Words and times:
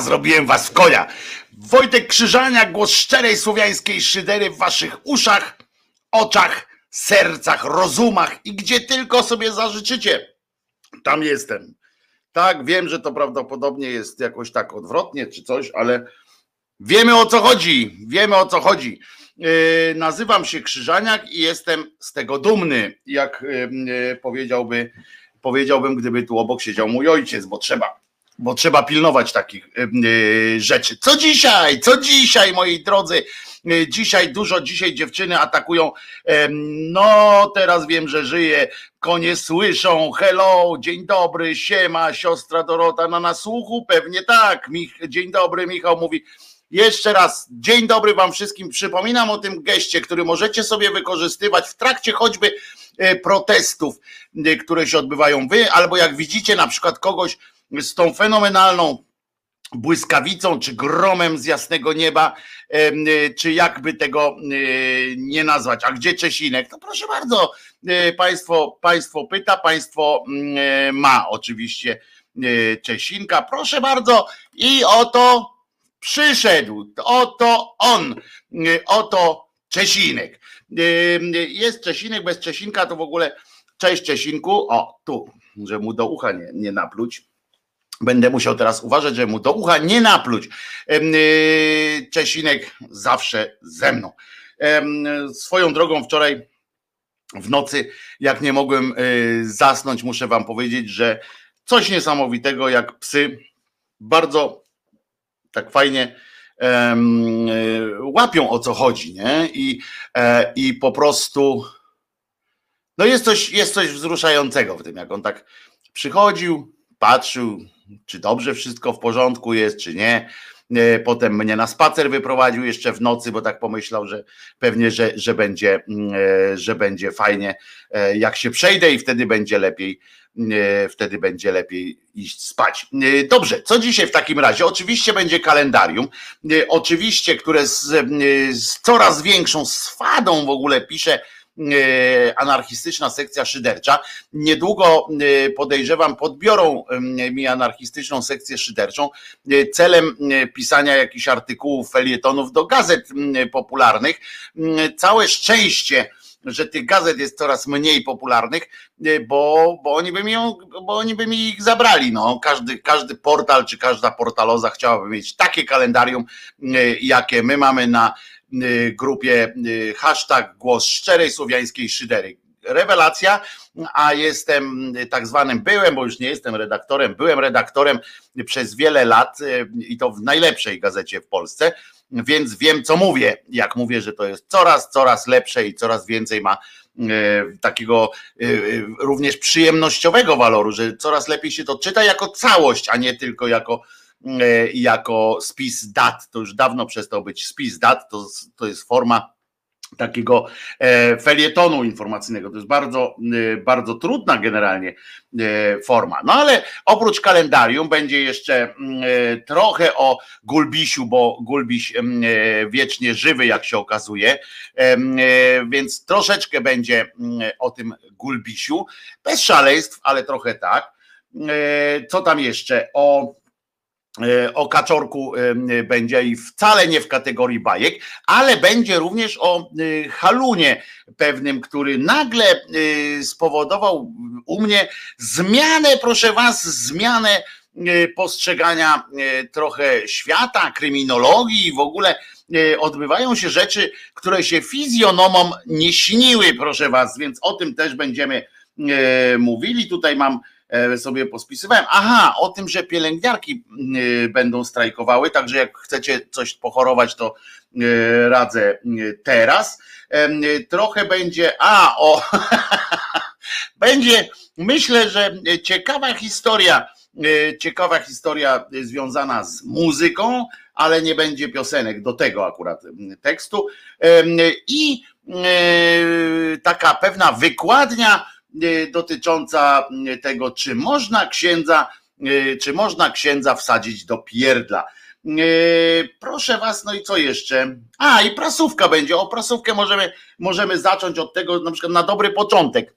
Zrobiłem 0.00 0.46
was 0.46 0.68
w 0.68 0.72
konia. 0.72 1.06
Wojtek 1.58 2.06
Krzyżania, 2.06 2.66
głos 2.66 2.90
szczerej 2.90 3.36
słowiańskiej 3.36 4.00
szydery 4.00 4.50
w 4.50 4.58
waszych 4.58 4.96
uszach, 5.04 5.58
oczach, 6.12 6.66
sercach, 6.90 7.64
rozumach 7.64 8.38
i 8.44 8.54
gdzie 8.54 8.80
tylko 8.80 9.22
sobie 9.22 9.52
zażyczycie. 9.52 10.34
Tam 11.04 11.22
jestem. 11.22 11.74
Tak, 12.32 12.64
wiem, 12.64 12.88
że 12.88 13.00
to 13.00 13.12
prawdopodobnie 13.12 13.90
jest 13.90 14.20
jakoś 14.20 14.52
tak 14.52 14.72
odwrotnie 14.72 15.26
czy 15.26 15.42
coś, 15.42 15.70
ale 15.74 16.06
wiemy 16.80 17.16
o 17.16 17.26
co 17.26 17.40
chodzi. 17.40 17.96
Wiemy 18.08 18.36
o 18.36 18.46
co 18.46 18.60
chodzi. 18.60 19.00
Yy, 19.36 19.48
nazywam 19.96 20.44
się 20.44 20.60
Krzyżaniak 20.60 21.32
i 21.32 21.40
jestem 21.40 21.84
z 22.00 22.12
tego 22.12 22.38
dumny, 22.38 22.94
jak 23.06 23.44
yy, 23.86 24.16
powiedziałby, 24.16 24.92
powiedziałbym, 25.40 25.96
gdyby 25.96 26.22
tu 26.22 26.38
obok 26.38 26.62
siedział 26.62 26.88
mój 26.88 27.08
ojciec, 27.08 27.46
bo 27.46 27.58
trzeba 27.58 28.01
bo 28.42 28.54
trzeba 28.54 28.82
pilnować 28.82 29.32
takich 29.32 29.68
yy, 29.76 30.60
rzeczy. 30.60 30.96
Co 31.00 31.16
dzisiaj? 31.16 31.80
Co 31.80 32.00
dzisiaj, 32.00 32.52
moi 32.52 32.82
drodzy? 32.82 33.24
Yy, 33.64 33.88
dzisiaj 33.88 34.32
dużo, 34.32 34.60
dzisiaj 34.60 34.94
dziewczyny 34.94 35.38
atakują. 35.38 35.92
No, 36.90 37.50
teraz 37.54 37.86
wiem, 37.86 38.08
że 38.08 38.24
żyje. 38.24 38.68
Konie 38.98 39.36
słyszą. 39.36 40.10
Hello, 40.12 40.74
dzień 40.80 41.06
dobry, 41.06 41.56
siema, 41.56 42.14
siostra 42.14 42.62
Dorota 42.62 43.08
na 43.08 43.20
nasłuchu? 43.20 43.86
Pewnie 43.88 44.22
tak. 44.22 44.68
Mich, 44.68 44.92
dzień 45.08 45.30
dobry, 45.30 45.66
Michał 45.66 46.00
mówi. 46.00 46.24
Jeszcze 46.70 47.12
raz, 47.12 47.46
dzień 47.50 47.86
dobry 47.86 48.14
Wam 48.14 48.32
wszystkim. 48.32 48.68
Przypominam 48.68 49.30
o 49.30 49.38
tym 49.38 49.62
geście, 49.62 50.00
który 50.00 50.24
możecie 50.24 50.64
sobie 50.64 50.90
wykorzystywać 50.90 51.68
w 51.68 51.76
trakcie 51.76 52.12
choćby 52.12 52.54
protestów, 53.22 53.94
które 54.64 54.86
się 54.86 54.98
odbywają 54.98 55.48
wy, 55.48 55.70
albo 55.70 55.96
jak 55.96 56.16
widzicie 56.16 56.56
na 56.56 56.68
przykład 56.68 56.98
kogoś, 56.98 57.38
z 57.80 57.94
tą 57.94 58.14
fenomenalną 58.14 59.04
błyskawicą 59.74 60.58
czy 60.58 60.74
gromem 60.74 61.38
z 61.38 61.44
jasnego 61.44 61.92
nieba, 61.92 62.34
czy 63.38 63.52
jakby 63.52 63.94
tego 63.94 64.36
nie 65.16 65.44
nazwać. 65.44 65.84
A 65.84 65.92
gdzie 65.92 66.14
Czesinek? 66.14 66.68
To 66.68 66.78
proszę 66.78 67.06
bardzo, 67.08 67.52
państwo, 68.16 68.78
państwo 68.80 69.26
pyta, 69.26 69.56
państwo 69.56 70.24
ma 70.92 71.28
oczywiście 71.28 72.00
Czesinka. 72.82 73.42
Proszę 73.42 73.80
bardzo 73.80 74.26
i 74.54 74.84
oto 74.84 75.50
przyszedł, 76.00 76.92
oto 77.04 77.74
on, 77.78 78.20
oto 78.86 79.48
Czesinek. 79.68 80.40
Jest 81.48 81.84
Czesinek, 81.84 82.24
bez 82.24 82.38
Czesinka 82.38 82.86
to 82.86 82.96
w 82.96 83.00
ogóle 83.00 83.36
cześć 83.78 84.02
Czesinku, 84.02 84.66
o 84.70 84.98
tu, 85.04 85.30
że 85.64 85.78
mu 85.78 85.92
do 85.92 86.06
ucha 86.06 86.32
nie, 86.32 86.50
nie 86.54 86.72
napluć. 86.72 87.31
Będę 88.00 88.30
musiał 88.30 88.54
teraz 88.54 88.84
uważać, 88.84 89.16
że 89.16 89.26
mu 89.26 89.40
do 89.40 89.52
ucha 89.52 89.78
nie 89.78 90.00
napluć. 90.00 90.48
Y, 90.90 92.08
Czesinek 92.12 92.76
zawsze 92.90 93.56
ze 93.62 93.92
mną. 93.92 94.12
Swoją 95.34 95.72
drogą 95.72 96.04
wczoraj 96.04 96.48
w 97.34 97.50
nocy, 97.50 97.90
jak 98.20 98.40
nie 98.40 98.52
mogłem 98.52 98.94
y, 98.98 99.42
zasnąć, 99.44 100.02
muszę 100.02 100.28
wam 100.28 100.44
powiedzieć, 100.44 100.88
że 100.88 101.20
coś 101.64 101.90
niesamowitego, 101.90 102.68
jak 102.68 102.98
psy 102.98 103.38
bardzo 104.00 104.64
tak 105.52 105.70
fajnie 105.70 106.16
y, 106.62 106.66
łapią 108.00 108.50
o 108.50 108.58
co 108.58 108.74
chodzi, 108.74 109.14
nie? 109.14 109.48
I, 109.54 109.80
e, 110.16 110.52
i 110.56 110.74
po 110.74 110.92
prostu 110.92 111.64
no 112.98 113.04
jest 113.04 113.24
coś, 113.24 113.50
jest 113.50 113.74
coś 113.74 113.88
wzruszającego 113.88 114.78
w 114.78 114.82
tym, 114.82 114.96
jak 114.96 115.12
on 115.12 115.22
tak 115.22 115.44
przychodził, 115.92 116.74
patrzył, 117.02 117.58
czy 118.06 118.18
dobrze 118.18 118.54
wszystko 118.54 118.92
w 118.92 118.98
porządku 118.98 119.54
jest, 119.54 119.78
czy 119.78 119.94
nie. 119.94 120.28
E, 120.76 120.98
potem 120.98 121.36
mnie 121.36 121.56
na 121.56 121.66
spacer 121.66 122.10
wyprowadził 122.10 122.64
jeszcze 122.64 122.92
w 122.92 123.00
nocy, 123.00 123.32
bo 123.32 123.40
tak 123.40 123.58
pomyślał, 123.58 124.06
że 124.06 124.24
pewnie, 124.58 124.90
że, 124.90 125.12
że, 125.16 125.34
będzie, 125.34 125.80
mm, 125.88 126.14
e, 126.14 126.58
że 126.58 126.74
będzie 126.74 127.12
fajnie, 127.12 127.54
e, 127.90 128.16
jak 128.16 128.36
się 128.36 128.50
przejdę 128.50 128.92
i 128.92 128.98
wtedy 128.98 129.26
będzie 129.26 129.58
lepiej, 129.58 130.00
wtedy 130.90 131.18
będzie 131.18 131.52
lepiej 131.52 131.98
iść 132.14 132.48
spać. 132.48 132.86
Dobrze, 133.30 133.62
co 133.62 133.78
dzisiaj 133.78 134.06
w 134.06 134.10
takim 134.10 134.38
razie? 134.38 134.66
Oczywiście 134.66 135.12
będzie 135.12 135.40
kalendarium, 135.40 136.08
oczywiście, 136.68 137.36
które 137.36 137.66
z, 137.66 137.82
z 138.50 138.80
coraz 138.80 139.22
większą 139.22 139.66
swadą 139.66 140.46
w 140.46 140.50
ogóle 140.50 140.80
pisze 140.80 141.20
anarchistyczna 142.36 143.10
sekcja 143.10 143.44
szydercza. 143.44 143.98
Niedługo 144.32 145.08
e, 145.20 145.50
podejrzewam, 145.50 146.16
podbiorą 146.16 146.84
mi 147.32 147.46
anarchistyczną 147.46 148.22
sekcję 148.22 148.58
szyderczą 148.58 149.10
e, 149.50 149.66
celem 149.66 150.16
pisania 150.54 150.96
jakichś 150.96 151.28
artykułów, 151.28 151.90
felietonów 151.90 152.52
do 152.52 152.66
gazet 152.66 153.08
popularnych. 153.52 154.20
Całe 154.96 155.28
szczęście, 155.28 156.10
że 156.44 156.66
tych 156.66 156.86
gazet 156.86 157.18
jest 157.18 157.38
coraz 157.38 157.66
mniej 157.66 158.02
popularnych, 158.02 158.68
bo, 159.26 159.74
bo, 159.84 159.94
oni, 159.94 160.12
by 160.12 160.24
mi 160.24 160.34
bo 160.82 160.96
oni 160.96 161.14
by 161.14 161.26
mi 161.26 161.48
ich 161.48 161.62
zabrali. 161.62 162.12
No. 162.12 162.40
Każdy, 162.42 162.78
każdy 162.78 163.14
portal 163.14 163.66
czy 163.66 163.78
każda 163.78 164.10
portaloza 164.10 164.70
chciałaby 164.70 165.08
mieć 165.08 165.36
takie 165.36 165.64
kalendarium, 165.64 166.24
jakie 167.00 167.42
my 167.42 167.56
mamy 167.56 167.86
na 167.86 168.14
grupie 168.92 169.54
y, 169.66 169.94
hashtag 169.96 170.56
głos 170.58 170.86
szczerej 170.86 171.30
słowiańskiej 171.30 171.88
szydery. 171.88 172.36
Rewelacja, 172.64 173.40
a 173.94 174.14
jestem 174.14 174.92
tak 175.10 175.26
zwanym 175.26 175.62
byłem, 175.62 175.94
bo 175.94 176.04
już 176.04 176.18
nie 176.18 176.28
jestem 176.28 176.56
redaktorem, 176.56 177.14
byłem 177.14 177.38
redaktorem 177.38 177.98
przez 178.46 178.74
wiele 178.74 179.04
lat 179.04 179.40
y, 179.40 179.68
i 179.78 179.96
to 179.96 180.10
w 180.10 180.20
najlepszej 180.20 180.80
gazecie 180.80 181.20
w 181.20 181.26
Polsce, 181.26 181.72
więc 182.10 182.54
wiem 182.54 182.82
co 182.82 182.96
mówię, 182.96 183.36
jak 183.48 183.76
mówię, 183.76 184.00
że 184.00 184.12
to 184.12 184.24
jest 184.24 184.44
coraz, 184.48 184.90
coraz 184.90 185.26
lepsze 185.26 185.66
i 185.66 185.74
coraz 185.74 186.06
więcej 186.06 186.40
ma 186.40 186.56
takiego 187.60 188.10
również 188.98 189.36
przyjemnościowego 189.36 190.36
waloru, 190.36 190.72
że 190.72 190.96
coraz 190.96 191.28
lepiej 191.28 191.50
się 191.50 191.64
to 191.64 191.78
czyta 191.78 192.04
jako 192.04 192.28
całość, 192.28 192.88
a 192.88 192.96
nie 192.96 193.16
tylko 193.16 193.48
jako 193.48 193.82
jako 194.74 195.38
spis 195.40 195.92
dat. 195.92 196.30
To 196.30 196.38
już 196.38 196.54
dawno 196.54 196.86
przestał 196.86 197.24
być 197.24 197.46
spis 197.46 197.78
dat, 197.78 198.10
to, 198.10 198.26
to 198.56 198.66
jest 198.66 198.88
forma 198.88 199.32
takiego 199.96 200.46
e, 200.78 201.16
felietonu 201.16 201.84
informacyjnego. 201.84 202.50
To 202.50 202.56
jest 202.56 202.68
bardzo, 202.68 203.16
e, 203.52 203.56
bardzo 203.56 203.94
trudna 203.94 204.36
generalnie 204.36 204.94
forma. 205.86 206.20
No 206.24 206.32
ale 206.32 206.62
oprócz 206.84 207.20
kalendarium 207.20 207.88
będzie 207.88 208.20
jeszcze 208.20 208.74
trochę 209.46 209.94
o 209.94 210.18
Gulbisiu, 210.44 211.06
bo 211.06 211.38
Gulbiś 211.42 211.92
wiecznie 212.70 213.14
żywy, 213.14 213.46
jak 213.46 213.64
się 213.64 213.78
okazuje, 213.78 214.38
więc 215.70 216.04
troszeczkę 216.04 216.60
będzie 216.60 217.12
o 217.58 217.70
tym 217.70 217.94
Gulbisiu. 218.12 218.86
Bez 219.24 219.42
szaleństw, 219.42 220.00
ale 220.02 220.24
trochę 220.24 220.54
tak. 220.54 220.92
Co 222.10 222.22
tam 222.22 222.40
jeszcze? 222.40 222.88
O 222.94 223.34
E, 223.34 223.41
o 224.54 224.68
kaczorku 224.68 225.34
e, 225.36 225.82
będzie 225.82 226.22
i 226.22 226.36
wcale 226.36 226.88
nie 226.88 227.00
w 227.00 227.08
kategorii 227.08 227.60
bajek, 227.60 227.94
ale 228.26 228.56
będzie 228.56 228.98
również 228.98 229.38
o 229.40 229.58
e, 229.60 230.08
halunie 230.08 230.82
pewnym, 231.16 231.60
który 231.60 231.98
nagle 231.98 232.44
spowodował 233.22 234.14
u 234.46 234.62
mnie 234.62 234.88
zmianę, 235.18 235.88
proszę 236.00 236.32
was, 236.32 236.64
zmianę 236.64 237.42
postrzegania 238.16 239.02
trochę 239.52 240.08
świata, 240.08 240.72
kryminologii 240.76 241.66
i 241.66 241.72
w 241.72 241.78
ogóle 241.78 242.14
odbywają 242.78 243.34
się 243.34 243.50
rzeczy, 243.50 243.92
które 244.14 244.42
się 244.42 244.62
fizjonomom 244.62 245.50
nie 245.66 245.92
śniły, 245.92 246.54
proszę 246.54 246.88
was, 246.88 247.18
więc 247.18 247.38
o 247.42 247.52
tym 247.52 247.74
też 247.74 247.94
będziemy 247.94 248.46
mówili. 249.38 249.88
Tutaj 249.88 250.16
mam 250.16 250.40
E, 250.61 250.61
sobie 250.96 251.26
pospisywałem. 251.26 251.84
Aha, 251.88 252.34
o 252.38 252.48
tym, 252.48 252.68
że 252.68 252.82
pielęgniarki 252.82 253.64
e, 254.24 254.28
będą 254.28 254.64
strajkowały, 254.64 255.30
także 255.30 255.56
jak 255.56 255.78
chcecie 255.78 256.20
coś 256.30 256.54
pochorować, 256.54 257.14
to 257.14 257.34
e, 257.80 258.28
radzę 258.28 258.78
teraz. 259.24 259.82
Trochę 260.68 261.04
będzie, 261.04 261.52
a 261.58 261.96
o, 261.98 262.22
będzie, 263.76 264.28
myślę, 264.56 265.10
że 265.10 265.34
ciekawa 265.62 266.14
historia, 266.14 266.86
ciekawa 267.60 267.98
historia 267.98 268.64
związana 268.82 269.44
z 269.44 269.64
muzyką, 269.64 270.46
ale 270.74 271.02
nie 271.02 271.14
będzie 271.14 271.48
piosenek 271.48 272.02
do 272.02 272.12
tego 272.12 272.46
akurat 272.46 272.82
tekstu. 273.22 273.66
I 274.66 275.02
taka 276.62 276.94
pewna 276.94 277.32
wykładnia 277.32 278.26
E, 278.26 278.31
dotycząca 278.90 279.88
e, 280.08 280.16
tego, 280.16 280.50
czy 280.50 280.74
można 280.74 281.26
księdza, 281.26 281.88
e, 282.20 282.56
czy 282.56 282.72
można 282.72 283.10
księdza 283.10 283.54
wsadzić 283.54 284.04
do 284.04 284.18
pierdla. 284.18 284.84
Proszę 286.20 286.58
was, 286.58 286.84
no 286.84 286.94
i 286.94 287.02
co 287.02 287.16
jeszcze? 287.16 287.76
A, 287.98 288.22
i 288.22 288.30
prasówka 288.30 288.88
będzie. 288.88 289.16
O 289.16 289.26
prasówkę 289.26 289.74
możemy, 289.74 290.12
możemy 290.38 290.78
zacząć 290.78 291.18
od 291.18 291.34
tego, 291.34 291.60
na 291.60 291.70
przykład 291.70 291.92
na 291.92 292.02
dobry 292.02 292.30
początek. 292.30 292.94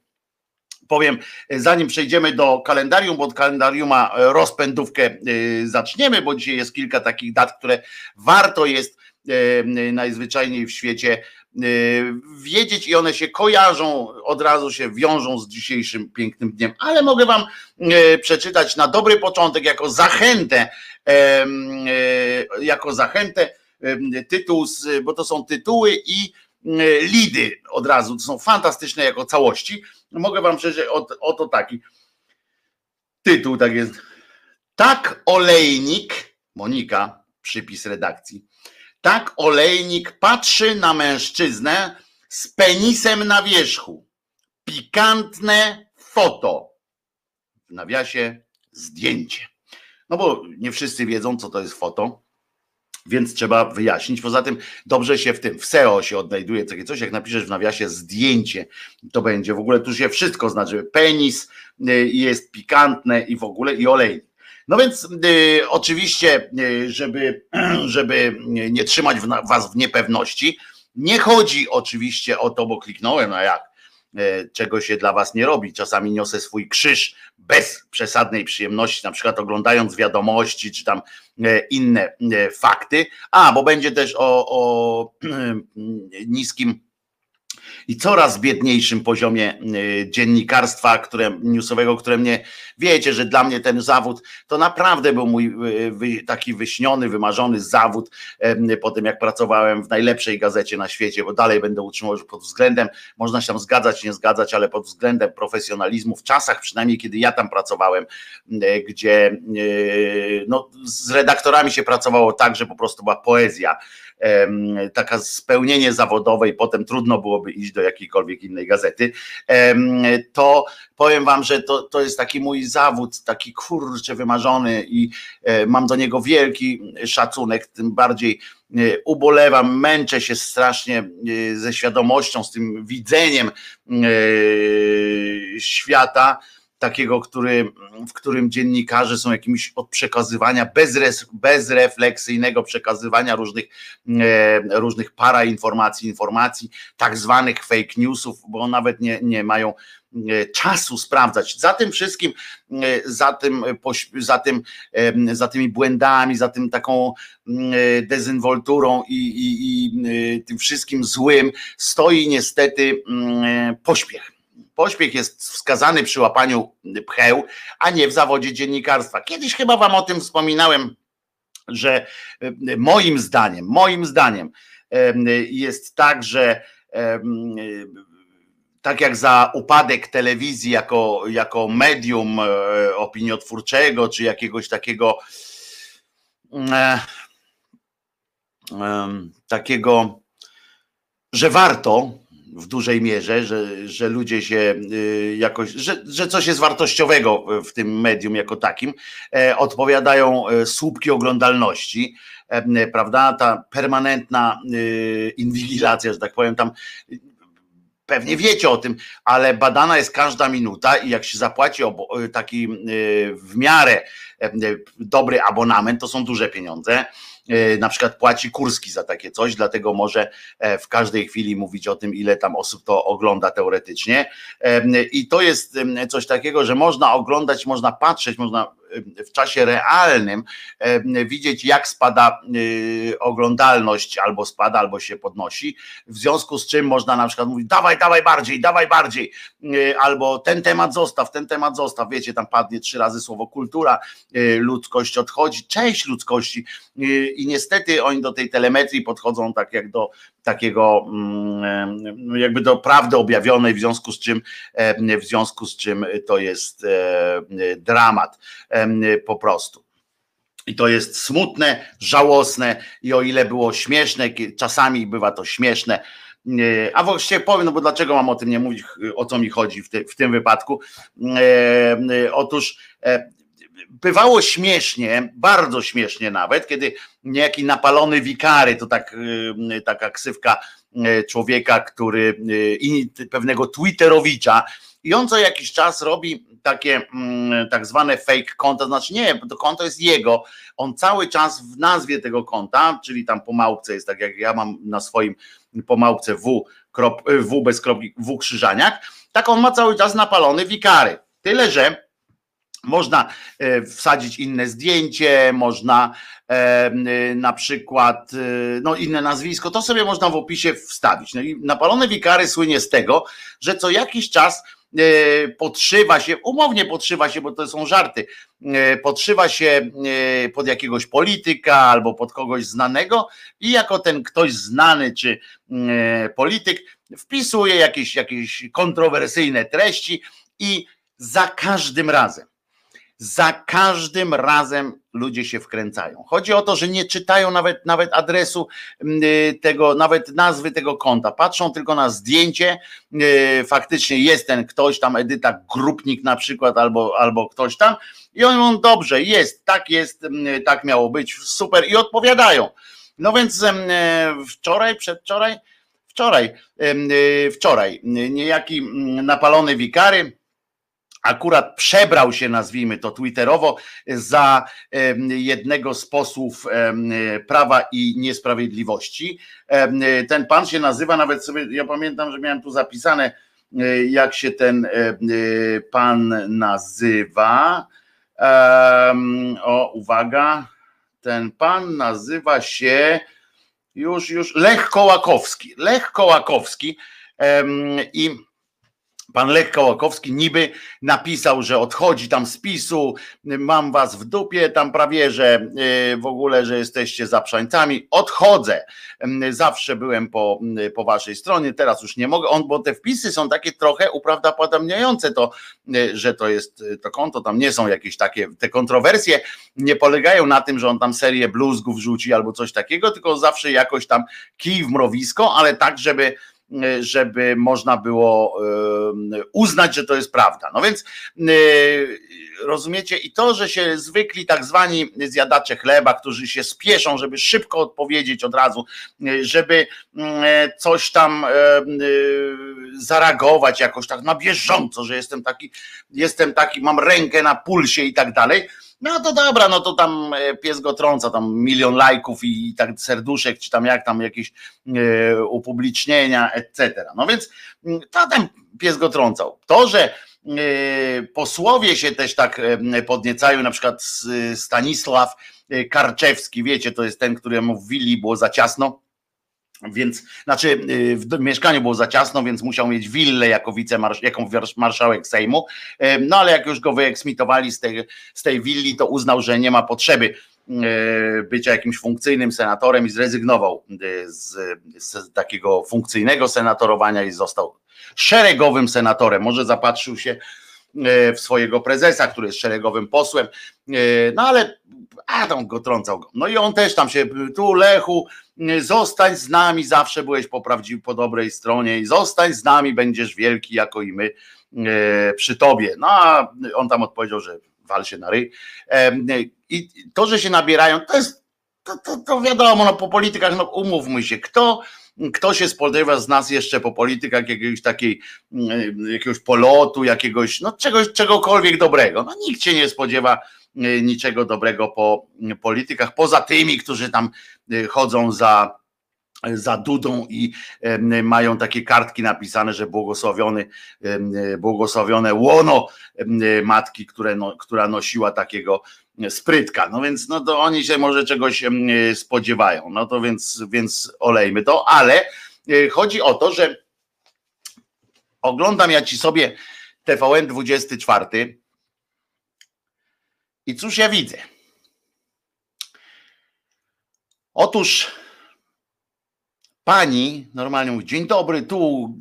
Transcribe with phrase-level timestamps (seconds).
[0.88, 1.18] powiem,
[1.50, 5.18] zanim przejdziemy do kalendarium, bo od kalendariuma rozpędówkę
[5.66, 7.82] zaczniemy, bo dzisiaj jest kilka takich dat, które
[8.18, 8.98] warto jest
[9.94, 11.24] najzwyczajniej w świecie
[12.38, 17.26] wiedzieć i one się kojarzą, od razu się wiążą z dzisiejszym pięknym dniem, ale mogę
[17.26, 17.44] wam
[18.22, 20.70] przeczytać na dobry początek jako zachętę,
[22.62, 23.54] jako zachętę
[24.30, 24.66] tytuł,
[25.04, 26.34] bo to są tytuły i
[27.02, 29.84] lidy od razu, to są fantastyczne jako całości.
[30.12, 30.88] Mogę wam przeczytać
[31.22, 31.82] oto taki
[33.24, 33.94] tytuł, tak jest.
[34.76, 38.46] Tak olejnik, Monika, przypis redakcji.
[39.06, 41.96] Tak olejnik patrzy na mężczyznę
[42.30, 44.08] z penisem na wierzchu.
[44.64, 46.70] Pikantne foto.
[47.70, 48.42] W nawiasie
[48.72, 49.48] zdjęcie.
[50.10, 52.26] No bo nie wszyscy wiedzą, co to jest foto
[53.06, 54.22] więc trzeba wyjaśnić.
[54.22, 57.50] Poza tym dobrze się w tym, w SEO się odnajduje takie coś, jak napiszesz w
[57.50, 58.66] nawiasie zdjęcie,
[59.14, 61.50] to będzie w ogóle, tu się wszystko znaczy, penis
[61.90, 64.26] y, jest pikantne i w ogóle i olejnik.
[64.68, 67.46] No więc y, oczywiście, y, żeby,
[67.86, 69.18] żeby nie trzymać
[69.50, 70.58] was w niepewności,
[70.96, 73.76] nie chodzi oczywiście o to, bo kliknąłem, no jak,
[74.18, 75.74] E, czego się dla was nie robi.
[75.74, 81.02] Czasami niosę swój krzyż bez przesadnej przyjemności, na przykład oglądając wiadomości czy tam
[81.44, 83.06] e, inne e, fakty.
[83.32, 85.12] A, bo będzie też o, o
[86.28, 86.85] niskim
[87.88, 92.46] i coraz biedniejszym poziomie y, dziennikarstwa, które, newsowego, które mnie,
[92.78, 95.56] wiecie, że dla mnie ten zawód to naprawdę był mój
[96.20, 98.10] y, taki wyśniony, wymarzony zawód
[98.82, 102.42] po tym, jak pracowałem w najlepszej gazecie na świecie, bo dalej będę utrzymywał, że pod
[102.42, 102.88] względem,
[103.18, 107.32] można się tam zgadzać, nie zgadzać, ale pod względem profesjonalizmu, w czasach przynajmniej, kiedy ja
[107.32, 108.06] tam pracowałem,
[108.52, 109.38] y, gdzie
[110.48, 113.78] no, z redaktorami się pracowało tak, że po prostu była poezja,
[114.94, 119.12] taka spełnienie zawodowe i potem trudno byłoby iść do jakiejkolwiek innej gazety,
[120.34, 120.66] to
[120.96, 125.10] powiem wam, że to, to jest taki mój zawód, taki kurczę wymarzony i
[125.44, 128.40] e, mam do niego wielki szacunek, tym bardziej
[128.76, 133.52] e, ubolewam, męczę się strasznie e, ze świadomością, z tym widzeniem
[135.60, 136.38] świata,
[136.80, 137.72] takiego, który,
[138.10, 143.66] w którym dziennikarze są jakimiś od przekazywania, bezres, bezrefleksyjnego przekazywania różnych,
[144.22, 149.74] e, różnych parainformacji, informacji, tak zwanych fake newsów, bo nawet nie, nie mają
[150.30, 151.60] e, czasu sprawdzać.
[151.60, 152.34] Za tym wszystkim,
[152.72, 153.66] e, za tym,
[154.18, 154.62] za tym,
[155.32, 157.14] za tymi błędami, za tym taką
[158.08, 159.86] dezynwolturą i, i,
[160.36, 163.04] i tym wszystkim złym stoi niestety
[163.84, 164.35] pośpiech
[164.76, 166.72] Pośpiech jest wskazany przy łapaniu
[167.08, 167.44] pcheł,
[167.80, 169.22] a nie w zawodzie dziennikarstwa.
[169.22, 170.96] Kiedyś chyba wam o tym wspominałem,
[171.68, 172.08] że
[172.42, 174.52] e, moim zdaniem, moim zdaniem
[175.50, 176.62] jest tak, że
[178.82, 185.18] tak jak za upadek telewizji jako, jako medium e, opiniotwórczego, czy jakiegoś takiego
[186.54, 187.00] e,
[189.48, 190.20] takiego,
[191.34, 192.12] że warto
[192.56, 197.74] w dużej mierze, że, że ludzie się y, jakoś, że, że coś jest wartościowego w
[197.74, 198.94] tym medium jako takim,
[199.36, 202.16] e, odpowiadają e, słupki oglądalności,
[202.48, 203.34] e, prawda?
[203.34, 206.72] Ta permanentna y, inwigilacja, że tak powiem, tam
[208.06, 208.96] pewnie wiecie o tym,
[209.26, 211.84] ale badana jest każda minuta i jak się zapłaci
[212.34, 214.02] taki y, w miarę
[215.00, 217.06] dobry abonament, to są duże pieniądze
[217.80, 221.96] na przykład płaci Kurski za takie coś, dlatego może e, w każdej chwili mówić o
[221.96, 224.32] tym, ile tam osób to ogląda teoretycznie.
[224.62, 225.78] E, I to jest
[226.10, 228.76] coś takiego, że można oglądać, można patrzeć, można
[229.28, 230.44] w czasie realnym
[231.26, 235.78] widzieć, jak spada y, oglądalność, albo spada, albo się podnosi.
[236.08, 239.32] W związku z czym można na przykład mówić, dawaj, dawaj bardziej, dawaj bardziej,
[239.64, 242.10] y, albo ten temat zostaw, ten temat zostaw.
[242.12, 244.00] Wiecie, tam padnie trzy razy słowo kultura,
[244.60, 246.66] ludzkość odchodzi, część ludzkości.
[247.36, 250.10] I niestety oni do tej telemetrii podchodzą tak jak do
[250.44, 254.42] takiego mm, no jakby do prawdy objawionej, w związku z czym
[255.22, 256.86] w związku z czym to jest
[257.78, 258.40] dramat
[259.26, 259.86] po prostu.
[260.68, 266.00] I to jest smutne, żałosne i o ile było śmieszne, czasami bywa to śmieszne,
[266.94, 268.84] a właściwie powiem, no bo dlaczego mam o tym nie mówić,
[269.16, 270.80] o co mi chodzi w, te, w tym wypadku.
[272.34, 273.32] Otóż e,
[273.90, 279.16] bywało śmiesznie, bardzo śmiesznie nawet, kiedy niejaki napalony wikary, to tak,
[279.86, 280.58] taka ksywka
[280.96, 282.42] e, człowieka, który,
[283.32, 284.64] pewnego Twitterowicza,
[285.06, 289.58] I on co jakiś czas robi takie mm, tak zwane fake konta, znaczy nie, to
[289.58, 290.44] konto jest jego.
[290.78, 294.54] On cały czas w nazwie tego konta, czyli tam po małpce jest tak jak ja
[294.54, 295.36] mam na swoim
[295.88, 300.66] po małpce W, krop, w bez kropki, W krzyżaniak, tak on ma cały czas napalony
[300.66, 301.18] wikary.
[301.42, 302.06] Tyle, że
[302.84, 306.16] można e, wsadzić inne zdjęcie, można
[306.48, 306.92] e,
[307.36, 308.38] na przykład e,
[308.82, 311.34] no inne nazwisko, to sobie można w opisie wstawić.
[311.34, 313.26] No i napalone wikary słynie z tego,
[313.62, 314.64] że co jakiś czas
[315.58, 318.28] podszywa się, umownie podszywa się, bo to są żarty,
[319.04, 319.90] podszywa się
[320.54, 323.28] pod jakiegoś polityka albo pod kogoś znanego
[323.60, 325.40] i jako ten ktoś znany czy
[326.36, 326.82] polityk
[327.18, 330.22] wpisuje jakieś, jakieś kontrowersyjne treści
[330.60, 330.86] i
[331.18, 332.48] za każdym razem
[333.18, 336.24] za każdym razem ludzie się wkręcają.
[336.28, 338.68] Chodzi o to, że nie czytają nawet, nawet adresu
[339.02, 341.32] mm, y, tego, nawet nazwy tego konta.
[341.32, 342.80] Patrzą tylko na zdjęcie.
[343.14, 347.96] Y, faktycznie jest ten ktoś tam, Edyta Grupnik na przykład, albo, albo ktoś tam.
[348.34, 351.84] I oni mówią, dobrze, jest, tak jest, mm, tak miało być, super.
[351.88, 352.70] I odpowiadają.
[353.18, 355.56] No więc mm, e, wczoraj, przedwczoraj,
[356.08, 358.82] wczoraj, y, wczoraj, niejaki
[359.24, 360.38] napalony wikary
[361.26, 363.78] akurat przebrał się, nazwijmy to twitterowo,
[364.08, 364.66] za
[365.28, 366.66] jednego z posłów
[367.48, 369.40] Prawa i Niesprawiedliwości.
[370.30, 373.32] Ten pan się nazywa, nawet sobie, ja pamiętam, że miałem tu zapisane,
[373.80, 374.92] e, jak się ten e,
[375.92, 377.88] pan nazywa.
[379.64, 380.68] O, uwaga,
[381.22, 383.20] ten pan nazywa się
[383.96, 385.74] już, już Lech Kołakowski.
[385.78, 386.98] Lech Kołakowski
[388.14, 388.36] i
[389.34, 394.92] Pan Lech Kołakowski niby napisał, że odchodzi tam z PiSu, mam was w dupie, tam
[394.92, 395.70] prawie, że
[396.14, 398.08] y, w ogóle, że jesteście zaprzańcami.
[398.12, 398.86] Odchodzę.
[399.50, 400.60] Zawsze byłem po,
[400.96, 402.50] po waszej stronie, teraz już nie mogę.
[402.50, 405.52] On, bo te wpisy są takie trochę uprawdopodobniające to,
[405.96, 409.40] y, że to jest y, to konto, tam nie są jakieś takie, te kontrowersje
[409.76, 413.72] nie polegają na tym, że on tam serię bluzgów rzuci albo coś takiego, tylko zawsze
[413.72, 414.24] jakoś tam
[414.58, 416.36] kij w mrowisko, ale tak, żeby
[417.00, 418.62] żeby można było
[419.54, 420.72] uznać, że to jest prawda.
[420.74, 421.04] No więc
[422.64, 427.78] rozumiecie, i to, że się zwykli tak zwani zjadacze chleba, którzy się spieszą, żeby szybko
[427.80, 428.86] odpowiedzieć od razu,
[429.42, 429.88] żeby
[430.78, 431.46] coś tam
[433.00, 435.72] zareagować jakoś tak na bieżąco, że jestem taki,
[436.12, 438.70] jestem taki, mam rękę na pulsie i tak dalej
[439.02, 443.02] no to dobra, no to tam e, pies go trąca, tam milion lajków i, tak
[443.02, 444.54] serduszek, czy tam jak tam jakieś
[444.88, 447.06] e, upublicznienia, etc.
[447.16, 447.50] No więc
[447.86, 448.48] mm, to tam
[448.80, 449.60] pies go trącał.
[449.66, 452.62] To, że e, posłowie się też tak
[453.08, 454.04] podniecają, na przykład
[454.56, 455.36] Stanisław
[455.92, 459.05] Karczewski, wiecie, to jest ten, któremu w willi było za ciasno,
[459.82, 464.50] więc, znaczy y, w mieszkaniu było za ciasno, więc musiał mieć willę jako wicemarsz, jako
[464.78, 465.66] marszałek Sejmu.
[466.20, 469.72] No ale jak już go wyeksmitowali z tej, z tej willi, to uznał, że nie
[469.72, 470.36] ma potrzeby
[470.70, 474.56] y, bycia jakimś funkcyjnym senatorem i zrezygnował y, z,
[474.98, 477.76] z takiego funkcyjnego senatorowania i został
[478.16, 479.42] szeregowym senatorem.
[479.42, 480.38] Może zapatrzył się
[481.36, 483.48] w swojego prezesa, który jest szeregowym posłem,
[484.36, 484.80] no ale
[485.28, 486.24] a tam go trącał.
[486.34, 487.26] No i on też tam się,
[487.56, 488.28] tu Lechu,
[488.80, 493.36] zostań z nami, zawsze byłeś po prawdziwej, po dobrej stronie i zostań z nami, będziesz
[493.36, 494.32] wielki jako i my
[494.78, 495.96] e, przy tobie.
[495.98, 498.52] No a on tam odpowiedział, że wal się na ryj.
[498.92, 499.18] E,
[499.70, 501.44] I to, że się nabierają, to jest,
[501.84, 504.82] to, to, to wiadomo, no po politykach, no umówmy się, kto
[505.34, 508.22] kto się spodziewa z nas jeszcze po politykach jakiegoś takiej,
[509.12, 512.24] jakiegoś polotu, jakiegoś, no czegoś, czegokolwiek dobrego.
[512.24, 513.40] No nikt się nie spodziewa
[513.78, 515.28] E, niczego dobrego po
[515.62, 517.30] politykach, poza tymi, którzy tam
[517.72, 518.86] e, chodzą za
[519.54, 520.54] za Dudą i
[521.24, 523.70] mają takie kartki napisane, że błogosławiony,
[524.60, 525.88] błogosławione łono
[526.64, 528.82] matki, które no, która nosiła takiego
[529.30, 529.90] sprytka.
[529.90, 531.64] No więc no to oni się może czegoś
[532.14, 532.90] spodziewają.
[532.90, 535.26] No to więc, więc olejmy to, ale
[535.70, 536.84] e, chodzi o to, że
[538.42, 539.58] oglądam ja ci sobie
[540.04, 541.60] TVN 24
[543.66, 544.38] i cóż ja widzę?
[547.54, 548.12] Otóż
[549.86, 552.14] pani normalnie mówi: Dzień dobry, tu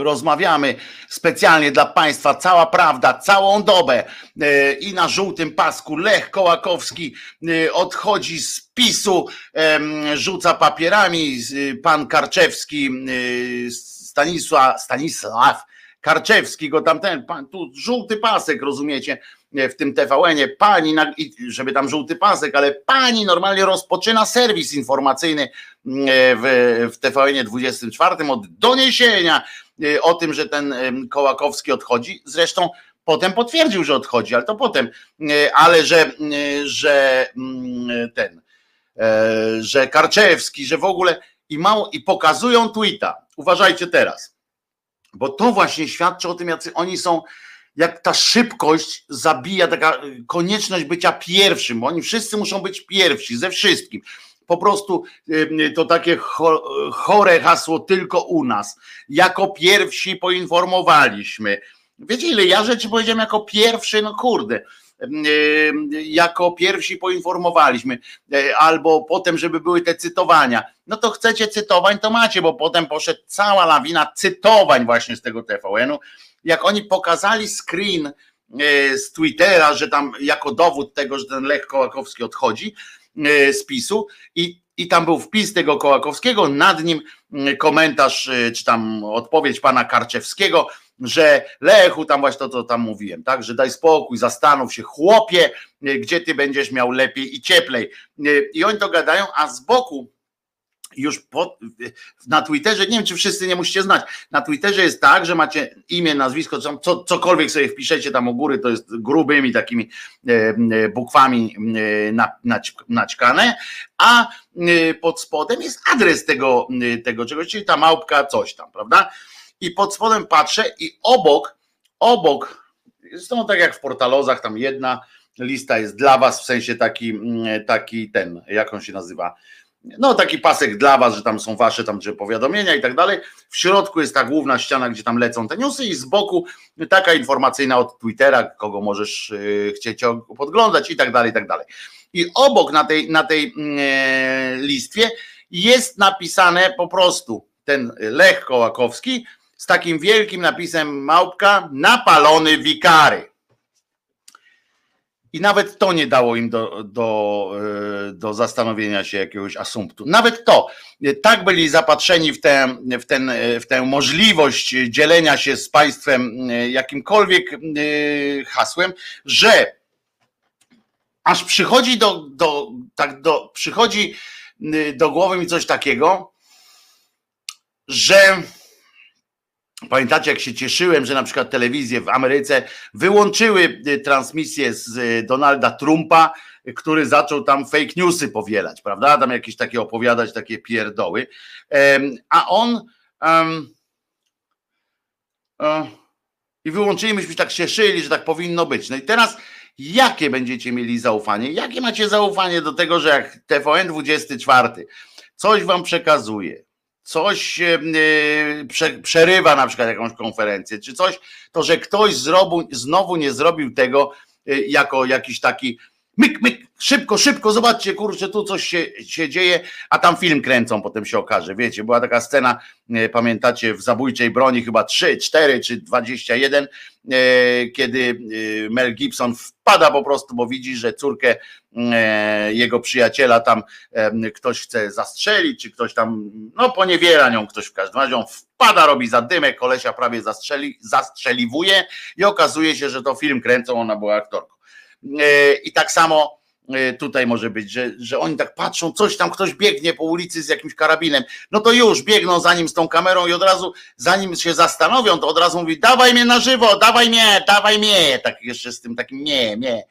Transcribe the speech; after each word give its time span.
y, 0.00 0.02
rozmawiamy 0.02 0.74
specjalnie 1.08 1.72
dla 1.72 1.86
Państwa, 1.86 2.34
cała 2.34 2.66
prawda, 2.66 3.14
całą 3.14 3.62
dobę. 3.62 4.04
Y, 4.42 4.72
I 4.80 4.94
na 4.94 5.08
żółtym 5.08 5.54
pasku 5.54 5.96
Lech 5.96 6.30
Kołakowski 6.30 7.14
y, 7.48 7.72
odchodzi 7.72 8.38
z 8.38 8.70
PiSu, 8.74 9.26
rzuca 10.14 10.54
papierami. 10.54 11.38
Pan 11.82 12.06
Karczewski, 12.06 12.90
Stanisław, 13.70 14.82
Stanisław 14.82 15.62
Karczewski, 16.00 16.68
go 16.68 16.82
tamten, 16.82 17.26
pan, 17.26 17.46
tu 17.48 17.70
żółty 17.74 18.16
pasek, 18.16 18.62
rozumiecie? 18.62 19.18
W 19.52 19.74
tym 19.74 19.94
TVN-ie, 19.94 20.48
pani, 20.48 20.94
żeby 21.48 21.72
tam 21.72 21.88
żółty 21.88 22.16
pasek, 22.16 22.54
ale 22.54 22.72
pani 22.72 23.24
normalnie 23.24 23.64
rozpoczyna 23.64 24.26
serwis 24.26 24.74
informacyjny 24.74 25.48
mm, 25.86 26.06
w, 26.42 26.88
w 26.92 26.98
TVN-ie 26.98 27.44
24 27.44 28.30
od 28.30 28.46
doniesienia 28.46 29.42
o 30.02 30.14
tym, 30.14 30.34
że 30.34 30.48
ten 30.48 30.74
Kołakowski 31.08 31.72
odchodzi. 31.72 32.22
Zresztą 32.24 32.70
potem 33.04 33.32
potwierdził, 33.32 33.84
że 33.84 33.94
odchodzi, 33.94 34.34
ale 34.34 34.44
to 34.44 34.56
potem, 34.56 34.90
ale 35.54 35.84
że, 35.84 36.12
że 36.64 37.26
mm, 37.36 38.10
ten, 38.14 38.40
że 39.60 39.88
Karczewski, 39.88 40.66
że 40.66 40.78
w 40.78 40.84
ogóle 40.84 41.22
i 41.48 41.58
mało, 41.58 41.90
i 41.92 42.00
pokazują 42.00 42.68
tweeta. 42.68 43.26
Uważajcie 43.36 43.86
teraz, 43.86 44.36
bo 45.14 45.28
to 45.28 45.52
właśnie 45.52 45.88
świadczy 45.88 46.28
o 46.28 46.34
tym, 46.34 46.48
jacy 46.48 46.74
oni 46.74 46.96
są 46.98 47.22
jak 47.80 48.02
ta 48.02 48.14
szybkość 48.14 49.04
zabija, 49.08 49.68
taka 49.68 50.00
konieczność 50.26 50.84
bycia 50.84 51.12
pierwszym, 51.12 51.80
bo 51.80 51.86
oni 51.86 52.02
wszyscy 52.02 52.36
muszą 52.36 52.60
być 52.60 52.86
pierwsi 52.86 53.36
ze 53.36 53.50
wszystkim. 53.50 54.00
Po 54.46 54.56
prostu 54.56 55.04
to 55.76 55.84
takie 55.84 56.16
chore 56.92 57.40
hasło 57.40 57.80
tylko 57.80 58.22
u 58.22 58.44
nas. 58.44 58.80
Jako 59.08 59.48
pierwsi 59.48 60.16
poinformowaliśmy. 60.16 61.60
Wiecie, 61.98 62.26
ile 62.26 62.44
ja 62.44 62.64
rzeczy 62.64 62.88
powiedziałem 62.88 63.18
jako 63.18 63.40
pierwszy, 63.40 64.02
no 64.02 64.14
kurde 64.14 64.60
jako 66.04 66.52
pierwsi 66.52 66.96
poinformowaliśmy, 66.96 67.98
e, 68.32 68.56
albo 68.56 69.04
potem, 69.04 69.38
żeby 69.38 69.60
były 69.60 69.80
te 69.80 69.94
cytowania. 69.94 70.62
No 70.86 70.96
to 70.96 71.10
chcecie 71.10 71.48
cytowań, 71.48 71.98
to 71.98 72.10
macie, 72.10 72.42
bo 72.42 72.54
potem 72.54 72.86
poszedł 72.86 73.20
cała 73.26 73.66
lawina 73.66 74.12
cytowań 74.14 74.86
właśnie 74.86 75.16
z 75.16 75.22
tego 75.22 75.42
TVN-u 75.42 75.98
jak 76.44 76.64
oni 76.64 76.84
pokazali 76.84 77.48
screen 77.48 78.06
e, 78.06 78.12
z 78.98 79.12
Twittera, 79.12 79.74
że 79.74 79.88
tam 79.88 80.12
jako 80.20 80.54
dowód 80.54 80.94
tego, 80.94 81.18
że 81.18 81.26
ten 81.26 81.44
Lech 81.44 81.66
Kołakowski 81.66 82.22
odchodzi 82.22 82.74
e, 83.16 83.52
z 83.52 83.66
PiSu 83.66 84.06
i, 84.34 84.62
i 84.76 84.88
tam 84.88 85.04
był 85.04 85.18
wpis 85.18 85.52
tego 85.52 85.76
Kołakowskiego, 85.76 86.48
nad 86.48 86.84
nim 86.84 87.00
komentarz, 87.58 88.28
e, 88.28 88.52
czy 88.52 88.64
tam 88.64 89.04
odpowiedź 89.04 89.60
pana 89.60 89.84
Karczewskiego, 89.84 90.66
że 91.00 91.44
Lechu, 91.60 92.04
tam 92.04 92.20
właśnie 92.20 92.38
to, 92.38 92.48
co 92.48 92.62
tam 92.62 92.80
mówiłem, 92.80 93.22
tak, 93.22 93.42
że 93.42 93.54
daj 93.54 93.70
spokój, 93.70 94.18
zastanów 94.18 94.74
się, 94.74 94.82
chłopie, 94.82 95.50
gdzie 95.82 96.20
ty 96.20 96.34
będziesz 96.34 96.72
miał 96.72 96.90
lepiej 96.90 97.36
i 97.36 97.40
cieplej. 97.40 97.90
I 98.54 98.64
oni 98.64 98.78
to 98.78 98.88
gadają, 98.88 99.24
a 99.36 99.48
z 99.48 99.60
boku 99.60 100.12
już 100.96 101.18
po, 101.20 101.58
na 102.26 102.42
Twitterze, 102.42 102.86
nie 102.86 102.96
wiem 102.96 103.06
czy 103.06 103.14
wszyscy 103.14 103.46
nie 103.46 103.56
musicie 103.56 103.82
znać, 103.82 104.02
na 104.30 104.40
Twitterze 104.40 104.82
jest 104.82 105.00
tak, 105.00 105.26
że 105.26 105.34
macie 105.34 105.74
imię, 105.88 106.14
nazwisko, 106.14 106.58
co, 106.80 107.04
cokolwiek 107.04 107.50
sobie 107.50 107.68
wpiszecie 107.68 108.10
tam 108.10 108.28
u 108.28 108.34
góry, 108.34 108.58
to 108.58 108.68
jest 108.68 108.96
grubymi 108.96 109.52
takimi 109.52 109.90
e, 110.28 110.32
e, 110.32 110.88
bukwami 110.88 111.56
e, 112.12 112.72
naćkane, 112.88 113.56
a 113.98 114.28
pod 115.00 115.20
spodem 115.20 115.62
jest 115.62 115.80
adres 115.94 116.24
tego, 116.24 116.68
tego 117.04 117.26
czegoś, 117.26 117.48
czyli 117.48 117.64
ta 117.64 117.76
małpka 117.76 118.26
coś 118.26 118.54
tam, 118.54 118.72
prawda? 118.72 119.10
I 119.60 119.70
pod 119.70 119.94
spodem 119.94 120.26
patrzę 120.26 120.64
i 120.78 120.98
obok, 121.02 121.56
obok, 121.98 122.72
zresztą 123.12 123.46
tak 123.46 123.58
jak 123.58 123.76
w 123.76 123.80
portalozach, 123.80 124.40
tam 124.40 124.58
jedna 124.58 125.00
lista 125.38 125.78
jest 125.78 125.96
dla 125.96 126.18
was, 126.18 126.42
w 126.42 126.44
sensie 126.44 126.74
taki, 126.74 127.20
taki 127.66 128.10
ten, 128.10 128.42
jak 128.48 128.74
on 128.74 128.80
się 128.80 128.92
nazywa, 128.92 129.34
no 129.84 130.14
taki 130.14 130.38
pasek 130.38 130.78
dla 130.78 130.98
was, 130.98 131.14
że 131.14 131.22
tam 131.22 131.40
są 131.40 131.56
wasze 131.56 131.84
tam 131.84 132.00
czy 132.00 132.12
powiadomienia 132.12 132.74
i 132.74 132.82
tak 132.82 132.94
dalej. 132.94 133.18
W 133.48 133.56
środku 133.56 134.00
jest 134.00 134.14
ta 134.14 134.24
główna 134.24 134.58
ściana, 134.58 134.90
gdzie 134.90 135.02
tam 135.02 135.18
lecą 135.18 135.48
te 135.48 135.56
newsy 135.56 135.84
i 135.84 135.94
z 135.94 136.04
boku 136.04 136.46
taka 136.90 137.12
informacyjna 137.12 137.78
od 137.78 137.98
Twittera, 137.98 138.42
kogo 138.42 138.80
możesz 138.80 139.30
yy, 139.30 139.72
chcieć 139.76 140.00
podglądać 140.36 140.90
i 140.90 140.96
tak 140.96 141.12
dalej, 141.12 141.30
i 141.30 141.34
tak 141.34 141.46
dalej. 141.46 141.66
I 142.12 142.26
obok 142.34 142.72
na 142.72 142.84
tej, 142.84 143.10
na 143.10 143.24
tej 143.24 143.54
yy, 143.56 144.66
listwie 144.66 145.10
jest 145.50 145.98
napisane 145.98 146.74
po 146.76 146.88
prostu 146.88 147.46
ten 147.64 147.92
Lech 147.98 148.44
Kołakowski 148.44 149.26
z 149.56 149.66
takim 149.66 149.98
wielkim 149.98 150.40
napisem 150.40 151.04
małpka 151.04 151.68
napalony 151.72 152.58
wikary. 152.58 153.29
I 155.32 155.40
nawet 155.40 155.78
to 155.78 155.92
nie 155.92 156.06
dało 156.06 156.36
im 156.36 156.50
do, 156.50 156.84
do, 156.84 157.50
e, 158.08 158.12
do 158.12 158.34
zastanowienia 158.34 159.04
się 159.04 159.18
jakiegoś 159.18 159.56
asumptu. 159.56 160.04
Nawet 160.06 160.44
to. 160.44 160.66
Tak 161.22 161.44
byli 161.44 161.68
zapatrzeni 161.68 162.32
w 162.32 162.40
tę, 162.40 162.76
w, 163.00 163.06
ten, 163.06 163.32
w 163.60 163.66
tę 163.66 163.82
możliwość 163.82 164.74
dzielenia 164.88 165.36
się 165.36 165.56
z 165.56 165.68
państwem 165.68 166.50
e, 166.50 166.70
jakimkolwiek 166.70 167.52
e, 167.52 167.58
hasłem, 168.44 168.92
że 169.24 169.76
aż 171.24 171.44
przychodzi 171.44 171.98
do, 171.98 172.26
do, 172.30 172.70
tak 172.94 173.20
do, 173.20 173.50
przychodzi 173.54 174.14
do 174.94 175.10
głowy 175.10 175.36
mi 175.36 175.46
coś 175.46 175.66
takiego, 175.66 176.32
że 177.88 178.42
Pamiętacie, 179.88 180.30
jak 180.30 180.40
się 180.40 180.54
cieszyłem, 180.54 181.06
że 181.06 181.14
na 181.14 181.22
przykład 181.22 181.50
telewizje 181.50 182.00
w 182.00 182.08
Ameryce 182.08 182.62
wyłączyły 182.94 183.82
y, 183.86 183.98
transmisję 183.98 184.74
z 184.74 184.96
y, 184.96 185.22
Donalda 185.28 185.70
Trumpa, 185.70 186.32
który 186.76 187.06
zaczął 187.06 187.44
tam 187.44 187.66
fake 187.66 187.92
newsy 187.96 188.28
powielać, 188.28 188.82
prawda? 188.82 189.18
Tam 189.18 189.30
jakieś 189.30 189.56
takie 189.56 189.80
opowiadać, 189.80 190.32
takie 190.32 190.58
pierdoły. 190.58 191.26
A 192.28 192.48
on. 192.48 192.80
Um, 193.22 193.68
I 196.64 196.70
wyłączyli, 196.70 197.14
myśmy 197.14 197.30
się 197.30 197.36
tak 197.36 197.52
cieszyli, 197.52 198.02
że 198.02 198.08
tak 198.08 198.24
powinno 198.24 198.66
być. 198.66 198.90
No 198.90 198.96
i 198.96 199.02
teraz 199.02 199.36
jakie 199.78 200.30
będziecie 200.30 200.72
mieli 200.72 200.98
zaufanie? 200.98 201.52
Jakie 201.52 201.80
macie 201.80 202.08
zaufanie 202.08 202.62
do 202.62 202.72
tego, 202.72 203.00
że 203.00 203.08
jak 203.08 203.38
TVN 203.46 203.88
24 203.88 204.86
coś 205.36 205.64
wam 205.64 205.82
przekazuje, 205.82 206.64
coś 207.02 207.60
e, 207.60 207.78
przerywa 209.02 209.56
na 209.56 209.66
przykład 209.66 209.88
jakąś 209.88 210.12
konferencję, 210.12 210.78
czy 210.78 210.94
coś, 210.94 211.20
to 211.52 211.62
że 211.62 211.76
ktoś 211.78 212.14
znowu 212.70 213.16
nie 213.16 213.32
zrobił 213.32 213.74
tego 213.74 214.12
e, 214.46 214.60
jako 214.60 215.04
jakiś 215.04 215.40
taki 215.40 215.78
myk, 216.20 216.42
myk, 216.42 216.66
szybko, 216.78 217.18
szybko, 217.18 217.52
zobaczcie, 217.52 217.94
kurczę, 217.94 218.28
tu 218.28 218.44
coś 218.44 218.68
się, 218.68 218.86
się 219.06 219.28
dzieje, 219.28 219.60
a 219.90 219.98
tam 219.98 220.16
film 220.16 220.42
kręcą, 220.42 220.82
potem 220.82 221.06
się 221.06 221.18
okaże, 221.18 221.54
wiecie, 221.54 221.84
była 221.84 222.00
taka 222.00 222.20
scena, 222.20 222.60
e, 222.90 223.08
pamiętacie, 223.08 223.74
w 223.74 223.82
Zabójczej 223.82 224.30
Broni 224.30 224.64
chyba 224.64 224.84
3, 224.84 225.16
4 225.16 225.60
czy 225.60 225.76
21, 225.76 226.64
e, 226.64 227.68
kiedy 227.68 228.20
e, 228.66 228.70
Mel 228.70 228.94
Gibson 228.94 229.34
wpada 229.34 229.90
po 229.90 230.04
prostu, 230.04 230.34
bo 230.34 230.46
widzi, 230.46 230.76
że 230.76 230.92
córkę 230.92 231.36
jego 232.50 232.80
przyjaciela 232.80 233.40
tam 233.40 233.62
ktoś 234.34 234.60
chce 234.60 234.90
zastrzelić, 234.90 235.62
czy 235.62 235.70
ktoś 235.70 235.94
tam, 235.94 236.30
no 236.56 236.70
poniewiera 236.70 237.30
nią 237.30 237.46
ktoś 237.46 237.66
w 237.66 237.72
każdym 237.72 238.00
razie, 238.00 238.16
on 238.16 238.24
wpada, 238.28 238.86
robi 238.86 239.08
zadymek, 239.08 239.58
kolesia 239.58 239.92
prawie 239.92 240.22
zastrzeli, 240.22 240.78
zastrzeliwuje 240.80 241.84
i 242.16 242.24
okazuje 242.24 242.76
się, 242.76 242.90
że 242.90 243.02
to 243.02 243.14
film 243.14 243.40
kręcą, 243.40 243.80
ona 243.80 243.96
była 243.96 244.14
aktorką. 244.14 244.59
E, 245.04 245.54
I 245.54 245.72
tak 245.72 245.92
samo 245.92 246.40
e, 246.68 246.92
tutaj 246.92 247.26
może 247.26 247.50
być, 247.50 247.70
że, 247.70 247.90
że 247.98 248.18
oni 248.18 248.36
tak 248.36 248.54
patrzą, 248.54 248.92
coś 248.92 249.16
tam 249.16 249.30
ktoś 249.30 249.54
biegnie 249.54 249.94
po 249.94 250.04
ulicy 250.04 250.42
z 250.42 250.48
jakimś 250.48 250.74
karabinem, 250.74 251.22
no 251.50 251.60
to 251.60 251.72
już 251.72 252.02
biegną 252.02 252.40
za 252.40 252.54
nim 252.54 252.68
z 252.68 252.74
tą 252.74 252.88
kamerą 252.88 253.26
i 253.26 253.32
od 253.32 253.42
razu, 253.42 253.72
zanim 253.96 254.36
się 254.36 254.54
zastanowią, 254.54 255.18
to 255.18 255.28
od 255.28 255.38
razu 255.38 255.60
mówi, 255.60 255.80
dawaj 255.80 256.12
mnie 256.12 256.24
na 256.24 256.40
żywo, 256.40 256.76
dawaj 256.76 257.08
mnie, 257.08 257.44
dawaj 257.46 257.78
mnie, 257.78 258.18
tak 258.24 258.42
jeszcze 258.42 258.72
z 258.72 258.80
tym 258.80 258.96
takim 258.96 259.24
nie, 259.24 259.56
nie, 259.56 259.84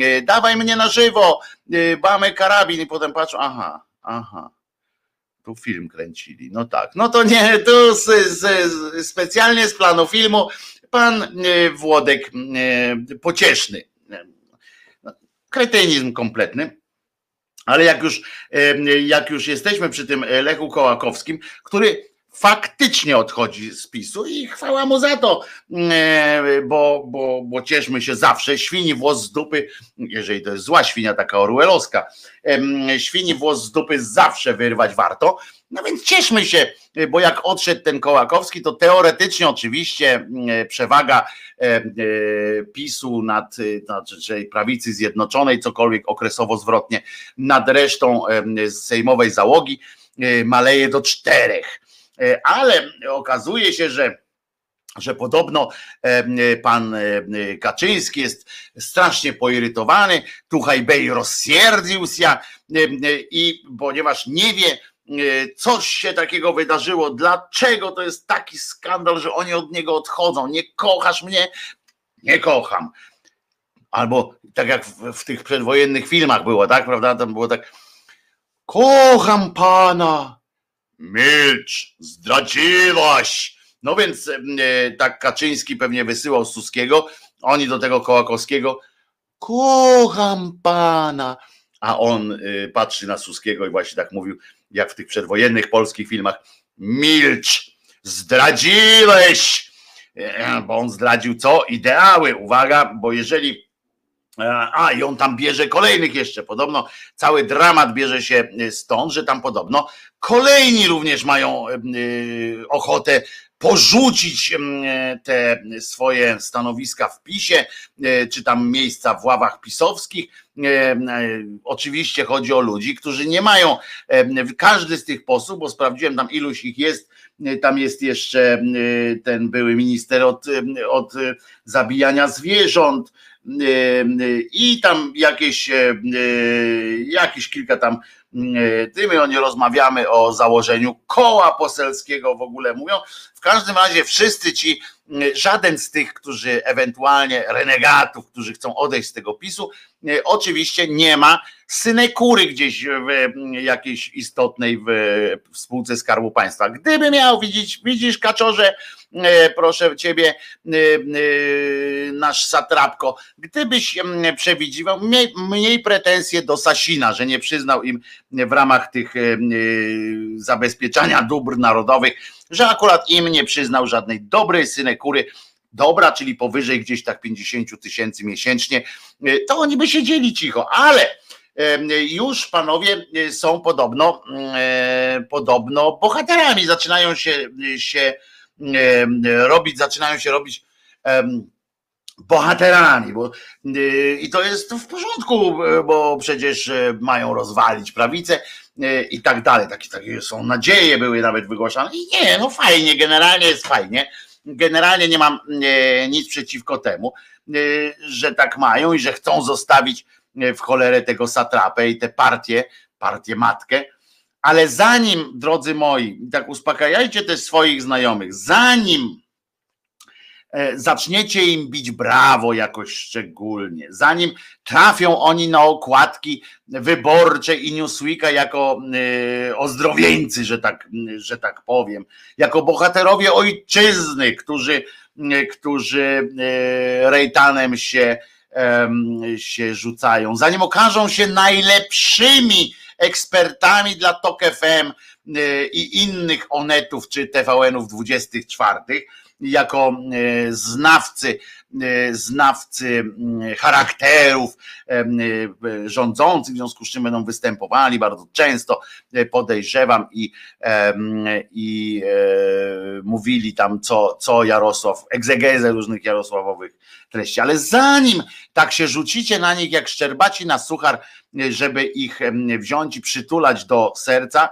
e, 0.00 0.22
dawaj 0.22 0.56
mnie 0.56 0.76
na 0.76 0.88
żywo, 0.88 1.40
mamy 2.02 2.32
karabin. 2.32 2.80
I 2.80 2.86
potem 2.86 3.12
patrzą, 3.12 3.38
aha, 3.38 3.84
aha, 4.02 4.50
tu 5.44 5.54
film 5.56 5.88
kręcili, 5.88 6.48
no 6.52 6.64
tak, 6.64 6.90
no 6.94 7.08
to 7.08 7.22
nie, 7.22 7.58
tu 7.58 7.94
z, 7.94 8.04
z, 8.28 9.06
specjalnie 9.08 9.68
z 9.68 9.74
planu 9.74 10.06
filmu 10.06 10.48
pan 10.90 11.36
Włodek 11.74 12.30
Pocieszny 13.22 13.94
kretynizm 15.54 16.12
kompletny. 16.12 16.76
Ale 17.66 17.84
jak 17.84 18.02
już, 18.02 18.22
jak 19.06 19.30
już 19.30 19.46
jesteśmy 19.46 19.90
przy 19.90 20.06
tym 20.06 20.24
Lechu 20.42 20.68
Kołakowskim, 20.68 21.38
który 21.64 22.13
faktycznie 22.34 23.16
odchodzi 23.16 23.70
z 23.70 23.86
PiSu 23.86 24.26
i 24.26 24.46
chwała 24.46 24.86
mu 24.86 24.98
za 24.98 25.16
to, 25.16 25.40
bo, 26.64 27.04
bo, 27.06 27.42
bo 27.44 27.62
cieszmy 27.62 28.02
się 28.02 28.16
zawsze. 28.16 28.58
Świni 28.58 28.94
włos 28.94 29.22
z 29.22 29.32
dupy, 29.32 29.68
jeżeli 29.98 30.42
to 30.42 30.50
jest 30.50 30.64
zła 30.64 30.84
świnia, 30.84 31.14
taka 31.14 31.38
orwellowska, 31.38 32.06
świni 32.98 33.34
włos 33.34 33.64
z 33.64 33.72
dupy 33.72 34.04
zawsze 34.04 34.54
wyrwać 34.54 34.94
warto. 34.94 35.36
No 35.70 35.82
więc 35.82 36.04
cieszmy 36.04 36.44
się, 36.44 36.72
bo 37.10 37.20
jak 37.20 37.40
odszedł 37.44 37.82
ten 37.82 38.00
Kołakowski, 38.00 38.62
to 38.62 38.72
teoretycznie 38.72 39.48
oczywiście 39.48 40.28
przewaga 40.68 41.26
PiSu 42.72 43.22
nad, 43.22 43.56
znaczy 43.84 44.48
prawicy 44.52 44.92
zjednoczonej, 44.92 45.60
cokolwiek 45.60 46.02
okresowo 46.06 46.56
zwrotnie, 46.56 47.02
nad 47.36 47.68
resztą 47.68 48.22
sejmowej 48.70 49.30
załogi 49.30 49.80
maleje 50.44 50.88
do 50.88 51.02
czterech 51.02 51.83
E, 51.83 51.83
ale 52.44 52.90
okazuje 53.08 53.72
się, 53.72 53.90
że 53.90 54.24
że 54.98 55.14
podobno 55.14 55.68
e, 56.02 56.56
pan 56.56 56.94
e, 56.94 57.58
Kaczyński 57.60 58.20
jest 58.20 58.50
strasznie 58.78 59.32
poirytowany, 59.32 60.22
tuchaj 60.48 60.82
bej 60.82 61.10
rozsierdził 61.10 62.06
się 62.06 62.36
i 63.30 63.62
ponieważ 63.78 64.26
nie 64.26 64.54
wie, 64.54 64.78
coś 65.56 65.86
się 65.86 66.12
takiego 66.12 66.52
wydarzyło, 66.52 67.10
dlaczego 67.10 67.92
to 67.92 68.02
jest 68.02 68.26
taki 68.26 68.58
skandal, 68.58 69.20
że 69.20 69.32
oni 69.32 69.52
od 69.52 69.72
niego 69.72 69.96
odchodzą, 69.96 70.46
nie 70.46 70.72
kochasz 70.72 71.22
mnie, 71.22 71.48
nie 72.22 72.38
kocham. 72.38 72.90
Albo 73.90 74.34
tak 74.54 74.68
jak 74.68 74.84
w, 74.84 75.12
w 75.12 75.24
tych 75.24 75.44
przedwojennych 75.44 76.08
filmach 76.08 76.44
było, 76.44 76.66
tak, 76.66 76.84
prawda, 76.84 77.14
tam 77.14 77.32
było 77.32 77.48
tak, 77.48 77.72
kocham 78.66 79.54
pana, 79.54 80.40
milcz, 80.98 81.94
zdradziłaś. 81.98 83.56
No 83.82 83.96
więc 83.96 84.28
e, 84.28 84.90
tak 84.90 85.18
Kaczyński 85.18 85.76
pewnie 85.76 86.04
wysyłał 86.04 86.44
Suskiego, 86.44 87.08
oni 87.42 87.68
do 87.68 87.78
tego 87.78 88.00
Kołakowskiego, 88.00 88.80
kocham 89.38 90.58
pana, 90.62 91.36
a 91.80 91.98
on 91.98 92.32
y, 92.32 92.70
patrzy 92.74 93.06
na 93.06 93.18
Suskiego 93.18 93.66
i 93.66 93.70
właśnie 93.70 93.96
tak 93.96 94.12
mówił, 94.12 94.38
jak 94.70 94.92
w 94.92 94.94
tych 94.94 95.06
przedwojennych 95.06 95.70
polskich 95.70 96.08
filmach, 96.08 96.34
milcz, 96.78 97.70
zdradziłeś, 98.02 99.70
e, 100.16 100.62
bo 100.62 100.78
on 100.78 100.90
zdradził 100.90 101.34
co? 101.34 101.64
Ideały, 101.68 102.36
uwaga, 102.36 102.94
bo 103.00 103.12
jeżeli 103.12 103.50
e, 103.50 103.63
a, 104.72 104.92
i 104.92 105.02
on 105.02 105.16
tam 105.16 105.36
bierze 105.36 105.68
kolejnych 105.68 106.14
jeszcze. 106.14 106.42
Podobno 106.42 106.88
cały 107.14 107.44
dramat 107.44 107.94
bierze 107.94 108.22
się 108.22 108.48
stąd, 108.70 109.12
że 109.12 109.24
tam 109.24 109.42
podobno 109.42 109.88
kolejni 110.20 110.88
również 110.88 111.24
mają 111.24 111.68
e, 111.68 111.74
ochotę 112.68 113.22
porzucić 113.58 114.56
te 115.22 115.62
swoje 115.80 116.40
stanowiska 116.40 117.08
w 117.08 117.22
PiSie, 117.22 117.66
czy 118.32 118.44
tam 118.44 118.70
miejsca 118.70 119.14
w 119.14 119.24
ławach 119.24 119.60
pisowskich. 119.60 120.26
Oczywiście 121.64 122.24
chodzi 122.24 122.52
o 122.52 122.60
ludzi, 122.60 122.94
którzy 122.94 123.26
nie 123.26 123.42
mają, 123.42 123.76
każdy 124.58 124.96
z 124.96 125.04
tych 125.04 125.24
posłów, 125.24 125.58
bo 125.58 125.70
sprawdziłem 125.70 126.16
tam 126.16 126.30
iluś 126.30 126.64
ich 126.64 126.78
jest, 126.78 127.10
tam 127.62 127.78
jest 127.78 128.02
jeszcze 128.02 128.62
ten 129.24 129.50
były 129.50 129.74
minister 129.74 130.22
od, 130.22 130.46
od 130.90 131.12
zabijania 131.64 132.28
zwierząt, 132.28 133.12
i 134.52 134.80
tam 134.82 135.12
jakieś, 135.16 135.70
jakieś 137.06 137.50
kilka 137.50 137.76
tam 137.76 137.98
tymi 138.94 139.16
oni 139.16 139.36
rozmawiamy 139.36 140.10
o 140.10 140.32
założeniu 140.32 140.94
koła 141.06 141.52
poselskiego 141.52 142.36
w 142.36 142.42
ogóle 142.42 142.74
mówią. 142.74 142.94
W 143.34 143.40
każdym 143.40 143.76
razie 143.76 144.04
wszyscy 144.04 144.52
ci, 144.52 144.80
żaden 145.34 145.78
z 145.78 145.90
tych, 145.90 146.14
którzy 146.14 146.64
ewentualnie 146.64 147.44
renegatów, 147.48 148.26
którzy 148.26 148.52
chcą 148.52 148.76
odejść 148.76 149.08
z 149.08 149.12
tego 149.12 149.34
PiSu, 149.34 149.70
oczywiście 150.24 150.88
nie 150.88 151.16
ma 151.16 151.40
synekury 151.66 152.46
gdzieś 152.46 152.84
w 152.84 153.32
jakiejś 153.52 154.08
istotnej 154.08 154.78
w 155.52 155.58
spółce 155.58 155.96
Skarbu 155.96 156.30
Państwa. 156.30 156.70
Gdyby 156.70 157.10
miał 157.10 157.40
widzieć, 157.40 157.80
widzisz 157.84 158.18
kaczorze, 158.18 158.76
proszę 159.56 159.96
ciebie, 159.96 160.28
e, 160.28 160.70
e, 160.70 162.12
nasz 162.12 162.44
satrapko, 162.44 163.16
gdybyś 163.38 163.98
przewidziwał 164.36 165.00
mniej, 165.00 165.32
mniej 165.36 165.78
pretensje 165.78 166.42
do 166.42 166.56
Sasina, 166.56 167.12
że 167.12 167.26
nie 167.26 167.38
przyznał 167.38 167.82
im 167.82 168.00
w 168.32 168.52
ramach 168.52 168.90
tych 168.90 169.14
zabezpieczania 170.36 171.22
dóbr 171.22 171.58
narodowych, 171.58 172.12
że 172.50 172.68
akurat 172.68 173.10
im 173.10 173.28
nie 173.28 173.44
przyznał 173.44 173.86
żadnej 173.86 174.20
dobrej 174.20 174.66
synekury, 174.66 175.26
dobra, 175.72 176.12
czyli 176.12 176.34
powyżej 176.34 176.80
gdzieś 176.80 177.04
tak 177.04 177.20
50 177.20 177.80
tysięcy 177.80 178.24
miesięcznie, 178.24 178.82
to 179.48 179.56
oni 179.56 179.76
by 179.76 179.88
siedzieli 179.88 180.34
cicho, 180.34 180.68
ale 180.72 181.16
już 182.10 182.46
panowie 182.46 183.06
są 183.30 183.60
podobno 183.60 184.22
podobno 185.30 185.98
bohaterami, 186.02 186.66
zaczynają 186.66 187.14
się, 187.14 187.48
się 187.78 188.14
robić, 189.48 189.78
zaczynają 189.78 190.18
się 190.18 190.30
robić 190.30 190.64
bohaterami, 192.18 193.12
bo, 193.12 193.30
y, 193.76 194.18
i 194.20 194.30
to 194.30 194.42
jest 194.42 194.74
w 194.74 194.86
porządku, 194.86 195.58
bo 195.84 196.16
przecież 196.16 196.68
e, 196.68 196.98
mają 197.00 197.34
rozwalić 197.34 197.92
prawicę 197.92 198.40
e, 198.82 199.02
i 199.02 199.22
tak 199.22 199.42
dalej. 199.42 199.68
Takie, 199.68 199.88
takie 199.88 200.22
są 200.22 200.42
nadzieje, 200.42 200.98
były 200.98 201.20
nawet 201.20 201.48
wygłaszane. 201.48 201.90
I 201.92 202.06
nie, 202.12 202.38
no 202.38 202.50
fajnie, 202.50 202.96
generalnie 202.96 203.46
jest 203.46 203.66
fajnie. 203.66 204.10
Generalnie 204.46 205.08
nie 205.08 205.18
mam 205.18 205.40
e, 205.62 206.08
nic 206.08 206.28
przeciwko 206.28 206.78
temu, 206.78 207.12
że 208.06 208.34
tak 208.34 208.58
mają 208.58 208.92
i 208.92 208.98
że 208.98 209.12
chcą 209.12 209.42
zostawić 209.42 210.06
w 210.34 210.60
cholerę 210.60 211.02
tego 211.02 211.26
satrapę 211.26 211.88
i 211.88 211.98
tę 211.98 212.08
partię, 212.08 212.64
partię 212.98 213.36
matkę, 213.36 213.84
ale 214.44 214.68
zanim, 214.68 215.32
drodzy 215.34 215.74
moi, 215.74 216.20
tak 216.32 216.48
uspokajajcie 216.48 217.22
też 217.22 217.40
swoich 217.40 217.82
znajomych, 217.82 218.34
zanim 218.34 219.20
e, 220.52 220.78
zaczniecie 220.78 221.44
im 221.44 221.70
bić 221.70 221.90
brawo 221.90 222.52
jakoś 222.52 222.94
szczególnie, 222.94 223.86
zanim 223.90 224.30
trafią 224.64 225.18
oni 225.18 225.48
na 225.48 225.62
okładki 225.62 226.42
wyborcze 226.68 227.54
i 227.54 227.72
Newsweeka 227.72 228.30
jako 228.30 228.80
e, 229.48 229.56
ozdrowieńcy, 229.56 230.44
że 230.44 230.58
tak, 230.58 230.88
że 231.16 231.38
tak 231.38 231.62
powiem, 231.66 232.04
jako 232.38 232.62
bohaterowie 232.62 233.32
ojczyzny, 233.32 234.32
którzy, 234.32 234.84
którzy 235.52 236.30
e, 236.38 237.10
rejtanem 237.10 237.76
się, 237.76 238.18
się 239.36 239.74
rzucają, 239.74 240.36
zanim 240.36 240.62
okażą 240.62 241.08
się 241.08 241.26
najlepszymi 241.26 242.74
ekspertami 242.98 243.96
dla 243.96 244.14
TOK 244.14 244.44
FM 244.44 244.92
y, 245.36 245.70
i 245.72 246.02
innych 246.02 246.46
onetów 246.50 247.08
czy 247.08 247.26
TVN-ów 247.26 247.88
24 247.88 248.80
jako 249.40 249.96
y, 250.12 250.56
znawcy, 250.56 251.38
znawcy 252.12 253.04
charakterów 253.58 254.56
rządzących, 255.86 256.54
w 256.54 256.56
związku 256.56 256.84
z 256.84 256.90
czym 256.90 257.02
będą 257.02 257.24
występowali 257.24 257.98
bardzo 257.98 258.26
często, 258.32 258.80
podejrzewam, 259.30 260.06
i, 260.12 260.32
i 261.50 262.02
mówili 263.02 263.54
tam, 263.54 263.80
co, 263.80 264.16
co 264.20 264.44
Jarosław, 264.44 265.04
egzegezę 265.10 265.72
różnych 265.72 266.04
Jarosławowych 266.04 266.72
treści. 267.10 267.40
Ale 267.40 267.58
zanim 267.58 268.22
tak 268.52 268.72
się 268.72 268.88
rzucicie 268.88 269.38
na 269.38 269.54
nich 269.54 269.72
jak 269.72 269.88
szczerbaci 269.88 270.46
na 270.46 270.58
suchar, 270.58 271.00
żeby 271.50 271.84
ich 271.84 272.20
wziąć 272.58 272.96
i 272.96 273.00
przytulać 273.00 273.64
do 273.64 273.92
serca, 273.96 274.48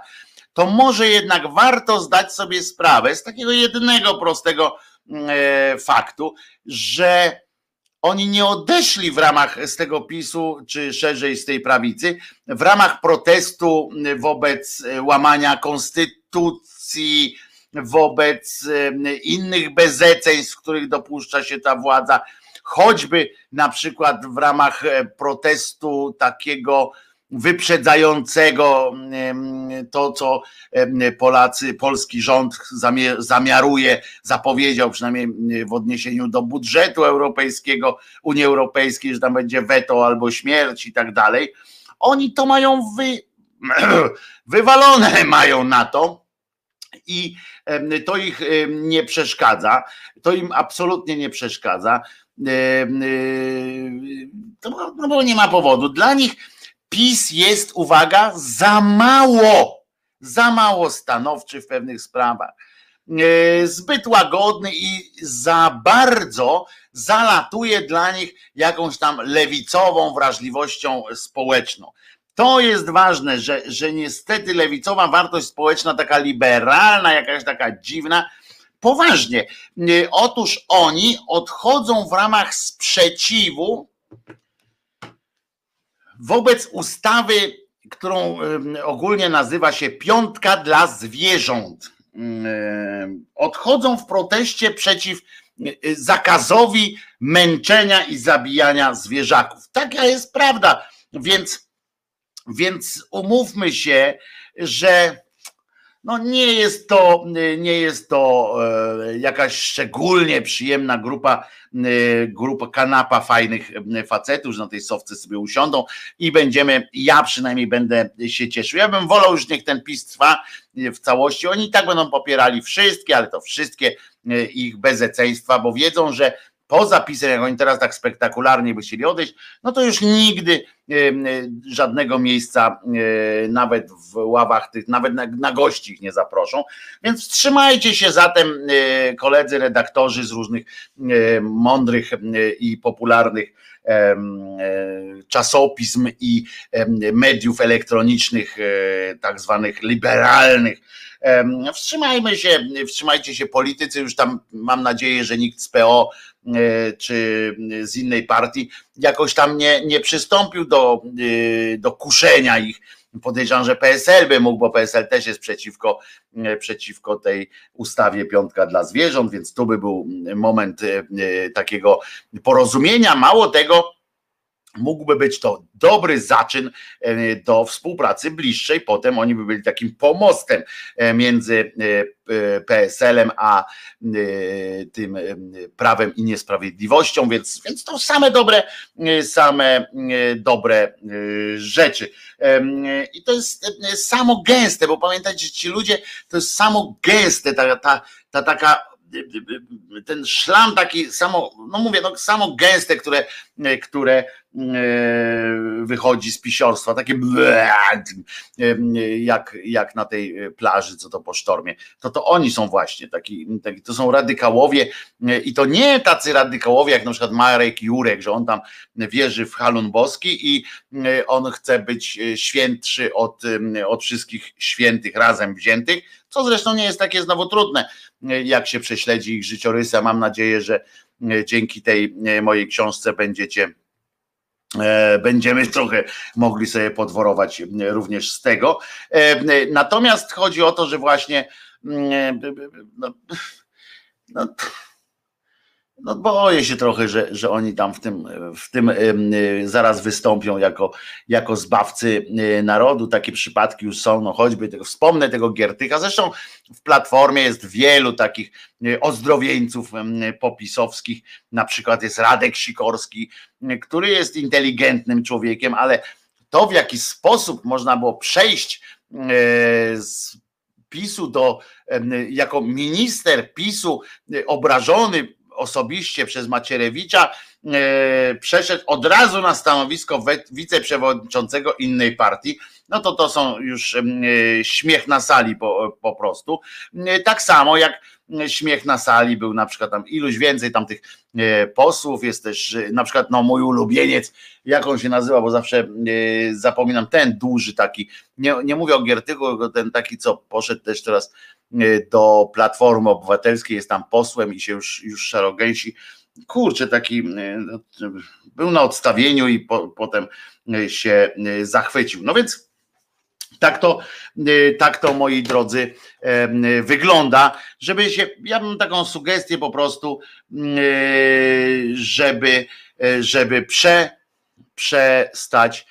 to 0.53 0.65
może 0.65 1.07
jednak 1.07 1.53
warto 1.53 1.99
zdać 1.99 2.33
sobie 2.33 2.63
sprawę 2.63 3.15
z 3.15 3.23
takiego 3.23 3.51
jednego 3.51 4.17
prostego 4.17 4.75
e, 4.75 4.79
faktu, 5.79 6.35
że 6.65 7.41
oni 8.01 8.27
nie 8.27 8.45
odeszli 8.45 9.11
w 9.11 9.17
ramach 9.17 9.67
z 9.67 9.75
tego 9.75 10.01
PiSu, 10.01 10.57
czy 10.67 10.93
szerzej 10.93 11.37
z 11.37 11.45
tej 11.45 11.59
prawicy, 11.59 12.17
w 12.47 12.61
ramach 12.61 13.01
protestu 13.01 13.89
wobec 14.19 14.83
łamania 15.01 15.57
konstytucji, 15.57 17.35
wobec 17.73 18.67
innych 19.23 19.73
bezeceństw, 19.73 20.57
których 20.57 20.87
dopuszcza 20.89 21.43
się 21.43 21.59
ta 21.59 21.75
władza, 21.75 22.21
choćby 22.63 23.29
na 23.51 23.69
przykład 23.69 24.25
w 24.33 24.37
ramach 24.37 24.85
e, 24.85 25.05
protestu 25.05 26.15
takiego 26.19 26.91
wyprzedzającego 27.31 28.93
to, 29.91 30.11
co 30.11 30.41
Polacy, 31.19 31.73
polski 31.73 32.21
rząd 32.21 32.59
zamiaruje, 33.19 34.01
zapowiedział 34.23 34.91
przynajmniej 34.91 35.65
w 35.65 35.73
odniesieniu 35.73 36.27
do 36.27 36.41
budżetu 36.41 37.03
europejskiego, 37.03 37.97
Unii 38.23 38.43
Europejskiej, 38.43 39.13
że 39.13 39.19
tam 39.19 39.33
będzie 39.33 39.61
weto 39.61 40.05
albo 40.05 40.31
śmierć 40.31 40.85
i 40.85 40.93
tak 40.93 41.13
dalej. 41.13 41.53
Oni 41.99 42.33
to 42.33 42.45
mają 42.45 42.81
wy, 42.97 43.19
wywalone 44.47 45.23
mają 45.23 45.63
na 45.63 45.85
to 45.85 46.25
i 47.07 47.35
to 48.05 48.17
ich 48.17 48.41
nie 48.69 49.03
przeszkadza, 49.03 49.83
to 50.21 50.33
im 50.33 50.51
absolutnie 50.51 51.17
nie 51.17 51.29
przeszkadza. 51.29 52.01
No 54.97 55.07
bo 55.09 55.23
nie 55.23 55.35
ma 55.35 55.47
powodu. 55.47 55.89
Dla 55.89 56.13
nich 56.13 56.35
PiS 56.93 57.31
jest, 57.31 57.71
uwaga, 57.73 58.31
za 58.35 58.81
mało, 58.81 59.83
za 60.21 60.51
mało 60.51 60.89
stanowczy 60.89 61.61
w 61.61 61.67
pewnych 61.67 62.01
sprawach. 62.01 62.51
Zbyt 63.63 64.07
łagodny 64.07 64.71
i 64.73 65.11
za 65.21 65.81
bardzo 65.83 66.65
zalatuje 66.91 67.81
dla 67.81 68.11
nich 68.11 68.33
jakąś 68.55 68.97
tam 68.97 69.21
lewicową 69.21 70.13
wrażliwością 70.13 71.03
społeczną. 71.15 71.91
To 72.35 72.59
jest 72.59 72.89
ważne, 72.89 73.39
że, 73.39 73.61
że 73.65 73.93
niestety 73.93 74.53
lewicowa 74.53 75.07
wartość 75.07 75.47
społeczna, 75.47 75.93
taka 75.93 76.17
liberalna, 76.17 77.13
jakaś 77.13 77.43
taka 77.43 77.79
dziwna, 77.79 78.29
poważnie. 78.79 79.47
Otóż 80.11 80.65
oni 80.67 81.17
odchodzą 81.27 82.07
w 82.09 82.13
ramach 82.13 82.55
sprzeciwu 82.55 83.89
wobec 86.23 86.69
ustawy, 86.71 87.33
którą 87.91 88.39
ogólnie 88.83 89.29
nazywa 89.29 89.71
się 89.71 89.89
Piątka 89.89 90.57
dla 90.57 90.87
Zwierząt. 90.87 91.91
Odchodzą 93.35 93.97
w 93.97 94.05
proteście 94.05 94.71
przeciw 94.71 95.21
zakazowi 95.97 96.97
męczenia 97.19 98.03
i 98.03 98.17
zabijania 98.17 98.93
zwierzaków. 98.93 99.69
Taka 99.71 100.05
jest 100.05 100.33
prawda. 100.33 100.89
Więc, 101.13 101.69
więc 102.47 103.05
umówmy 103.11 103.71
się, 103.71 104.17
że 104.57 105.22
no 106.03 106.17
nie 106.17 106.53
jest 106.53 106.89
to, 106.89 107.25
nie 107.57 107.79
jest 107.79 108.09
to 108.09 108.53
e, 109.09 109.17
jakaś 109.17 109.55
szczególnie 109.55 110.41
przyjemna 110.41 110.97
grupa, 110.97 111.47
e, 111.75 112.27
grupa 112.27 112.67
kanapa 112.67 113.21
fajnych 113.21 113.71
e, 113.95 114.03
facetów, 114.03 114.53
że 114.53 114.63
na 114.63 114.69
tej 114.69 114.81
sowce 114.81 115.15
sobie 115.15 115.39
usiądą 115.39 115.83
i 116.19 116.31
będziemy, 116.31 116.87
ja 116.93 117.23
przynajmniej 117.23 117.67
będę 117.67 118.09
się 118.27 118.49
cieszył. 118.49 118.79
Ja 118.79 118.89
bym 118.89 119.07
wolał 119.07 119.31
już 119.31 119.49
niech 119.49 119.63
ten 119.63 119.81
PiS 119.81 120.05
trwa 120.05 120.43
w 120.75 120.99
całości. 120.99 121.47
Oni 121.47 121.65
i 121.65 121.71
tak 121.71 121.85
będą 121.85 122.11
popierali 122.11 122.61
wszystkie, 122.61 123.17
ale 123.17 123.27
to 123.27 123.41
wszystkie 123.41 123.95
ich 124.53 124.77
bezeceństwa, 124.77 125.59
bo 125.59 125.73
wiedzą, 125.73 126.13
że 126.13 126.33
po 126.67 126.85
zapisem, 126.85 127.29
jak 127.29 127.41
oni 127.41 127.57
teraz 127.57 127.79
tak 127.79 127.95
spektakularnie 127.95 128.73
by 128.73 128.81
chcieli 128.81 129.05
odejść, 129.05 129.33
no 129.63 129.71
to 129.71 129.83
już 129.83 130.01
nigdy 130.01 130.65
żadnego 131.67 132.19
miejsca 132.19 132.79
nawet 133.49 133.91
w 133.91 134.15
ławach 134.15 134.71
tych, 134.71 134.87
nawet 134.87 135.13
na, 135.13 135.25
na 135.25 135.51
gości 135.51 135.93
ich 135.93 136.01
nie 136.01 136.11
zaproszą. 136.11 136.63
Więc 137.03 137.21
wstrzymajcie 137.21 137.95
się 137.95 138.11
zatem 138.11 138.47
koledzy 139.19 139.57
redaktorzy 139.57 140.23
z 140.23 140.31
różnych 140.31 140.65
mądrych 141.41 142.11
i 142.59 142.77
popularnych 142.77 143.53
czasopism 145.27 146.09
i 146.19 146.43
mediów 147.13 147.61
elektronicznych, 147.61 148.57
e, 148.59 149.15
tak 149.15 149.39
zwanych 149.39 149.83
liberalnych. 149.83 150.79
Wstrzymajmy 151.73 152.37
się, 152.37 152.67
wstrzymajcie 152.87 153.35
się 153.35 153.45
politycy, 153.45 153.99
już 153.99 154.15
tam 154.15 154.39
mam 154.51 154.83
nadzieję, 154.83 155.23
że 155.23 155.37
nikt 155.37 155.61
z 155.61 155.69
PO 155.69 156.09
E, 156.47 156.93
czy 156.93 157.55
z 157.81 157.97
innej 157.97 158.23
partii 158.23 158.69
jakoś 158.97 159.33
tam 159.33 159.57
nie, 159.57 159.85
nie 159.85 159.99
przystąpił 159.99 160.65
do, 160.65 161.01
e, 161.05 161.77
do 161.77 161.91
kuszenia 161.91 162.59
ich. 162.59 162.79
Podejrzewam, 163.21 163.65
że 163.65 163.75
PSL 163.75 164.27
by 164.27 164.39
mógł, 164.39 164.59
bo 164.59 164.69
PSL 164.69 165.07
też 165.07 165.27
jest 165.27 165.39
przeciwko, 165.39 165.99
e, 166.37 166.57
przeciwko 166.57 167.15
tej 167.15 167.49
ustawie 167.73 168.25
piątka 168.25 168.65
dla 168.65 168.83
zwierząt, 168.83 169.31
więc 169.31 169.53
tu 169.53 169.65
by 169.65 169.77
był 169.77 170.07
moment 170.35 170.81
takiego 171.55 171.99
porozumienia. 172.43 173.15
Mało 173.15 173.47
tego, 173.47 173.93
mógłby 174.77 175.15
być 175.15 175.39
to 175.39 175.63
dobry 175.75 176.21
zaczyn 176.21 176.71
e, 177.01 177.35
do 177.35 177.65
współpracy 177.65 178.31
bliższej. 178.31 178.81
Potem 178.81 179.19
oni 179.19 179.35
by 179.35 179.45
byli 179.45 179.63
takim 179.63 179.95
pomostem 179.95 180.63
e, 180.97 181.13
między 181.13 181.73
e, 181.79 182.61
PSL-em 182.61 183.31
a 183.37 183.65
tym 184.93 185.17
prawem 185.77 186.15
i 186.15 186.23
niesprawiedliwością, 186.23 187.29
więc, 187.29 187.61
więc 187.65 187.83
to 187.83 187.99
same 187.99 188.31
dobre, 188.31 188.63
same 189.21 189.87
dobre 190.35 190.93
rzeczy. 191.55 192.09
I 193.13 193.23
to 193.23 193.33
jest 193.33 193.65
samo 193.95 194.43
gęste, 194.47 194.87
bo 194.87 194.97
pamiętajcie, 194.97 195.49
ci 195.49 195.69
ludzie 195.69 195.97
to 196.27 196.37
jest 196.37 196.53
samo 196.53 196.95
gęste, 197.01 197.53
ta, 197.53 197.75
ta, 197.75 198.01
ta 198.31 198.43
taka 198.43 198.92
ten 200.05 200.25
szlam 200.25 200.75
taki 200.75 201.11
samo, 201.11 201.51
no 201.71 201.79
mówię, 201.79 202.01
no 202.01 202.15
samo 202.15 202.55
gęste, 202.55 202.95
które, 202.95 203.25
które 203.81 204.13
e, 204.13 204.25
wychodzi 205.83 206.31
z 206.31 206.41
pisiorstwa, 206.41 206.93
takie 206.93 207.19
jak, 209.19 209.57
jak 209.63 209.95
na 209.95 210.05
tej 210.05 210.35
plaży, 210.57 210.97
co 210.97 211.09
to 211.09 211.19
po 211.19 211.33
sztormie, 211.33 211.75
to 211.99 212.09
to 212.09 212.25
oni 212.25 212.51
są 212.51 212.67
właśnie 212.67 213.07
taki, 213.07 213.47
taki 213.63 213.81
to 213.81 213.93
są 213.93 214.11
radykałowie 214.11 214.91
i 215.45 215.53
to 215.53 215.65
nie 215.65 215.99
tacy 215.99 216.33
radykałowie 216.33 216.93
jak 216.93 217.05
na 217.05 217.11
przykład 217.11 217.31
Marek 217.31 217.81
Jurek, 217.81 218.21
że 218.21 218.31
on 218.31 218.45
tam 218.45 218.59
wierzy 218.95 219.45
w 219.45 219.53
halun 219.53 219.91
boski 219.91 220.55
i 220.55 220.65
on 221.27 221.51
chce 221.51 221.79
być 221.79 222.19
świętszy 222.35 223.13
od, 223.13 223.41
od 223.87 224.03
wszystkich 224.03 224.53
świętych 224.57 225.15
razem 225.15 225.55
wziętych, 225.55 226.03
co 226.33 226.43
zresztą 226.43 226.75
nie 226.75 226.83
jest 226.83 226.99
takie 226.99 227.21
znowu 227.21 227.45
trudne, 227.45 227.89
jak 228.43 228.67
się 228.67 228.79
prześledzi 228.79 229.37
ich 229.37 229.45
życiorysy. 229.45 230.01
Mam 230.01 230.19
nadzieję, 230.19 230.61
że 230.61 230.85
e, 231.31 231.45
dzięki 231.45 231.81
tej 231.81 232.15
e, 232.25 232.41
mojej 232.41 232.67
książce 232.67 233.13
będziecie 233.13 233.73
e, 234.79 235.19
będziemy 235.19 235.67
trochę 235.67 236.03
mogli 236.35 236.67
sobie 236.67 236.91
podworować 236.91 237.61
również 237.89 238.31
z 238.31 238.41
tego. 238.41 238.79
Natomiast 239.71 240.31
chodzi 240.31 240.63
o 240.63 240.71
to, 240.71 240.87
że 240.87 240.97
właśnie 240.97 241.49
no, 242.97 243.13
no, 244.29 244.47
no 246.03 246.15
boję 246.15 246.65
się 246.65 246.75
trochę, 246.75 247.07
że, 247.07 247.27
że 247.31 247.49
oni 247.49 247.73
tam 247.73 247.93
w 247.93 247.99
tym, 247.99 248.27
w 248.55 248.71
tym 248.71 248.91
zaraz 249.65 250.01
wystąpią 250.01 250.57
jako, 250.57 250.91
jako 251.27 251.55
zbawcy 251.55 252.25
narodu. 252.63 253.07
Takie 253.07 253.31
przypadki 253.31 253.85
już 253.85 254.01
są, 254.01 254.21
no 254.21 254.33
choćby 254.33 254.67
tego, 254.67 254.83
wspomnę 254.83 255.29
tego 255.29 255.49
Giertycha. 255.49 255.99
Zresztą 255.99 256.31
w 256.75 256.81
Platformie 256.81 257.41
jest 257.41 257.65
wielu 257.65 258.13
takich 258.13 258.51
ozdrowieńców 259.01 259.91
popisowskich. 260.39 261.23
Na 261.51 261.65
przykład 261.65 262.03
jest 262.03 262.19
Radek 262.19 262.55
Sikorski, 262.55 263.29
który 263.81 264.09
jest 264.09 264.35
inteligentnym 264.35 265.23
człowiekiem, 265.23 265.73
ale 265.73 266.03
to 266.49 266.67
w 266.67 266.73
jaki 266.73 266.97
sposób 266.97 267.65
można 267.65 267.97
było 267.97 268.13
przejść 268.13 268.81
z 269.95 270.37
PiSu 270.89 271.27
do, 271.27 271.59
jako 272.29 272.61
minister 272.61 273.53
PiSu 273.53 274.01
obrażony 274.47 275.27
osobiście 275.55 276.25
przez 276.25 276.47
Macierewicza 276.47 277.31
e, 277.65 278.35
przeszedł 278.35 278.83
od 278.87 279.05
razu 279.05 279.41
na 279.41 279.55
stanowisko 279.55 280.25
wiceprzewodniczącego 280.51 281.73
innej 281.73 282.15
partii, 282.15 282.59
no 282.89 282.99
to 282.99 283.11
to 283.11 283.29
są 283.29 283.59
już 283.59 283.95
e, 283.95 284.03
śmiech 284.63 285.07
na 285.07 285.21
sali 285.21 285.55
po, 285.55 285.97
po 286.01 286.15
prostu. 286.15 286.59
E, 286.95 287.19
tak 287.19 287.41
samo 287.41 287.77
jak 287.77 288.01
śmiech 288.47 288.85
na 288.85 288.97
sali 288.97 289.37
był 289.37 289.53
na 289.53 289.65
przykład 289.65 289.91
tam 289.91 290.07
iluś 290.07 290.37
więcej 290.37 290.71
tam 290.71 290.85
tych 290.85 291.01
posłów, 291.75 292.23
jest 292.23 292.43
też 292.43 292.77
na 292.91 293.03
przykład 293.03 293.31
no 293.31 293.43
mój 293.43 293.61
ulubieniec, 293.61 294.33
jak 294.65 294.87
on 294.87 294.99
się 294.99 295.09
nazywa, 295.09 295.41
bo 295.41 295.51
zawsze 295.51 295.87
zapominam, 296.51 297.07
ten 297.07 297.37
duży 297.37 297.73
taki, 297.73 298.09
nie, 298.37 298.55
nie 298.63 298.75
mówię 298.75 298.95
o 298.95 299.01
Giertyku, 299.01 299.69
ten 299.69 299.91
taki, 299.91 300.17
co 300.17 300.37
poszedł 300.37 300.81
też 300.81 301.03
teraz 301.03 301.33
do 302.11 302.51
Platformy 302.53 303.09
Obywatelskiej, 303.09 303.75
jest 303.75 303.89
tam 303.89 304.03
posłem 304.11 304.53
i 304.53 304.59
się 304.59 304.73
już, 304.73 305.03
już 305.03 305.27
szarogęsi. 305.27 305.95
Kurczę, 306.47 306.87
taki 306.87 307.19
e, 307.19 307.57
no, 307.57 307.79
był 308.55 308.71
na 308.71 308.81
odstawieniu 308.81 309.47
i 309.47 309.59
po, 309.59 309.87
potem 309.87 310.27
e, 310.73 310.89
się 310.89 311.31
zachwycił. 311.61 312.23
No 312.23 312.33
więc 312.33 312.73
tak 313.59 313.77
to, 313.77 313.99
tak 314.79 314.97
to, 314.97 315.13
moi 315.13 315.43
drodzy, 315.43 315.93
wygląda, 316.83 317.57
żeby 317.79 318.09
się, 318.09 318.29
ja 318.43 318.59
mam 318.59 318.77
taką 318.77 319.05
sugestię 319.05 319.57
po 319.57 319.71
prostu, 319.71 320.19
żeby, 321.93 322.65
żeby 323.19 323.61
prze, 323.61 324.09
przestać 324.75 325.85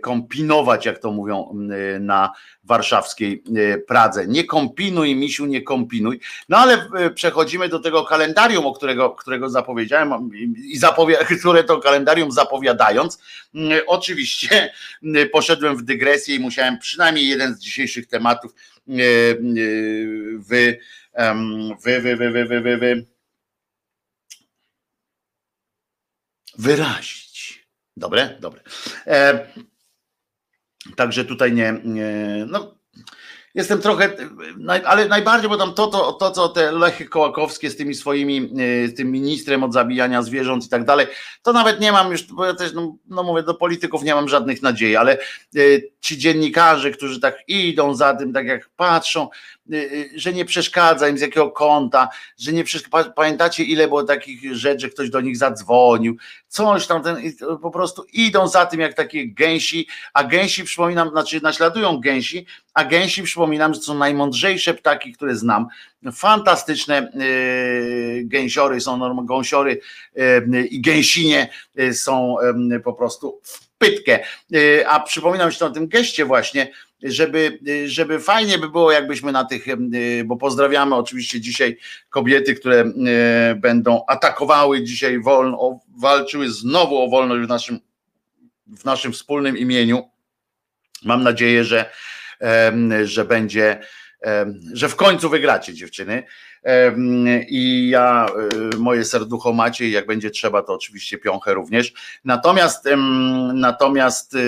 kombinować, 0.00 0.86
jak 0.86 0.98
to 0.98 1.10
mówią 1.10 1.54
na 2.00 2.32
warszawskiej 2.64 3.44
Pradze. 3.88 4.26
Nie 4.26 4.44
kombinuj, 4.44 5.16
misiu, 5.16 5.46
nie 5.46 5.62
kombinuj. 5.62 6.20
No 6.48 6.56
ale 6.56 6.88
e, 6.98 7.10
przechodzimy 7.10 7.68
do 7.68 7.78
tego 7.78 8.04
kalendarium, 8.04 8.66
o 8.66 8.72
którego, 8.72 9.10
którego 9.10 9.50
zapowiedziałem 9.50 10.30
i 10.56 10.78
zapowi 10.78 11.14
które 11.40 11.64
to 11.64 11.78
kalendarium 11.78 12.32
zapowiadając, 12.32 13.22
oczywiście 13.86 14.72
poszedłem 15.32 15.76
w 15.76 15.82
dygresję 15.82 16.36
i 16.36 16.40
musiałem 16.40 16.78
przynajmniej 16.78 17.28
jeden 17.28 17.54
z 17.54 17.58
dzisiejszych 17.58 18.06
tematów 18.06 18.54
wy, 18.86 20.78
wy, 21.82 22.00
wy, 22.00 22.16
wy, 22.16 22.30
wy, 22.30 22.60
wy, 22.60 22.78
wy 22.78 23.06
wyrazić. 26.58 27.31
Dobre? 27.96 28.38
Dobre. 28.40 28.60
E, 29.06 29.46
także 30.96 31.24
tutaj 31.24 31.52
nie, 31.52 31.80
nie, 31.84 32.46
no 32.48 32.74
Jestem 33.54 33.80
trochę, 33.80 34.16
ale 34.84 35.08
najbardziej, 35.08 35.50
bo 35.50 35.56
tam 35.56 35.74
to, 35.74 35.86
to, 35.86 36.12
to 36.12 36.30
co 36.30 36.48
te 36.48 36.72
Lechy 36.72 37.04
Kołakowskie 37.04 37.70
z 37.70 37.76
tymi 37.76 37.94
swoimi, 37.94 38.50
z 38.88 38.94
tym 38.94 39.10
ministrem 39.10 39.64
od 39.64 39.72
zabijania 39.72 40.22
zwierząt 40.22 40.66
i 40.66 40.68
tak 40.68 40.84
dalej, 40.84 41.06
to 41.42 41.52
nawet 41.52 41.80
nie 41.80 41.92
mam 41.92 42.12
już, 42.12 42.22
bo 42.22 42.46
ja 42.46 42.54
też, 42.54 42.72
no, 42.72 42.96
no 43.06 43.22
mówię, 43.22 43.42
do 43.42 43.54
polityków 43.54 44.02
nie 44.02 44.14
mam 44.14 44.28
żadnych 44.28 44.62
nadziei, 44.62 44.96
ale 44.96 45.18
ci 46.00 46.18
dziennikarze, 46.18 46.90
którzy 46.90 47.20
tak 47.20 47.48
idą 47.48 47.94
za 47.94 48.14
tym, 48.14 48.32
tak 48.32 48.46
jak 48.46 48.70
patrzą, 48.76 49.28
że 50.14 50.32
nie 50.32 50.44
przeszkadza 50.44 51.08
im 51.08 51.18
z 51.18 51.20
jakiego 51.20 51.50
kąta, 51.50 52.08
że 52.38 52.52
nie 52.52 52.64
przeszkadza. 52.64 53.10
Pamiętacie, 53.10 53.64
ile 53.64 53.88
było 53.88 54.04
takich 54.04 54.54
rzeczy, 54.54 54.80
że 54.80 54.88
ktoś 54.88 55.10
do 55.10 55.20
nich 55.20 55.36
zadzwonił, 55.36 56.16
coś 56.48 56.86
tam, 56.86 57.02
ten, 57.02 57.16
po 57.62 57.70
prostu 57.70 58.04
idą 58.12 58.48
za 58.48 58.66
tym 58.66 58.80
jak 58.80 58.94
takie 58.94 59.28
gęsi, 59.28 59.86
a 60.14 60.24
gęsi 60.24 60.64
przypominam, 60.64 61.10
znaczy 61.10 61.40
naśladują 61.42 62.00
gęsi, 62.00 62.46
a 62.74 62.84
gęsi 62.84 63.22
przypominam, 63.22 63.74
że 63.74 63.80
są 63.80 63.94
najmądrzejsze 63.94 64.74
ptaki, 64.74 65.12
które 65.12 65.36
znam. 65.36 65.66
Fantastyczne 66.12 67.12
yy, 67.14 68.24
gęsiory 68.24 68.80
są, 68.80 69.24
gąsiory 69.24 69.80
i 70.70 70.80
gęsinie 70.80 71.48
są 71.92 72.36
po 72.84 72.92
prostu 72.92 73.40
pytkę. 73.82 74.18
A 74.86 75.00
przypominam 75.00 75.52
się 75.52 75.64
o 75.64 75.70
tym 75.70 75.88
geście 75.88 76.24
właśnie, 76.24 76.72
żeby, 77.02 77.58
żeby 77.86 78.20
fajnie 78.20 78.58
by 78.58 78.68
było, 78.68 78.92
jakbyśmy 78.92 79.32
na 79.32 79.44
tych, 79.44 79.64
bo 80.24 80.36
pozdrawiamy 80.36 80.94
oczywiście 80.94 81.40
dzisiaj 81.40 81.78
kobiety, 82.10 82.54
które 82.54 82.84
będą 83.56 84.04
atakowały 84.08 84.82
dzisiaj 84.82 85.20
wolno, 85.20 85.80
walczyły 85.98 86.50
znowu 86.50 86.98
o 86.98 87.08
wolność 87.08 87.46
w 87.46 87.48
naszym, 87.48 87.80
w 88.66 88.84
naszym 88.84 89.12
wspólnym 89.12 89.58
imieniu. 89.58 90.10
Mam 91.04 91.22
nadzieję, 91.22 91.64
że, 91.64 91.90
że 93.04 93.24
będzie, 93.24 93.80
że 94.72 94.88
w 94.88 94.96
końcu 94.96 95.30
wygracie 95.30 95.74
dziewczyny. 95.74 96.22
I 97.48 97.88
ja 97.88 98.26
e, 98.72 98.76
moje 98.76 99.04
serducho 99.04 99.52
macie, 99.52 99.90
jak 99.90 100.06
będzie 100.06 100.30
trzeba, 100.30 100.62
to 100.62 100.74
oczywiście 100.74 101.18
piąchę 101.18 101.54
również. 101.54 101.92
Natomiast 102.24 102.84
natomiast 103.54 104.34
e, 104.34 104.38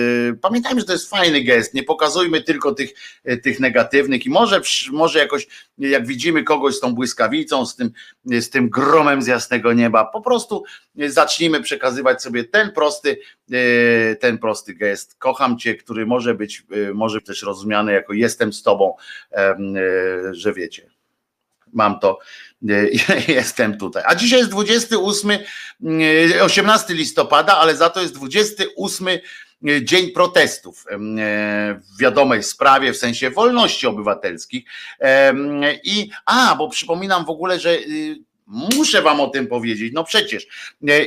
pamiętajmy, 0.41 0.79
że 0.79 0.87
to 0.87 0.93
jest 0.93 1.09
fajny 1.09 1.43
gest. 1.43 1.73
Nie 1.73 1.83
pokazujmy 1.83 2.41
tylko 2.41 2.73
tych, 2.73 2.93
e, 3.23 3.37
tych 3.37 3.59
negatywnych 3.59 4.25
i 4.25 4.29
może, 4.29 4.61
może 4.91 5.19
jakoś, 5.19 5.47
jak 5.77 6.07
widzimy 6.07 6.43
kogoś 6.43 6.75
z 6.75 6.79
tą 6.79 6.95
błyskawicą, 6.95 7.65
z 7.65 7.75
tym, 7.75 7.91
z 8.25 8.49
tym 8.49 8.69
gromem 8.69 9.21
z 9.21 9.27
jasnego 9.27 9.73
nieba, 9.73 10.05
po 10.05 10.21
prostu 10.21 10.63
zacznijmy 10.95 11.61
przekazywać 11.61 12.21
sobie 12.21 12.43
ten 12.43 12.71
prosty, 12.71 13.19
ten 14.19 14.37
prosty 14.37 14.73
gest. 14.73 15.15
Kocham 15.17 15.57
cię, 15.57 15.75
który 15.75 16.05
może 16.05 16.35
być, 16.35 16.63
może 16.93 17.21
też 17.21 17.43
rozumiany 17.43 17.93
jako 17.93 18.13
jestem 18.13 18.53
z 18.53 18.63
tobą, 18.63 18.93
że 20.31 20.53
wiecie 20.53 20.94
mam 21.75 21.99
to, 21.99 22.19
e, 22.69 22.73
jestem 23.33 23.77
tutaj. 23.77 24.03
A 24.05 24.15
dzisiaj 24.15 24.39
jest 24.39 24.51
28, 24.51 25.31
18 26.41 26.93
e, 26.93 26.95
listopada, 26.95 27.57
ale 27.57 27.75
za 27.75 27.89
to 27.89 28.01
jest 28.01 28.13
28 28.13 29.07
e, 29.07 29.19
dzień 29.83 30.11
protestów 30.11 30.85
w 31.95 31.99
wiadomej 31.99 32.43
sprawie, 32.43 32.93
w 32.93 32.97
sensie 32.97 33.29
wolności 33.29 33.87
obywatelskich. 33.87 34.65
I 35.83 36.09
a, 36.25 36.55
bo 36.55 36.69
przypominam 36.69 37.25
w 37.25 37.29
ogóle, 37.29 37.59
że 37.59 37.77
Muszę 38.47 39.01
wam 39.01 39.21
o 39.21 39.27
tym 39.27 39.47
powiedzieć. 39.47 39.93
No 39.93 40.03
przecież 40.03 40.47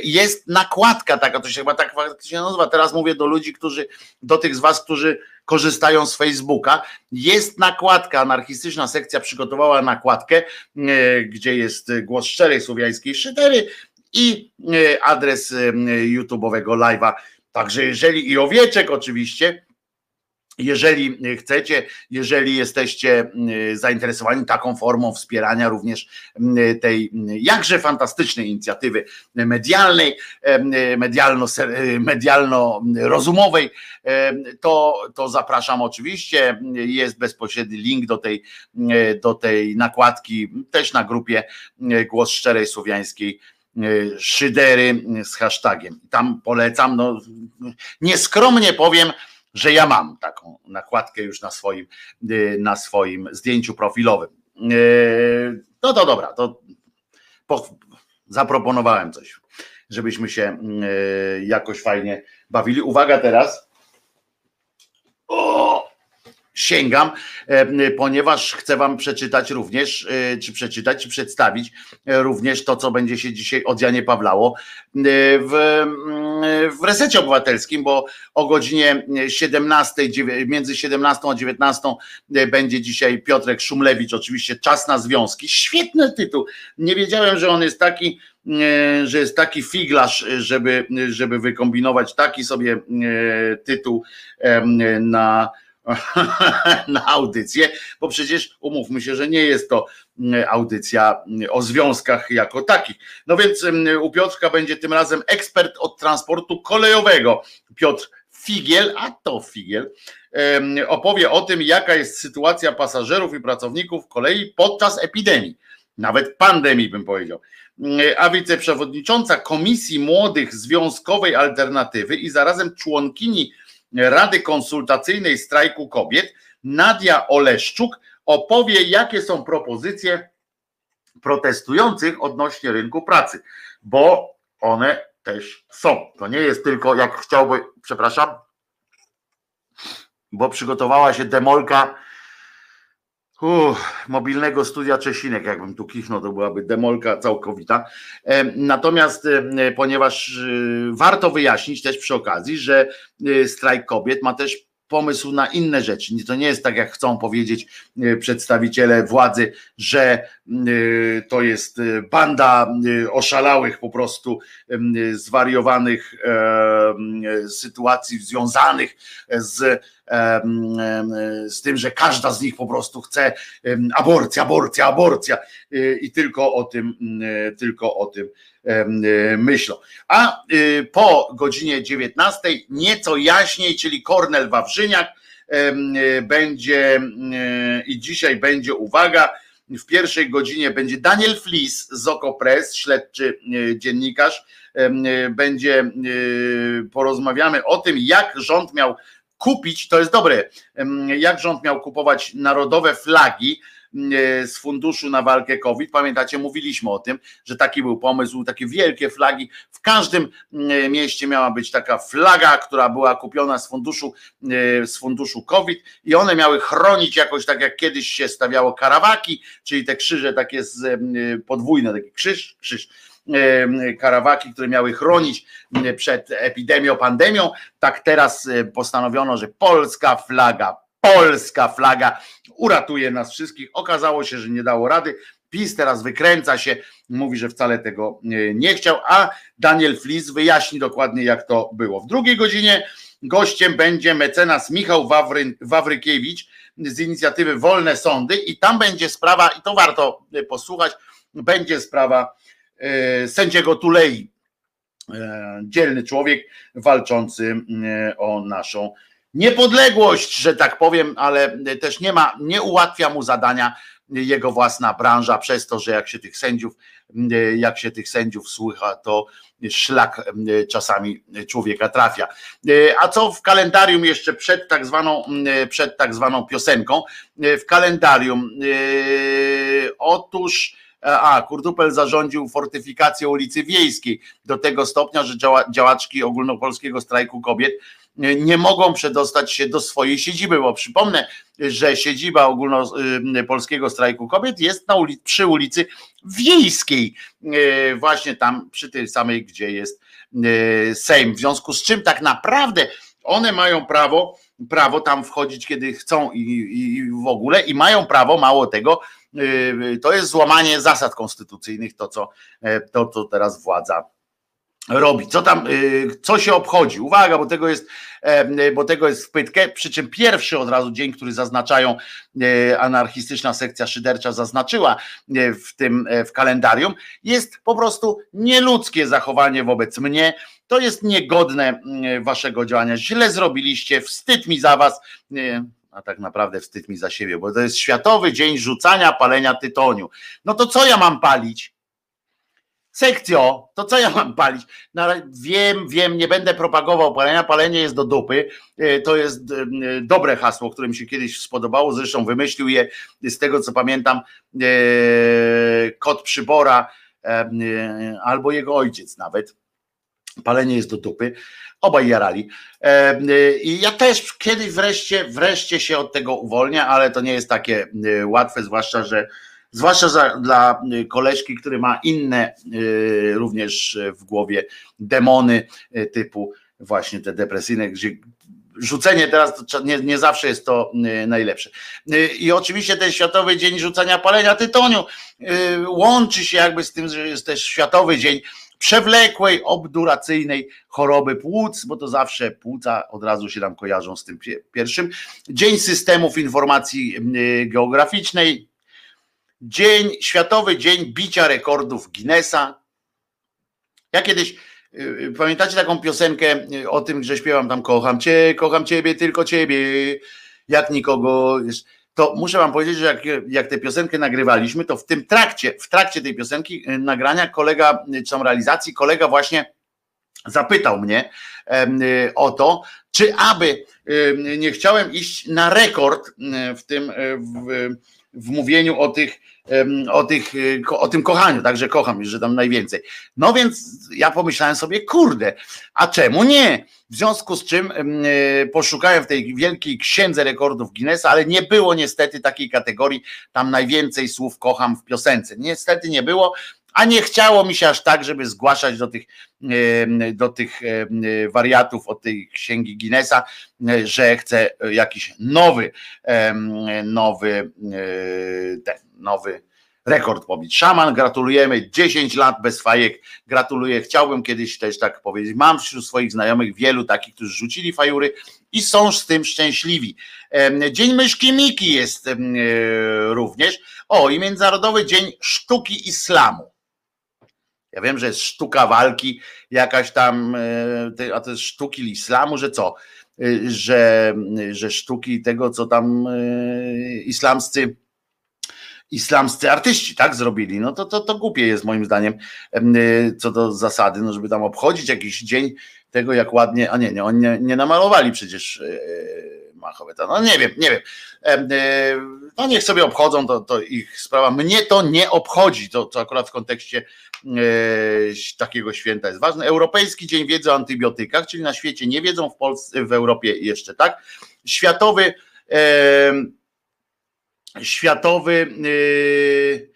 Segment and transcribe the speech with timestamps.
[0.03, 2.67] jest nakładka taka, to się chyba tak się nazywa.
[2.67, 3.87] Teraz mówię do ludzi, którzy,
[4.23, 6.81] do tych z was, którzy korzystają z Facebooka.
[7.11, 10.43] Jest nakładka, anarchistyczna sekcja przygotowała nakładkę,
[10.77, 13.67] e, gdzie jest głos szczerej słowiańskiej szydery
[14.13, 15.71] i e, adres e,
[16.17, 17.13] YouTube'owego live'a.
[17.51, 19.65] Także jeżeli i owieczek oczywiście,
[20.59, 26.07] jeżeli chcecie, jeżeli jesteście mm, zainteresowani taką formą wspierania również
[26.39, 30.17] mm, tej mm, jakże fantastycznej inicjatywy medialnej,
[30.97, 31.45] medialno,
[31.99, 33.69] medialno-rozumowej,
[34.61, 36.59] to, to zapraszam oczywiście.
[36.73, 38.43] Jest bezpośredni link do tej,
[39.23, 41.43] do tej nakładki, też na grupie
[42.09, 43.39] Głos Szczerej Słowiańskiej
[44.19, 45.99] szydery z hashtagiem.
[46.09, 47.19] Tam polecam, no
[48.01, 49.11] nieskromnie powiem,
[49.53, 51.87] że ja mam taką nakładkę już na swoim,
[52.31, 54.29] y, na swoim zdjęciu profilowym.
[54.71, 56.61] Y, no to dobra, to
[58.27, 59.39] zaproponowałem coś,
[59.89, 60.57] żebyśmy się
[61.39, 62.81] y, jakoś fajnie bawili.
[62.81, 63.69] Uwaga teraz.
[65.27, 65.78] O!
[66.59, 67.11] Sięgam,
[67.47, 71.71] e, ponieważ chcę Wam przeczytać również, e, czy przeczytać, czy przedstawić
[72.05, 74.55] e, również to, co będzie się dzisiaj od Janie Pawlało
[74.95, 80.09] w, mm, w resecie obywatelskim, bo o godzinie 17,
[80.47, 81.95] między 17 a 19
[82.29, 85.47] będzie dzisiaj Piotrek Szumlewicz, oczywiście Czas na Związki.
[85.47, 86.45] Świetny tytuł.
[86.77, 88.19] Nie wiedziałem, że on jest taki,
[89.03, 92.79] że jest taki figlarz, żeby, żeby wykombinować taki sobie
[93.63, 94.03] tytuł
[94.99, 95.49] na
[96.87, 99.85] na audycję, bo przecież umówmy się, że nie jest to
[100.19, 102.95] mm, audycja mm, o związkach jako takich.
[103.27, 107.43] No więc mm, u Piotrka będzie tym razem ekspert od transportu kolejowego.
[107.75, 109.91] Piotr Figiel, a to Figiel,
[110.87, 115.57] opowie o tym, jaka jest sytuacja pasażerów i pracowników kolei podczas epidemii,
[115.97, 117.41] nawet pandemii bym powiedział.
[118.17, 123.53] A wiceprzewodnicząca Komisji Młodych Związkowej Alternatywy i zarazem członkini
[123.93, 130.29] Rady Konsultacyjnej Strajku Kobiet, Nadia Oleszczuk, opowie, jakie są propozycje
[131.21, 133.43] protestujących odnośnie rynku pracy,
[133.81, 136.11] bo one też są.
[136.17, 138.29] To nie jest tylko, jak chciałby, przepraszam,
[140.31, 141.95] bo przygotowała się demolka
[143.41, 147.85] Uff, mobilnego studia Czesinek, jakbym tu kichnął, to byłaby demolka całkowita.
[148.55, 149.27] Natomiast
[149.75, 152.89] ponieważ y, warto wyjaśnić też przy okazji, że
[153.47, 156.13] strajk kobiet ma też pomysł na inne rzeczy.
[156.27, 157.67] To nie jest tak, jak chcą powiedzieć
[158.19, 160.29] przedstawiciele władzy, że
[161.29, 161.81] to jest
[162.11, 162.73] banda
[163.11, 164.39] oszalałych, po prostu
[165.13, 166.15] zwariowanych
[167.47, 168.95] sytuacji związanych
[169.29, 169.83] z
[171.47, 173.33] z tym, że każda z nich po prostu chce
[173.95, 175.37] aborcja, aborcja, aborcja
[175.73, 178.29] y, i tylko o tym, y, tylko o tym
[178.65, 179.75] y, myślą.
[180.07, 180.43] A
[180.91, 182.39] po godzinie 19
[182.69, 185.07] nieco jaśniej, czyli Kornel Wawrzyniak
[186.21, 187.01] będzie
[187.87, 189.29] i dzisiaj będzie uwaga,
[189.69, 193.39] w pierwszej godzinie będzie Daniel Flis z Okopres, śledczy
[193.75, 194.45] dziennikarz.
[195.29, 195.91] Będzie,
[196.91, 198.95] porozmawiamy o tym, jak rząd miał
[199.39, 200.49] kupić, to jest dobre,
[201.17, 203.61] jak rząd miał kupować narodowe flagi
[204.45, 205.91] z funduszu na walkę COVID.
[205.91, 209.49] Pamiętacie, mówiliśmy o tym, że taki był pomysł, takie wielkie flagi.
[209.71, 210.27] W każdym
[210.89, 214.13] mieście miała być taka flaga, która była kupiona z funduszu,
[214.83, 219.85] z funduszu COVID i one miały chronić jakoś tak jak kiedyś się stawiało karawaki, czyli
[219.85, 221.01] te krzyże takie z,
[221.47, 222.89] podwójne, taki krzyż, krzyż
[223.99, 225.45] karawaki, które miały chronić
[225.97, 232.19] przed epidemią, pandemią, tak teraz postanowiono, że polska flaga, polska flaga
[232.57, 233.69] uratuje nas wszystkich.
[233.73, 235.15] Okazało się, że nie dało rady.
[235.49, 236.75] PiS teraz wykręca się,
[237.09, 238.19] mówi, że wcale tego
[238.53, 242.01] nie chciał, a Daniel Flis wyjaśni dokładnie, jak to było.
[242.01, 242.87] W drugiej godzinie
[243.23, 249.61] gościem będzie mecenas Michał Wawry, Wawrykiewicz z inicjatywy Wolne Sądy i tam będzie sprawa, i
[249.61, 250.91] to warto posłuchać,
[251.33, 252.58] będzie sprawa e,
[253.27, 254.29] sędziego Tulei.
[255.13, 257.55] E, dzielny człowiek walczący
[257.85, 258.93] e, o naszą
[259.33, 263.75] niepodległość, że tak powiem, ale też nie ma, nie ułatwia mu zadania
[264.09, 266.73] jego własna branża przez to, że jak się tych sędziów,
[267.55, 269.25] jak się tych sędziów słucha, to
[269.69, 270.31] szlak
[270.71, 272.27] czasami człowieka trafia.
[273.01, 275.23] A co w kalendarium jeszcze przed tak zwaną,
[275.69, 277.03] przed tak zwaną piosenką?
[277.37, 278.49] W kalendarium
[279.99, 285.33] otóż a Kurdupel zarządził fortyfikację ulicy Wiejskiej do tego stopnia, że
[285.71, 287.73] działaczki ogólnopolskiego strajku kobiet
[288.19, 291.27] nie mogą przedostać się do swojej siedziby, bo przypomnę,
[291.59, 295.87] że siedziba ogólnopolskiego strajku kobiet jest na ulicy, przy ulicy
[296.25, 300.01] Wiejskiej, e, właśnie tam przy tej samej, gdzie jest
[300.43, 301.35] e, Sejm.
[301.35, 302.87] W związku z czym tak naprawdę
[303.23, 304.37] one mają prawo,
[304.69, 306.41] prawo tam wchodzić, kiedy chcą i,
[306.71, 309.18] i w ogóle i mają prawo, mało tego, e,
[310.01, 312.29] to jest złamanie zasad konstytucyjnych, to co,
[312.91, 314.03] to, co teraz władza
[314.89, 315.27] robi.
[315.27, 316.99] Co tam, y, co się obchodzi?
[316.99, 317.87] Uwaga, bo tego jest,
[318.21, 321.97] e, bo tego jest w pytkę, przy czym pierwszy od razu dzień, który zaznaczają,
[322.41, 324.95] e, anarchistyczna sekcja szydercza zaznaczyła
[325.35, 330.33] e, w tym, w kalendarium, jest po prostu nieludzkie zachowanie wobec mnie,
[330.67, 331.79] to jest niegodne
[332.21, 335.01] waszego działania, źle zrobiliście, wstyd mi za was,
[335.91, 340.09] a tak naprawdę wstyd mi za siebie, bo to jest Światowy Dzień Rzucania Palenia Tytoniu.
[340.45, 341.73] No to co ja mam palić?
[342.91, 344.61] Sekcjo, to co ja mam palić?
[344.93, 345.07] No,
[345.41, 347.43] wiem, wiem, nie będę propagował palenia.
[347.43, 348.49] Palenie jest do dupy.
[348.77, 349.65] E, to jest e,
[350.01, 351.93] dobre hasło, które mi się kiedyś spodobało.
[351.93, 352.89] Zresztą wymyślił je
[353.23, 354.21] z tego, co pamiętam,
[354.61, 356.91] e, kot przybora
[358.23, 359.55] albo jego ojciec nawet.
[360.43, 361.33] Palenie jest do dupy.
[361.81, 362.49] Obaj jarali.
[363.63, 367.87] I ja też kiedyś wreszcie, wreszcie się od tego uwolnię, ale to nie jest takie
[368.25, 369.27] łatwe, zwłaszcza, że
[369.71, 372.53] zwłaszcza za, dla koleżki, który ma inne
[373.33, 374.65] również w głowie
[374.99, 375.67] demony
[376.13, 378.11] typu właśnie te depresyjne, gdzie
[378.81, 380.91] rzucenie teraz nie, nie, zawsze jest to
[381.27, 381.69] najlepsze.
[382.39, 385.05] I oczywiście ten Światowy Dzień Rzucania Palenia Tytoniu
[385.87, 388.41] łączy się jakby z tym, że jest też Światowy Dzień
[388.79, 394.39] przewlekłej, obduracyjnej choroby płuc, bo to zawsze płuca od razu się nam kojarzą z tym
[394.71, 395.09] pierwszym.
[395.49, 397.17] Dzień Systemów Informacji
[397.65, 398.69] Geograficznej,
[399.61, 402.79] Dzień, Światowy Dzień Bicia Rekordów Guinnessa.
[404.13, 404.55] Ja kiedyś,
[404.93, 409.15] y, y, pamiętacie taką piosenkę y, o tym, że śpiewam tam kocham cię, kocham ciebie,
[409.15, 409.77] tylko ciebie,
[410.67, 411.59] jak nikogo.
[412.19, 415.89] To muszę wam powiedzieć, że jak, jak tę piosenkę nagrywaliśmy, to w tym trakcie, w
[415.89, 419.73] trakcie tej piosenki nagrania kolega, czy tam realizacji, kolega właśnie
[420.45, 421.29] zapytał mnie
[422.35, 423.85] o to, czy aby
[424.57, 426.31] nie chciałem iść na rekord
[426.77, 427.89] w tym w,
[428.33, 429.39] w mówieniu o tych,
[430.11, 430.51] o, tych,
[430.89, 433.01] o tym kochaniu, także kocham, że tam najwięcej.
[433.37, 435.53] No więc ja pomyślałem sobie, kurde,
[435.93, 436.85] a czemu nie?
[437.09, 441.93] W związku z czym e, poszukałem w tej wielkiej księdze rekordów Guinnessa, ale nie było
[441.93, 445.55] niestety takiej kategorii, tam najwięcej słów kocham w piosence.
[445.57, 446.53] Niestety nie było,
[446.93, 449.25] a nie chciało mi się aż tak, żeby zgłaszać do tych,
[450.33, 450.81] do tych
[451.53, 453.43] wariatów od tej księgi Guinnessa,
[454.03, 455.91] że chcę jakiś nowy,
[457.03, 459.61] nowy, e, ten, nowy
[460.05, 460.77] rekord pobić.
[460.77, 464.01] Szaman, gratulujemy, 10 lat bez fajek, gratuluję.
[464.01, 468.33] Chciałbym kiedyś też tak powiedzieć, mam wśród swoich znajomych wielu takich, którzy rzucili fajury
[468.71, 470.15] i są z tym szczęśliwi.
[470.91, 472.35] Dzień Myszki Miki jest e,
[473.33, 473.79] również.
[474.09, 476.63] O, i Międzynarodowy Dzień Sztuki Islamu.
[477.91, 479.41] Ja wiem, że jest sztuka walki,
[479.71, 480.55] jakaś tam,
[481.19, 482.95] e, a to jest sztuki islamu, że co?
[483.67, 484.35] że,
[484.71, 486.25] że sztuki tego, co tam
[487.25, 487.95] islamscy
[489.11, 492.33] islamscy artyści tak zrobili, no to, to, to głupie jest moim zdaniem
[493.39, 495.75] co do zasady, no żeby tam obchodzić jakiś dzień
[496.11, 498.83] tego, jak ładnie, a nie, nie, oni nie, nie namalowali przecież
[499.79, 500.27] Mahometa.
[500.27, 501.01] No nie wiem, nie wiem.
[501.43, 501.67] E,
[502.57, 504.51] no niech sobie obchodzą, to, to ich sprawa.
[504.51, 507.05] Mnie to nie obchodzi, to, to akurat w kontekście
[507.45, 507.49] e,
[508.57, 509.65] takiego święta jest ważne.
[509.65, 513.95] Europejski Dzień Wiedzy o Antybiotykach, czyli na świecie nie wiedzą, w Polsce, w Europie jeszcze,
[513.95, 514.23] tak?
[514.65, 515.33] Światowy
[517.81, 519.89] Światowy yy,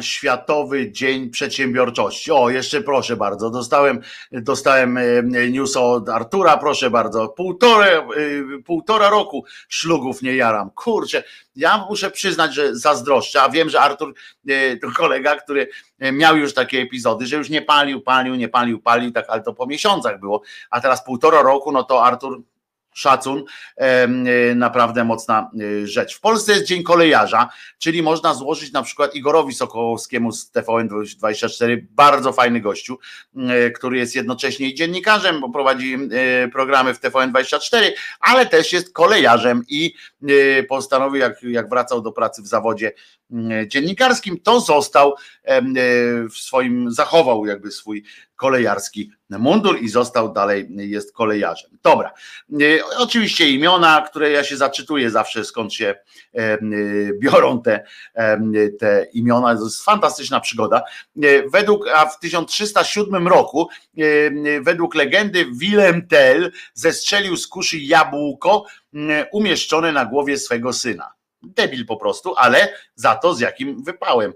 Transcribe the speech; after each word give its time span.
Światowy 0.00 0.92
Dzień 0.92 1.30
Przedsiębiorczości. 1.30 2.32
O, 2.32 2.50
jeszcze 2.50 2.80
proszę 2.80 3.16
bardzo, 3.16 3.50
dostałem, 3.50 4.00
dostałem 4.32 4.96
e, 4.96 5.22
news 5.50 5.76
od 5.76 6.08
Artura, 6.08 6.56
proszę 6.56 6.90
bardzo, 6.90 7.28
półtora, 7.28 7.86
e, 7.86 8.02
półtora 8.64 9.10
roku 9.10 9.44
szlugów 9.68 10.22
nie 10.22 10.36
jaram. 10.36 10.70
Kurczę, 10.70 11.24
ja 11.56 11.86
muszę 11.88 12.10
przyznać, 12.10 12.54
że 12.54 12.76
zazdroszczę, 12.76 13.42
a 13.42 13.48
wiem, 13.48 13.70
że 13.70 13.80
Artur 13.80 14.14
to 14.82 14.90
kolega, 14.96 15.36
który 15.36 15.68
miał 16.12 16.36
już 16.36 16.54
takie 16.54 16.80
epizody, 16.80 17.26
że 17.26 17.36
już 17.36 17.50
nie 17.50 17.62
palił, 17.62 18.00
palił, 18.00 18.34
nie 18.34 18.48
palił, 18.48 18.80
palił, 18.80 19.12
tak, 19.12 19.24
ale 19.28 19.42
to 19.42 19.52
po 19.52 19.66
miesiącach 19.66 20.20
było, 20.20 20.42
a 20.70 20.80
teraz 20.80 21.04
półtora 21.04 21.42
roku, 21.42 21.72
no 21.72 21.82
to 21.82 22.04
Artur 22.04 22.42
szacun, 22.94 23.44
e, 23.76 24.08
naprawdę 24.54 25.04
mocna 25.04 25.50
e, 25.82 25.86
rzecz. 25.86 26.16
W 26.16 26.20
Polsce 26.20 26.52
jest 26.52 26.64
Dzień 26.64 26.82
Kolejarza, 26.82 27.48
czyli 27.78 28.02
można 28.02 28.34
złożyć 28.34 28.72
na 28.72 28.82
przykład 28.82 29.14
Igorowi 29.14 29.54
Sokołowskiemu 29.54 30.32
z 30.32 30.52
TVN24, 30.52 31.86
bardzo 31.90 32.32
fajny 32.32 32.60
gościu, 32.60 32.98
e, 33.36 33.70
który 33.70 33.98
jest 33.98 34.14
jednocześnie 34.14 34.74
dziennikarzem, 34.74 35.40
bo 35.40 35.50
prowadzi 35.50 35.98
programy 36.52 36.94
w 36.94 37.00
TVN24, 37.00 37.90
ale 38.20 38.46
też 38.46 38.72
jest 38.72 38.92
kolejarzem 38.92 39.62
i 39.68 39.94
postanowił, 40.68 41.20
jak, 41.20 41.42
jak 41.42 41.68
wracał 41.68 42.02
do 42.02 42.12
pracy 42.12 42.42
w 42.42 42.46
zawodzie 42.46 42.92
dziennikarskim, 43.66 44.40
to 44.40 44.60
został 44.60 45.14
w 46.30 46.36
swoim, 46.36 46.90
zachował 46.90 47.46
jakby 47.46 47.70
swój 47.70 48.04
kolejarski 48.42 49.10
mundur 49.30 49.78
i 49.82 49.88
został 49.88 50.32
dalej, 50.32 50.68
jest 50.70 51.12
kolejarzem. 51.12 51.70
Dobra, 51.82 52.12
e, 52.52 52.84
oczywiście 52.98 53.50
imiona, 53.50 54.06
które 54.10 54.30
ja 54.30 54.44
się 54.44 54.56
zaczytuję 54.56 55.10
zawsze 55.10 55.44
skąd 55.44 55.74
się 55.74 55.94
e, 56.34 56.58
biorą 57.20 57.62
te, 57.62 57.84
te 58.78 59.06
imiona, 59.12 59.56
to 59.56 59.64
jest 59.64 59.84
fantastyczna 59.84 60.40
przygoda. 60.40 60.82
E, 61.22 61.48
według, 61.48 61.88
a 61.88 62.06
w 62.06 62.18
1307 62.18 63.28
roku, 63.28 63.68
według 64.62 64.94
legendy 64.94 65.46
Willem 65.52 66.06
Tell 66.06 66.52
zestrzelił 66.74 67.36
z 67.36 67.46
kuszy 67.46 67.78
jabłko 67.78 68.64
umieszczone 69.32 69.92
na 69.92 70.04
głowie 70.04 70.38
swego 70.38 70.72
syna 70.72 71.12
debil 71.42 71.86
po 71.86 71.96
prostu, 71.96 72.34
ale 72.36 72.74
za 72.94 73.14
to 73.14 73.34
z 73.34 73.40
jakim 73.40 73.84
wypałem 73.84 74.32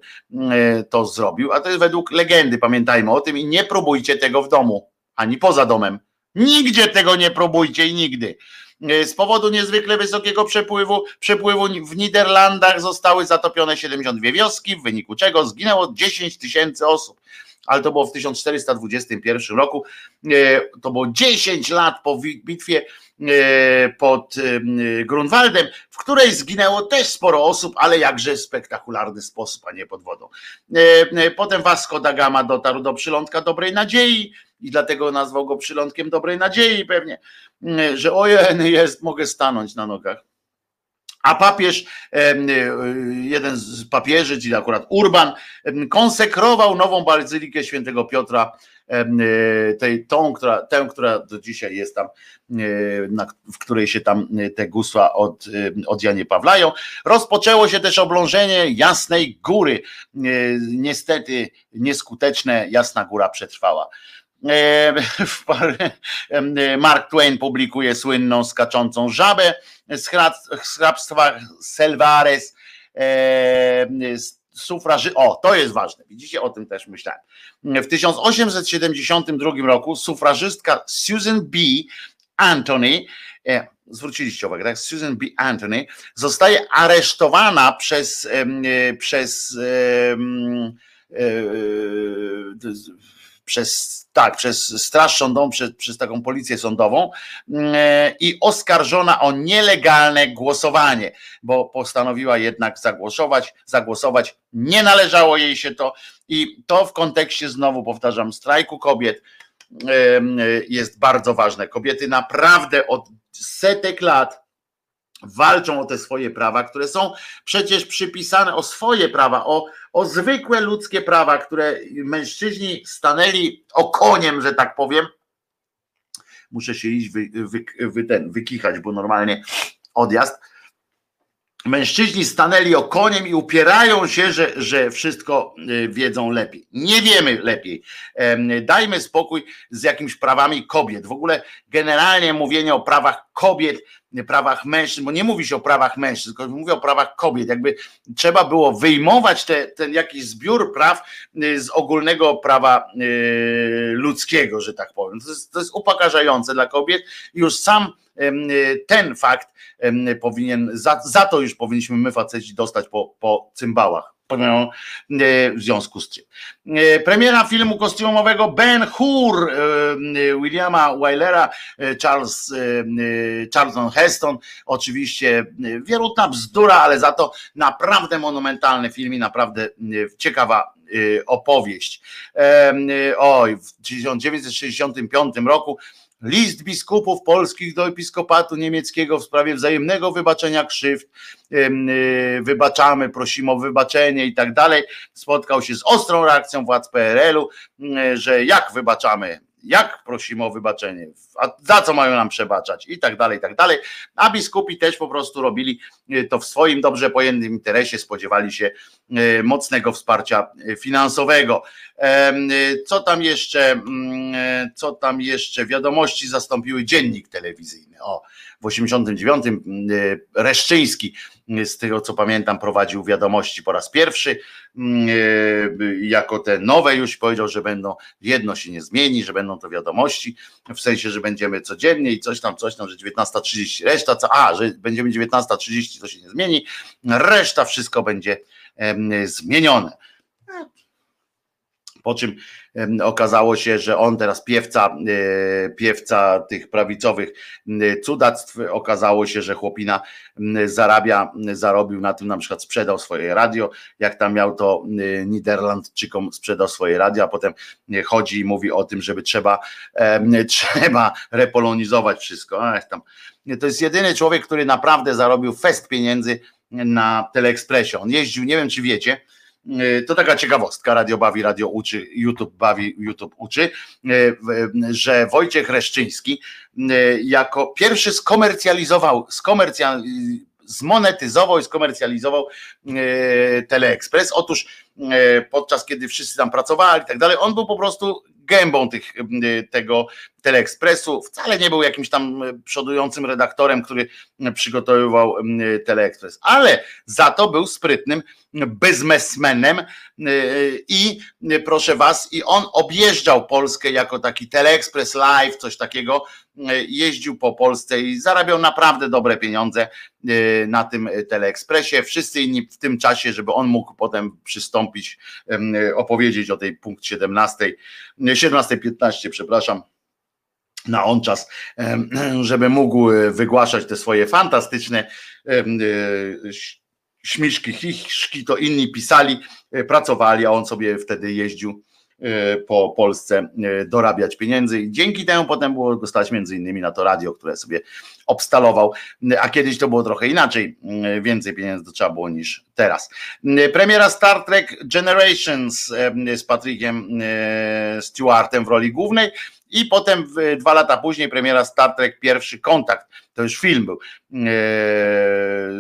e, 0.51 0.85
to 0.85 1.07
zrobił, 1.07 1.53
a 1.53 1.61
to 1.61 1.69
jest 1.69 1.81
według 1.81 2.11
legendy, 2.11 2.59
pamiętajmy 2.59 3.13
o 3.13 3.21
tym 3.21 3.39
i 3.39 3.45
nie 3.45 3.65
próbujcie 3.65 4.17
tego 4.17 4.43
w 4.43 4.49
domu, 4.49 4.91
ani 5.17 5.39
poza 5.39 5.67
domem. 5.67 5.99
Nigdzie 6.35 6.89
tego 6.89 7.17
nie 7.17 7.31
próbujcie 7.31 7.87
i 7.87 7.95
nigdy. 7.95 8.37
E, 8.83 9.05
z 9.05 9.15
powodu 9.15 9.51
niezwykle 9.51 9.99
wysokiego 9.99 10.45
przepływu, 10.45 11.05
przepływu 11.21 11.65
w 11.87 11.97
Niderlandach 11.97 12.81
zostały 12.81 13.27
zatopione 13.27 13.77
72 13.77 14.33
wioski, 14.33 14.77
w 14.77 14.83
wyniku 14.83 15.15
czego 15.15 15.47
zginęło 15.47 15.93
10 15.93 16.39
tysięcy 16.39 16.87
osób 16.87 17.21
ale 17.67 17.83
to 17.83 17.93
było 17.93 18.07
w 18.07 18.13
1421 18.13 19.57
roku. 19.57 19.85
E, 20.33 20.61
to 20.83 20.91
było 20.91 21.07
10 21.07 21.71
lat 21.71 21.95
po 22.05 22.21
bitwie 22.45 22.87
pod 23.99 24.35
e, 24.39 24.61
Grunwaldem, 25.05 25.67
w 25.91 25.99
której 25.99 26.35
zginęło 26.35 26.83
też 26.83 27.07
sporo 27.07 27.45
osób, 27.45 27.75
ale 27.77 27.99
jakże 27.99 28.37
spektakularny 28.37 29.23
sposób, 29.23 29.63
a 29.67 29.73
nie 29.73 29.87
pod 29.87 30.03
wodą. 30.03 30.29
E, 30.75 31.31
potem 31.31 31.63
Vasco 31.63 32.01
da 32.01 32.13
Gama 32.13 32.45
dotarł 32.45 32.81
do 32.81 32.95
przylądka 32.95 33.41
Dobrej 33.41 33.73
Nadziei 33.73 34.33
i 34.61 34.71
dlatego 34.71 35.13
nazwał 35.13 35.47
go 35.47 35.57
przylądkiem 35.57 36.11
Dobrej 36.11 36.39
Nadziei 36.39 36.85
pewnie, 36.85 37.19
że 37.95 38.13
ojej, 38.13 38.73
jest, 38.73 39.03
mogę 39.03 39.27
stanąć 39.27 39.75
na 39.75 39.87
nogach. 39.87 40.25
A 41.23 41.35
papież, 41.35 41.85
jeden 43.23 43.57
z 43.57 43.89
papieży, 43.89 44.41
czyli 44.41 44.55
akurat 44.55 44.87
Urban, 44.89 45.33
konsekrował 45.91 46.77
nową 46.77 47.05
bazylikę 47.05 47.65
świętego 47.65 48.05
Piotra 48.05 48.53
E, 48.53 48.76
tej, 49.79 50.07
tą, 50.07 50.33
która, 50.33 50.63
tę, 50.63 50.87
która 50.91 51.19
do 51.19 51.41
dzisiaj 51.41 51.77
jest 51.77 51.95
tam, 51.95 52.07
e, 52.07 52.55
na, 53.11 53.27
w 53.53 53.59
której 53.59 53.89
się 53.89 54.01
tam 54.01 54.29
e, 54.39 54.51
te 54.51 54.69
gusła 54.69 55.15
od, 55.15 55.45
od 55.87 56.03
Janie 56.03 56.25
Pawlają. 56.25 56.73
Rozpoczęło 57.05 57.69
się 57.69 57.81
też 57.81 57.99
oblążenie 57.99 58.71
Jasnej 58.71 59.39
Góry. 59.43 59.83
Niestety 60.71 61.49
nieskuteczne, 61.73 62.67
Jasna 62.71 63.05
Góra 63.05 63.29
przetrwała. 63.29 63.89
Mark 66.79 67.11
Twain 67.11 67.39
publikuje 67.39 67.95
słynną 67.95 68.45
skaczącą 68.45 69.09
żabę 69.09 69.55
z 69.89 70.09
hrabstwa 70.77 71.39
Selvares 71.61 72.55
sufraży. 74.57 75.15
O, 75.15 75.37
to 75.43 75.55
jest 75.55 75.73
ważne. 75.73 76.05
Widzicie, 76.11 76.43
o 76.43 76.51
tym 76.51 76.67
też 76.67 76.87
myślałem. 76.87 77.21
W 77.65 77.87
1872 77.87 79.51
roku 79.67 79.97
sufrażystka 79.97 80.85
Susan 80.87 81.41
B. 81.41 81.59
Anthony, 82.37 83.05
e, 83.49 83.67
zwróciliście 83.87 84.47
uwagę, 84.47 84.65
tak? 84.65 84.79
Susan 84.79 85.17
B. 85.17 85.27
Anthony 85.37 85.87
zostaje 86.15 86.67
aresztowana 86.73 87.73
przez, 87.73 88.29
e, 88.31 88.95
przez 88.95 89.59
e, 89.61 90.17
przez 93.45 94.06
tak, 94.17 94.37
przez 94.37 94.83
Straż 94.83 95.17
Sądową, 95.17 95.51
przez, 95.51 95.71
przez 95.77 95.99
taką 95.99 96.23
policję 96.23 96.59
sądową 96.59 97.11
i 98.21 98.39
oskarżona 98.41 99.21
o 99.21 99.33
nielegalne 99.33 100.29
głosowanie, 100.29 101.13
bo 101.43 101.65
postanowiła 101.65 102.39
jednak 102.39 102.79
zagłosować, 102.79 103.55
zagłosować, 103.67 104.37
nie 104.53 104.83
należało 104.83 105.37
jej 105.37 105.57
się 105.57 105.75
to 105.75 105.95
i 106.29 106.63
to 106.67 106.87
w 106.87 106.93
kontekście 106.93 107.49
znowu 107.49 107.83
powtarzam 107.83 108.33
strajku 108.33 108.79
kobiet 108.79 109.23
jest 110.69 110.99
bardzo 110.99 111.35
ważne. 111.35 111.69
Kobiety 111.69 112.09
naprawdę 112.09 112.87
od 112.87 113.09
setek 113.33 114.01
lat 114.01 114.47
walczą 115.23 115.81
o 115.81 115.85
te 115.85 115.99
swoje 115.99 116.31
prawa, 116.31 116.65
które 116.65 116.89
są 116.89 117.13
przecież 117.45 117.87
przypisane, 117.87 118.55
o 118.55 118.63
swoje 118.63 119.09
prawa, 119.09 119.45
o, 119.45 119.65
o 119.97 120.05
zwykłe 120.05 120.61
ludzkie 120.61 121.03
prawa, 121.03 121.39
które 121.39 121.81
mężczyźni 121.93 122.83
stanęli 122.87 123.65
okoniem, 123.73 124.41
że 124.41 124.55
tak 124.55 124.77
powiem. 124.77 125.07
Muszę 126.51 126.75
się 126.75 126.89
iść 126.89 127.13
wy, 127.13 127.29
wy, 127.35 127.65
wy 127.81 128.05
ten, 128.05 128.33
wykichać, 128.33 128.79
bo 128.79 128.93
normalnie 128.93 129.43
odjazd 129.95 130.41
mężczyźni 131.67 132.25
stanęli 132.25 132.75
okoniem 132.75 133.27
i 133.27 133.35
upierają 133.35 134.07
się, 134.07 134.33
że, 134.33 134.53
że 134.57 134.91
wszystko 134.91 135.55
y, 135.71 135.89
wiedzą 135.89 136.31
lepiej. 136.31 136.67
Nie 136.73 137.03
wiemy 137.03 137.41
lepiej. 137.43 137.83
Dajmy 138.63 139.01
spokój 139.01 139.45
z 139.71 139.83
jakimiś 139.83 140.17
prawami 140.17 140.67
kobiet. 140.67 141.07
W 141.07 141.13
ogóle 141.13 141.43
generalnie 141.69 142.33
mówienie 142.33 142.75
o 142.75 142.81
prawach 142.81 143.25
kobiet, 143.33 143.83
prawach 144.25 144.65
mężczyzn, 144.65 145.05
bo 145.05 145.13
nie 145.13 145.25
mówi 145.25 145.47
się 145.47 145.57
o 145.57 145.61
prawach 145.61 145.97
mężczyzn, 145.97 146.37
tylko 146.37 146.53
mówi 146.53 146.73
o 146.73 146.81
prawach 146.81 147.17
kobiet. 147.17 147.49
Jakby 147.49 147.77
trzeba 148.17 148.45
było 148.45 148.73
wyjmować 148.73 149.45
te, 149.45 149.67
ten 149.67 149.93
jakiś 149.93 150.25
zbiór 150.25 150.73
praw 150.73 151.03
y, 151.43 151.61
z 151.61 151.71
ogólnego 151.71 152.37
prawa 152.37 152.87
y, 153.01 153.93
ludzkiego, 153.95 154.61
że 154.61 154.75
tak 154.75 154.93
powiem. 154.93 155.21
To 155.21 155.31
jest, 155.31 155.53
to 155.53 155.59
jest 155.59 155.75
upokarzające 155.75 156.55
dla 156.55 156.67
kobiet. 156.67 157.03
Już 157.35 157.57
sam 157.59 157.93
ten 158.89 159.17
fakt 159.17 159.49
powinien, 160.21 160.71
za, 160.73 161.01
za 161.05 161.27
to 161.27 161.41
już 161.41 161.55
powinniśmy 161.55 161.97
my 161.97 162.13
faceci 162.13 162.55
dostać 162.55 162.89
po, 162.89 163.15
po 163.21 163.51
cymbałach 163.55 164.17
w 165.57 165.63
związku 165.63 166.01
z 166.01 166.11
czym. 166.11 166.25
E, 166.67 167.01
premiera 167.01 167.45
filmu 167.45 167.79
kostiumowego 167.79 168.49
Ben 168.49 168.87
Hur 168.87 169.53
Williama 170.43 170.97
Wylera, 170.97 171.49
Charles, 172.03 172.55
Charlton 173.55 173.91
Heston, 173.91 174.39
oczywiście 174.67 175.47
wierutna 175.83 176.29
bzdura, 176.29 176.75
ale 176.75 176.99
za 176.99 177.13
to 177.13 177.33
naprawdę 177.55 178.19
monumentalny 178.19 178.91
film 178.91 179.15
i 179.15 179.19
naprawdę 179.19 179.69
ciekawa 180.19 180.75
opowieść. 181.27 182.03
Oj, 183.19 183.57
w 183.57 183.73
1965 183.83 185.37
roku 185.47 185.79
List 186.23 186.63
biskupów 186.63 187.23
polskich 187.23 187.75
do 187.75 187.89
episkopatu 187.89 188.57
niemieckiego 188.57 189.19
w 189.19 189.25
sprawie 189.25 189.55
wzajemnego 189.55 190.13
wybaczenia 190.13 190.65
krzywd. 190.65 191.07
Wybaczamy, 192.43 193.09
prosimy 193.09 193.53
o 193.53 193.59
wybaczenie 193.59 194.27
i 194.27 194.35
tak 194.35 194.55
dalej. 194.55 194.83
Spotkał 195.15 195.63
się 195.63 195.75
z 195.75 195.83
ostrą 195.85 196.25
reakcją 196.25 196.65
władz 196.65 196.89
PRL-u, 196.89 197.49
że 198.15 198.45
jak 198.45 198.73
wybaczamy, 198.75 199.41
jak 199.67 200.05
prosimy 200.05 200.45
o 200.45 200.51
wybaczenie, 200.51 201.07
a 201.39 201.51
za 201.63 201.83
co 201.83 201.95
mają 201.95 202.17
nam 202.17 202.29
przebaczać 202.29 202.89
i 202.89 202.99
tak 202.99 203.17
dalej, 203.17 203.39
i 203.39 203.41
tak 203.41 203.57
dalej. 203.57 203.79
A 204.17 204.31
biskupi 204.31 204.79
też 204.79 204.97
po 204.97 205.09
prostu 205.09 205.43
robili 205.43 205.81
e, 206.11 206.25
to 206.25 206.39
w 206.39 206.47
swoim 206.47 206.81
dobrze 206.81 207.11
pojętym 207.11 207.53
interesie, 207.53 207.99
spodziewali 207.99 208.53
się 208.53 208.71
e, 209.11 209.43
mocnego 209.43 209.93
wsparcia 209.93 210.47
e, 210.69 210.77
finansowego. 210.77 211.63
Co 212.87 213.01
tam 213.01 213.23
jeszcze, 213.23 213.73
mm, 213.73 214.71
co 214.75 214.93
tam 214.93 215.21
jeszcze? 215.21 215.67
Wiadomości 215.67 216.29
zastąpiły 216.29 216.85
dziennik 216.85 217.29
telewizyjny. 217.29 217.97
O, 218.03 218.23
w 218.67 218.69
89 218.69 219.45
Reszczyński 220.35 221.15
z 221.65 221.79
tego 221.79 222.01
co 222.01 222.15
pamiętam, 222.15 222.59
prowadził 222.59 223.05
wiadomości 223.05 223.63
po 223.63 223.73
raz 223.73 223.91
pierwszy, 223.91 224.41
e, 224.79 224.83
jako 226.01 226.39
te 226.39 226.59
nowe 226.59 226.97
już 226.97 227.17
powiedział, 227.17 227.49
że 227.49 227.63
będą, 227.63 227.95
jedno 228.21 228.57
się 228.57 228.71
nie 228.71 228.83
zmieni, 228.83 229.25
że 229.25 229.33
będą 229.33 229.59
to 229.59 229.69
wiadomości, 229.69 230.37
w 230.75 230.81
sensie, 230.81 231.11
że 231.11 231.21
będziemy 231.21 231.61
codziennie 231.61 232.13
i 232.13 232.21
coś 232.21 232.41
tam, 232.41 232.57
coś 232.57 232.77
tam, 232.77 232.89
że 232.89 232.97
19.30, 232.97 233.85
reszta, 233.85 234.17
co, 234.17 234.29
a, 234.35 234.55
że 234.55 234.71
będziemy 234.79 235.11
19.30, 235.11 236.01
to 236.01 236.09
się 236.09 236.21
nie 236.21 236.31
zmieni, 236.31 236.67
reszta 237.05 237.65
wszystko 237.65 238.03
będzie 238.03 238.37
zmienione. 239.25 239.93
Po 242.07 242.15
czym 242.15 242.37
okazało 243.03 243.57
się, 243.57 243.79
że 243.79 243.99
on 243.99 244.17
teraz 244.17 244.45
piewca, 244.45 244.97
e, 245.67 245.71
piewca 245.71 246.41
tych 246.41 246.71
prawicowych 246.71 247.33
cudactw, 248.05 248.59
okazało 248.71 249.27
się, 249.27 249.43
że 249.43 249.55
chłopina 249.55 250.01
zarabia, 250.65 251.33
zarobił 251.53 252.01
na 252.01 252.15
tym, 252.15 252.29
na 252.29 252.37
przykład 252.39 252.63
sprzedał 252.63 252.99
swoje 252.99 253.35
radio, 253.35 253.71
jak 253.99 254.19
tam 254.19 254.35
miał 254.35 254.55
to 254.55 254.85
Niderlandczykom 255.27 256.33
sprzedał 256.33 256.69
swoje 256.69 256.99
radio, 256.99 257.25
a 257.25 257.29
potem 257.29 257.53
chodzi 258.05 258.41
i 258.41 258.45
mówi 258.45 258.73
o 258.73 258.85
tym, 258.85 259.03
żeby 259.03 259.23
trzeba, 259.23 259.59
trzeba 260.49 261.13
repolonizować 261.31 262.21
wszystko. 262.21 262.63
Tam. 262.91 263.01
To 263.61 263.67
jest 263.67 263.83
jedyny 263.83 264.15
człowiek, 264.15 264.47
który 264.47 264.65
naprawdę 264.65 265.15
zarobił 265.15 265.53
fest 265.53 265.89
pieniędzy 265.89 266.41
na 266.71 267.31
Teleekspresie. 267.35 267.99
On 267.99 268.11
jeździł, 268.11 268.45
nie 268.45 268.57
wiem 268.57 268.69
czy 268.69 268.83
wiecie, 268.83 269.21
E, 269.21 269.36
to 270.07 270.15
taka 270.15 270.37
ciekawostka, 270.37 270.95
radio 270.95 271.19
bawi, 271.19 271.43
radio 271.43 271.69
uczy, 271.69 272.07
YouTube 272.15 272.57
bawi, 272.57 272.95
YouTube 272.99 273.35
uczy, 273.37 273.71
e, 274.05 274.11
że 274.91 275.27
Wojciech 275.27 275.71
Reszczyński 275.71 276.41
e, 276.79 277.21
jako 277.21 277.67
pierwszy 277.67 278.13
skomercjalizował, 278.13 279.27
skomercjal, 279.31 280.03
zmonetyzował 280.65 281.59
i 281.59 281.63
skomercjalizował 281.65 282.47
Teleekspres. 283.69 284.33
Otóż 284.33 284.87
podczas 285.51 285.87
kiedy 285.87 286.09
wszyscy 286.09 286.37
tam 286.37 286.51
pracowali 286.51 287.03
i 287.03 287.07
tak 287.07 287.19
dalej, 287.19 287.37
on 287.41 287.55
był 287.55 287.67
po 287.67 287.77
prostu 287.77 288.23
gębą 288.47 288.89
tych, 288.89 289.13
tego 289.71 290.07
Teleekspresu. 290.43 291.23
Wcale 291.23 291.59
nie 291.59 291.71
był 291.71 291.83
jakimś 291.83 292.11
tam 292.11 292.43
przodującym 292.65 293.27
redaktorem, 293.27 293.83
który 293.83 294.09
przygotowywał 294.55 295.35
Teleekspres, 295.87 296.39
ale 296.43 296.85
za 297.07 297.31
to 297.31 297.49
był 297.49 297.67
sprytnym 297.67 298.23
biznesmenem 298.67 299.83
i 300.89 301.19
proszę 301.65 301.97
was, 301.97 302.33
i 302.33 302.43
on 302.43 302.65
objeżdżał 302.73 303.47
Polskę 303.47 303.91
jako 303.91 304.19
taki 304.19 304.49
Teleexpress 304.49 305.15
Live, 305.15 305.57
coś 305.57 305.77
takiego, 305.77 306.25
jeździł 306.89 307.39
po 307.39 307.53
Polsce 307.53 308.01
i 308.01 308.21
zarabiał 308.21 308.59
naprawdę 308.59 309.09
dobre 309.09 309.37
pieniądze 309.37 309.89
na 310.69 310.85
tym 310.85 311.09
Teleekspresie. 311.29 312.03
Wszyscy 312.03 312.41
inni 312.41 312.69
w 312.71 312.79
tym 312.79 312.99
czasie, 312.99 313.33
żeby 313.33 313.53
on 313.53 313.67
mógł 313.67 313.95
potem 313.95 314.37
przystąpić, 314.45 315.19
opowiedzieć 315.97 316.51
o 316.51 316.57
tej 316.57 316.77
punkt 316.77 317.05
17, 317.05 317.73
17.15, 318.37 319.31
przepraszam 319.31 319.83
na 320.89 321.05
on 321.05 321.21
czas, 321.21 321.49
żeby 322.43 322.69
mógł 322.69 323.09
wygłaszać 323.33 323.87
te 323.87 323.97
swoje 323.97 324.27
fantastyczne 324.27 325.11
śmiszki, 327.27 327.73
chiszki, 327.73 328.45
to 328.45 328.57
inni 328.57 328.93
pisali, 328.93 329.41
e, 329.73 329.85
pracowali, 329.85 330.47
a 330.47 330.51
on 330.51 330.67
sobie 330.67 330.99
wtedy 330.99 331.33
jeździł 331.33 331.71
e, 331.71 331.96
po 332.69 332.95
Polsce 332.97 333.39
e, 333.39 333.85
dorabiać 333.85 334.37
pieniędzy. 334.37 334.81
I 334.81 334.93
dzięki 334.93 335.25
temu 335.25 335.45
potem 335.45 335.73
było 335.73 335.97
go 335.97 336.07
stać 336.07 336.31
między 336.33 336.57
innymi 336.57 336.81
na 336.81 336.93
to 336.93 337.05
radio, 337.05 337.33
które 337.33 337.57
sobie 337.57 337.81
obstalował, 338.27 338.93
a 339.41 339.49
kiedyś 339.49 339.79
to 339.79 339.89
było 339.89 340.03
trochę 340.03 340.29
inaczej, 340.29 340.79
więcej 341.23 341.55
pieniędzy 341.55 341.93
trzeba 341.93 342.11
było 342.11 342.29
niż 342.29 342.65
teraz. 342.75 343.11
Premiera 343.73 344.11
Star 344.11 344.45
Trek 344.45 344.77
Generations 344.85 345.87
z 346.37 346.45
Patrykiem 346.45 347.09
Stewartem 348.01 348.65
w 348.65 348.69
roli 348.69 348.93
głównej 348.93 349.31
i 349.71 349.85
potem 349.85 350.27
dwa 350.59 350.75
lata 350.75 350.97
później 350.97 351.29
premiera 351.29 351.65
Star 351.65 351.95
Trek 351.97 352.21
Pierwszy 352.21 352.59
Kontakt, 352.59 353.07
to 353.35 353.43
już 353.43 353.57
film 353.59 353.87
był 353.87 353.95
e, 353.95 354.39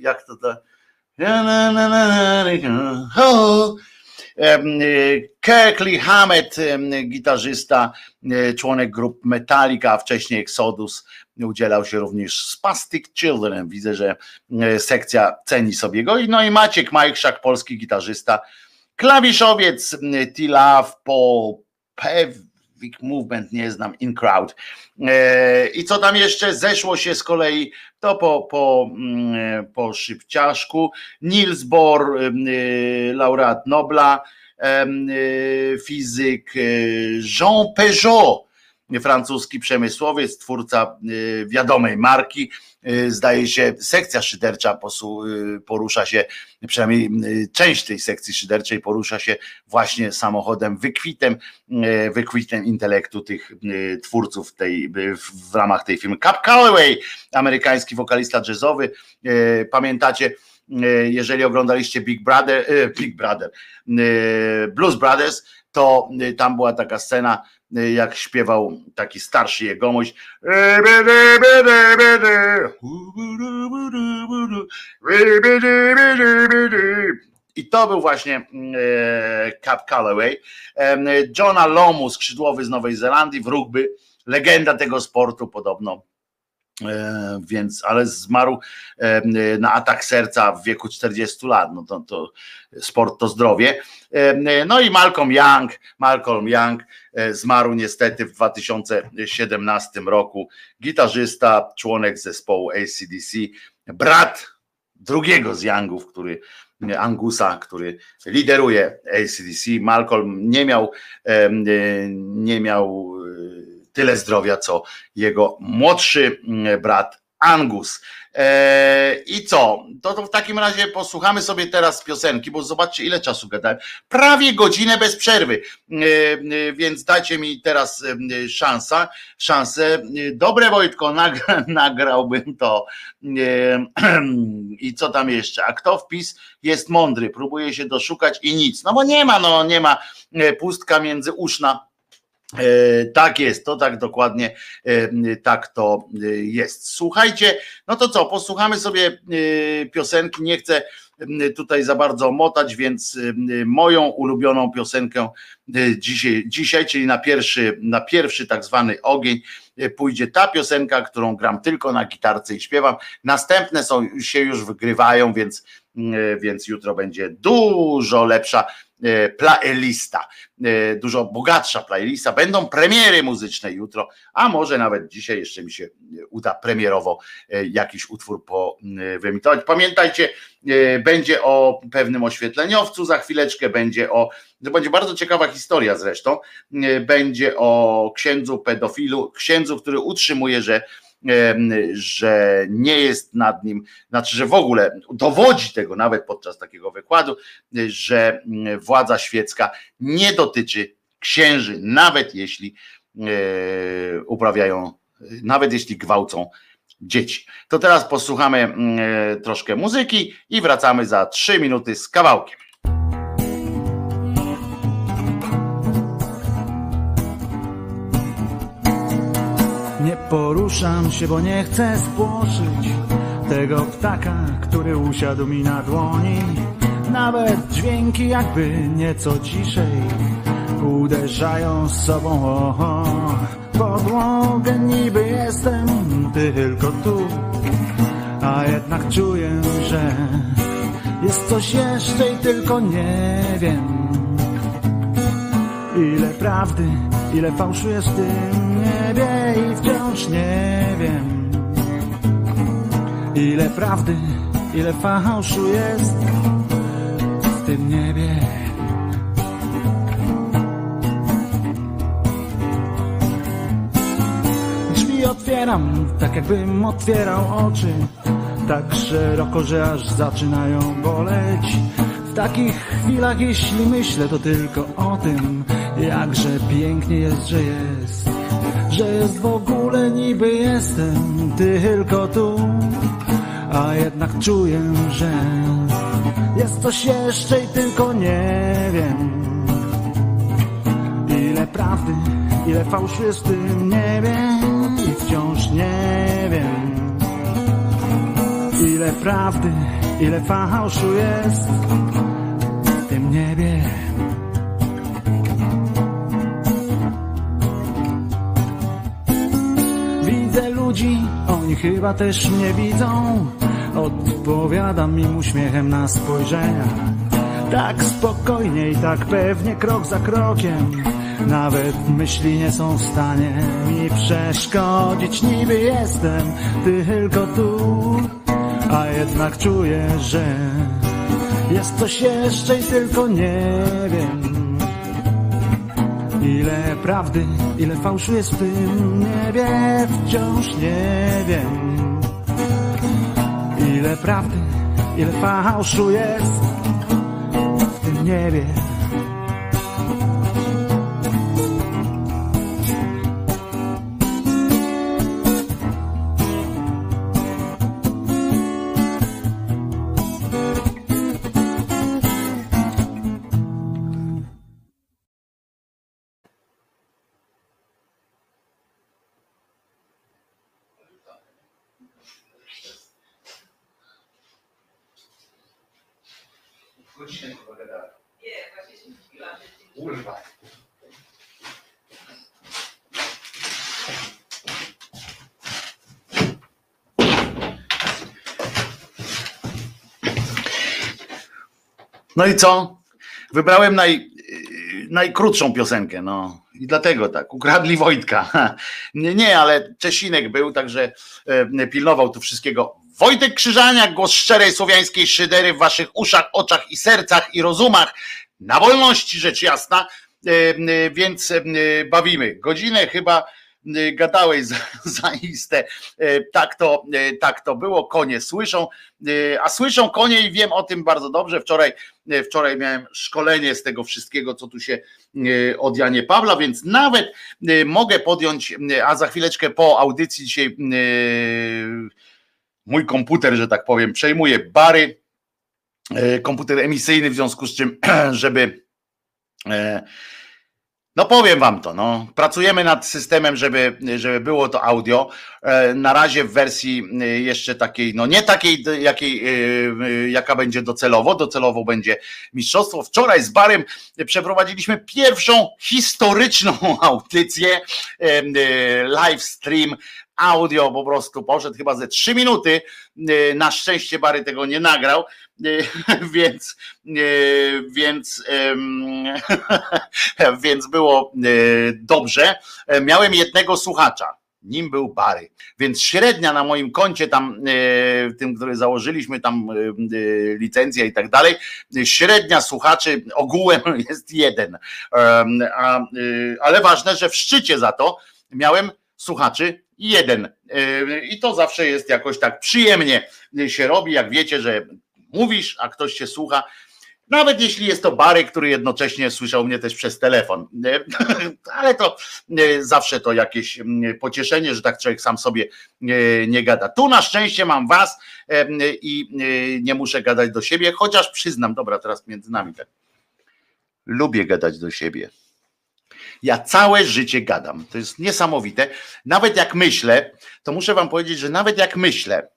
jak 0.00 0.26
to 0.26 0.36
ta. 0.36 0.56
Kirkley 5.40 5.98
Hammett, 5.98 6.56
gitarzysta, 7.08 7.92
e, 8.30 8.54
członek 8.54 8.90
grup 8.90 9.24
Metallica, 9.24 9.92
a 9.92 9.98
wcześniej 9.98 10.40
Exodus, 10.40 11.04
udzielał 11.36 11.84
się 11.84 11.98
również 11.98 12.46
Spastic 12.46 13.14
Children. 13.14 13.68
Widzę, 13.68 13.94
że 13.94 14.16
e, 14.60 14.80
sekcja 14.80 15.34
ceni 15.46 15.72
sobie 15.72 16.04
go. 16.04 16.16
No 16.28 16.44
i 16.44 16.50
Maciek 16.50 16.92
Majkszak, 16.92 17.40
polski 17.40 17.78
gitarzysta, 17.78 18.40
klawiszowiec 18.96 19.96
T-Love, 20.36 20.92
Paul 21.04 21.54
Movement, 23.02 23.52
nie 23.52 23.70
znam, 23.70 23.98
In 23.98 24.14
Crowd. 24.14 24.56
E, 25.00 25.66
I 25.66 25.84
co 25.84 25.98
tam 25.98 26.16
jeszcze? 26.16 26.54
Zeszło 26.54 26.96
się 26.96 27.14
z 27.14 27.22
kolei 27.22 27.72
to 28.00 28.14
po, 28.14 28.42
po, 28.50 28.90
mm, 28.96 29.66
po 29.66 29.92
szybciaszku. 29.92 30.90
Niels 31.22 31.62
Bohr, 31.62 32.20
laureat 33.14 33.66
Nobla, 33.66 34.22
fizyk 35.86 36.54
Jean 37.40 37.66
Peugeot, 37.76 38.44
francuski 39.02 39.58
przemysłowiec, 39.58 40.38
twórca 40.38 40.96
wiadomej 41.46 41.96
marki. 41.96 42.50
Y, 42.88 43.10
zdaje 43.10 43.46
się, 43.46 43.74
sekcja 43.78 44.22
szydercza 44.22 44.78
y, 45.26 45.60
porusza 45.60 46.06
się, 46.06 46.24
przynajmniej 46.66 47.10
część 47.52 47.84
tej 47.84 47.98
sekcji 47.98 48.34
szyderczej 48.34 48.80
porusza 48.80 49.18
się 49.18 49.36
właśnie 49.66 50.12
samochodem 50.12 50.76
wykwitem, 50.78 51.36
wykwitem 52.14 52.64
intelektu 52.64 53.20
tych 53.20 53.52
twórców 54.02 54.54
tej, 54.54 54.92
w 55.50 55.54
ramach 55.54 55.84
tej 55.84 55.98
firmy. 55.98 56.16
Cap 56.22 56.42
Calloway, 56.46 57.00
amerykański 57.32 57.94
wokalista 57.94 58.42
jazzowy, 58.48 58.90
pamiętacie, 59.70 60.34
jeżeli 61.04 61.44
oglądaliście 61.44 62.00
Big 62.00 62.24
Brother, 62.24 62.66
Big 62.98 63.16
Brother, 63.16 63.50
Blues 64.74 64.96
Brothers, 64.96 65.42
to 65.72 66.08
tam 66.36 66.56
była 66.56 66.72
taka 66.72 66.98
scena, 66.98 67.42
jak 67.70 68.14
śpiewał 68.14 68.78
taki 68.94 69.20
starszy 69.20 69.64
jegomość. 69.64 70.14
I 77.56 77.68
to 77.68 77.86
był 77.86 78.00
właśnie 78.00 78.46
Cap 79.64 79.88
Calloway. 79.90 80.40
Johna 81.38 81.66
Lomu, 81.66 82.10
skrzydłowy 82.10 82.64
z 82.64 82.68
Nowej 82.68 82.96
Zelandii 82.96 83.40
w 83.40 83.46
rugby, 83.46 83.94
legenda 84.26 84.76
tego 84.76 85.00
sportu 85.00 85.48
podobno 85.48 86.02
E, 86.02 86.13
więc, 87.46 87.84
ale 87.84 88.06
zmarł 88.06 88.60
e, 88.98 89.22
na 89.58 89.72
atak 89.72 90.04
serca 90.04 90.52
w 90.52 90.64
wieku 90.64 90.88
40 90.88 91.46
lat. 91.46 91.70
No 91.74 91.82
to, 91.82 92.00
to 92.00 92.32
sport 92.80 93.20
to 93.20 93.28
zdrowie. 93.28 93.82
E, 94.10 94.64
no 94.64 94.80
i 94.80 94.90
Malcolm 94.90 95.32
Young, 95.32 95.72
Malcolm 95.98 96.48
Young 96.48 96.82
zmarł 97.30 97.74
niestety 97.74 98.26
w 98.26 98.32
2017 98.32 100.00
roku. 100.00 100.48
Gitarzysta, 100.82 101.72
członek 101.76 102.18
zespołu 102.18 102.70
ACDC, 102.70 103.38
brat 103.86 104.46
drugiego 104.96 105.54
z 105.54 105.62
Youngów, 105.62 106.06
który 106.06 106.40
Angusa, 106.98 107.56
który 107.56 107.98
lideruje 108.26 108.98
ACDC. 109.12 109.70
Malcolm 109.80 110.50
nie 110.50 110.64
miał, 110.64 110.92
nie 112.16 112.60
miał 112.60 113.13
tyle 113.94 114.16
zdrowia, 114.16 114.56
co 114.56 114.82
jego 115.16 115.56
młodszy 115.60 116.40
mm, 116.48 116.82
brat 116.82 117.24
Angus. 117.38 118.00
Eee, 118.34 119.22
I 119.26 119.44
co? 119.44 119.86
To, 120.02 120.14
to 120.14 120.22
w 120.22 120.30
takim 120.30 120.58
razie 120.58 120.86
posłuchamy 120.86 121.42
sobie 121.42 121.66
teraz 121.66 122.04
piosenki, 122.04 122.50
bo 122.50 122.62
zobaczcie, 122.62 123.04
ile 123.04 123.20
czasu 123.20 123.48
gadałem. 123.48 123.78
Prawie 124.08 124.54
godzinę 124.54 124.98
bez 124.98 125.16
przerwy, 125.16 125.62
eee, 125.90 126.76
więc 126.76 127.04
dajcie 127.04 127.38
mi 127.38 127.60
teraz 127.60 128.04
szansa, 128.48 129.08
szansę. 129.38 130.02
Dobre 130.32 130.70
Wojtko, 130.70 131.12
nagra, 131.12 131.64
nagrałbym 131.68 132.56
to. 132.56 132.86
I 134.80 134.94
co 134.94 135.08
tam 135.08 135.30
jeszcze? 135.30 135.64
A 135.64 135.72
kto 135.72 135.98
wpis 135.98 136.38
jest 136.62 136.88
mądry? 136.88 137.30
Próbuje 137.30 137.74
się 137.74 137.84
doszukać 137.84 138.38
i 138.42 138.54
nic. 138.54 138.84
No 138.84 138.92
bo 138.92 139.04
nie 139.04 139.24
ma, 139.24 139.38
no 139.38 139.64
nie 139.64 139.80
ma 139.80 139.98
e, 140.32 140.52
pustka 140.52 141.00
między 141.00 141.32
uszna 141.32 141.86
E, 141.86 141.93
tak 143.14 143.38
jest, 143.38 143.64
to 143.64 143.76
tak 143.76 143.98
dokładnie 143.98 144.56
e, 144.84 145.36
tak 145.36 145.68
to 145.68 146.08
e, 146.22 146.26
jest. 146.36 146.88
Słuchajcie, 146.88 147.58
no 147.88 147.96
to 147.96 148.08
co, 148.08 148.26
posłuchamy 148.26 148.76
sobie 148.76 149.18
piosenki. 149.92 150.42
Nie 150.42 150.56
chcę 150.56 150.82
tutaj 151.56 151.82
za 151.82 151.94
bardzo 151.94 152.32
motać, 152.32 152.76
więc 152.76 153.18
moją 153.66 154.08
ulubioną 154.08 154.70
piosenkę 154.70 155.28
dzisiaj, 155.98 156.44
dzisiaj 156.46 156.86
czyli 156.86 157.06
na 157.06 157.18
pierwszy, 157.18 157.78
na 157.82 158.00
pierwszy 158.00 158.46
tak 158.46 158.64
zwany 158.64 159.02
ogień 159.02 159.40
pójdzie 159.96 160.26
ta 160.26 160.48
piosenka, 160.48 161.02
którą 161.02 161.36
gram 161.36 161.60
tylko 161.60 161.92
na 161.92 162.04
gitarce 162.04 162.54
i 162.54 162.60
śpiewam. 162.60 162.96
Następne 163.24 163.84
są 163.84 164.08
się 164.20 164.40
już 164.40 164.64
wygrywają, 164.64 165.32
więc 165.32 165.64
więc 166.40 166.68
jutro 166.68 166.94
będzie 166.94 167.30
dużo 167.30 168.24
lepsza 168.24 168.64
E, 169.04 169.28
playlista, 169.28 170.28
e, 170.64 170.96
dużo 170.96 171.24
bogatsza 171.24 171.82
playlista. 171.82 172.32
Będą 172.32 172.66
premiery 172.66 173.22
muzyczne 173.22 173.72
jutro, 173.72 174.08
a 174.34 174.48
może 174.48 174.78
nawet 174.78 175.08
dzisiaj 175.08 175.38
jeszcze 175.38 175.62
mi 175.62 175.72
się 175.72 175.88
uda 176.30 176.54
premierowo 176.54 177.18
e, 177.48 177.66
jakiś 177.66 178.10
utwór 178.10 178.44
wyemitować. 179.20 179.60
Pamiętajcie, 179.66 180.28
będzie 181.04 181.42
o 181.42 181.80
pewnym 181.92 182.24
oświetleniowcu, 182.24 183.04
za 183.04 183.18
chwileczkę 183.18 183.68
będzie 183.68 184.10
o, 184.10 184.30
to 184.64 184.70
będzie 184.70 184.90
bardzo 184.90 185.14
ciekawa 185.14 185.48
historia 185.48 185.98
zresztą, 185.98 186.38
będzie 187.06 187.56
o 187.56 188.12
księdzu 188.16 188.58
pedofilu, 188.58 189.30
księdzu, 189.30 189.76
który 189.76 189.98
utrzymuje, 189.98 190.62
że 190.62 190.82
że 191.92 192.66
nie 192.70 193.00
jest 193.00 193.34
nad 193.34 193.64
nim, 193.64 193.84
znaczy, 194.10 194.36
że 194.36 194.46
w 194.46 194.54
ogóle 194.54 195.00
dowodzi 195.12 195.72
tego 195.72 195.96
nawet 195.96 196.26
podczas 196.26 196.58
takiego 196.58 196.90
wykładu, 196.90 197.36
że 197.86 198.42
mm, 198.46 198.80
władza 198.80 199.18
świecka 199.18 199.70
nie 200.00 200.32
dotyczy 200.32 200.94
księży, 201.18 201.78
nawet 201.82 202.34
jeśli 202.34 202.74
e, 203.20 203.24
uprawiają, 204.26 204.92
nawet 205.42 205.72
jeśli 205.72 205.96
gwałcą 205.96 206.50
dzieci. 207.00 207.46
To 207.68 207.78
teraz 207.78 208.04
posłuchamy 208.04 208.58
mm, 208.58 209.42
troszkę 209.42 209.76
muzyki 209.76 210.34
i 210.50 210.60
wracamy 210.60 211.06
za 211.06 211.26
trzy 211.26 211.60
minuty 211.60 211.94
z 211.94 212.08
kawałkiem. 212.08 212.63
Poruszam 220.34 221.12
się, 221.12 221.28
bo 221.28 221.40
nie 221.40 221.64
chcę 221.64 221.98
spłoszyć 221.98 222.88
tego 223.48 223.80
ptaka, 223.80 224.34
który 224.60 224.96
usiadł 224.96 225.46
mi 225.46 225.62
na 225.62 225.82
dłoni. 225.82 226.38
Nawet 227.12 227.72
dźwięki 227.72 228.28
jakby 228.28 228.88
nieco 228.96 229.38
ciszej 229.38 230.02
uderzają 230.82 231.88
z 231.88 232.04
sobą 232.04 232.44
o, 232.44 232.74
podłogę. 233.78 234.78
Niby 234.78 235.26
jestem 235.28 235.86
tylko 236.32 236.86
tu, 236.86 237.18
a 238.42 238.64
jednak 238.64 239.08
czuję, 239.08 239.50
że 239.88 240.16
jest 241.22 241.48
coś 241.48 241.74
jeszcze 241.74 242.32
i 242.32 242.36
tylko 242.36 242.80
nie 242.80 243.42
wiem. 243.58 243.88
Ile 245.96 246.28
prawdy, 246.28 246.86
ile 247.34 247.52
fałszu 247.52 247.88
jest 247.88 248.08
w 248.08 248.16
tym 248.16 248.73
niebie 249.14 249.72
i 249.72 249.76
wciąż 249.76 250.28
nie 250.28 250.86
wiem 250.98 251.50
Ile 253.34 253.70
prawdy, 253.70 254.16
ile 254.74 254.92
fałszu 254.92 255.68
jest 255.68 256.14
w 257.42 257.66
tym 257.66 257.88
niebie. 257.88 258.40
Drzwi 264.94 265.24
otwieram, 265.24 266.08
tak 266.18 266.36
jakbym 266.36 266.84
otwierał 266.84 267.66
oczy 267.66 267.92
Tak 268.68 268.94
szeroko, 268.94 269.62
że 269.62 269.92
aż 269.92 270.08
zaczynają 270.08 271.02
boleć. 271.02 271.76
W 272.30 272.34
takich 272.34 272.74
chwilach, 272.74 273.40
jeśli 273.40 273.86
myślę, 273.86 274.28
to 274.28 274.38
tylko 274.38 274.86
o 274.96 275.16
tym, 275.16 275.64
jakże 276.00 276.50
pięknie 276.70 277.16
jest, 277.16 277.48
że 277.48 277.62
jest 277.62 278.33
że 278.94 279.14
jest 279.14 279.40
w 279.40 279.46
ogóle 279.46 280.10
niby 280.10 280.52
jestem 280.52 281.52
tylko 281.56 282.28
tu, 282.28 282.56
a 283.72 283.94
jednak 283.94 284.38
czuję, 284.38 284.80
że 285.10 285.32
jest 286.56 286.82
coś 286.82 287.04
jeszcze 287.04 287.64
i 287.64 287.66
tylko 287.66 288.12
nie 288.12 288.90
wiem. 288.92 289.44
Ile 291.28 291.66
prawdy, 291.66 292.12
ile 292.66 292.84
fałszu 292.84 293.22
jest 293.22 293.38
w 293.38 293.42
tym 293.42 293.88
niebie 293.88 294.36
i 295.08 295.24
wciąż 295.24 295.70
nie 295.70 296.48
wiem. 296.50 297.16
Ile 298.94 299.12
prawdy, 299.12 299.72
ile 300.20 300.40
fałszu 300.40 301.14
jest 301.14 301.68
chyba 311.92 312.14
też 312.14 312.50
mnie 312.50 312.72
widzą. 312.74 313.46
Odpowiadam 313.94 315.20
im 315.20 315.36
uśmiechem 315.36 315.88
na 315.88 316.08
spojrzenia. 316.08 316.84
Tak 317.70 318.02
spokojnie 318.02 318.90
i 318.90 318.96
tak 318.96 319.18
pewnie, 319.26 319.76
krok 319.76 320.06
za 320.06 320.18
krokiem. 320.18 321.02
Nawet 321.46 322.08
myśli 322.08 322.58
nie 322.58 322.72
są 322.72 322.96
w 322.96 323.02
stanie 323.02 323.52
mi 323.88 324.10
przeszkodzić. 324.10 325.42
Niby 325.42 325.80
jestem 325.80 326.52
tylko 326.84 327.46
tu, 327.46 327.76
a 328.90 329.06
jednak 329.06 329.58
czuję, 329.58 330.08
że 330.20 330.56
jest 331.70 331.98
coś 331.98 332.20
jeszcze 332.20 332.80
i 332.80 332.82
tylko 332.82 333.28
nie 333.28 333.84
wiem. 334.08 334.53
Ile 336.44 336.96
prawdy, 337.02 337.46
ile 337.78 337.96
fałszu 337.96 338.34
jest 338.34 338.54
w 338.54 338.58
tym 338.58 339.18
niebie, 339.20 339.66
wciąż 340.26 340.76
nie 340.76 341.44
wiem. 341.48 342.08
Ile 343.94 344.16
prawdy, 344.16 344.56
ile 345.16 345.32
fałszu 345.32 346.10
jest 346.10 346.62
w 347.92 348.00
tym 348.00 348.24
niebie. 348.24 348.66
No 392.36 392.46
i 392.46 392.56
co? 392.56 392.98
Wybrałem 393.52 393.94
naj, 393.94 394.30
najkrótszą 395.10 395.72
piosenkę, 395.72 396.22
no 396.22 396.64
i 396.80 396.86
dlatego 396.86 397.28
tak, 397.28 397.54
ukradli 397.54 397.96
Wojtka. 397.96 398.50
Nie, 399.14 399.34
nie, 399.34 399.58
ale 399.58 399.94
Czesinek 399.98 400.52
był, 400.52 400.72
także 400.72 401.12
e, 401.46 401.86
pilnował 401.86 402.28
tu 402.28 402.40
wszystkiego. 402.40 402.96
Wojtek 403.18 403.54
Krzyżaniak, 403.54 404.14
głos 404.14 404.32
szczerej 404.32 404.72
słowiańskiej 404.72 405.26
szydery 405.26 405.72
w 405.72 405.78
waszych 405.78 406.08
uszach, 406.14 406.48
oczach 406.52 406.90
i 406.90 406.96
sercach 406.96 407.54
i 407.54 407.62
rozumach. 407.62 408.14
Na 408.60 408.80
wolności 408.80 409.38
rzecz 409.38 409.62
jasna, 409.62 410.06
e, 410.46 410.50
e, 410.50 411.10
więc 411.10 411.52
bawimy. 412.10 412.54
Godzinę 412.54 413.06
chyba 413.06 413.44
gadałeś 414.12 414.66
zaiste. 415.04 415.84
Tak 416.52 416.74
to, 416.74 417.04
tak 417.40 417.64
to 417.64 417.76
było, 417.76 418.04
konie 418.04 418.40
słyszą, 418.40 418.88
a 419.62 419.68
słyszą 419.68 420.10
konie 420.10 420.40
i 420.40 420.52
wiem 420.52 420.72
o 420.72 420.82
tym 420.82 421.04
bardzo 421.04 421.30
dobrze. 421.30 421.60
Wczoraj, 421.60 421.92
wczoraj 422.44 422.76
miałem 422.76 423.06
szkolenie 423.12 423.74
z 423.74 423.82
tego 423.82 424.04
wszystkiego, 424.04 424.54
co 424.54 424.68
tu 424.68 424.80
się 424.80 424.98
od 425.78 425.98
Janie 425.98 426.22
Pawla, 426.22 426.56
więc 426.56 426.84
nawet 426.84 427.32
mogę 427.86 428.20
podjąć, 428.20 428.74
a 429.06 429.16
za 429.16 429.26
chwileczkę 429.26 429.70
po 429.70 429.98
audycji 430.00 430.44
dzisiaj 430.44 430.76
mój 432.86 433.06
komputer, 433.06 433.54
że 433.54 433.68
tak 433.68 433.84
powiem, 433.84 434.12
przejmuje 434.12 434.58
bary, 434.58 435.23
komputer 436.42 436.78
emisyjny, 436.78 437.30
w 437.30 437.34
związku 437.34 437.66
z 437.66 437.76
czym, 437.76 437.98
żeby 438.32 438.84
no 441.16 441.24
powiem 441.24 441.58
wam 441.58 441.80
to, 441.80 441.94
no. 441.94 442.26
Pracujemy 442.34 442.84
nad 442.84 443.06
systemem, 443.06 443.56
żeby, 443.56 443.98
żeby 444.16 444.40
było 444.40 444.68
to 444.68 444.84
audio. 444.84 445.30
E, 445.62 445.94
na 445.94 446.12
razie 446.12 446.44
w 446.44 446.52
wersji 446.52 447.02
e, 447.20 447.26
jeszcze 447.26 447.74
takiej, 447.74 448.14
no 448.14 448.26
nie 448.26 448.42
takiej, 448.42 448.84
jakiej, 449.00 449.42
e, 449.46 450.30
jaka 450.30 450.56
będzie 450.56 450.82
docelowo. 450.82 451.34
Docelowo 451.34 451.84
będzie 451.84 452.16
mistrzostwo. 452.52 453.02
Wczoraj 453.02 453.42
z 453.42 453.50
Barem 453.50 453.84
przeprowadziliśmy 454.26 454.98
pierwszą 454.98 455.68
historyczną 455.80 456.78
audycję, 457.00 457.80
live 459.04 459.42
stream 459.42 459.96
audio 460.36 460.92
po 460.92 461.04
prostu 461.04 461.42
poszedł 461.42 461.76
chyba 461.76 461.94
ze 461.94 462.08
trzy 462.08 462.34
minuty. 462.34 462.82
Na 463.54 463.70
szczęście 463.70 464.18
Bary 464.18 464.44
tego 464.44 464.66
nie 464.66 464.80
nagrał, 464.80 465.24
więc, 466.34 466.76
więc, 467.90 468.44
więc 470.62 470.86
było 470.90 471.32
dobrze. 471.94 472.54
Miałem 473.00 473.34
jednego 473.34 473.76
słuchacza 473.76 474.44
nim 474.64 474.90
był 474.90 475.14
Bary. 475.14 475.50
Więc 475.78 476.02
średnia 476.02 476.52
na 476.52 476.64
moim 476.64 476.90
koncie 476.90 477.28
tam, 477.28 477.60
tym, 478.38 478.56
który 478.56 478.76
założyliśmy 478.76 479.40
tam 479.40 479.68
licencję 480.58 481.06
i 481.06 481.12
tak 481.12 481.30
dalej, 481.30 481.54
średnia 482.04 482.60
słuchaczy 482.60 483.24
ogółem 483.34 483.80
jest 484.08 484.32
jeden. 484.32 484.78
Ale 486.60 486.80
ważne, 486.82 487.16
że 487.16 487.28
w 487.28 487.36
szczycie 487.36 487.78
za 487.78 487.92
to 487.92 488.16
miałem 488.50 488.90
słuchaczy 489.16 489.84
jeden. 489.98 490.48
I 491.30 491.40
to 491.40 491.54
zawsze 491.54 491.86
jest 491.86 492.08
jakoś 492.08 492.38
tak 492.38 492.60
przyjemnie 492.60 493.28
się 493.66 493.86
robi, 493.86 494.12
jak 494.12 494.30
wiecie, 494.30 494.60
że 494.60 494.86
mówisz, 495.34 495.76
a 495.80 495.88
ktoś 495.88 496.12
się 496.14 496.26
słucha. 496.26 496.62
Nawet 497.28 497.60
jeśli 497.60 497.86
jest 497.86 498.02
to 498.02 498.16
Bary, 498.16 498.44
który 498.44 498.68
jednocześnie 498.68 499.30
słyszał 499.30 499.64
mnie 499.64 499.78
też 499.78 499.94
przez 499.94 500.18
telefon. 500.18 500.68
Ale 501.80 501.94
to 501.94 502.16
zawsze 502.80 503.20
to 503.20 503.32
jakieś 503.32 503.80
pocieszenie, 504.20 504.74
że 504.74 504.82
tak 504.82 504.98
człowiek 504.98 505.20
sam 505.20 505.38
sobie 505.38 505.68
nie 506.48 506.62
gada. 506.64 506.88
Tu 506.88 507.08
na 507.08 507.22
szczęście 507.22 507.64
mam 507.64 507.88
was 507.88 508.18
i 509.02 509.28
nie 509.82 509.94
muszę 509.94 510.22
gadać 510.22 510.50
do 510.50 510.62
siebie, 510.62 510.92
chociaż 510.92 511.30
przyznam, 511.30 511.74
dobra, 511.74 511.98
teraz 511.98 512.26
między 512.26 512.50
nami 512.50 512.74
tak. 512.74 512.86
Lubię 514.06 514.44
gadać 514.44 514.78
do 514.78 514.90
siebie. 514.90 515.30
Ja 516.42 516.58
całe 516.58 517.04
życie 517.04 517.42
gadam. 517.42 517.84
To 517.90 517.98
jest 517.98 518.18
niesamowite. 518.18 518.90
Nawet 519.24 519.56
jak 519.56 519.74
myślę, 519.74 520.30
to 520.62 520.72
muszę 520.72 520.94
wam 520.94 521.08
powiedzieć, 521.08 521.38
że 521.38 521.48
nawet 521.48 521.78
jak 521.78 521.96
myślę, 521.96 522.48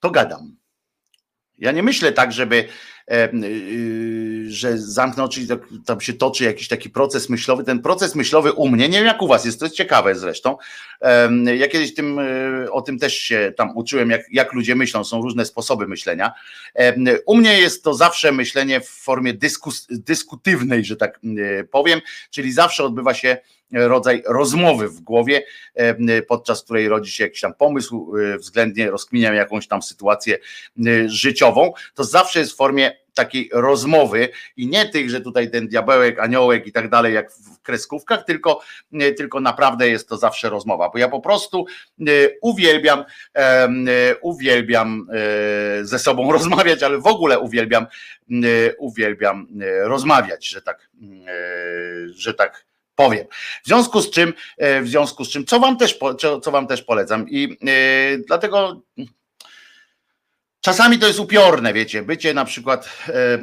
to 0.00 0.10
gadam. 0.10 0.59
Ja 1.60 1.72
nie 1.72 1.82
myślę 1.82 2.12
tak, 2.12 2.32
żeby 2.32 2.64
Y, 3.12 4.44
że 4.48 4.78
zamknął, 4.78 5.28
czyli 5.28 5.46
tam 5.86 6.00
się 6.00 6.12
toczy 6.12 6.44
jakiś 6.44 6.68
taki 6.68 6.90
proces 6.90 7.28
myślowy. 7.28 7.64
Ten 7.64 7.82
proces 7.82 8.14
myślowy 8.14 8.52
u 8.52 8.68
mnie, 8.68 8.88
nie 8.88 8.98
wiem 8.98 9.06
jak 9.06 9.22
u 9.22 9.26
was 9.26 9.44
jest, 9.44 9.58
to 9.58 9.66
jest 9.66 9.76
ciekawe 9.76 10.14
zresztą. 10.14 10.56
Ja 11.56 11.68
kiedyś 11.68 11.94
tym, 11.94 12.18
y, 12.18 12.72
o 12.72 12.82
tym 12.82 12.98
też 12.98 13.14
się 13.18 13.52
tam 13.56 13.76
uczyłem, 13.76 14.10
jak, 14.10 14.22
jak 14.32 14.52
ludzie 14.52 14.74
myślą, 14.74 15.04
są 15.04 15.22
różne 15.22 15.44
sposoby 15.44 15.86
myślenia. 15.86 16.32
U 17.26 17.36
mnie 17.36 17.58
jest 17.58 17.84
to 17.84 17.94
zawsze 17.94 18.32
myślenie 18.32 18.80
w 18.80 18.88
formie 18.88 19.34
dyskus, 19.34 19.86
dyskutywnej, 19.90 20.84
że 20.84 20.96
tak 20.96 21.20
y, 21.24 21.68
powiem, 21.70 22.00
czyli 22.30 22.52
zawsze 22.52 22.84
odbywa 22.84 23.14
się 23.14 23.38
rodzaj 23.72 24.22
rozmowy 24.26 24.88
w 24.88 25.00
głowie, 25.00 25.42
podczas 26.28 26.62
której 26.62 26.88
rodzi 26.88 27.12
się 27.12 27.24
jakiś 27.24 27.40
tam 27.40 27.54
pomysł, 27.54 28.12
względnie 28.38 28.90
rozkminiam 28.90 29.34
jakąś 29.34 29.68
tam 29.68 29.82
sytuację 29.82 30.38
życiową, 31.06 31.72
to 31.94 32.04
zawsze 32.04 32.38
jest 32.38 32.52
w 32.52 32.56
formie 32.56 32.92
takiej 33.14 33.50
rozmowy 33.52 34.28
i 34.56 34.66
nie 34.66 34.88
tych, 34.88 35.10
że 35.10 35.20
tutaj 35.20 35.50
ten 35.50 35.68
diabełek, 35.68 36.18
aniołek 36.18 36.66
i 36.66 36.72
tak 36.72 36.88
dalej, 36.88 37.14
jak 37.14 37.32
w 37.32 37.62
kreskówkach, 37.62 38.24
tylko, 38.24 38.60
tylko 39.16 39.40
naprawdę 39.40 39.88
jest 39.88 40.08
to 40.08 40.16
zawsze 40.16 40.50
rozmowa, 40.50 40.88
bo 40.88 40.98
ja 40.98 41.08
po 41.08 41.20
prostu 41.20 41.66
uwielbiam, 42.42 43.04
uwielbiam 44.20 45.06
ze 45.82 45.98
sobą 45.98 46.32
rozmawiać, 46.38 46.82
ale 46.82 46.98
w 46.98 47.06
ogóle 47.06 47.38
uwielbiam, 47.38 47.86
uwielbiam 48.78 49.46
rozmawiać, 49.82 50.48
że 50.48 50.62
tak, 50.62 50.90
że 52.06 52.34
tak 52.34 52.69
powiem. 53.00 53.26
W 53.64 53.66
związku 53.66 54.00
z 54.00 54.10
czym, 54.10 54.32
w 54.58 54.88
związku 54.88 55.24
z 55.24 55.28
czym, 55.28 55.46
co 55.46 55.60
wam 55.60 55.76
też, 55.76 55.98
co 56.42 56.50
wam 56.50 56.66
też 56.66 56.82
polecam 56.82 57.26
i 57.28 57.58
dlatego 58.26 58.82
Czasami 60.60 60.98
to 60.98 61.06
jest 61.06 61.18
upiorne, 61.18 61.72
wiecie, 61.72 62.02
bycie 62.02 62.34
na 62.34 62.44
przykład 62.44 62.88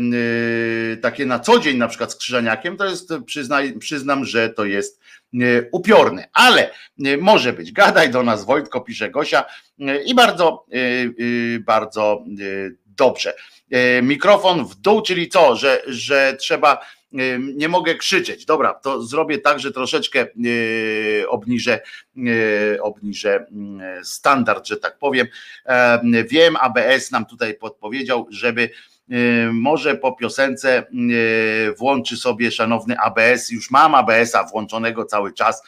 yy, 0.10 0.97
takie 0.97 1.26
na 1.26 1.39
co 1.39 1.60
dzień, 1.60 1.78
na 1.78 1.88
przykład 1.88 2.12
z 2.12 2.16
krzyżaniakiem, 2.16 2.78
to 2.78 2.86
jest, 2.86 3.14
przyznaj, 3.26 3.74
przyznam, 3.74 4.26
że 4.26 4.49
to 4.49 4.66
jest 4.66 5.01
yy, 5.34 5.70
upiorne, 5.72 6.30
ale 6.34 6.72
yy, 6.97 7.18
może 7.18 7.53
być. 7.53 7.72
Gadaj 7.72 8.10
do 8.10 8.24
nas, 8.24 8.45
Wojtko, 8.45 8.82
pisze 8.82 9.10
Gosia 9.10 9.45
i 10.05 10.16
bardzo, 10.16 10.66
bardzo 11.60 12.24
dobrze. 12.86 13.34
Mikrofon 14.01 14.66
w 14.66 14.76
dół, 14.76 15.01
czyli 15.01 15.30
co, 15.30 15.55
że, 15.55 15.82
że 15.88 16.38
trzeba 16.39 16.86
nie 17.55 17.70
mogę 17.70 17.95
krzyczeć. 17.95 18.45
Dobra, 18.45 18.74
to 18.74 19.03
zrobię 19.03 19.38
tak, 19.38 19.59
że 19.59 19.72
troszeczkę 19.72 20.28
obniżę, 21.28 21.82
obniżę 22.82 23.45
standard, 24.03 24.68
że 24.68 24.78
tak 24.78 24.97
powiem. 24.97 25.28
Wiem, 26.30 26.55
ABS 26.55 27.11
nam 27.11 27.26
tutaj 27.26 27.53
podpowiedział, 27.53 28.28
żeby 28.30 28.70
może 29.51 29.95
po 29.95 30.11
piosence 30.11 30.86
włączy 31.78 32.18
sobie 32.18 32.51
szanowny 32.51 32.95
ABS, 32.99 33.49
już 33.51 33.72
mam 33.72 33.95
ABS-a 33.95 34.43
włączonego 34.43 35.05
cały 35.05 35.34
czas, 35.34 35.63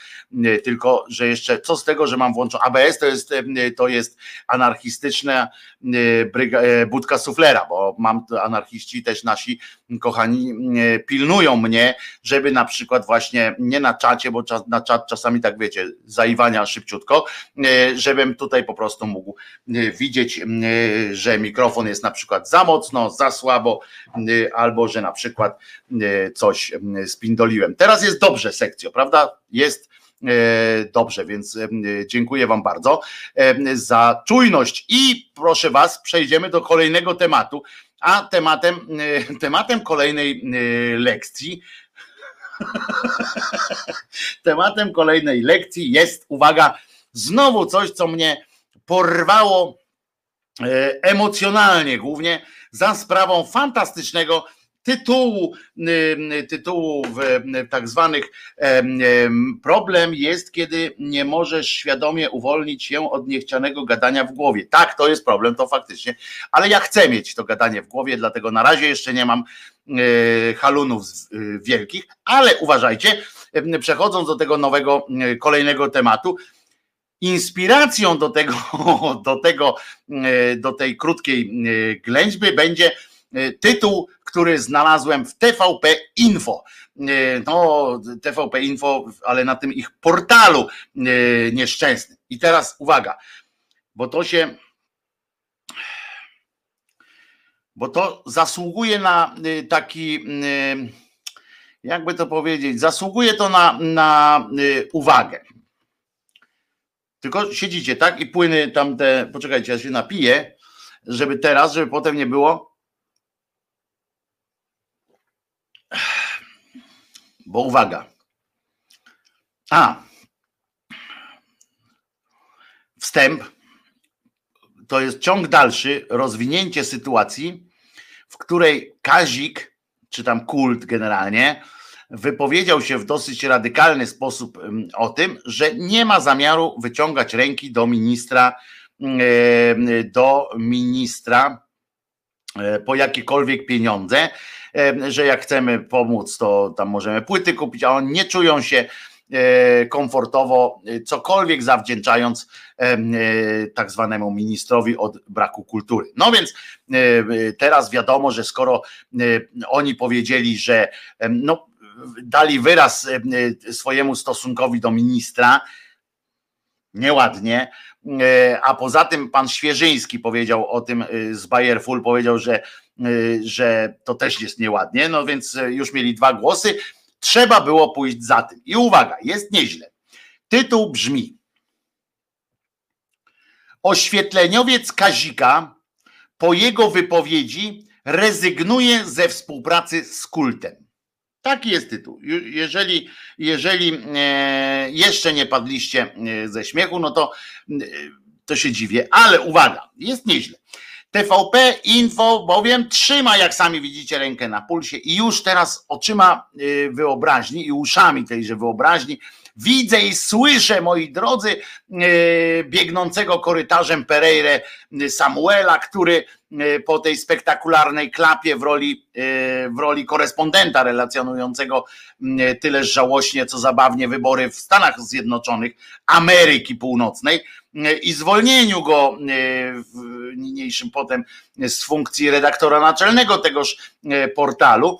tylko 0.63 1.05
że 1.09 1.27
jeszcze 1.27 1.59
co 1.59 1.77
z 1.77 1.83
tego, 1.83 2.07
że 2.07 2.17
mam 2.17 2.33
włączony 2.33 2.63
ABS 2.63 2.99
to 2.99 3.05
jest, 3.05 3.33
to 3.77 3.87
jest 3.87 4.17
anarchistyczna 4.47 5.47
budka 6.87 7.17
suflera, 7.17 7.65
bo 7.69 7.95
mam 7.99 8.25
anarchiści 8.41 9.03
też 9.03 9.23
nasi 9.23 9.59
kochani 10.01 10.53
pilnują 11.07 11.55
mnie, 11.55 11.95
żeby 12.23 12.51
na 12.51 12.65
przykład 12.65 13.05
właśnie 13.05 13.55
nie 13.59 13.79
na 13.79 13.93
czacie, 13.93 14.31
bo 14.31 14.43
na 14.67 14.81
czat 14.81 15.07
czasami 15.07 15.41
tak 15.41 15.59
wiecie, 15.59 15.87
zaiwania 16.05 16.65
szybciutko, 16.65 17.25
żebym 17.95 18.35
tutaj 18.35 18.63
po 18.63 18.73
prostu 18.73 19.07
mógł 19.07 19.35
widzieć, 19.99 20.41
że 21.11 21.39
mikrofon 21.39 21.87
jest 21.87 22.03
na 22.03 22.11
przykład 22.11 22.49
za 22.49 22.63
mocno, 22.63 23.09
za 23.09 23.31
słabo, 23.31 23.79
albo 24.55 24.87
że 24.87 25.01
na 25.01 25.11
przykład 25.11 25.59
coś 26.35 26.71
spindoliłem. 27.05 27.75
Teraz 27.75 28.03
jest 28.03 28.21
dobrze, 28.21 28.53
sekcjo, 28.53 28.91
prawda? 28.91 29.31
Jest 29.51 29.89
dobrze, 30.93 31.25
więc 31.25 31.59
dziękuję 32.07 32.47
Wam 32.47 32.63
bardzo 32.63 33.01
za 33.73 34.23
czujność 34.27 34.85
i 34.89 35.31
proszę 35.35 35.69
Was, 35.69 36.01
przejdziemy 36.01 36.49
do 36.49 36.61
kolejnego 36.61 37.15
tematu, 37.15 37.63
a 38.01 38.21
tematem, 38.21 38.87
tematem 39.39 39.81
kolejnej 39.81 40.41
lekcji 40.97 41.61
tematem 44.43 44.93
kolejnej 44.93 45.41
lekcji 45.41 45.91
jest, 45.91 46.25
uwaga, 46.29 46.77
znowu 47.13 47.65
coś, 47.65 47.91
co 47.91 48.07
mnie 48.07 48.45
porwało 48.85 49.77
emocjonalnie 51.01 51.97
głównie 51.97 52.45
za 52.71 52.95
sprawą 52.95 53.45
fantastycznego 53.45 54.45
tytułu, 54.89 55.53
tytułu 56.49 57.05
w 57.05 57.19
tak 57.69 57.89
zwanych 57.89 58.25
problem 59.63 60.15
jest, 60.15 60.51
kiedy 60.51 60.95
nie 60.99 61.25
możesz 61.25 61.69
świadomie 61.69 62.29
uwolnić 62.29 62.83
się 62.83 63.11
od 63.11 63.27
niechcianego 63.27 63.85
gadania 63.85 64.23
w 64.23 64.31
głowie. 64.31 64.65
Tak, 64.65 64.97
to 64.97 65.07
jest 65.07 65.25
problem, 65.25 65.55
to 65.55 65.67
faktycznie, 65.67 66.15
ale 66.51 66.69
ja 66.69 66.79
chcę 66.79 67.09
mieć 67.09 67.35
to 67.35 67.43
gadanie 67.43 67.81
w 67.81 67.87
głowie, 67.87 68.17
dlatego 68.17 68.51
na 68.51 68.63
razie 68.63 68.87
jeszcze 68.87 69.13
nie 69.13 69.25
mam 69.25 69.43
e, 69.89 70.53
halunów 70.53 71.03
wielkich, 71.61 72.07
ale 72.25 72.57
uważajcie, 72.57 73.21
przechodząc 73.79 74.27
do 74.27 74.35
tego 74.35 74.57
nowego, 74.57 75.07
kolejnego 75.39 75.89
tematu, 75.89 76.37
Inspiracją 77.21 78.17
do 78.17 78.29
tego, 78.29 78.53
do 79.25 79.39
tego, 79.39 79.75
e, 80.09 80.55
do 80.55 80.71
tej 80.71 80.97
krótkiej 80.97 81.51
e, 81.51 81.95
ględźby 81.95 82.51
będzie 82.51 82.91
e, 82.91 82.95
tytuł, 83.61 84.07
który 84.23 84.59
znalazłem 84.59 85.25
w 85.25 85.35
TVP 85.35 85.95
Info. 86.15 86.63
No, 87.45 88.01
TVP 88.21 88.61
Info, 88.61 89.05
ale 89.25 89.45
na 89.45 89.55
tym 89.55 89.73
ich 89.73 89.91
portalu 89.91 90.67
nieszczęsnym. 91.53 92.17
I 92.29 92.39
teraz 92.39 92.75
uwaga, 92.79 93.17
bo 93.95 94.07
to 94.07 94.23
się. 94.23 94.55
Bo 97.75 97.89
to 97.89 98.23
zasługuje 98.25 98.99
na 98.99 99.35
taki, 99.69 100.25
jakby 101.83 102.13
to 102.13 102.27
powiedzieć, 102.27 102.79
zasługuje 102.79 103.33
to 103.33 103.49
na, 103.49 103.77
na 103.81 104.47
uwagę. 104.93 105.43
Tylko 107.19 107.53
siedzicie, 107.53 107.95
tak? 107.95 108.19
I 108.19 108.25
płyny 108.25 108.71
tamte, 108.71 109.29
poczekajcie, 109.33 109.71
ja 109.71 109.79
się 109.79 109.89
napiję, 109.89 110.55
żeby 111.07 111.37
teraz, 111.37 111.73
żeby 111.73 111.91
potem 111.91 112.15
nie 112.15 112.25
było. 112.25 112.68
Bo 117.45 117.61
uwaga. 117.61 118.05
A. 119.71 120.03
Wstęp 122.99 123.43
to 124.87 125.01
jest 125.01 125.19
ciąg 125.19 125.47
dalszy, 125.47 126.05
rozwinięcie 126.09 126.83
sytuacji, 126.83 127.69
w 128.29 128.37
której 128.37 128.97
Kazik, 129.01 129.77
czy 130.09 130.23
tam 130.23 130.45
kult 130.45 130.85
generalnie, 130.85 131.63
wypowiedział 132.09 132.81
się 132.81 132.97
w 132.97 133.05
dosyć 133.05 133.43
radykalny 133.43 134.07
sposób 134.07 134.57
o 134.95 135.09
tym, 135.09 135.37
że 135.45 135.75
nie 135.75 136.05
ma 136.05 136.19
zamiaru 136.19 136.75
wyciągać 136.81 137.33
ręki 137.33 137.71
do 137.71 137.87
ministra, 137.87 138.55
do 140.05 140.49
ministra 140.57 141.63
e, 142.55 142.79
po 142.79 142.95
jakiekolwiek 142.95 143.65
pieniądze, 143.65 144.17
e, 144.19 144.29
że 145.07 145.25
jak 145.25 145.41
chcemy 145.41 145.79
pomóc, 145.79 146.37
to 146.37 146.73
tam 146.77 146.89
możemy 146.89 147.21
płyty 147.21 147.53
kupić, 147.53 147.83
a 147.83 147.91
oni 147.91 148.11
nie 148.11 148.25
czują 148.25 148.61
się 148.61 148.85
e, 149.31 149.85
komfortowo, 149.85 150.81
e, 150.85 151.01
cokolwiek 151.01 151.63
zawdzięczając 151.63 152.47
e, 152.77 152.97
tak 153.67 153.91
zwanemu 153.91 154.31
ministrowi 154.31 154.97
od 154.97 155.17
braku 155.27 155.63
kultury. 155.63 156.11
No 156.15 156.31
więc 156.31 156.53
teraz 157.57 157.91
wiadomo, 157.91 158.31
że 158.31 158.43
skoro 158.43 158.81
oni 159.67 159.95
powiedzieli, 159.95 160.57
że 160.57 160.87
no, 161.29 161.67
dali 162.23 162.59
wyraz 162.59 163.07
swojemu 163.71 164.15
stosunkowi 164.15 164.79
do 164.79 164.91
ministra, 164.91 165.61
nieładnie, 166.93 167.71
a 168.63 168.75
poza 168.75 169.05
tym 169.05 169.29
pan 169.29 169.47
Świeżyński 169.47 170.19
powiedział 170.19 170.69
o 170.69 170.81
tym 170.81 171.05
z 171.31 171.45
Bayerful, 171.45 172.03
powiedział, 172.03 172.37
że, 172.37 172.63
że 173.41 173.95
to 174.03 174.15
też 174.15 174.41
jest 174.41 174.59
nieładnie, 174.59 175.09
no 175.09 175.25
więc 175.25 175.55
e, 175.55 175.71
już 175.73 175.93
mieli 175.93 176.15
dwa 176.15 176.33
głosy, 176.33 176.77
trzeba 177.19 177.61
było 177.61 177.89
pójść 177.89 178.23
za 178.23 178.41
tym. 178.41 178.61
I 178.65 178.75
uwaga, 178.75 179.17
jest 179.23 179.51
nieźle. 179.51 179.91
Tytuł 180.49 180.91
brzmi 180.91 181.39
Oświetleniowiec 183.83 184.91
Kazika 184.91 185.75
po 186.37 186.53
jego 186.53 186.91
wypowiedzi 186.91 187.87
rezygnuje 188.05 189.05
ze 189.05 189.29
współpracy 189.29 190.03
z 190.05 190.27
kultem. 190.27 190.75
Taki 191.41 191.69
jest 191.69 191.89
tytuł. 191.89 192.19
Jeżeli, 192.43 193.09
jeżeli 193.37 193.97
e, 194.15 194.89
jeszcze 194.91 195.33
nie 195.33 195.45
padliście 195.45 196.15
e, 196.43 196.47
ze 196.47 196.65
śmiechu, 196.65 196.99
no 196.99 197.11
to, 197.11 197.31
e, 197.71 197.75
to 198.45 198.55
się 198.55 198.71
dziwię, 198.71 199.07
ale 199.11 199.41
uwaga, 199.41 199.89
jest 199.97 200.25
nieźle. 200.25 200.57
TVP 201.11 201.79
Info 201.83 202.45
bowiem 202.47 202.89
trzyma, 202.89 203.37
jak 203.37 203.53
sami 203.53 203.81
widzicie, 203.81 204.19
rękę 204.19 204.47
na 204.47 204.61
pulsie 204.61 204.97
i 204.97 205.15
już 205.15 205.43
teraz 205.43 205.85
oczyma 205.87 206.49
e, 206.53 206.91
wyobraźni 206.91 207.67
i 207.67 207.71
uszami 207.71 208.25
tejże 208.25 208.55
wyobraźni. 208.55 209.19
Widzę 209.57 210.01
i 210.01 210.15
słyszę, 210.15 210.81
moi 210.81 211.11
drodzy, 211.11 211.61
e, 211.91 212.63
biegnącego 212.63 213.39
korytarzem 213.39 214.05
Pereire 214.05 214.61
Samuela, 215.09 215.79
który 215.79 216.25
po 216.85 216.99
tej 216.99 217.17
spektakularnej 217.17 218.11
klapie 218.11 218.55
w 218.55 218.63
roli, 218.63 219.05
e, 219.15 219.69
w 219.69 219.79
roli 219.79 220.05
korespondenta 220.05 220.83
relacjonującego 220.83 221.85
m, 222.21 222.37
tyle 222.61 222.83
żałośnie, 222.83 223.45
co 223.45 223.59
zabawnie 223.59 224.07
wybory 224.07 224.49
w 224.49 224.55
Stanach 224.55 225.01
Zjednoczonych 225.01 225.71
Ameryki 226.05 226.75
Północnej 226.75 227.43
e, 227.75 227.93
i 227.93 228.13
zwolnieniu 228.13 228.83
go 228.83 229.17
e, 229.17 230.35
niniejszym 230.35 230.91
potem 230.91 231.23
z 231.57 231.83
funkcji 231.83 232.31
redaktora 232.31 232.79
naczelnego 232.79 233.37
tegoż 233.37 233.77
e, 234.05 234.27
portalu. 234.27 234.99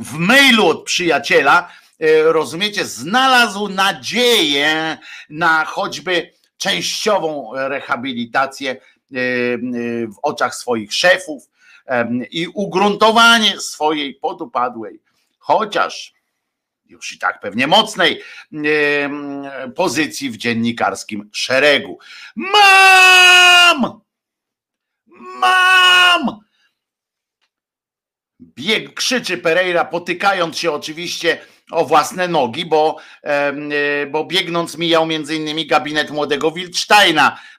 W 0.00 0.12
mailu 0.12 0.66
od 0.66 0.84
przyjaciela, 0.84 1.72
e, 2.00 2.22
rozumiecie, 2.22 2.84
znalazł 2.84 3.68
nadzieję 3.68 4.98
na 5.30 5.64
choćby 5.64 6.38
częściową 6.58 7.50
rehabilitację 7.54 8.70
e, 8.70 8.76
e, 8.76 8.97
w 9.10 10.18
oczach 10.22 10.54
swoich 10.54 10.94
szefów 10.94 11.50
i 12.30 12.48
ugruntowanie 12.54 13.60
swojej 13.60 14.14
podupadłej, 14.14 15.00
chociaż 15.38 16.14
już 16.86 17.12
i 17.12 17.18
tak 17.18 17.40
pewnie 17.40 17.66
mocnej 17.66 18.22
pozycji 19.74 20.30
w 20.30 20.36
dziennikarskim 20.36 21.30
szeregu. 21.32 21.98
Mam! 22.36 24.00
Mam! 25.06 26.48
Bieg, 28.40 28.94
krzyczy 28.94 29.38
Pereira, 29.38 29.84
potykając 29.84 30.58
się 30.58 30.72
oczywiście 30.72 31.38
o 31.70 31.84
własne 31.84 32.28
nogi, 32.28 32.66
bo, 32.66 32.96
e, 33.22 34.06
bo 34.06 34.24
biegnąc 34.24 34.78
mijał 34.78 35.06
między 35.06 35.36
innymi 35.36 35.66
gabinet 35.66 36.10
młodego 36.10 36.50
Wildsteina 36.50 37.38
e, 37.38 37.57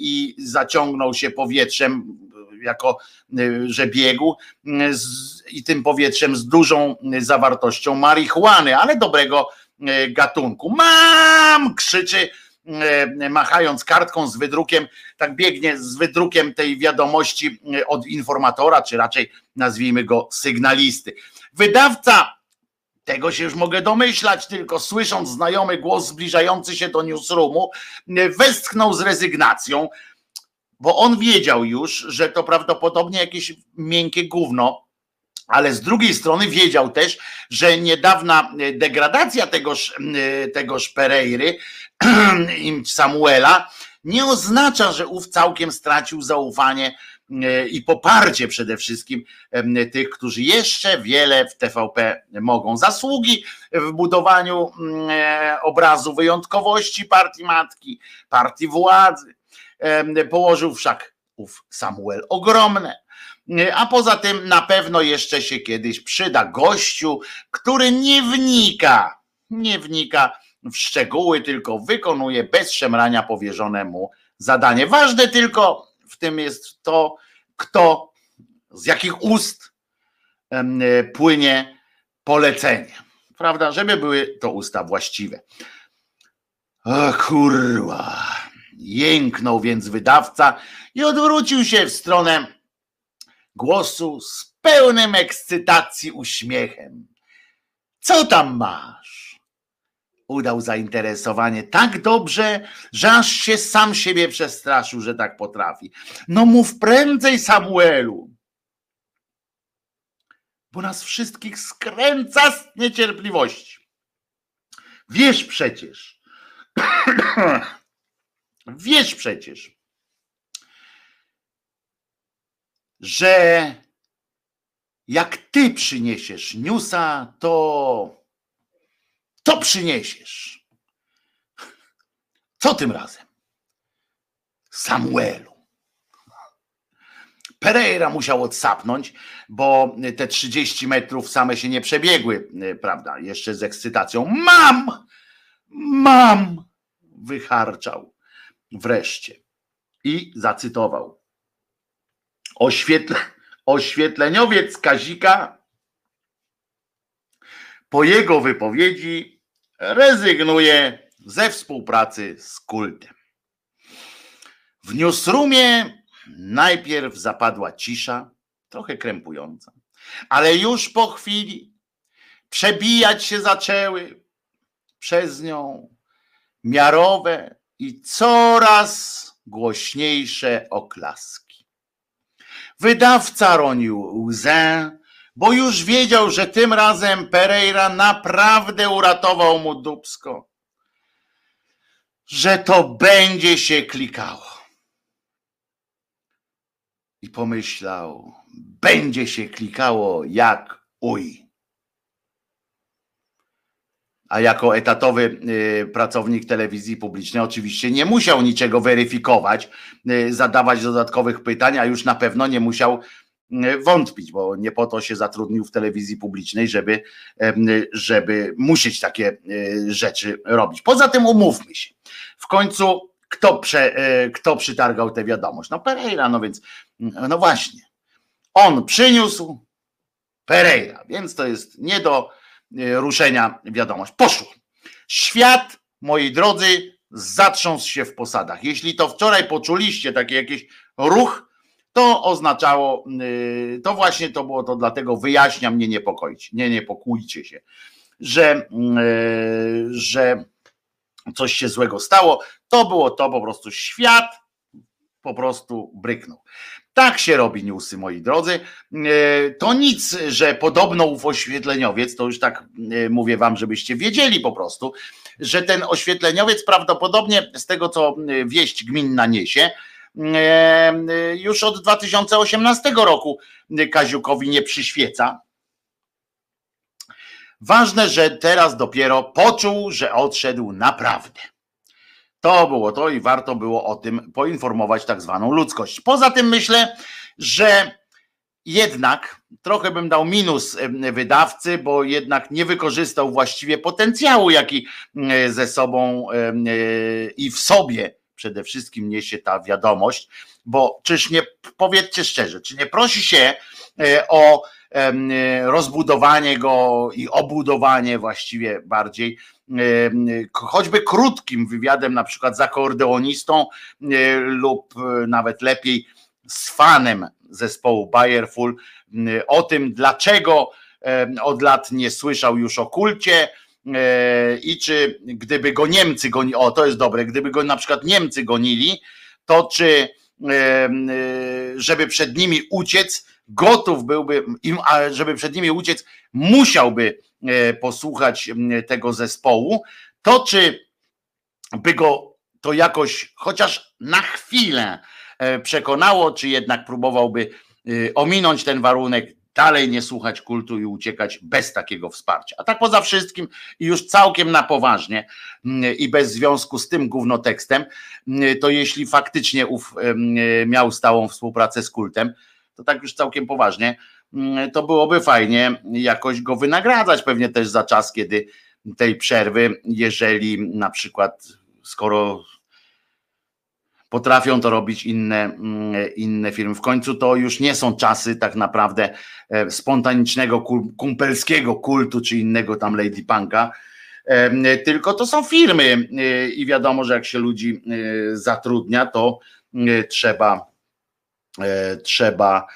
i 0.00 0.34
zaciągnął 0.38 1.14
się 1.14 1.30
powietrzem, 1.30 2.18
e, 2.60 2.64
jako 2.64 2.98
e, 3.38 3.42
że 3.66 3.86
biegł 3.86 4.36
e, 4.66 4.94
z, 4.94 5.42
i 5.50 5.64
tym 5.64 5.82
powietrzem 5.82 6.36
z 6.36 6.46
dużą 6.46 6.96
zawartością 7.18 7.94
marihuany, 7.94 8.76
ale 8.76 8.96
dobrego 8.96 9.48
e, 9.80 10.10
gatunku. 10.10 10.70
Mam! 10.70 11.74
krzyczy 11.74 12.28
e, 12.66 13.30
machając 13.30 13.84
kartką 13.84 14.28
z 14.28 14.36
wydrukiem, 14.36 14.86
tak 15.16 15.36
biegnie 15.36 15.78
z 15.78 15.96
wydrukiem 15.96 16.54
tej 16.54 16.78
wiadomości 16.78 17.60
e, 17.74 17.86
od 17.86 18.06
informatora, 18.06 18.82
czy 18.82 18.96
raczej 18.96 19.30
nazwijmy 19.56 20.04
go 20.04 20.28
sygnalisty. 20.32 21.14
Wydawca, 21.52 22.35
tego 23.06 23.32
się 23.32 23.44
już 23.44 23.54
mogę 23.54 23.82
domyślać, 23.82 24.46
tylko 24.46 24.80
słysząc 24.80 25.28
znajomy 25.28 25.78
głos 25.78 26.06
zbliżający 26.06 26.76
się 26.76 26.88
do 26.88 27.02
newsroomu, 27.02 27.70
e, 28.08 28.28
westchnął 28.28 28.92
z 28.92 29.00
rezygnacją, 29.00 29.88
bo 30.80 30.96
on 30.96 31.18
wiedział 31.18 31.64
już, 31.64 31.98
że 32.08 32.28
to 32.28 32.44
prawdopodobnie 32.44 33.18
jakieś 33.18 33.54
miękkie 33.76 34.28
gówno, 34.28 34.86
ale 35.46 35.74
z 35.74 35.80
drugiej 35.80 36.14
strony 36.14 36.48
wiedział 36.48 36.90
też, 36.90 37.18
że 37.50 37.78
niedawna 37.78 38.52
e, 38.58 38.72
degradacja 38.72 39.46
tegoż, 39.46 39.94
e, 40.44 40.48
tegoż 40.48 40.88
Pereiry 40.88 41.58
im 42.58 42.86
Samuela 42.86 43.70
nie 44.04 44.24
oznacza, 44.24 44.92
że 44.92 45.06
ów 45.06 45.28
całkiem 45.28 45.72
stracił 45.72 46.22
zaufanie 46.22 46.98
i 47.70 47.82
poparcie 47.82 48.48
przede 48.48 48.76
wszystkim 48.76 49.24
tych, 49.92 50.10
którzy 50.10 50.42
jeszcze 50.42 51.00
wiele 51.00 51.48
w 51.48 51.56
TVP 51.56 52.22
mogą. 52.40 52.76
Zasługi 52.76 53.44
w 53.72 53.92
budowaniu 53.92 54.72
mm, 54.78 55.10
e, 55.10 55.58
obrazu 55.62 56.14
wyjątkowości 56.14 57.04
partii 57.04 57.44
matki, 57.44 58.00
partii 58.28 58.68
władzy. 58.68 59.34
Położył 60.30 60.74
wszak 60.74 61.14
ów 61.36 61.64
Samuel 61.70 62.22
ogromne. 62.28 62.96
E, 63.58 63.74
A 63.74 63.86
poza 63.86 64.16
tym 64.16 64.48
na 64.48 64.62
pewno 64.62 65.00
jeszcze 65.00 65.42
się 65.42 65.58
kiedyś 65.58 66.00
przyda 66.00 66.44
gościu, 66.44 67.20
który 67.50 67.92
nie 67.92 68.22
wnika, 68.22 69.20
nie 69.50 69.78
wnika 69.78 70.38
w 70.64 70.76
szczegóły, 70.76 71.40
tylko 71.40 71.78
wykonuje 71.78 72.44
bez 72.44 72.72
szemrania 72.72 73.22
powierzone 73.22 73.84
mu 73.84 74.10
zadanie. 74.38 74.86
Ważne 74.86 75.28
tylko 75.28 75.85
w 76.16 76.18
tym 76.18 76.38
jest 76.38 76.82
to, 76.82 77.16
kto, 77.56 78.12
z 78.70 78.86
jakich 78.86 79.22
ust 79.22 79.72
e, 80.50 81.04
płynie 81.04 81.78
polecenie. 82.24 82.94
Prawda? 83.38 83.72
Żeby 83.72 83.96
były 83.96 84.38
to 84.40 84.50
usta 84.50 84.84
właściwe. 84.84 85.40
O 86.84 87.12
kurwa. 87.12 88.26
Jęknął 88.76 89.60
więc 89.60 89.88
wydawca 89.88 90.60
i 90.94 91.04
odwrócił 91.04 91.64
się 91.64 91.86
w 91.86 91.92
stronę 91.92 92.46
głosu 93.56 94.20
z 94.20 94.56
pełnym 94.60 95.14
ekscytacji 95.14 96.12
uśmiechem. 96.12 97.06
Co 98.00 98.26
tam 98.26 98.56
masz? 98.56 99.25
Udał 100.28 100.60
zainteresowanie 100.60 101.62
tak 101.62 102.02
dobrze, 102.02 102.68
że 102.92 103.12
aż 103.12 103.32
się 103.32 103.58
sam 103.58 103.94
siebie 103.94 104.28
przestraszył, 104.28 105.00
że 105.00 105.14
tak 105.14 105.36
potrafi. 105.36 105.92
No 106.28 106.46
mów 106.46 106.78
prędzej, 106.78 107.38
Samuelu. 107.38 108.30
Bo 110.72 110.82
nas 110.82 111.04
wszystkich 111.04 111.58
skręca 111.58 112.50
z 112.50 112.68
niecierpliwości. 112.76 113.78
Wiesz 115.08 115.44
przecież, 115.44 116.20
wiesz 118.66 119.14
przecież, 119.14 119.76
że 123.00 123.74
jak 125.08 125.36
ty 125.36 125.70
przyniesiesz 125.70 126.54
newsa, 126.54 127.34
to 127.38 128.25
to 129.46 129.56
przyniesiesz. 129.56 130.66
Co 132.58 132.74
tym 132.74 132.92
razem? 132.92 133.26
Samuelu. 134.70 135.52
Pereira 137.58 138.10
musiał 138.10 138.42
odsapnąć, 138.42 139.12
bo 139.48 139.96
te 140.16 140.26
30 140.26 140.86
metrów 140.86 141.30
same 141.30 141.56
się 141.56 141.68
nie 141.68 141.80
przebiegły, 141.80 142.48
prawda? 142.80 143.18
Jeszcze 143.18 143.54
z 143.54 143.62
ekscytacją. 143.62 144.26
Mam! 144.26 145.06
Mam! 145.68 146.64
Wycharczał 147.02 148.14
wreszcie 148.72 149.34
i 150.04 150.32
zacytował. 150.36 151.20
Oświetle, 152.56 153.16
oświetleniowiec 153.66 154.78
Kazika 154.78 155.58
po 157.88 158.04
jego 158.04 158.40
wypowiedzi 158.40 159.35
rezygnuje 159.78 161.08
ze 161.26 161.50
współpracy 161.50 162.36
z 162.38 162.60
kultem. 162.60 163.14
W 164.84 164.94
newsroomie 164.94 165.96
Najpierw 166.38 167.16
zapadła 167.16 167.72
cisza, 167.72 168.30
trochę 168.68 168.96
krępująca, 168.96 169.72
ale 170.28 170.56
już 170.56 170.88
po 170.88 171.06
chwili 171.06 171.74
przebijać 172.50 173.24
się 173.24 173.40
zaczęły 173.40 174.24
przez 174.98 175.42
nią 175.42 175.88
miarowe 176.64 177.56
i 177.78 178.00
coraz 178.00 179.26
głośniejsze 179.46 180.66
oklaski. 180.70 181.66
Wydawca 182.80 183.56
ronił 183.56 184.24
łzę, 184.24 184.98
bo 185.36 185.52
już 185.52 185.84
wiedział, 185.84 186.30
że 186.30 186.46
tym 186.46 186.72
razem 186.72 187.28
Pereira 187.28 187.88
naprawdę 187.88 188.88
uratował 188.88 189.58
mu 189.58 189.74
dubsko, 189.82 190.48
że 192.26 192.58
to 192.58 192.88
będzie 192.88 193.58
się 193.58 193.82
klikało. 193.82 194.56
I 197.22 197.30
pomyślał, 197.30 198.34
będzie 198.56 199.26
się 199.26 199.48
klikało 199.48 200.24
jak 200.24 200.86
uj. 201.00 201.46
A 204.28 204.40
jako 204.40 204.76
etatowy 204.76 205.40
y, 205.82 205.86
pracownik 205.86 206.44
telewizji 206.44 206.96
publicznej 206.96 207.42
oczywiście 207.42 207.90
nie 207.90 208.04
musiał 208.04 208.42
niczego 208.42 208.80
weryfikować, 208.80 209.70
y, 210.10 210.34
zadawać 210.34 210.82
dodatkowych 210.82 211.42
pytań, 211.42 211.78
a 211.78 211.84
już 211.84 212.04
na 212.04 212.14
pewno 212.14 212.46
nie 212.46 212.60
musiał 212.60 213.00
wątpić, 213.84 214.32
bo 214.32 214.56
nie 214.56 214.72
po 214.72 214.86
to 214.86 215.00
się 215.00 215.16
zatrudnił 215.16 215.64
w 215.64 215.70
telewizji 215.70 216.16
publicznej, 216.16 216.68
żeby, 216.68 217.02
żeby 217.92 218.54
musieć 218.58 219.00
takie 219.00 219.36
y, 219.50 219.94
rzeczy 219.94 220.42
robić. 220.44 220.82
Poza 220.82 221.08
tym 221.08 221.26
umówmy 221.26 221.74
się. 221.74 221.94
W 222.38 222.46
końcu 222.46 223.10
kto, 223.28 223.58
prze, 223.58 223.98
y, 224.24 224.30
kto 224.30 224.56
przytargał 224.56 225.10
tę 225.10 225.24
wiadomość? 225.24 225.70
No 225.70 225.80
Pereira, 225.80 226.28
no 226.28 226.40
więc 226.40 226.60
no 227.28 227.38
właśnie. 227.38 227.80
On 228.54 228.84
przyniósł 228.84 229.66
Pereira, 230.44 231.04
więc 231.08 231.34
to 231.34 231.46
jest 231.46 231.78
nie 231.78 232.00
do 232.00 232.30
ruszenia 232.94 233.58
wiadomość. 233.64 234.12
Poszło. 234.16 234.48
Świat, 235.08 235.76
moi 236.00 236.32
drodzy, 236.32 236.96
zatrząsł 237.10 237.88
się 237.88 238.04
w 238.04 238.14
posadach. 238.14 238.64
Jeśli 238.64 238.94
to 238.94 239.08
wczoraj 239.08 239.48
poczuliście 239.48 240.12
taki 240.12 240.34
jakiś 240.34 240.66
ruch, 240.98 241.45
to 241.96 242.22
oznaczało, 242.22 243.04
y, 243.22 243.80
to 243.84 243.94
właśnie 243.94 244.30
to 244.30 244.44
było 244.44 244.62
to, 244.62 244.76
dlatego 244.76 245.16
wyjaśniam, 245.16 245.78
nie 245.78 245.88
niepokoić, 245.88 246.52
nie 246.52 246.70
niepokójcie 246.70 247.44
się, 247.44 247.60
że, 248.20 248.56
y, 248.56 249.86
że 249.90 250.44
coś 251.36 251.52
się 251.52 251.68
złego 251.68 252.00
stało. 252.00 252.42
To 252.68 252.84
było 252.84 253.10
to 253.10 253.30
po 253.30 253.40
prostu 253.40 253.70
świat 253.70 254.24
po 255.22 255.34
prostu 255.34 255.92
bryknął. 255.94 256.38
Tak 256.94 257.18
się 257.18 257.36
robi 257.36 257.64
newsy, 257.64 257.98
moi 257.98 258.22
drodzy. 258.22 258.60
E, 258.94 259.50
To 259.50 259.74
nic, 259.74 260.18
że 260.28 260.54
podobno 260.54 261.04
ów 261.04 261.26
oświetleniowiec, 261.26 262.16
to 262.16 262.24
już 262.24 262.38
tak 262.38 262.64
mówię 263.10 263.36
wam, 263.36 263.56
żebyście 263.56 263.96
wiedzieli 263.96 264.40
po 264.40 264.52
prostu, 264.52 264.92
że 265.40 265.62
ten 265.62 265.82
oświetleniowiec 265.88 266.64
prawdopodobnie 266.64 267.50
z 267.54 267.66
tego, 267.66 267.88
co 267.88 268.16
wieść 268.46 268.84
gminna 268.84 269.26
niesie, 269.26 269.70
już 271.34 271.64
od 271.64 271.82
2018 271.82 272.92
roku 272.96 273.38
Kaziukowi 273.92 274.48
nie 274.48 274.62
przyświeca. 274.62 275.40
Ważne, 277.60 278.08
że 278.08 278.30
teraz 278.30 278.76
dopiero 278.76 279.22
poczuł, 279.22 279.90
że 279.90 280.12
odszedł 280.12 280.72
naprawdę. 280.72 281.40
To 282.40 282.66
było 282.66 282.92
to 282.92 283.08
i 283.08 283.20
warto 283.20 283.54
było 283.54 283.84
o 283.84 283.96
tym 283.96 284.32
poinformować 284.32 285.04
tak 285.04 285.22
zwaną 285.22 285.52
ludzkość. 285.52 286.00
Poza 286.00 286.30
tym 286.30 286.48
myślę, 286.48 286.96
że 287.38 287.98
jednak 288.64 289.40
trochę 289.62 289.90
bym 289.90 290.08
dał 290.08 290.24
minus 290.24 290.76
em, 290.76 291.14
wydawcy, 291.14 291.78
bo 291.78 292.04
jednak 292.04 292.50
nie 292.50 292.64
wykorzystał 292.64 293.32
właściwie 293.32 293.78
potencjału, 293.78 294.50
jaki 294.50 294.86
e, 295.16 295.50
ze 295.52 295.66
sobą 295.66 296.26
e, 296.30 296.52
i 297.36 297.50
w 297.50 297.58
sobie 297.58 298.14
przede 298.36 298.64
wszystkim 298.64 299.08
niesie 299.08 299.38
ta 299.38 299.60
wiadomość, 299.60 300.28
bo 300.66 301.00
czyż 301.02 301.30
nie, 301.30 301.42
powiedzcie 301.76 302.24
szczerze, 302.24 302.60
czy 302.60 302.76
nie 302.76 302.86
prosi 302.86 303.22
się 303.22 303.54
e, 304.00 304.28
o 304.28 304.62
e, 304.90 305.12
rozbudowanie 305.66 306.58
go 306.58 307.08
i 307.14 307.28
obudowanie 307.28 308.18
właściwie 308.18 308.82
bardziej 308.84 309.38
em, 309.70 310.26
choćby 310.52 311.02
krótkim 311.02 311.68
wywiadem, 311.68 312.14
na 312.14 312.24
przykład 312.24 312.56
z 312.56 312.60
akordeonistą 312.60 313.66
e, 314.02 314.36
lub 314.36 314.94
e, 314.96 315.26
nawet 315.26 315.62
lepiej 315.62 316.06
z 316.48 316.70
fanem 316.70 317.26
zespołu 317.50 318.10
Bayerful 318.10 318.76
o 319.48 319.62
tym, 319.62 319.94
dlaczego 319.94 320.70
od 321.42 321.62
lat 321.62 321.92
nie 321.92 322.10
słyszał 322.10 322.58
już 322.58 322.78
o 322.78 322.86
kulcie 322.86 323.42
e, 323.42 323.65
i 324.62 324.78
czy 324.78 325.20
gdyby 325.24 325.72
go 325.72 325.86
Niemcy 325.86 326.30
gonili, 326.30 326.54
o 326.54 326.70
to 326.70 326.86
jest 326.86 326.98
dobre, 326.98 327.26
gdyby 327.26 327.50
go 327.50 327.64
na 327.64 327.76
przykład 327.76 328.04
Niemcy 328.04 328.44
gonili, 328.44 329.00
to 329.44 329.68
czy 329.72 330.08
em, 330.44 331.10
e, 331.10 331.14
żeby 331.76 332.06
przed 332.06 332.36
nimi 332.36 332.60
uciec, 332.70 333.26
gotów 333.48 334.04
byłby, 334.04 334.44
a 334.84 335.10
żeby 335.10 335.34
przed 335.34 335.54
nimi 335.54 335.70
uciec, 335.70 336.04
musiałby 336.32 337.18
e, 337.42 337.74
posłuchać 337.74 338.50
tego 338.86 339.12
zespołu, 339.12 339.82
to 340.22 340.44
czy 340.48 340.86
by 341.72 341.94
go 341.94 342.36
to 342.60 342.72
jakoś 342.72 343.32
chociaż 343.36 343.94
na 344.00 344.20
chwilę 344.20 344.98
e, 345.38 345.58
przekonało, 345.58 346.32
czy 346.32 346.48
jednak 346.48 346.84
próbowałby 346.84 347.50
e, 347.86 347.90
ominąć 348.14 348.64
ten 348.64 348.82
warunek, 348.82 349.35
dalej 349.56 349.88
nie 349.88 350.02
słuchać 350.02 350.42
kultu 350.42 350.78
i 350.78 350.84
uciekać 350.84 351.38
bez 351.42 351.72
takiego 351.72 352.10
wsparcia. 352.10 352.56
A 352.58 352.64
tak 352.64 352.78
poza 352.78 353.00
wszystkim 353.00 353.48
i 353.80 353.86
już 353.86 354.06
całkiem 354.06 354.50
na 354.50 354.62
poważnie 354.62 355.26
mm, 355.64 355.96
i 355.96 356.08
bez 356.08 356.32
związku 356.32 356.78
z 356.78 356.88
tym 356.88 357.08
gównotekstem, 357.08 357.84
mm, 358.28 358.58
to 358.58 358.70
jeśli 358.70 359.06
faktycznie 359.06 359.66
ów 359.66 359.94
e, 360.00 360.66
miał 360.66 360.92
stałą 360.92 361.28
współpracę 361.28 361.82
z 361.82 361.90
kultem, 361.90 362.32
to 362.74 362.84
tak 362.84 363.02
już 363.02 363.14
całkiem 363.14 363.46
poważnie, 363.46 363.96
mm, 364.34 364.70
to 364.70 364.82
byłoby 364.82 365.20
fajnie 365.20 365.82
jakoś 365.92 366.40
go 366.40 366.56
wynagradzać 366.56 367.22
pewnie 367.22 367.48
też 367.48 367.68
za 367.68 367.84
czas, 367.84 368.12
kiedy 368.12 368.46
tej 368.96 369.16
przerwy, 369.16 369.80
jeżeli 369.84 370.68
na 370.68 370.90
przykład 370.90 371.48
skoro 371.82 372.44
potrafią 374.16 374.60
to 374.60 374.70
robić 374.70 375.06
inne, 375.06 375.44
mm, 375.44 376.14
inne 376.16 376.52
firmy. 376.52 376.74
W 376.74 376.80
końcu 376.80 377.14
to 377.14 377.36
już 377.36 377.60
nie 377.60 377.74
są 377.74 377.96
czasy 377.96 378.36
tak 378.36 378.54
naprawdę 378.54 379.14
e, 379.50 379.70
spontanicznego, 379.70 380.60
kumpelskiego 380.96 381.74
kultu 381.74 382.20
czy 382.20 382.36
innego 382.36 382.76
tam 382.76 382.96
Lady 382.96 383.24
Punka, 383.24 383.72
tylko 384.84 385.14
to 385.14 385.26
są 385.26 385.42
firmy 385.42 386.08
e, 386.18 386.48
i 386.48 386.66
wiadomo, 386.66 387.04
że 387.04 387.14
jak 387.14 387.24
się 387.24 387.38
ludzi 387.38 387.82
e, 388.32 388.36
zatrudnia, 388.36 389.06
to 389.06 389.38
trzeba 390.08 390.66
trzeba 392.02 392.66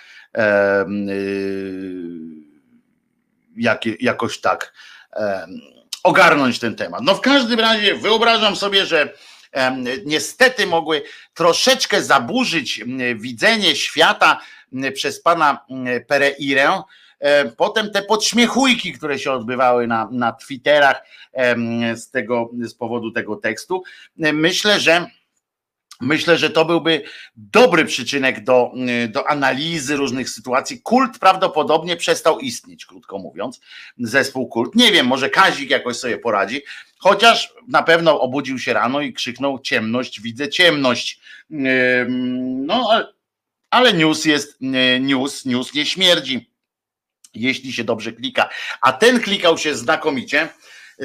jakie- 3.57 3.97
jakoś 4.01 4.41
tak 4.41 4.73
ogarnąć 6.03 6.59
ten 6.59 6.77
temat. 6.77 7.01
No 7.03 7.15
w 7.15 7.21
każdym 7.21 7.61
razie 7.61 7.95
wyobrażam 7.95 8.57
sobie, 8.57 8.87
że 8.87 9.15
niestety 10.05 10.67
mogły 10.67 11.03
troszeczkę 11.35 12.03
zaburzyć 12.03 12.85
widzenie 13.17 13.77
świata 13.77 14.41
przez 14.95 15.23
pana 15.23 15.65
Pereirę. 16.07 16.83
Potem 17.57 17.91
te 17.91 18.03
podśmiechujki, 18.03 18.93
które 18.93 19.19
się 19.19 19.33
odbywały 19.33 19.87
na, 19.87 20.09
na 20.13 20.33
Twitterach 20.33 21.03
z, 21.95 22.11
tego, 22.11 22.51
z 22.61 22.75
powodu 22.75 23.11
tego 23.11 23.37
tekstu. 23.37 23.83
Myślę, 24.17 24.81
że 24.81 25.07
Myślę, 26.03 26.39
że 26.39 26.51
to 26.51 26.65
byłby 26.65 27.03
dobry 27.37 27.85
przyczynek 27.85 28.45
do, 28.45 28.73
do 29.09 29.29
analizy 29.29 29.97
różnych 29.97 30.31
sytuacji. 30.31 30.81
Kult 30.81 31.19
prawdopodobnie 31.19 31.97
przestał 31.97 32.39
istnieć, 32.39 32.87
krótko 32.87 33.19
mówiąc. 33.19 33.61
Zespół 33.99 34.49
kult. 34.49 34.75
Nie 34.75 34.93
wiem, 34.93 35.07
może 35.07 35.31
Kazik 35.31 35.71
jakoś 35.71 35.97
sobie 35.97 36.19
poradzi, 36.19 36.63
chociaż 37.01 37.55
na 37.69 37.83
pewno 37.83 38.21
obudził 38.21 38.59
się 38.59 38.73
rano 38.73 39.01
i 39.01 39.13
krzyknął: 39.13 39.59
Ciemność, 39.59 40.21
widzę 40.21 40.49
ciemność. 40.49 41.21
No, 41.49 42.91
ale- 43.71 43.93
news 43.93 44.25
jest 44.25 44.63
y, 44.63 45.01
news, 45.01 45.45
news 45.45 45.75
nie 45.75 45.87
śmierdzi, 45.87 46.51
jeśli 47.35 47.73
się 47.73 47.85
dobrze 47.85 48.13
klika. 48.13 48.49
A 48.81 48.93
ten 48.93 49.21
klikał 49.21 49.59
się 49.59 49.75
znakomicie. 49.75 50.49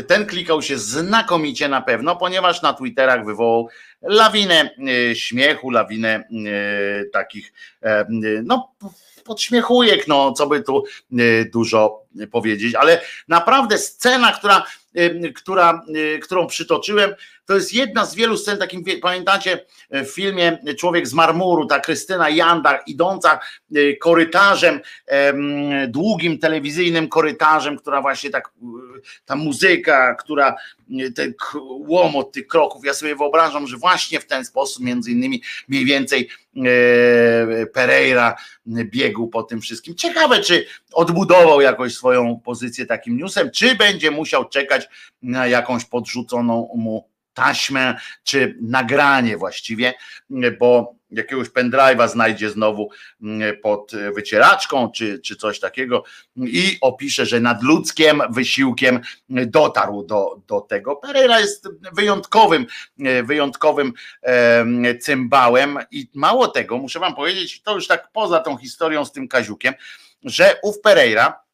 Ten 0.08 0.26
klikał 0.26 0.62
się 0.62 0.78
znakomicie 0.78 1.70
na 1.70 1.82
pewno, 1.82 2.16
ponieważ 2.16 2.62
na 2.62 2.74
Twitterach 2.74 3.26
wywołał 3.26 3.70
lawinę 4.02 4.76
e, 5.10 5.16
śmiechu, 5.16 5.70
lawinę 5.70 6.10
e, 6.10 7.06
takich 7.06 7.54
e, 7.84 8.06
no 8.44 8.76
podśmiechujek, 9.24 10.08
no 10.08 10.34
co 10.34 10.48
by 10.48 10.62
tu 10.62 10.84
dużo 11.54 12.05
powiedzieć, 12.32 12.76
ale 12.76 13.02
naprawdę 13.28 13.78
scena, 13.78 14.32
która, 14.32 14.66
która, 15.36 15.84
którą 16.22 16.48
przytoczyłem, 16.48 17.16
to 17.46 17.56
jest 17.56 17.74
jedna 17.74 18.06
z 18.06 18.16
wielu 18.16 18.38
scen, 18.38 18.58
takim 18.58 18.84
pamiętacie 19.02 19.66
w 19.92 20.08
filmie 20.08 20.58
Człowiek 20.80 21.08
z 21.08 21.14
marmuru, 21.14 21.66
ta 21.66 21.80
Krystyna 21.80 22.30
Janda 22.30 22.78
idąca 22.78 23.40
korytarzem, 24.02 24.80
długim 25.88 26.40
telewizyjnym 26.40 27.10
korytarzem, 27.10 27.78
która 27.78 28.02
właśnie 28.02 28.30
tak, 28.30 28.52
ta 29.26 29.36
muzyka, 29.36 30.16
która 30.16 30.56
ten 31.16 31.34
łomot 31.88 32.32
tych 32.32 32.48
kroków, 32.48 32.86
ja 32.86 32.94
sobie 32.94 33.16
wyobrażam, 33.16 33.68
że 33.68 33.78
właśnie 33.78 34.20
w 34.20 34.26
ten 34.26 34.46
sposób 34.46 34.84
między 34.84 35.12
innymi 35.12 35.42
mniej 35.68 35.86
więcej 35.86 36.30
Pereira 37.74 38.36
biegł 38.68 39.28
po 39.28 39.44
tym 39.44 39.62
wszystkim. 39.62 39.96
Ciekawe, 39.96 40.40
czy 40.40 40.66
odbudował 40.94 41.62
jakoś 41.62 41.96
swoją 42.06 42.40
pozycję 42.40 42.86
takim 42.86 43.18
newsem, 43.18 43.52
czy 43.52 43.76
będzie 43.76 44.12
musiał 44.12 44.50
czekać 44.50 44.90
na 45.22 45.48
jakąś 45.48 45.86
podrzuconą 45.86 46.70
mu 46.76 47.10
taśmę, 47.34 47.96
czy 48.24 48.58
nagranie 48.62 49.38
właściwie, 49.38 49.94
bo 50.60 50.96
jakiegoś 51.12 51.48
pendrive'a 51.48 52.08
znajdzie 52.08 52.50
znowu 52.50 52.90
mm, 53.22 53.58
pod 53.62 53.92
wycieraczką, 54.16 54.92
czy, 54.92 55.20
czy 55.20 55.36
coś 55.36 55.60
takiego 55.60 56.04
i 56.38 56.78
opisze, 56.82 57.26
że 57.26 57.40
nad 57.40 57.64
ludzkim 57.64 58.22
wysiłkiem 58.30 59.00
dotarł 59.30 60.04
do, 60.04 60.42
do 60.48 60.62
tego. 60.62 60.96
Pereira 60.96 61.40
jest 61.40 61.68
wyjątkowym, 61.94 62.66
wyjątkowym 63.24 63.94
cymbałem 65.02 65.80
i 65.92 66.10
mało 66.14 66.48
tego, 66.48 66.78
muszę 66.78 67.00
wam 67.00 67.16
powiedzieć, 67.16 67.62
to 67.62 67.76
już 67.76 67.88
tak 67.88 68.12
poza 68.12 68.40
tą 68.40 68.58
historią 68.58 69.06
z 69.06 69.12
tym 69.12 69.28
Kaziukiem, 69.28 69.74
że 70.24 70.60
ów 70.64 70.82
Pereira 70.82 71.45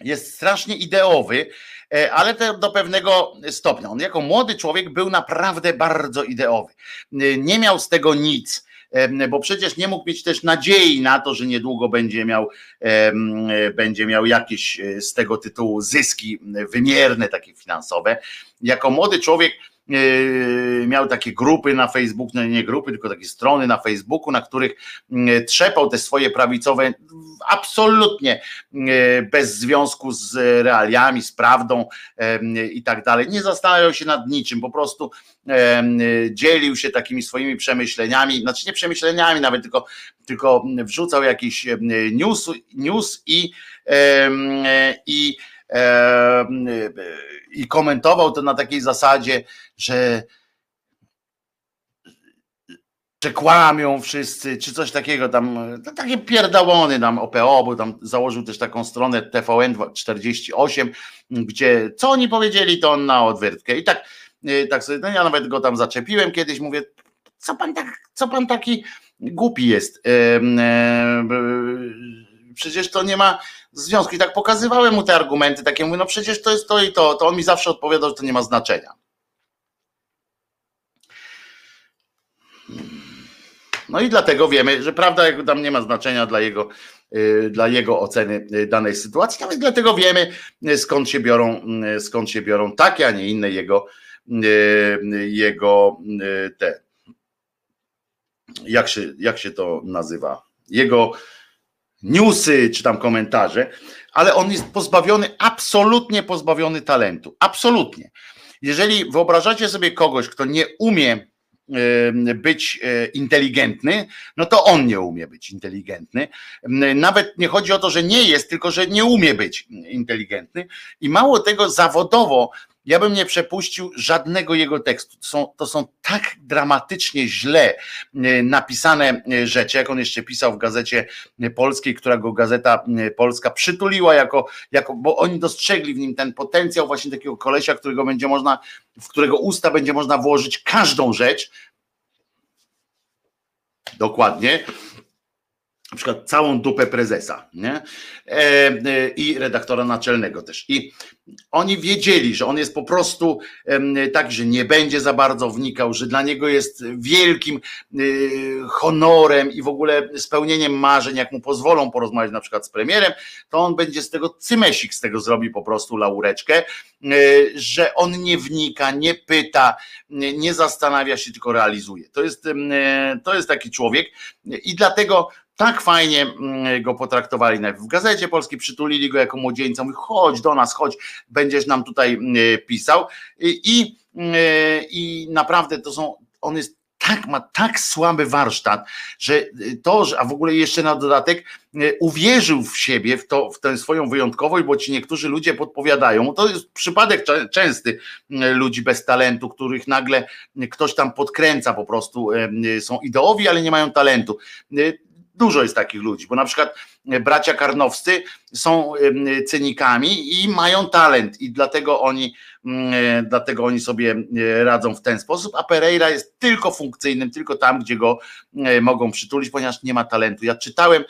jest 0.00 0.34
strasznie 0.34 0.76
ideowy, 0.76 1.46
e, 1.94 2.12
ale 2.12 2.34
to 2.34 2.58
do 2.58 2.70
pewnego 2.70 3.32
stopnia. 3.50 3.90
On 3.90 4.00
jako 4.00 4.20
młody 4.20 4.54
człowiek 4.54 4.92
był 4.92 5.10
naprawdę 5.10 5.72
bardzo 5.72 6.24
ideowy. 6.24 6.72
E, 7.12 7.38
nie 7.38 7.58
miał 7.58 7.78
z 7.78 7.88
tego 7.88 8.14
nic, 8.14 8.66
e, 8.90 9.28
bo 9.28 9.40
przecież 9.40 9.76
nie 9.76 9.88
mógł 9.88 10.08
mieć 10.08 10.22
też 10.22 10.42
nadziei 10.42 11.00
na 11.00 11.20
to, 11.20 11.34
że 11.34 11.46
niedługo 11.46 11.88
będzie 11.88 12.24
miał, 12.24 12.48
będzie 13.74 14.06
miał 14.06 14.26
jakieś 14.26 14.80
z 15.00 15.14
tego 15.14 15.36
tytułu 15.36 15.80
zyski 15.80 16.38
wymierne, 16.72 17.28
takie 17.28 17.54
finansowe. 17.54 18.16
Jako 18.60 18.90
młody 18.90 19.18
człowiek 19.18 19.52
miał 20.86 21.08
takie 21.08 21.32
grupy 21.32 21.74
na 21.74 21.88
Facebooku, 21.88 22.30
no 22.34 22.44
nie 22.44 22.64
grupy, 22.64 22.90
tylko 22.90 23.08
takie 23.08 23.24
strony 23.24 23.66
na 23.66 23.78
Facebooku, 23.78 24.32
na 24.32 24.40
których 24.40 24.72
mm, 25.12 25.46
trzepał 25.46 25.88
te 25.88 25.98
swoje 25.98 26.30
prawicowe 26.30 26.94
absolutnie 27.48 28.40
e, 28.74 29.22
bez 29.22 29.58
związku 29.58 30.12
z 30.12 30.34
realiami, 30.64 31.22
z 31.22 31.32
prawdą 31.32 31.88
i 32.72 32.82
tak 32.82 33.04
dalej. 33.04 33.28
Nie 33.28 33.42
zastanawiał 33.42 33.94
się 33.94 34.04
nad 34.04 34.28
niczym, 34.28 34.60
po 34.60 34.70
prostu 34.70 35.10
dzielił 36.30 36.76
się 36.76 36.90
takimi 36.90 37.22
swoimi 37.22 37.56
przemyśleniami, 37.56 38.40
znaczy 38.40 38.66
nie 38.66 38.72
przemyśleniami 38.72 39.40
nawet, 39.40 39.62
tylko, 39.62 39.86
tylko 40.26 40.64
wrzucał 40.78 41.22
jakiś 41.22 41.66
news, 42.12 42.50
news 42.74 43.22
i, 43.26 43.50
i 45.06 45.36
i 47.54 47.68
komentował 47.68 48.32
to 48.32 48.42
na 48.42 48.54
takiej 48.54 48.80
zasadzie, 48.80 49.44
że 49.76 50.22
że 53.24 53.32
kłamią 53.32 54.00
wszyscy, 54.00 54.56
czy 54.56 54.72
coś 54.72 54.90
takiego 54.90 55.28
tam, 55.28 55.54
no 55.84 55.92
takie 55.92 56.18
pierdałony 56.18 57.00
tam 57.00 57.18
OPO, 57.18 57.64
bo 57.64 57.76
tam 57.76 57.98
założył 58.02 58.42
też 58.42 58.58
taką 58.58 58.84
stronę 58.84 59.22
TVN48, 59.22 60.88
gdzie 61.30 61.90
co 61.96 62.10
oni 62.10 62.28
powiedzieli, 62.28 62.78
to 62.78 62.92
on 62.92 63.06
na 63.06 63.24
odwyrtkę. 63.24 63.76
I 63.76 63.84
tak, 63.84 64.08
y, 64.48 64.66
tak 64.66 64.84
sobie, 64.84 64.98
no 64.98 65.08
ja 65.08 65.24
nawet 65.24 65.48
go 65.48 65.60
tam 65.60 65.76
zaczepiłem 65.76 66.32
kiedyś, 66.32 66.60
mówię, 66.60 66.82
co 67.38 67.56
pan 67.56 67.74
tak, 67.74 67.86
co 68.14 68.28
pan 68.28 68.46
taki 68.46 68.84
głupi 69.20 69.66
jest? 69.66 70.02
Przecież 72.54 72.90
to 72.90 73.02
nie 73.02 73.16
ma 73.16 73.38
związku. 73.72 74.14
I 74.14 74.18
tak 74.18 74.32
pokazywałem 74.32 74.94
mu 74.94 75.02
te 75.02 75.14
argumenty, 75.14 75.62
takie 75.62 75.84
mówię, 75.84 75.98
no 75.98 76.06
przecież 76.06 76.42
to 76.42 76.50
jest 76.50 76.68
to 76.68 76.82
i 76.82 76.92
to, 76.92 77.14
to 77.14 77.26
on 77.26 77.36
mi 77.36 77.42
zawsze 77.42 77.70
odpowiadał, 77.70 78.08
że 78.08 78.14
to 78.14 78.24
nie 78.24 78.32
ma 78.32 78.42
znaczenia. 78.42 79.03
No 83.88 84.00
i 84.00 84.08
dlatego 84.08 84.48
wiemy, 84.48 84.82
że 84.82 84.92
prawda 84.92 85.22
tam 85.46 85.62
nie 85.62 85.70
ma 85.70 85.82
znaczenia 85.82 86.26
dla 86.26 86.40
jego, 86.40 86.68
y, 87.16 87.50
dla 87.50 87.68
jego 87.68 88.00
oceny 88.00 88.46
y, 88.54 88.66
danej 88.66 88.96
sytuacji. 88.96 89.40
Nawet 89.40 89.58
dlatego 89.58 89.94
wiemy, 89.94 90.32
y, 90.68 90.78
skąd 90.78 91.08
się 91.08 91.20
biorą, 91.20 91.60
skąd 91.98 92.30
się 92.30 92.42
biorą 92.42 92.72
takie, 92.72 93.06
a 93.06 93.10
nie 93.10 93.28
inne 93.28 93.50
jego, 93.50 93.86
jego 95.26 95.98
te, 96.58 96.80
jak 98.64 98.88
się, 98.88 99.12
jak 99.18 99.38
się 99.38 99.50
to 99.50 99.82
nazywa? 99.84 100.42
Jego 100.68 101.12
newsy 102.02 102.70
czy 102.70 102.82
tam 102.82 102.98
komentarze, 102.98 103.70
ale 104.12 104.34
on 104.34 104.52
jest 104.52 104.64
pozbawiony, 104.64 105.30
absolutnie 105.38 106.22
pozbawiony 106.22 106.80
talentu. 106.82 107.36
Absolutnie. 107.40 108.10
Jeżeli 108.62 109.10
wyobrażacie 109.10 109.68
sobie 109.68 109.90
kogoś, 109.90 110.28
kto 110.28 110.44
nie 110.44 110.66
umie 110.78 111.26
być 112.34 112.80
e, 112.82 113.06
inteligentny, 113.06 114.06
no 114.36 114.46
to 114.46 114.64
on 114.64 114.86
nie 114.86 115.00
umie 115.00 115.26
być 115.26 115.50
inteligentny. 115.50 116.28
Nawet 116.94 117.38
nie 117.38 117.48
chodzi 117.48 117.72
o 117.72 117.78
to, 117.78 117.90
że 117.90 118.02
nie 118.02 118.22
jest, 118.22 118.50
tylko 118.50 118.70
że 118.70 118.86
nie 118.86 119.04
umie 119.04 119.34
być 119.34 119.68
inteligentny. 119.70 120.66
I 121.00 121.08
mało 121.08 121.38
tego, 121.38 121.70
zawodowo 121.70 122.50
ja 122.86 122.98
bym 122.98 123.12
nie 123.12 123.26
przepuścił 123.26 123.90
żadnego 123.96 124.54
jego 124.54 124.80
tekstu. 124.80 125.16
To 125.16 125.26
są, 125.26 125.46
to 125.56 125.66
są 125.66 125.86
tak 126.02 126.36
dramatycznie 126.38 127.28
źle 127.28 127.74
e, 128.14 128.42
napisane 128.42 129.22
e, 129.32 129.46
rzeczy, 129.46 129.78
jak 129.78 129.90
on 129.90 129.98
jeszcze 129.98 130.22
pisał 130.22 130.52
w 130.52 130.58
gazecie 130.58 131.06
polskiej, 131.54 131.94
która 131.94 132.16
go 132.16 132.32
gazeta 132.32 132.84
e, 132.98 133.10
polska 133.10 133.50
przytuliła 133.50 134.14
jako, 134.14 134.46
jako 134.72 134.94
bo 134.94 135.16
oni 135.16 135.38
dostrzegli 135.38 135.94
w 135.94 135.98
nim 135.98 136.14
ten 136.14 136.34
potencjał 136.34 136.86
właśnie 136.86 137.10
takiego 137.10 137.36
kolesia, 137.36 137.74
którego 137.74 138.04
będzie 138.04 138.28
można, 138.28 138.58
w 139.00 139.08
którego 139.08 139.38
usta 139.38 139.70
będzie 139.70 139.92
można 139.92 140.18
włożyć 140.18 140.58
każdą 140.58 141.12
rzecz. 141.12 141.50
Dokładnie 143.98 144.64
na 145.94 145.96
przykład 145.96 146.28
całą 146.28 146.60
dupę 146.60 146.86
prezesa 146.86 147.48
nie? 147.54 147.82
E, 148.26 148.68
e, 148.86 149.08
i 149.08 149.38
redaktora 149.38 149.84
naczelnego 149.84 150.42
też. 150.42 150.64
I 150.68 150.92
oni 151.50 151.78
wiedzieli, 151.78 152.34
że 152.34 152.46
on 152.46 152.58
jest 152.58 152.74
po 152.74 152.82
prostu 152.82 153.38
tak, 154.12 154.32
że 154.32 154.46
nie 154.46 154.64
będzie 154.64 155.00
za 155.00 155.12
bardzo 155.12 155.50
wnikał, 155.50 155.94
że 155.94 156.06
dla 156.06 156.22
niego 156.22 156.48
jest 156.48 156.84
wielkim 156.98 157.60
e, 157.94 157.98
honorem 158.68 159.52
i 159.52 159.62
w 159.62 159.68
ogóle 159.68 160.08
spełnieniem 160.16 160.72
marzeń, 160.72 161.16
jak 161.16 161.32
mu 161.32 161.40
pozwolą 161.40 161.90
porozmawiać 161.90 162.32
na 162.32 162.40
przykład 162.40 162.66
z 162.66 162.70
premierem, 162.70 163.12
to 163.50 163.58
on 163.58 163.76
będzie 163.76 164.02
z 164.02 164.10
tego 164.10 164.28
cymesik 164.28 164.94
z 164.94 165.00
tego 165.00 165.20
zrobi 165.20 165.50
po 165.50 165.62
prostu 165.62 165.96
laureczkę, 165.96 166.54
e, 166.58 166.64
że 167.54 167.94
on 167.94 168.22
nie 168.22 168.38
wnika, 168.38 168.90
nie 168.90 169.14
pyta, 169.14 169.76
nie 170.10 170.54
zastanawia 170.54 171.16
się, 171.16 171.32
tylko 171.32 171.52
realizuje. 171.52 172.08
To 172.08 172.22
jest, 172.22 172.46
e, 172.46 173.20
to 173.24 173.34
jest 173.34 173.48
taki 173.48 173.70
człowiek 173.70 174.06
i 174.44 174.74
dlatego 174.74 175.28
tak 175.56 175.80
fajnie 175.80 176.22
mm, 176.22 176.82
go 176.82 176.94
potraktowali. 176.94 177.58
W 177.78 177.86
Gazecie 177.86 178.28
Polskiej, 178.28 178.58
przytulili 178.58 179.08
go 179.08 179.18
jako 179.18 179.36
młodzieńca, 179.36 179.84
mówi 179.84 179.96
chodź 179.98 180.40
do 180.40 180.54
nas, 180.54 180.74
chodź, 180.74 180.96
będziesz 181.28 181.66
nam 181.66 181.84
tutaj 181.84 182.14
mm, 182.14 182.36
pisał. 182.66 183.06
I, 183.40 183.96
mm, 184.14 184.34
i 184.90 185.28
naprawdę 185.30 185.78
to 185.78 185.92
są, 185.92 186.14
on 186.40 186.56
jest 186.56 186.76
tak, 186.98 187.26
ma 187.26 187.40
tak 187.40 187.80
słaby 187.80 188.26
warsztat, 188.26 188.86
że 189.18 189.46
to, 189.82 190.06
a 190.18 190.24
w 190.24 190.32
ogóle 190.32 190.54
jeszcze 190.54 190.82
na 190.82 190.96
dodatek 190.96 191.44
uwierzył 192.00 192.62
w 192.62 192.78
siebie, 192.78 193.18
w, 193.18 193.26
to, 193.26 193.50
w 193.50 193.60
tę 193.60 193.78
swoją 193.78 194.08
wyjątkowość, 194.08 194.64
bo 194.64 194.76
ci 194.76 194.92
niektórzy 194.92 195.28
ludzie 195.28 195.54
podpowiadają. 195.54 196.34
To 196.34 196.48
jest 196.48 196.72
przypadek 196.72 197.26
częsty 197.52 197.98
ludzi 198.30 198.82
bez 198.82 199.04
talentu, 199.04 199.48
których 199.48 199.86
nagle 199.86 200.28
ktoś 200.70 200.94
tam 200.94 201.12
podkręca 201.12 201.74
po 201.74 201.84
prostu, 201.84 202.30
są 202.80 202.98
ideowi, 203.00 203.48
ale 203.48 203.62
nie 203.62 203.70
mają 203.70 203.90
talentu 203.90 204.38
Dużo 205.34 205.62
jest 205.62 205.74
takich 205.74 206.02
ludzi, 206.02 206.26
bo 206.26 206.34
na 206.34 206.44
przykład 206.44 206.74
e, 207.10 207.20
bracia 207.20 207.54
Karnowscy 207.54 208.22
są 208.52 208.92
cynikami 209.46 210.42
i 210.42 210.48
mają 210.48 210.88
talent 210.88 211.40
i 211.40 211.50
dlatego 211.50 212.00
oni, 212.00 212.34
mm, 212.64 212.94
e, 212.94 213.22
dlatego 213.22 213.64
oni 213.64 213.80
sobie 213.80 214.14
e, 214.36 214.64
radzą 214.64 214.94
w 214.94 215.02
ten 215.02 215.20
sposób, 215.20 215.52
a 215.54 215.64
Pereira 215.64 216.10
jest 216.10 216.38
tylko 216.38 216.70
funkcyjnym, 216.70 217.30
tylko 217.30 217.56
tam, 217.56 217.80
gdzie 217.80 217.96
go 217.96 218.18
mogą 218.80 219.10
przytulić, 219.10 219.50
ponieważ 219.50 219.82
nie 219.82 219.94
ma 219.94 220.04
talentu. 220.04 220.44
Ja 220.44 220.54
czytałem 220.54 221.04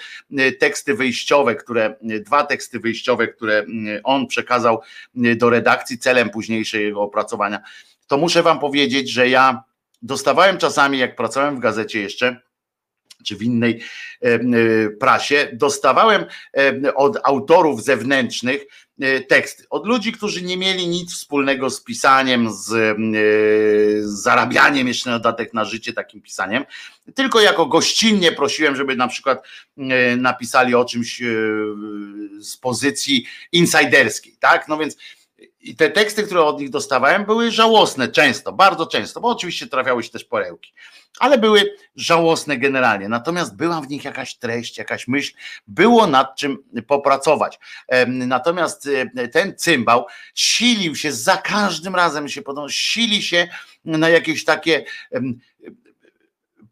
teksty 0.61 0.95
wyjściowe, 0.95 1.55
które, 1.55 1.97
dwa 2.03 2.45
teksty 2.45 2.81
wyjściowe, 2.81 3.29
które 3.29 3.67
on 4.05 4.27
przekazał 4.27 4.81
do 5.15 5.51
redakcji 5.51 5.99
celem 5.99 6.31
późniejszego 6.31 7.03
opracowania. 7.03 7.61
To 8.07 8.17
muszę 8.17 8.43
wam 8.43 8.59
powiedzieć, 8.59 9.11
że 9.11 9.29
ja 9.29 9.63
dostawałem 10.03 10.59
czasami, 10.59 10.99
jak 10.99 11.17
pracowałem 11.17 11.57
w 11.57 11.61
gazecie 11.61 12.01
jeszcze, 12.01 12.41
czy 13.25 13.37
w 13.37 13.43
innej 13.43 13.83
prasie, 15.01 15.49
dostawałem 15.53 16.25
od 16.95 17.19
autorów 17.25 17.85
zewnętrznych 17.85 18.67
teksty, 19.29 19.65
od 19.71 19.87
ludzi, 19.87 20.13
którzy 20.13 20.43
nie 20.43 20.57
mieli 20.57 20.89
nic 20.89 21.15
wspólnego 21.15 21.71
z 21.71 21.85
pisaniem, 21.85 22.53
z, 22.53 22.67
z 24.05 24.23
zarabianiem 24.23 24.89
jeszcze 24.89 25.11
na 25.11 25.19
dodatek 25.19 25.55
na 25.55 25.65
życie 25.65 25.93
takim 25.93 26.21
pisaniem, 26.23 26.65
tylko 27.15 27.41
jako 27.41 27.67
gościnnie 27.67 28.33
prosiłem, 28.33 28.77
żeby 28.77 28.97
na 28.97 29.09
przykład 29.09 29.47
napisali 30.17 30.75
o 30.75 30.85
czymś 30.85 31.23
z 32.41 32.57
pozycji 32.57 33.27
insiderskiej, 33.53 34.37
tak? 34.41 34.69
No 34.69 34.79
więc 34.79 34.97
i 35.65 35.77
te 35.77 35.91
teksty, 35.91 36.23
które 36.23 36.43
od 36.43 36.61
nich 36.61 36.71
dostawałem, 36.71 37.25
były 37.25 37.51
żałosne 37.51 38.09
często, 38.09 38.53
bardzo 38.53 38.87
często, 38.87 39.21
bo 39.21 39.29
oczywiście 39.29 39.67
trafiały 39.67 40.03
się 40.03 40.11
też 40.11 40.25
perełki, 40.25 40.73
ale 41.19 41.39
były 41.39 41.77
żałosne 41.97 42.59
generalnie. 42.59 43.09
Natomiast 43.09 43.57
była 43.57 43.81
w 43.81 43.89
nich 43.89 44.05
jakaś 44.05 44.35
treść, 44.35 44.79
jakaś 44.79 45.09
myśl, 45.09 45.35
było 45.67 46.07
nad 46.07 46.37
czym 46.37 46.59
popracować. 46.87 47.59
Natomiast 48.07 48.89
e, 49.17 49.29
ten 49.29 49.57
cymbał 49.57 50.07
silił 50.35 50.97
się 50.97 51.13
za 51.13 51.37
każdym 51.37 51.95
razem 51.95 52.29
się 52.29 52.43
podobał, 52.43 52.69
sili 52.71 53.23
się 53.23 53.49
na 53.85 54.09
jakieś 54.09 54.45
takie 54.45 54.85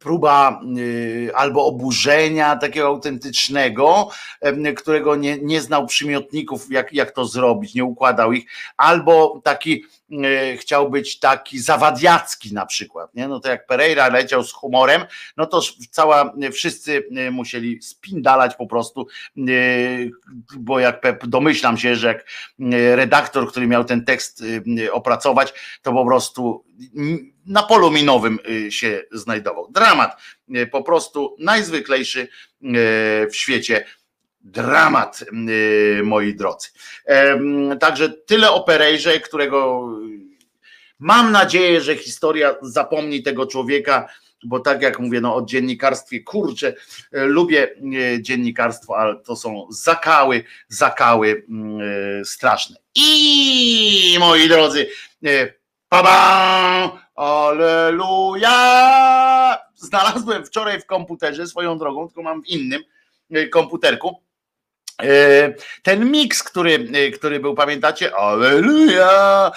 próba 0.03 0.61
y, 0.79 1.31
albo 1.35 1.67
oburzenia 1.67 2.57
takiego 2.57 2.87
autentycznego, 2.87 4.11
którego 4.77 5.17
nie, 5.17 5.39
nie 5.39 5.61
znał 5.61 5.87
przymiotników, 5.87 6.67
jak, 6.71 6.93
jak 6.93 7.11
to 7.11 7.25
zrobić, 7.25 7.75
nie 7.75 7.85
układał 7.85 8.33
ich, 8.33 8.45
albo 8.77 9.41
taki 9.45 9.85
chciał 10.57 10.91
być 10.91 11.19
taki 11.19 11.59
zawadiacki 11.59 12.55
na 12.55 12.67
przykład, 12.67 13.15
nie? 13.15 13.29
no 13.29 13.41
to 13.41 13.49
jak 13.49 13.67
Pereira 13.67 14.09
leciał 14.09 14.45
z 14.45 14.53
humorem, 14.53 15.03
no 15.37 15.47
to 15.47 15.61
cała, 15.91 16.35
wszyscy 16.53 17.05
y, 17.19 17.31
musieli 17.31 17.83
spindalać 17.83 18.55
po 18.55 18.67
prostu, 18.67 19.07
bo 20.57 20.81
jak 20.81 21.03
domyślam 21.29 21.79
się, 21.79 21.97
że 21.97 22.09
jak 22.09 22.27
redaktor, 22.95 23.51
który 23.51 23.67
miał 23.67 23.85
ten 23.85 24.05
tekst 24.05 24.45
opracować, 24.93 25.53
to 25.83 25.93
po 25.93 26.07
prostu 26.07 26.65
na 27.47 27.63
polu 27.63 27.91
minowym 27.91 28.39
y, 28.49 28.73
się 28.73 29.03
znajdował. 29.13 29.73
Dramat, 29.73 30.21
y, 30.57 30.67
po 30.67 30.83
prostu 30.83 31.37
najzwyklejszy 31.39 32.21
y, 32.21 32.29
w 33.31 33.37
świecie 33.37 33.85
dramat, 34.45 35.25
moi 36.03 36.35
drodzy. 36.35 36.69
Także 37.81 38.09
tyle 38.09 38.51
o 38.51 38.61
Perejrze, 38.61 39.21
którego 39.21 39.89
mam 40.99 41.33
nadzieję, 41.33 41.81
że 41.81 41.97
historia 41.97 42.55
zapomni 42.63 43.23
tego 43.23 43.47
człowieka, 43.47 44.09
bo 44.45 44.61
tak 44.61 44.83
jak 44.83 44.99
mówię, 44.99 45.21
no 45.21 45.35
o 45.35 45.43
dziennikarstwie, 45.43 46.21
kurczę, 46.21 46.75
lubię 47.13 47.69
dziennikarstwo, 48.21 48.97
ale 48.97 49.17
to 49.17 49.37
są 49.37 49.67
zakały, 49.71 50.45
zakały 50.69 51.47
straszne. 52.25 52.77
I 52.95 54.17
moi 54.21 54.49
drodzy, 54.49 54.89
Baba! 55.91 57.03
Aleluja! 57.15 58.59
Znalazłem 59.75 60.47
wczoraj 60.47 60.81
w 60.81 60.87
komputerze 60.87 61.47
swoją 61.47 61.79
drogą, 61.79 62.07
tylko 62.07 62.23
mam 62.23 62.43
w 62.43 62.47
innym 62.47 62.83
komputerku. 63.51 64.23
E, 65.03 65.55
ten 65.83 66.11
miks, 66.11 66.43
który, 66.43 66.89
e, 66.95 67.11
który 67.11 67.41
był, 67.41 67.55
pamiętacie? 67.55 68.17
Aleluja! 68.17 69.51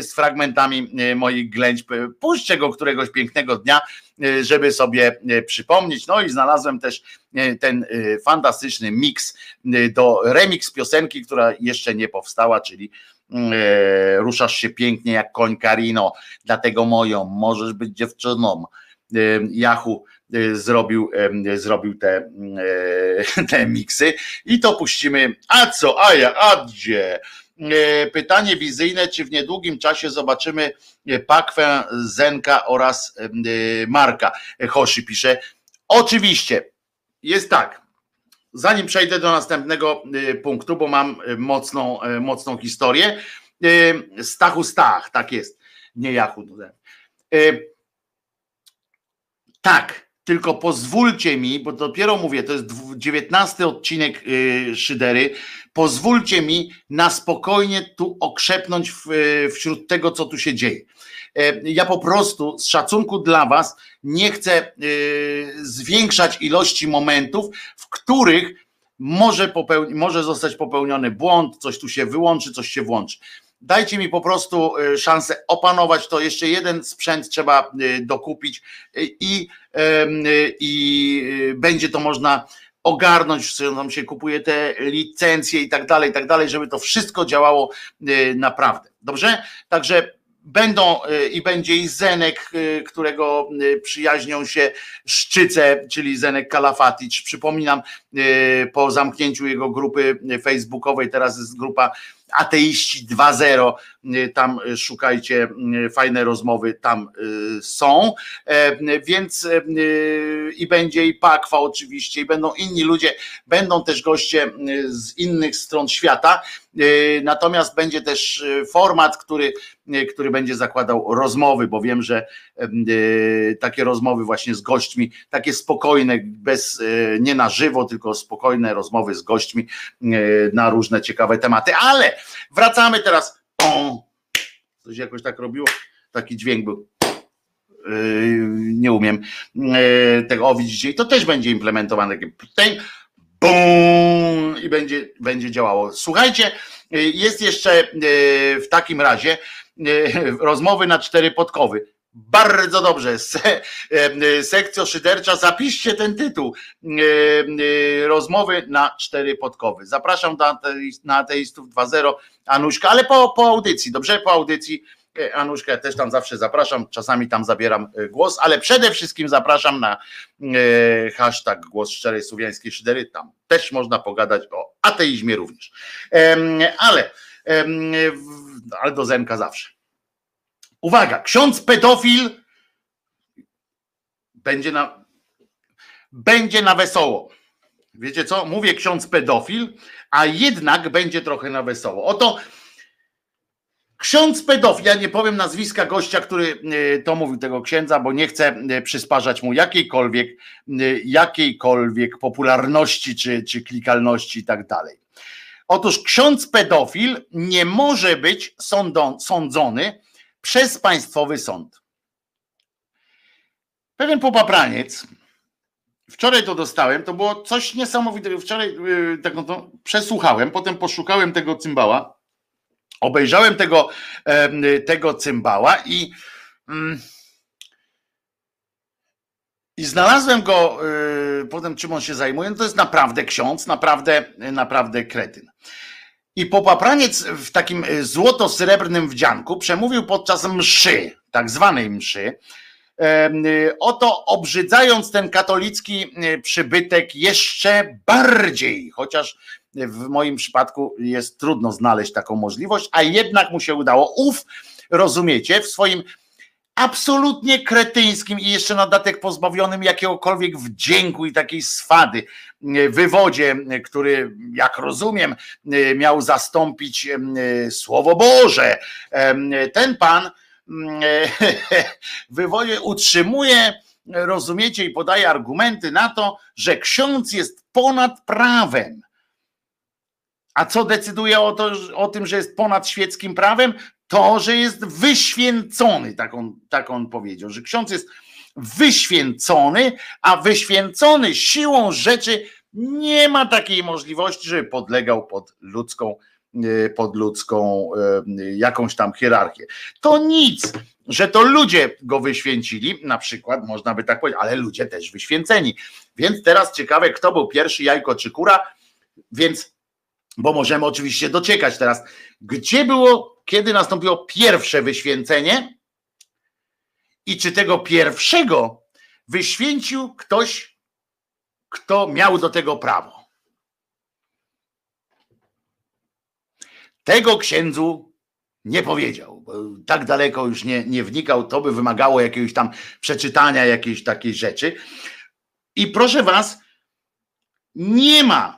Z 0.00 0.14
fragmentami 0.14 0.90
moich 1.16 1.50
ględź. 1.50 1.84
Puśćcie 2.20 2.56
go 2.56 2.70
któregoś 2.70 3.10
pięknego 3.10 3.56
dnia, 3.56 3.80
żeby 4.42 4.72
sobie 4.72 5.20
przypomnieć. 5.46 6.06
No 6.06 6.22
i 6.22 6.30
znalazłem 6.30 6.80
też 6.80 7.02
ten 7.60 7.86
fantastyczny 8.24 8.90
miks 8.90 9.38
do 9.90 10.20
remix 10.24 10.72
piosenki, 10.72 11.22
która 11.26 11.52
jeszcze 11.60 11.94
nie 11.94 12.08
powstała, 12.08 12.60
czyli 12.60 12.90
E, 13.34 14.16
ruszasz 14.18 14.56
się 14.56 14.70
pięknie 14.70 15.12
jak 15.12 15.32
koń 15.32 15.56
Karino, 15.56 16.12
dlatego 16.44 16.84
moją, 16.84 17.24
możesz 17.24 17.72
być 17.72 17.96
dziewczyną. 17.96 18.64
E, 19.14 19.18
e, 19.18 20.04
zrobił, 20.52 21.10
zrobił 21.54 21.98
te, 21.98 22.30
te 23.50 23.66
miksy 23.66 24.14
i 24.44 24.60
to 24.60 24.74
puścimy. 24.74 25.36
A 25.48 25.66
co, 25.66 26.06
a 26.06 26.14
ja, 26.14 26.34
a 26.34 26.64
gdzie? 26.64 27.20
Pytanie 28.12 28.56
wizyjne, 28.56 29.08
czy 29.08 29.24
w 29.24 29.30
niedługim 29.30 29.78
czasie 29.78 30.10
zobaczymy 30.10 30.72
Pakwę, 31.26 31.84
Zenka 32.04 32.66
oraz 32.66 33.14
Marka? 33.88 34.32
Hoshi 34.68 35.04
pisze. 35.04 35.40
Oczywiście, 35.88 36.64
jest 37.22 37.50
tak 37.50 37.88
zanim 38.52 38.86
przejdę 38.86 39.18
do 39.18 39.32
następnego 39.32 40.02
y, 40.14 40.34
punktu, 40.34 40.76
bo 40.76 40.88
mam 40.88 41.20
y, 41.28 41.36
mocną, 41.36 42.02
y, 42.02 42.20
mocną 42.20 42.58
historię. 42.58 43.22
Stachu 44.22 44.64
Stach, 44.64 45.10
tak 45.10 45.32
jest, 45.32 45.58
nie 45.96 46.12
Jachu. 46.12 46.44
Tak, 49.60 50.07
tylko 50.28 50.54
pozwólcie 50.54 51.36
mi, 51.36 51.60
bo 51.60 51.72
dopiero 51.72 52.16
mówię, 52.16 52.42
to 52.42 52.52
jest 52.52 52.66
19 52.96 53.66
odcinek 53.66 54.24
Szydery, 54.74 55.34
pozwólcie 55.72 56.42
mi 56.42 56.70
na 56.90 57.10
spokojnie 57.10 57.82
tu 57.96 58.16
okrzepnąć 58.20 58.92
wśród 59.54 59.88
tego, 59.88 60.10
co 60.10 60.24
tu 60.24 60.38
się 60.38 60.54
dzieje. 60.54 60.80
E, 61.34 61.70
ja 61.70 61.86
po 61.86 61.98
prostu 61.98 62.58
z 62.58 62.66
szacunku 62.66 63.18
dla 63.18 63.46
Was 63.46 63.76
nie 64.02 64.32
chcę 64.32 64.52
e, 64.52 64.72
zwiększać 65.62 66.36
ilości 66.40 66.88
momentów, 66.88 67.46
w 67.76 67.88
których 67.88 68.66
może, 68.98 69.52
może 69.90 70.22
zostać 70.22 70.54
popełniony 70.54 71.10
błąd, 71.10 71.56
coś 71.56 71.78
tu 71.78 71.88
się 71.88 72.06
wyłączy, 72.06 72.52
coś 72.52 72.68
się 72.68 72.82
włączy. 72.82 73.18
Dajcie 73.60 73.98
mi 73.98 74.08
po 74.08 74.20
prostu 74.20 74.76
e, 74.76 74.98
szansę 74.98 75.36
opanować 75.48 76.08
to. 76.08 76.20
Jeszcze 76.20 76.48
jeden 76.48 76.84
sprzęt 76.84 77.28
trzeba 77.28 77.72
dokupić 78.00 78.62
i, 79.20 79.48
i 80.60 81.22
będzie 81.54 81.88
to 81.88 82.00
można 82.00 82.46
ogarnąć, 82.82 83.56
tam 83.56 83.90
się 83.90 84.04
kupuje 84.04 84.40
te 84.40 84.74
licencje 84.78 85.60
i 85.60 85.68
tak 85.68 85.86
dalej, 85.86 86.10
i 86.10 86.12
tak 86.12 86.26
dalej, 86.26 86.48
żeby 86.48 86.68
to 86.68 86.78
wszystko 86.78 87.24
działało 87.24 87.70
naprawdę. 88.34 88.90
Dobrze? 89.02 89.42
Także 89.68 90.18
Będą 90.48 91.00
y, 91.04 91.28
i 91.28 91.42
będzie 91.42 91.76
i 91.76 91.88
Zenek, 91.88 92.50
y, 92.54 92.82
którego 92.86 93.48
y, 93.62 93.80
przyjaźnią 93.80 94.44
się 94.44 94.72
Szczyce, 95.06 95.86
czyli 95.90 96.16
Zenek 96.16 96.48
Kalafatic. 96.48 97.22
Przypominam, 97.22 97.82
po 98.72 98.90
zamknięciu 98.90 99.46
jego 99.46 99.70
grupy 99.70 100.18
facebookowej, 100.42 101.10
teraz 101.10 101.38
jest 101.38 101.56
grupa 101.56 101.90
Ateiści 102.32 103.06
2.0, 103.06 103.72
tam 104.34 104.60
szukajcie, 104.76 105.48
fajne 105.94 106.24
rozmowy 106.24 106.74
tam 106.74 107.08
są, 107.62 108.14
e, 108.44 109.00
więc 109.00 109.48
i 110.56 110.66
będzie 110.66 111.06
i 111.06 111.14
Pakwa 111.14 111.58
oczywiście, 111.58 112.20
i 112.20 112.24
będą 112.24 112.52
inni 112.54 112.82
ludzie, 112.82 113.14
będą 113.46 113.84
też 113.84 114.02
goście 114.02 114.52
z 114.88 115.18
innych 115.18 115.56
stron 115.56 115.88
świata, 115.88 116.42
natomiast 117.22 117.74
będzie 117.74 118.02
też 118.02 118.44
format, 118.72 119.16
który 119.16 119.52
E, 119.92 120.06
który 120.06 120.30
będzie 120.30 120.56
zakładał 120.56 121.14
rozmowy, 121.14 121.68
bo 121.68 121.80
wiem, 121.80 122.02
że 122.02 122.26
e, 122.56 122.68
takie 123.60 123.84
rozmowy 123.84 124.24
właśnie 124.24 124.54
z 124.54 124.60
gośćmi, 124.60 125.12
takie 125.30 125.52
spokojne, 125.52 126.18
bez, 126.24 126.80
e, 126.80 127.20
nie 127.20 127.34
na 127.34 127.48
żywo, 127.48 127.84
tylko 127.84 128.14
spokojne 128.14 128.74
rozmowy 128.74 129.14
z 129.14 129.22
gośćmi 129.22 129.66
na 130.52 130.70
różne 130.70 131.00
ciekawe 131.00 131.38
tematy. 131.38 131.72
Ale 131.80 132.16
wracamy 132.56 133.00
teraz. 133.00 133.38
Coś 134.78 134.96
jakoś 134.96 135.22
tak 135.22 135.38
robiło, 135.38 135.66
taki 136.10 136.36
dźwięk 136.36 136.64
był. 136.64 136.88
Nie 138.56 138.92
umiem 138.92 139.22
tego, 140.28 140.48
o 140.48 140.54
widzicie, 140.54 140.90
i 140.90 140.94
to 140.94 141.04
też 141.04 141.24
będzie 141.24 141.50
implementowane, 141.50 142.18
bum, 143.40 144.62
i 144.62 144.68
będzie, 144.68 145.08
będzie 145.20 145.50
działało. 145.50 145.92
Słuchajcie, 145.92 146.50
jest 146.90 147.40
jeszcze 147.42 147.88
w 148.62 148.68
takim 148.70 149.00
razie 149.00 149.38
E, 149.86 150.30
rozmowy 150.40 150.86
na 150.86 150.98
cztery 150.98 151.30
podkowy. 151.30 151.86
Bardzo 152.14 152.82
dobrze. 152.82 153.18
Se, 153.18 153.60
sekcjo 154.42 154.86
szydercza, 154.86 155.36
zapiszcie 155.36 155.94
ten 155.94 156.16
tytuł. 156.16 156.54
Rozmowy 158.06 158.64
na 158.68 158.96
cztery 158.98 159.36
podkowy. 159.36 159.86
Zapraszam 159.86 160.36
na 161.04 161.16
ateistów 161.16 161.68
2.0 161.68 162.12
Anuśka, 162.46 162.88
ale 162.88 163.04
po, 163.04 163.28
po 163.28 163.48
audycji, 163.48 163.92
dobrze? 163.92 164.20
Po 164.20 164.32
audycji 164.32 164.82
Anuszka, 165.34 165.72
ja 165.72 165.78
też 165.78 165.96
tam 165.96 166.10
zawsze 166.10 166.38
zapraszam, 166.38 166.88
czasami 166.88 167.28
tam 167.28 167.44
zabieram 167.44 167.92
głos, 168.10 168.38
ale 168.40 168.58
przede 168.58 168.90
wszystkim 168.90 169.28
zapraszam 169.28 169.80
na 169.80 169.96
hashtag 171.16 171.60
głos 171.60 171.90
szczerej 171.90 172.22
słowiańskiej 172.22 172.72
szydery, 172.72 173.06
tam 173.06 173.30
też 173.46 173.72
można 173.72 173.98
pogadać 173.98 174.42
o 174.50 174.74
ateizmie 174.82 175.36
również. 175.36 175.72
Ale 176.78 177.10
ale 178.80 178.92
do 178.92 179.04
Zenka 179.04 179.36
zawsze. 179.36 179.68
Uwaga, 180.80 181.18
ksiądz 181.18 181.62
pedofil 181.62 182.30
będzie 184.34 184.72
na. 184.72 185.04
będzie 186.12 186.62
na 186.62 186.74
wesoło. 186.74 187.28
Wiecie 187.94 188.24
co? 188.24 188.44
Mówię 188.44 188.74
ksiądz 188.74 189.06
pedofil, 189.06 189.72
a 190.10 190.26
jednak 190.26 190.88
będzie 190.88 191.22
trochę 191.22 191.50
na 191.50 191.62
wesoło. 191.62 192.04
Oto 192.04 192.36
ksiądz 193.98 194.42
pedofil, 194.42 194.84
ja 194.84 194.94
nie 194.94 195.08
powiem 195.08 195.36
nazwiska 195.36 195.86
gościa, 195.86 196.20
który 196.20 196.62
e, 196.94 196.98
to 196.98 197.14
mówił 197.14 197.36
tego 197.36 197.62
księdza, 197.62 198.00
bo 198.00 198.12
nie 198.12 198.26
chcę 198.26 198.46
e, 198.48 198.82
przysparzać 198.82 199.42
mu 199.42 199.52
jakiejkolwiek, 199.52 200.28
e, 200.68 200.74
jakiejkolwiek 201.04 202.18
popularności 202.18 203.16
czy, 203.16 203.42
czy 203.42 203.62
klikalności 203.62 204.38
i 204.38 204.44
tak 204.44 204.66
dalej. 204.66 204.96
Otóż 205.68 206.02
ksiądz 206.02 206.48
pedofil 206.48 207.24
nie 207.32 207.64
może 207.64 208.16
być 208.16 208.54
sądą, 208.58 209.20
sądzony 209.20 210.00
przez 210.40 210.78
państwowy 210.78 211.38
sąd. 211.38 211.80
Pewien 213.96 214.20
popapraniec, 214.20 215.06
wczoraj 216.10 216.42
to 216.42 216.54
dostałem, 216.54 217.02
to 217.02 217.14
było 217.14 217.42
coś 217.42 217.74
niesamowitego. 217.74 218.40
Wczoraj 218.40 218.74
yy, 219.24 219.44
to 219.46 219.70
przesłuchałem, 219.84 220.50
potem 220.50 220.78
poszukałem 220.78 221.32
tego 221.32 221.56
cymbała, 221.56 222.17
obejrzałem 223.00 223.56
tego, 223.56 223.88
tego 224.86 225.14
cymbała 225.14 225.76
i. 225.86 226.10
Yy, 226.68 226.98
i 229.76 229.84
znalazłem 229.84 230.42
go 230.42 230.78
yy, 231.38 231.46
potem, 231.46 231.76
czym 231.76 231.92
on 231.92 232.00
się 232.00 232.14
zajmuje. 232.14 232.50
No 232.50 232.56
to 232.56 232.64
jest 232.64 232.76
naprawdę 232.76 233.24
ksiądz, 233.24 233.66
naprawdę, 233.66 234.24
naprawdę 234.38 235.04
kretyn. 235.04 235.46
I 236.36 236.46
popapraniec 236.46 237.24
w 237.24 237.50
takim 237.50 237.84
złoto-srebrnym 238.00 239.08
wdzianku 239.08 239.56
przemówił 239.56 240.06
podczas 240.06 240.44
mszy, 240.44 241.12
tak 241.30 241.50
zwanej 241.50 241.90
mszy, 241.90 242.38
oto 243.80 244.24
obrzydzając 244.24 245.10
ten 245.10 245.30
katolicki 245.30 246.14
przybytek 246.42 247.14
jeszcze 247.14 247.98
bardziej, 248.06 248.90
chociaż 248.90 249.38
w 249.74 250.08
moim 250.08 250.36
przypadku 250.36 250.94
jest 250.98 251.40
trudno 251.40 251.72
znaleźć 251.72 252.12
taką 252.12 252.36
możliwość, 252.36 252.88
a 252.92 253.02
jednak 253.02 253.50
mu 253.50 253.60
się 253.60 253.74
udało. 253.74 254.14
Uf, 254.16 254.44
rozumiecie, 254.90 255.60
w 255.60 255.66
swoim 255.66 256.02
absolutnie 256.74 257.64
kretyńskim 257.64 258.40
i 258.40 258.50
jeszcze 258.50 258.74
na 258.74 258.86
datek 258.86 259.20
pozbawionym 259.20 259.82
jakiegokolwiek 259.82 260.58
wdzięku 260.58 261.26
i 261.26 261.32
takiej 261.32 261.62
swady 261.62 262.26
wywodzie, 262.90 263.56
który, 263.84 264.36
jak 264.52 264.78
rozumiem, 264.78 265.36
miał 265.96 266.20
zastąpić 266.20 267.08
Słowo 267.70 268.16
Boże. 268.16 268.78
Ten 269.72 269.96
pan 269.96 270.30
wywodzie 272.30 272.80
utrzymuje, 272.80 273.74
rozumiecie, 274.06 274.84
i 274.84 274.90
podaje 274.90 275.30
argumenty 275.30 275.92
na 275.92 276.08
to, 276.08 276.38
że 276.56 276.76
ksiądz 276.76 277.32
jest 277.32 277.64
ponad 277.72 278.24
prawem. 278.26 279.02
A 280.58 280.66
co 280.66 280.84
decyduje 280.84 281.40
o, 281.40 281.52
to, 281.52 281.70
o 281.94 282.08
tym, 282.08 282.26
że 282.26 282.36
jest 282.36 282.56
ponad 282.56 282.88
świeckim 282.88 283.34
prawem? 283.34 283.74
To, 284.08 284.40
że 284.40 284.56
jest 284.56 284.84
wyświęcony, 284.84 286.14
tak 286.14 286.34
on, 286.34 286.60
tak 286.68 286.90
on 286.90 287.10
powiedział, 287.10 287.50
że 287.50 287.62
ksiądz 287.62 287.90
jest 287.90 288.08
wyświęcony, 288.56 289.92
a 290.22 290.36
wyświęcony 290.36 291.34
siłą 291.34 291.92
rzeczy 291.92 292.46
nie 292.72 293.28
ma 293.28 293.46
takiej 293.46 293.82
możliwości, 293.82 294.48
żeby 294.48 294.64
podlegał 294.64 295.26
pod 295.26 295.54
ludzką 295.60 296.14
E, 296.54 296.90
pod 296.90 297.16
ludzką 297.16 297.90
e, 297.96 298.22
jakąś 298.56 298.94
tam 298.94 299.12
hierarchię. 299.12 299.66
To 300.00 300.18
nic, 300.18 300.72
że 301.06 301.28
to 301.28 301.42
ludzie 301.42 301.90
go 302.02 302.20
wyświęcili, 302.20 303.00
na 303.04 303.18
przykład, 303.18 303.66
można 303.66 303.94
by 303.94 304.04
tak 304.04 304.20
powiedzieć, 304.20 304.40
ale 304.42 304.56
ludzie 304.56 304.86
też 304.86 305.10
wyświęceni. 305.10 305.76
Więc 306.16 306.42
teraz 306.42 306.72
ciekawe, 306.72 307.10
kto 307.10 307.32
był 307.32 307.48
pierwszy, 307.48 307.82
jajko 307.82 308.14
czy 308.14 308.30
kura, 308.30 308.60
więc, 309.32 309.74
bo 310.36 310.52
możemy 310.52 310.86
oczywiście 310.86 311.28
dociekać 311.28 311.78
teraz, 311.78 312.02
gdzie 312.40 312.84
było, 312.84 313.42
kiedy 313.44 313.72
nastąpiło 313.72 314.24
pierwsze 314.24 314.82
wyświęcenie 314.82 315.78
i 317.26 317.36
czy 317.36 317.52
tego 317.52 317.78
pierwszego 317.78 318.82
wyświęcił 319.28 320.14
ktoś, 320.14 320.78
kto 321.68 322.08
miał 322.08 322.38
do 322.38 322.50
tego 322.50 322.76
prawo. 322.76 323.28
Tego 327.04 327.38
księdzu 327.38 328.12
nie 328.64 328.82
powiedział, 328.82 329.44
tak 329.86 330.04
daleko 330.04 330.46
już 330.46 330.64
nie, 330.64 330.84
nie 330.84 331.04
wnikał, 331.04 331.46
to 331.46 331.60
by 331.60 331.72
wymagało 331.72 332.20
jakiegoś 332.20 332.52
tam 332.52 332.70
przeczytania 333.00 333.64
jakiejś 333.64 334.04
takiej 334.04 334.34
rzeczy. 334.34 334.76
I 335.76 335.86
proszę 335.86 336.22
was, 336.22 336.58
nie 337.74 338.24
ma. 338.24 338.57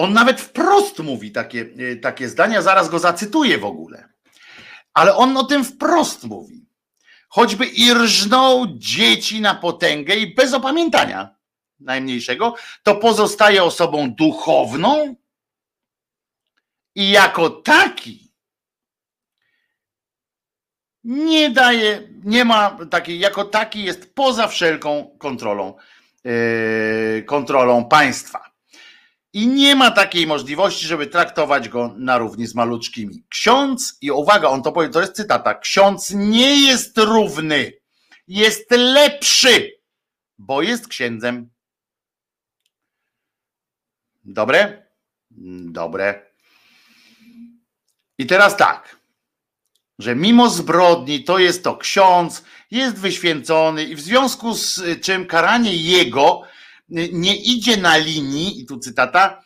On 0.00 0.12
nawet 0.12 0.40
wprost 0.40 0.98
mówi 0.98 1.32
takie, 1.32 1.68
e, 1.92 1.96
takie 1.96 2.28
zdania, 2.28 2.62
zaraz 2.62 2.88
go 2.88 2.98
zacytuję 2.98 3.58
w 3.58 3.64
ogóle. 3.64 4.08
Ale 4.94 5.16
on 5.16 5.36
o 5.36 5.44
tym 5.44 5.64
wprost 5.64 6.24
mówi. 6.24 6.66
Choćby 7.28 7.66
i 7.66 7.94
dzieci 8.78 9.40
na 9.40 9.54
potęgę 9.54 10.16
i 10.16 10.34
bez 10.34 10.54
opamiętania 10.54 11.34
najmniejszego, 11.80 12.54
to 12.82 12.94
pozostaje 12.94 13.62
osobą 13.62 14.10
duchowną, 14.10 15.16
i 16.94 17.10
jako 17.10 17.50
taki 17.50 18.30
nie 21.04 21.50
daje, 21.50 22.08
nie 22.24 22.44
ma 22.44 22.78
takiej, 22.90 23.18
jako 23.18 23.44
taki 23.44 23.84
jest 23.84 24.14
poza 24.14 24.48
wszelką 24.48 25.16
kontrolą, 25.18 25.74
yy, 26.24 27.22
kontrolą 27.26 27.84
państwa. 27.84 28.49
I 29.32 29.46
nie 29.46 29.76
ma 29.76 29.90
takiej 29.90 30.26
możliwości, 30.26 30.86
żeby 30.86 31.06
traktować 31.06 31.68
go 31.68 31.94
na 31.96 32.18
równi 32.18 32.46
z 32.46 32.54
maluczkimi. 32.54 33.24
Ksiądz, 33.28 33.98
i 34.00 34.10
uwaga, 34.10 34.48
on 34.48 34.62
to 34.62 34.72
powie, 34.72 34.88
to 34.88 35.00
jest 35.00 35.16
cytata, 35.16 35.54
ksiądz 35.54 36.10
nie 36.10 36.66
jest 36.66 36.98
równy, 36.98 37.72
jest 38.28 38.70
lepszy, 38.70 39.80
bo 40.38 40.62
jest 40.62 40.88
księdzem. 40.88 41.50
Dobre? 44.24 44.86
Dobre. 45.70 46.30
I 48.18 48.26
teraz 48.26 48.56
tak, 48.56 48.96
że 49.98 50.16
mimo 50.16 50.50
zbrodni 50.50 51.24
to 51.24 51.38
jest 51.38 51.64
to 51.64 51.76
ksiądz, 51.76 52.44
jest 52.70 52.98
wyświęcony 52.98 53.84
i 53.84 53.96
w 53.96 54.00
związku 54.00 54.54
z 54.54 54.82
czym 55.02 55.26
karanie 55.26 55.76
jego 55.76 56.42
nie 56.90 57.36
idzie 57.36 57.76
na 57.76 57.96
linii, 57.96 58.60
i 58.60 58.66
tu 58.66 58.78
cytata, 58.78 59.42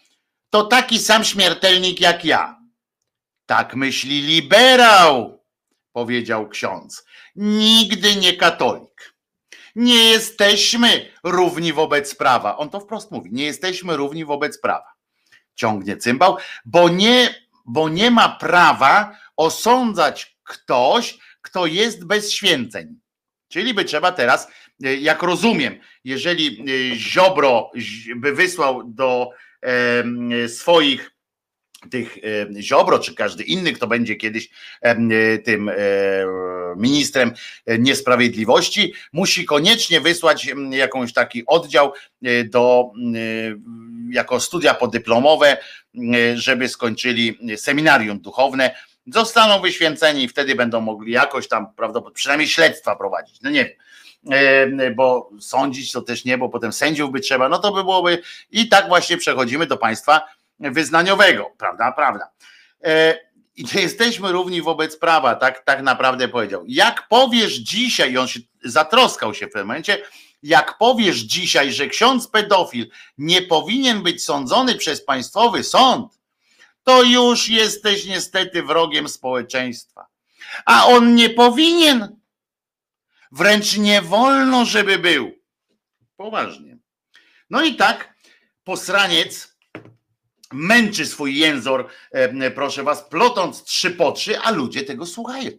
to 0.50 0.64
taki 0.64 0.98
sam 0.98 1.24
śmiertelnik 1.24 2.00
jak 2.00 2.24
ja. 2.24 2.60
Tak 3.46 3.74
myśli 3.76 4.22
liberał, 4.22 5.44
powiedział 5.92 6.48
ksiądz. 6.48 7.04
Nigdy 7.36 8.16
nie 8.16 8.36
katolik. 8.36 9.14
Nie 9.76 10.04
jesteśmy 10.04 11.10
równi 11.24 11.72
wobec 11.72 12.14
prawa. 12.14 12.56
On 12.56 12.70
to 12.70 12.80
wprost 12.80 13.10
mówi. 13.10 13.32
Nie 13.32 13.44
jesteśmy 13.44 13.96
równi 13.96 14.24
wobec 14.24 14.60
prawa. 14.60 14.94
Ciągnie 15.54 15.96
cymbał, 15.96 16.36
bo 16.64 16.88
nie 16.88 17.44
bo 17.64 17.88
nie 17.88 18.10
ma 18.10 18.28
prawa 18.28 19.18
osądzać 19.36 20.38
ktoś, 20.44 21.18
kto 21.40 21.66
jest 21.66 22.04
bez 22.04 22.32
święceń. 22.32 23.00
Czyli 23.54 23.74
by 23.74 23.84
trzeba 23.84 24.12
teraz, 24.12 24.48
e, 24.84 24.96
jak 24.96 25.22
rozumiem, 25.22 25.78
jeżeli 26.04 26.64
e, 26.92 26.96
Ziobro 26.96 27.70
by 28.16 28.32
wysłał 28.32 28.84
do 28.84 29.30
swoich 30.48 31.10
tych 31.90 32.16
Ziobro, 32.60 32.98
czy 32.98 33.14
każdy 33.14 33.44
inny, 33.44 33.72
kto 33.72 33.86
będzie 33.86 34.16
kiedyś 34.16 34.50
tym 35.44 35.70
ministrem 36.76 37.32
niesprawiedliwości, 37.78 38.94
musi 39.12 39.44
koniecznie 39.44 40.00
wysłać 40.00 40.50
jakąś 40.70 41.12
taki 41.12 41.46
oddział 41.46 41.92
e, 42.24 42.44
do 42.44 42.90
jako 44.10 44.40
studia 44.40 44.74
podyplomowe, 44.74 45.56
żeby 46.34 46.68
skończyli 46.68 47.38
seminarium 47.56 48.18
duchowne, 48.18 48.74
zostaną 49.06 49.60
wyświęceni 49.60 50.22
i 50.22 50.28
wtedy 50.28 50.54
będą 50.54 50.80
mogli 50.80 51.12
jakoś 51.12 51.48
tam 51.48 51.66
prawdopodobnie 51.76 52.14
przynajmniej 52.14 52.48
śledztwa 52.48 52.96
prowadzić. 52.96 53.40
No 53.42 53.50
nie 53.50 53.64
wiem 53.64 53.74
bo 54.96 55.30
sądzić 55.40 55.92
to 55.92 56.02
też 56.02 56.24
nie, 56.24 56.38
bo 56.38 56.48
potem 56.48 56.72
sędziów 56.72 57.12
by 57.12 57.20
trzeba, 57.20 57.48
no 57.48 57.58
to 57.58 57.72
by 57.72 57.84
byłoby 57.84 58.22
i 58.50 58.68
tak 58.68 58.88
właśnie 58.88 59.16
przechodzimy 59.16 59.66
do 59.66 59.76
państwa 59.76 60.24
wyznaniowego, 60.60 61.50
prawda, 61.58 61.92
prawda. 61.92 62.28
E, 62.84 63.18
I 63.56 63.64
nie 63.74 63.82
jesteśmy 63.82 64.32
równi 64.32 64.62
wobec 64.62 64.96
prawa, 64.96 65.34
tak, 65.34 65.64
tak 65.64 65.82
naprawdę 65.82 66.28
powiedział. 66.28 66.64
Jak 66.66 67.08
powiesz 67.08 67.52
dzisiaj, 67.52 68.12
i 68.12 68.18
on 68.18 68.28
się 68.28 68.40
zatroskał 68.64 69.34
się 69.34 69.46
w 69.46 69.52
tym 69.52 69.66
momencie, 69.66 69.98
jak 70.42 70.78
powiesz 70.78 71.16
dzisiaj, 71.16 71.72
że 71.72 71.86
ksiądz 71.86 72.28
pedofil 72.28 72.90
nie 73.18 73.42
powinien 73.42 74.02
być 74.02 74.24
sądzony 74.24 74.74
przez 74.74 75.04
państwowy 75.04 75.64
sąd, 75.64 76.18
to 76.84 77.02
już 77.02 77.48
jesteś 77.48 78.06
niestety 78.06 78.62
wrogiem 78.62 79.08
społeczeństwa. 79.08 80.06
A 80.64 80.86
on 80.86 81.14
nie 81.14 81.30
powinien, 81.30 82.20
wręcz 83.32 83.76
nie 83.76 84.02
wolno, 84.02 84.64
żeby 84.64 84.98
był. 84.98 85.32
Poważnie. 86.16 86.78
No 87.50 87.62
i 87.62 87.76
tak 87.76 88.14
posraniec 88.64 89.56
męczy 90.52 91.06
swój 91.06 91.36
jęzor, 91.36 91.88
proszę 92.54 92.82
was, 92.82 93.08
plotąc 93.08 93.64
trzy 93.64 93.90
po 93.90 94.12
trzy, 94.12 94.38
a 94.38 94.50
ludzie 94.50 94.82
tego 94.82 95.06
słuchają. 95.06 95.50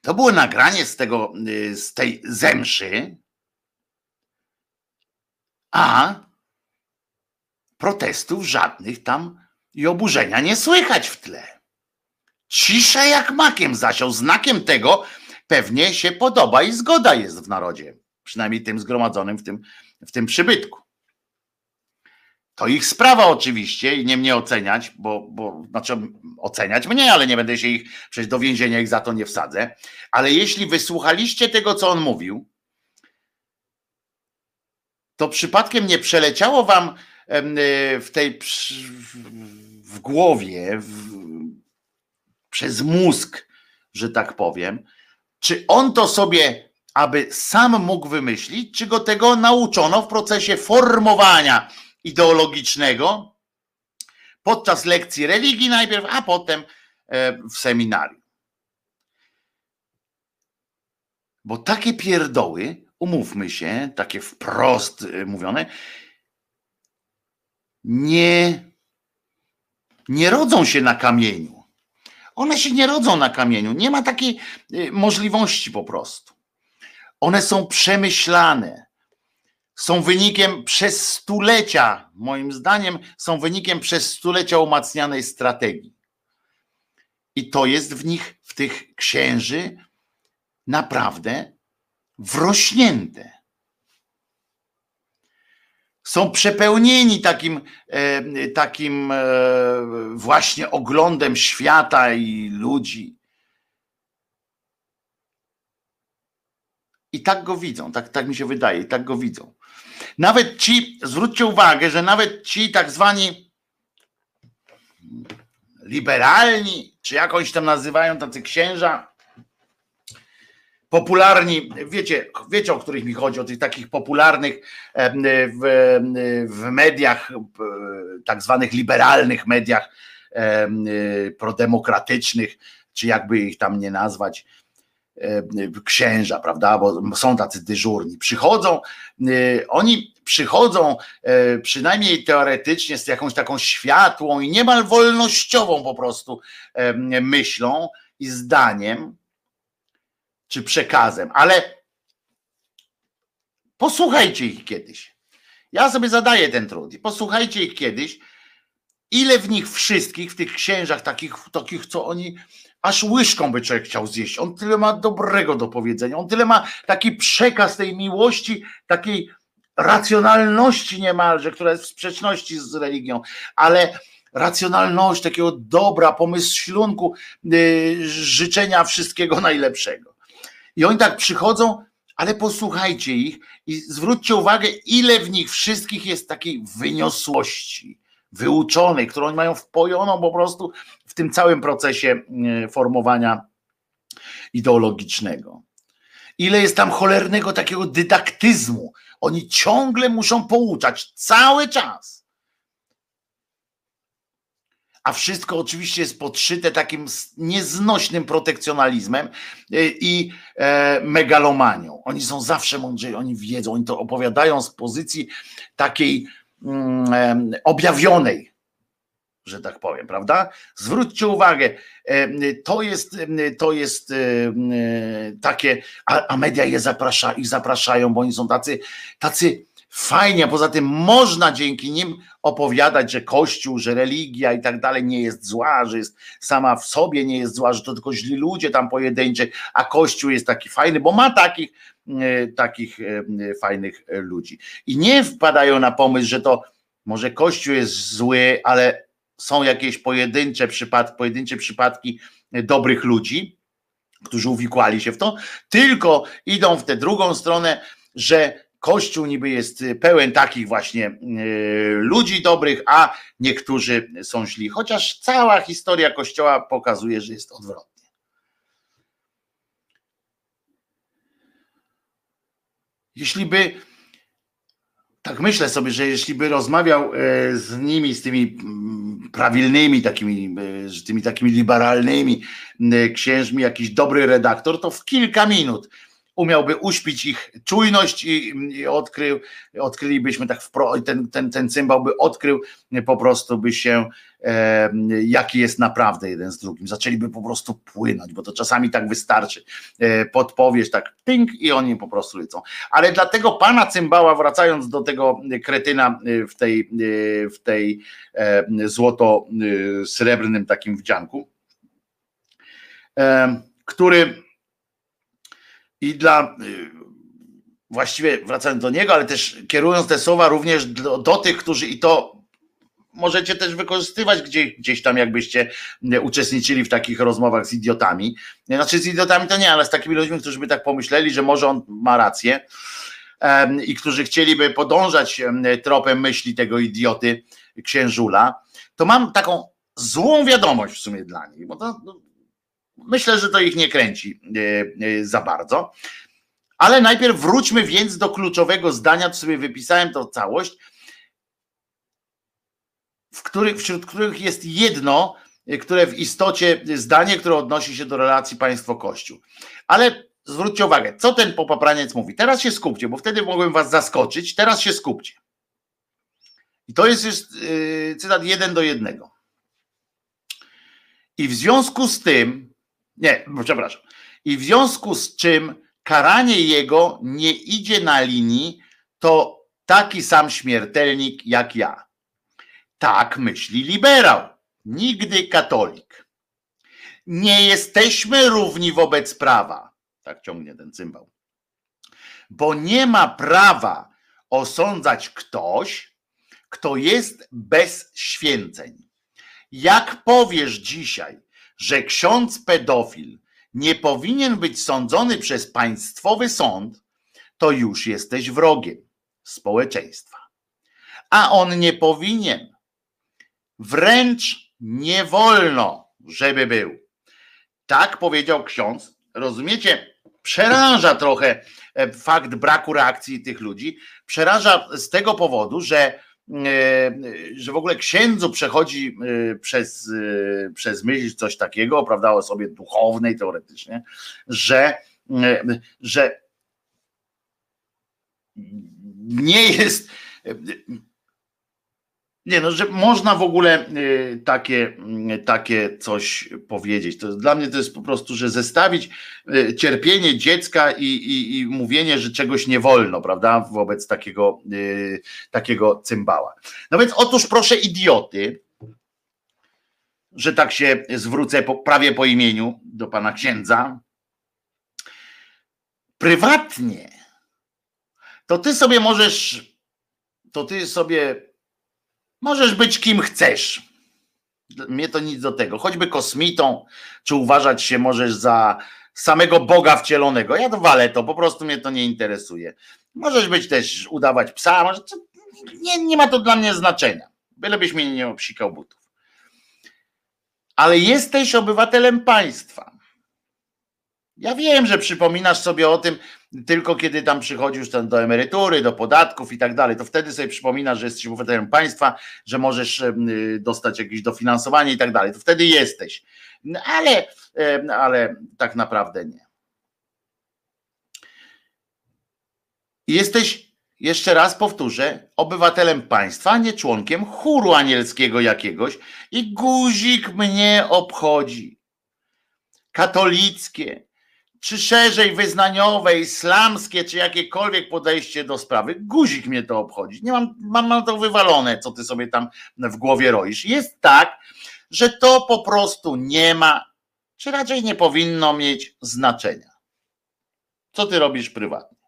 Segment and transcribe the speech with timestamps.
[0.00, 3.16] To było nagranie z tego, y, z tej zemszy,
[5.70, 6.14] a
[7.78, 9.47] protestów żadnych tam
[9.78, 11.60] i oburzenia nie słychać w tle.
[12.48, 14.10] Cisza jak makiem zasiał.
[14.10, 15.04] Znakiem tego
[15.46, 17.96] pewnie się podoba i zgoda jest w narodzie.
[18.24, 19.60] Przynajmniej tym zgromadzonym w tym,
[20.06, 20.78] w tym przybytku.
[22.54, 25.96] To ich sprawa oczywiście i nie mnie oceniać, bo, bo znaczy
[26.38, 29.74] oceniać mnie, ale nie będę się ich, przecież do więzienia ich za to nie wsadzę.
[30.10, 32.48] Ale jeśli wysłuchaliście tego, co on mówił,
[35.16, 36.94] to przypadkiem nie przeleciało wam
[38.00, 38.38] w tej
[39.82, 41.08] w głowie, w,
[42.50, 43.48] przez mózg,
[43.94, 44.84] że tak powiem,
[45.38, 51.70] czy on to sobie, aby sam mógł wymyślić, czy go tego nauczono w procesie formowania
[52.04, 53.36] ideologicznego
[54.42, 56.64] podczas lekcji religii najpierw, a potem
[57.08, 58.22] e, w seminarium.
[61.44, 65.66] Bo takie pierdoły, umówmy się, takie wprost e, mówione,
[67.84, 68.64] nie,
[70.08, 71.64] nie rodzą się na kamieniu.
[72.34, 73.72] One się nie rodzą na kamieniu.
[73.72, 74.38] Nie ma takiej
[74.72, 76.34] e, możliwości po prostu.
[77.20, 78.88] One są przemyślane
[79.78, 85.96] są wynikiem przez stulecia, moim zdaniem, są wynikiem przez stulecia umacnianej strategii.
[87.36, 89.76] I to jest w nich, w tych księży,
[90.66, 91.52] naprawdę
[92.18, 93.37] wrośnięte.
[96.08, 99.24] Są przepełnieni takim, e, takim e,
[100.14, 103.18] właśnie oglądem świata i ludzi.
[107.12, 109.54] I tak go widzą, tak, tak mi się wydaje, tak go widzą.
[110.18, 113.52] Nawet ci, zwróćcie uwagę, że nawet ci tak zwani
[115.82, 119.07] liberalni, czy jakąś tam nazywają tacy księża,
[120.88, 124.60] popularni, wiecie, wiecie o których mi chodzi, o tych takich popularnych
[124.94, 125.98] w,
[126.48, 127.32] w mediach,
[128.24, 129.88] tak zwanych liberalnych mediach
[131.38, 132.58] prodemokratycznych,
[132.92, 134.44] czy jakby ich tam nie nazwać,
[135.20, 135.42] E,
[135.84, 136.78] księża, prawda?
[136.78, 138.18] Bo są tacy dyżurni.
[138.18, 138.80] Przychodzą,
[139.20, 146.40] e, oni przychodzą e, przynajmniej teoretycznie z jakąś taką światłą i niemal wolnościową po prostu
[147.20, 147.88] myślą
[148.20, 149.16] i zdaniem,
[150.48, 151.74] czy przekazem, ale
[153.76, 155.16] posłuchajcie ich kiedyś.
[155.72, 158.18] Ja sobie zadaję ten trud i posłuchajcie ich kiedyś,
[159.10, 162.36] ile w nich wszystkich, w tych księżach takich, takich co oni
[162.82, 164.38] aż łyżką by człowiek chciał zjeść.
[164.38, 169.30] On tyle ma dobrego do powiedzenia, on tyle ma taki przekaz tej miłości, takiej
[169.76, 173.20] racjonalności niemalże, która jest w sprzeczności z religią,
[173.56, 173.98] ale
[174.32, 177.14] racjonalność, takiego dobra, pomysł ślunku,
[177.44, 180.17] yy, życzenia wszystkiego najlepszego.
[180.78, 181.84] I oni tak przychodzą,
[182.16, 187.98] ale posłuchajcie ich i zwróćcie uwagę, ile w nich wszystkich jest takiej wyniosłości,
[188.32, 190.72] wyuczonej, którą oni mają wpojoną po prostu
[191.06, 192.22] w tym całym procesie
[192.64, 193.40] e, formowania
[194.52, 195.62] ideologicznego.
[196.38, 198.92] Ile jest tam cholernego takiego dydaktyzmu.
[199.20, 202.26] Oni ciągle muszą pouczać, cały czas.
[205.08, 207.06] A wszystko oczywiście jest podszyte takim
[207.36, 209.28] nieznośnym protekcjonalizmem
[209.72, 212.02] e, i e, megalomanią.
[212.04, 215.28] Oni są zawsze mądrzy, oni wiedzą, oni to opowiadają z pozycji
[215.76, 216.26] takiej
[216.62, 218.52] Mm, objawionej,
[219.46, 220.48] że tak powiem, prawda?
[220.76, 221.70] Zwróćcie uwagę,
[222.64, 223.16] to jest,
[223.58, 224.12] to jest
[225.42, 228.78] takie, a, media je zaprasza, ich zapraszają, bo oni są tacy,
[229.18, 229.64] tacy
[229.98, 235.04] fajnie, a poza tym można dzięki nim opowiadać, że Kościół, że religia i tak dalej
[235.04, 238.36] nie jest zła, że jest sama w sobie nie jest zła, że to tylko źli
[238.36, 241.72] ludzie tam pojedynczy, a Kościół jest taki fajny, bo ma takich,
[242.08, 243.24] E, takich e,
[243.60, 244.58] fajnych ludzi.
[244.86, 246.62] I nie wpadają na pomysł, że to
[247.06, 249.04] może Kościół jest zły, ale
[249.38, 252.20] są jakieś pojedyncze przypadki, pojedyncze przypadki
[252.52, 253.56] dobrych ludzi,
[254.24, 255.36] którzy uwikłali się w to,
[255.68, 257.80] tylko idą w tę drugą stronę,
[258.14, 261.18] że Kościół niby jest pełen takich właśnie e,
[261.94, 264.68] ludzi dobrych, a niektórzy są źli.
[264.68, 267.98] Chociaż cała historia Kościoła pokazuje, że jest odwrotnie.
[273.18, 273.72] jeśli by,
[275.22, 280.56] tak myślę sobie, że jeśli by rozmawiał e, z nimi, z tymi mm, prawilnymi, takimi,
[281.06, 282.42] tymi takimi liberalnymi
[283.14, 285.88] księżmi, jakiś dobry redaktor, to w kilka minut
[286.38, 289.40] umiałby uśpić ich czujność i, i odkrył,
[289.80, 292.60] odkrylibyśmy tak wpro, ten, ten, ten cymbał by odkrył,
[293.06, 294.08] po prostu by się
[294.42, 294.90] e,
[295.22, 296.88] jaki jest naprawdę jeden z drugim.
[296.88, 299.64] Zaczęliby po prostu płynąć, bo to czasami tak wystarczy.
[299.98, 302.62] E, podpowiesz tak tynk i oni po prostu lecą.
[302.90, 306.90] Ale dlatego pana cymbała, wracając do tego kretyna w tej,
[307.54, 308.00] w tej
[308.34, 311.48] e, złoto-srebrnym takim wdzianku,
[313.18, 314.47] e, który
[316.00, 316.56] i dla
[317.90, 321.98] właściwie wracając do niego, ale też kierując te słowa również do, do tych, którzy i
[321.98, 322.38] to
[323.14, 325.70] możecie też wykorzystywać gdzieś, gdzieś tam, jakbyście
[326.22, 328.36] uczestniczyli w takich rozmowach z idiotami.
[328.66, 331.68] Znaczy z idiotami to nie, ale z takimi ludźmi, którzy by tak pomyśleli, że może
[331.68, 332.60] on ma rację
[333.86, 335.42] i którzy chcieliby podążać
[335.84, 337.44] tropem myśli tego idioty
[337.84, 338.54] księżula,
[338.96, 342.20] to mam taką złą wiadomość w sumie dla nich, bo to, no,
[343.06, 344.60] myślę, że to ich nie kręci e,
[345.06, 345.92] e, za bardzo.
[346.78, 350.76] Ale najpierw wróćmy więc do kluczowego zdania, to sobie wypisałem to całość,
[353.34, 355.36] w których, wśród których jest jedno,
[355.80, 359.38] które w istocie zdanie, które odnosi się do relacji państwo-kościół.
[359.86, 362.34] Ale zwróćcie uwagę, co ten popapraniec mówi.
[362.34, 365.32] Teraz się skupcie, bo wtedy mogłem was zaskoczyć, teraz się skupcie.
[366.88, 367.34] I to jest już
[368.20, 369.30] cytat jeden do jednego.
[371.38, 372.67] I w związku z tym,
[373.20, 374.02] nie, przepraszam,
[374.44, 378.80] i w związku z czym karanie jego nie idzie na linii,
[379.18, 382.04] to taki sam śmiertelnik jak ja.
[382.98, 384.48] Tak myśli liberał,
[384.84, 386.28] nigdy katolik.
[387.26, 389.94] Nie jesteśmy równi wobec prawa.
[390.22, 391.30] Tak ciągnie ten cymbał.
[392.50, 394.08] Bo nie ma prawa
[394.50, 396.14] osądzać ktoś,
[396.68, 399.08] kto jest bez święceń.
[399.72, 401.40] Jak powiesz dzisiaj,
[401.78, 403.38] że ksiądz pedofil
[403.74, 407.02] nie powinien być sądzony przez państwowy sąd,
[407.58, 408.96] to już jesteś wrogiem
[409.42, 410.38] społeczeństwa.
[411.30, 412.76] A on nie powinien,
[413.78, 416.98] wręcz nie wolno, żeby był.
[417.86, 419.14] Tak powiedział ksiądz.
[419.34, 420.14] Rozumiecie?
[420.42, 421.64] Przeraża trochę
[421.94, 423.98] e, fakt braku reakcji tych ludzi.
[424.26, 426.20] Przeraża z tego powodu, że
[427.54, 429.16] że w ogóle księdzu przechodzi
[429.52, 434.02] e, przez, e, przez myśl coś takiego, prawda, osobie duchownej teoretycznie,
[434.46, 434.94] że,
[436.00, 436.40] że
[439.18, 440.10] nie jest
[442.48, 444.96] nie, no, że można w ogóle y, takie,
[445.34, 447.18] y, takie coś powiedzieć.
[447.18, 449.08] To dla mnie to jest po prostu, że zestawić
[449.54, 454.58] y, cierpienie dziecka i, i, i mówienie, że czegoś nie wolno, prawda, wobec takiego,
[455.50, 456.54] takiego cymbała.
[456.90, 458.62] No więc otóż proszę idioty,
[460.32, 464.00] że tak się zwrócę po, prawie po imieniu do pana księdza,
[466.18, 467.10] prywatnie,
[468.46, 469.72] to ty sobie możesz,
[470.52, 471.47] to ty sobie
[472.40, 473.82] Możesz być kim chcesz.
[474.88, 475.78] Mnie to nic do tego.
[475.78, 476.86] Choćby kosmitą,
[477.22, 478.78] czy uważać się możesz za
[479.14, 480.56] samego Boga wcielonego.
[480.56, 482.74] Ja walę to, po prostu mnie to nie interesuje.
[483.14, 485.00] Możesz być też, udawać psa, może,
[485.82, 487.28] nie, nie ma to dla mnie znaczenia.
[487.56, 489.00] Bylebyś mnie nie obsikał butów.
[490.76, 492.97] Ale jesteś obywatelem państwa.
[494.38, 496.18] Ja wiem, że przypominasz sobie o tym
[496.66, 500.48] tylko kiedy tam przychodzisz tam do emerytury, do podatków i tak dalej, to wtedy sobie
[500.48, 503.04] przypominasz, że jesteś obywatelem państwa, że możesz
[503.60, 505.32] dostać jakieś dofinansowanie i tak dalej.
[505.32, 506.24] To wtedy jesteś.
[506.84, 507.26] Ale,
[507.98, 509.46] ale tak naprawdę nie.
[513.06, 518.98] Jesteś, jeszcze raz powtórzę, obywatelem państwa, nie członkiem chóru anielskiego jakiegoś
[519.30, 521.78] i guzik mnie obchodzi.
[522.92, 524.07] Katolickie,
[524.60, 530.20] czy szerzej wyznaniowe, islamskie, czy jakiekolwiek podejście do sprawy, guzik mnie to obchodzi.
[530.22, 532.48] Nie mam, mam na to wywalone, co ty sobie tam
[532.78, 533.64] w głowie roisz.
[533.64, 534.38] Jest tak,
[534.90, 536.84] że to po prostu nie ma,
[537.36, 539.70] czy raczej nie powinno mieć znaczenia.
[540.92, 541.98] Co ty robisz prywatnie?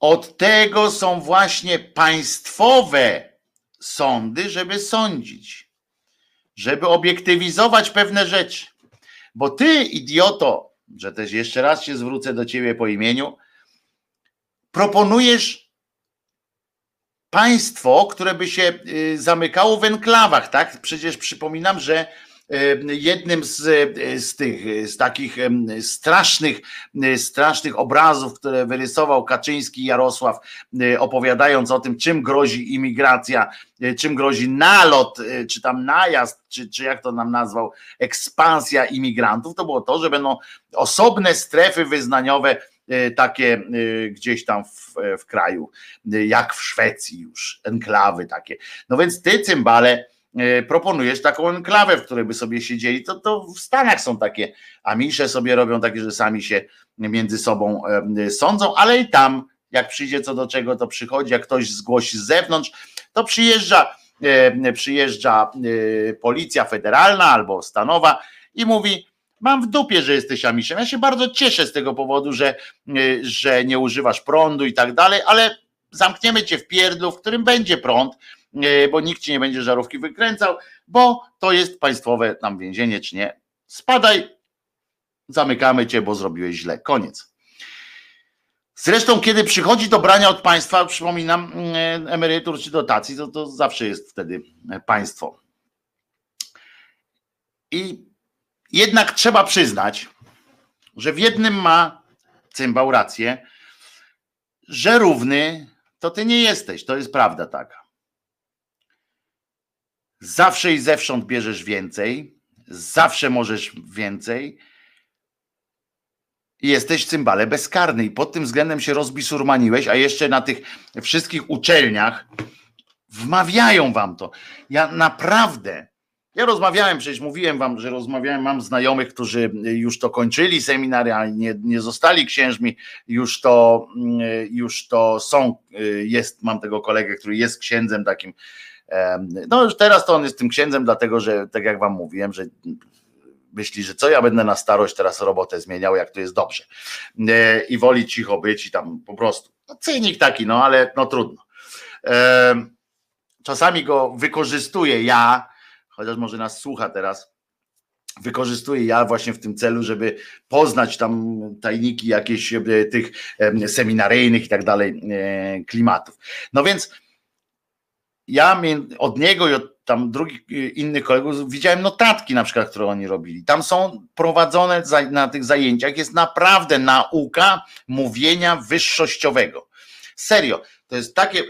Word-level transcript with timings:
Od 0.00 0.36
tego 0.36 0.90
są 0.90 1.20
właśnie 1.20 1.78
państwowe 1.78 3.32
sądy, 3.80 4.50
żeby 4.50 4.78
sądzić, 4.78 5.70
żeby 6.56 6.88
obiektywizować 6.88 7.90
pewne 7.90 8.26
rzeczy. 8.26 8.73
Bo 9.34 9.50
ty, 9.50 9.82
idioto, 9.84 10.74
że 10.96 11.12
też 11.12 11.32
jeszcze 11.32 11.62
raz 11.62 11.84
się 11.84 11.96
zwrócę 11.96 12.34
do 12.34 12.44
ciebie 12.44 12.74
po 12.74 12.86
imieniu, 12.86 13.36
proponujesz 14.70 15.70
państwo, 17.30 18.06
które 18.10 18.34
by 18.34 18.48
się 18.48 18.78
y, 18.86 19.18
zamykało 19.18 19.76
w 19.76 19.84
enklawach, 19.84 20.48
tak? 20.48 20.80
Przecież 20.80 21.16
przypominam, 21.16 21.80
że 21.80 22.06
jednym 22.88 23.44
z, 23.44 23.56
z 24.24 24.36
tych 24.36 24.88
z 24.88 24.96
takich 24.96 25.36
strasznych, 25.80 26.60
strasznych 27.16 27.78
obrazów, 27.78 28.34
które 28.34 28.66
wyrysował 28.66 29.24
Kaczyński 29.24 29.84
Jarosław, 29.84 30.38
opowiadając 30.98 31.70
o 31.70 31.80
tym, 31.80 31.96
czym 31.96 32.22
grozi 32.22 32.74
imigracja, 32.74 33.50
czym 33.98 34.14
grozi 34.14 34.48
nalot, 34.48 35.18
czy 35.50 35.60
tam 35.60 35.84
najazd, 35.84 36.40
czy, 36.48 36.68
czy 36.68 36.84
jak 36.84 37.02
to 37.02 37.12
nam 37.12 37.30
nazwał, 37.30 37.72
ekspansja 37.98 38.84
imigrantów, 38.84 39.54
to 39.54 39.64
było 39.64 39.80
to, 39.80 39.98
że 39.98 40.10
będą 40.10 40.36
osobne 40.74 41.34
strefy 41.34 41.84
wyznaniowe 41.84 42.56
takie 43.16 43.62
gdzieś 44.10 44.44
tam 44.44 44.64
w, 44.64 44.94
w 45.18 45.26
kraju, 45.26 45.70
jak 46.04 46.54
w 46.54 46.62
Szwecji 46.62 47.20
już, 47.20 47.60
enklawy 47.64 48.26
takie. 48.26 48.56
No 48.88 48.96
więc 48.96 49.22
ty, 49.22 49.40
cymbale, 49.40 50.04
E, 50.04 50.13
proponujesz 50.68 51.22
taką 51.22 51.48
enklawę, 51.48 51.96
w 51.96 52.04
której 52.04 52.24
by 52.24 52.34
sobie 52.34 52.60
siedzieli, 52.60 53.02
to, 53.02 53.14
to 53.14 53.46
w 53.56 53.58
Stanach 53.58 54.00
są 54.00 54.18
takie 54.18 54.52
amisze 54.82 55.28
sobie 55.28 55.54
robią 55.54 55.80
takie, 55.80 56.00
że 56.00 56.10
sami 56.10 56.42
się 56.42 56.64
między 56.98 57.38
sobą 57.38 57.82
sądzą, 58.30 58.74
ale 58.74 58.98
i 58.98 59.10
tam, 59.10 59.44
jak 59.70 59.88
przyjdzie 59.88 60.20
co 60.20 60.34
do 60.34 60.46
czego, 60.46 60.76
to 60.76 60.86
przychodzi, 60.86 61.32
jak 61.32 61.42
ktoś 61.42 61.70
zgłosi 61.70 62.18
z 62.18 62.26
zewnątrz, 62.26 62.70
to 63.12 63.24
przyjeżdża, 63.24 63.96
przyjeżdża 64.74 65.50
e, 66.10 66.14
policja 66.14 66.64
federalna 66.64 67.24
albo 67.24 67.62
stanowa 67.62 68.22
i 68.54 68.66
mówi, 68.66 69.06
mam 69.40 69.62
w 69.62 69.66
dupie, 69.66 70.02
że 70.02 70.14
jesteś 70.14 70.44
amiszem. 70.44 70.78
Ja 70.78 70.86
się 70.86 70.98
bardzo 70.98 71.28
cieszę 71.28 71.66
z 71.66 71.72
tego 71.72 71.94
powodu, 71.94 72.32
że, 72.32 72.48
e, 72.48 72.92
że 73.22 73.64
nie 73.64 73.78
używasz 73.78 74.20
prądu 74.20 74.66
i 74.66 74.72
tak 74.72 74.94
dalej, 74.94 75.20
ale 75.26 75.56
zamkniemy 75.90 76.42
cię 76.42 76.58
w 76.58 76.66
pierdlu, 76.66 77.12
w 77.12 77.20
którym 77.20 77.44
będzie 77.44 77.76
prąd, 77.76 78.14
E, 78.16 78.43
bo 78.90 79.00
nikt 79.00 79.22
ci 79.22 79.32
nie 79.32 79.40
będzie 79.40 79.62
żarówki 79.62 79.98
wykręcał, 79.98 80.56
bo 80.88 81.22
to 81.38 81.52
jest 81.52 81.80
państwowe 81.80 82.34
tam 82.34 82.58
więzienie, 82.58 83.00
czy 83.00 83.16
nie. 83.16 83.40
Spadaj, 83.66 84.36
zamykamy 85.28 85.86
cię, 85.86 86.02
bo 86.02 86.14
zrobiłeś 86.14 86.56
źle. 86.56 86.78
Koniec. 86.78 87.34
Zresztą, 88.76 89.20
kiedy 89.20 89.44
przychodzi 89.44 89.88
do 89.88 89.98
brania 89.98 90.28
od 90.28 90.40
państwa, 90.40 90.84
przypominam, 90.84 91.52
e, 91.74 91.94
emerytur 92.12 92.58
czy 92.60 92.70
dotacji, 92.70 93.16
to, 93.16 93.28
to 93.28 93.46
zawsze 93.46 93.86
jest 93.86 94.10
wtedy 94.10 94.42
państwo. 94.86 95.40
I 97.70 98.04
jednak 98.72 99.12
trzeba 99.12 99.44
przyznać, 99.44 100.08
że 100.96 101.12
w 101.12 101.18
jednym 101.18 101.54
ma 101.54 102.02
cymbał 102.52 102.90
rację, 102.90 103.46
że 104.68 104.98
równy 104.98 105.70
to 105.98 106.10
ty 106.10 106.24
nie 106.24 106.42
jesteś. 106.42 106.84
To 106.84 106.96
jest 106.96 107.12
prawda 107.12 107.46
taka. 107.46 107.83
Zawsze 110.24 110.72
i 110.72 110.78
zewsząd 110.78 111.24
bierzesz 111.24 111.64
więcej, 111.64 112.38
zawsze 112.68 113.30
możesz 113.30 113.72
więcej. 113.94 114.58
I 116.62 116.68
jesteś 116.68 117.06
cymbale 117.06 117.46
bezkarny 117.46 118.04
i 118.04 118.10
pod 118.10 118.32
tym 118.32 118.44
względem 118.44 118.80
się 118.80 118.94
rozbisurmaniłeś, 118.94 119.88
a 119.88 119.94
jeszcze 119.94 120.28
na 120.28 120.40
tych 120.40 120.60
wszystkich 121.02 121.50
uczelniach 121.50 122.28
wmawiają 123.08 123.92
wam 123.92 124.16
to. 124.16 124.30
Ja 124.70 124.92
naprawdę, 124.92 125.86
ja 126.34 126.44
rozmawiałem, 126.44 126.98
przecież 126.98 127.20
mówiłem 127.20 127.58
wam, 127.58 127.80
że 127.80 127.90
rozmawiałem, 127.90 128.42
mam 128.42 128.60
znajomych, 128.60 129.08
którzy 129.08 129.50
już 129.64 129.98
to 129.98 130.10
kończyli 130.10 130.62
seminaria, 130.62 131.26
nie, 131.26 131.54
nie 131.62 131.80
zostali 131.80 132.26
księżmi, 132.26 132.76
już 133.08 133.40
to, 133.40 133.86
już 134.50 134.88
to 134.88 135.20
są, 135.20 135.56
jest, 136.04 136.42
mam 136.42 136.60
tego 136.60 136.80
kolegę, 136.80 137.14
który 137.14 137.36
jest 137.36 137.58
księdzem 137.58 138.04
takim 138.04 138.34
no 139.48 139.64
już 139.64 139.76
teraz 139.76 140.06
to 140.06 140.14
on 140.14 140.24
jest 140.24 140.38
tym 140.38 140.48
księdzem, 140.48 140.84
dlatego 140.84 141.20
że 141.20 141.48
tak 141.48 141.64
jak 141.64 141.78
wam 141.78 141.92
mówiłem, 141.92 142.32
że 142.32 142.44
myśli, 143.52 143.82
że 143.82 143.94
co 143.94 144.10
ja 144.10 144.22
będę 144.22 144.44
na 144.44 144.56
starość 144.56 144.94
teraz 144.94 145.20
robotę 145.20 145.60
zmieniał, 145.60 145.96
jak 145.96 146.10
to 146.10 146.20
jest 146.20 146.34
dobrze. 146.34 146.64
E, 147.28 147.64
I 147.64 147.78
woli 147.78 148.06
cicho 148.06 148.40
być 148.40 148.66
i 148.66 148.70
tam 148.70 149.00
po 149.06 149.14
prostu. 149.14 149.52
No, 149.68 149.76
cynik 149.80 150.18
taki, 150.18 150.46
no 150.46 150.64
ale 150.64 150.92
no 150.96 151.06
trudno. 151.06 151.44
Czasami 153.44 153.84
go 153.84 154.14
wykorzystuję 154.16 155.02
ja, 155.02 155.48
chociaż 155.88 156.16
może 156.16 156.36
nas 156.36 156.60
słucha 156.60 156.88
teraz, 156.88 157.34
wykorzystuję 158.22 158.84
ja 158.84 159.04
właśnie 159.04 159.32
w 159.32 159.40
tym 159.40 159.56
celu, 159.56 159.82
żeby 159.82 160.16
poznać 160.48 160.96
tam 160.96 161.40
tajniki 161.62 162.06
jakieś 162.06 162.52
e, 162.52 162.60
tych 162.84 163.12
seminaryjnych 163.66 164.44
i 164.44 164.48
tak 164.48 164.64
dalej 164.64 165.02
e, 165.10 165.64
klimatów. 165.64 166.18
No 166.52 166.64
więc 166.64 166.90
ja 168.28 168.62
od 168.98 169.18
niego 169.18 169.48
i 169.48 169.54
od 169.54 169.84
tam 169.84 170.10
drugich 170.10 170.40
y, 170.50 170.68
innych 170.68 171.04
kolegów 171.04 171.50
widziałem 171.50 171.82
notatki 171.82 172.34
na 172.34 172.44
przykład, 172.44 172.70
które 172.70 172.86
oni 172.86 173.06
robili. 173.06 173.44
Tam 173.44 173.62
są 173.62 174.06
prowadzone 174.14 174.82
na 175.10 175.28
tych 175.28 175.44
zajęciach, 175.44 175.96
jest 175.96 176.14
naprawdę 176.14 176.78
nauka 176.78 177.64
mówienia 177.88 178.56
wyższościowego. 178.56 179.68
Serio, 180.16 180.62
to 180.86 180.96
jest 180.96 181.14
takie, 181.14 181.42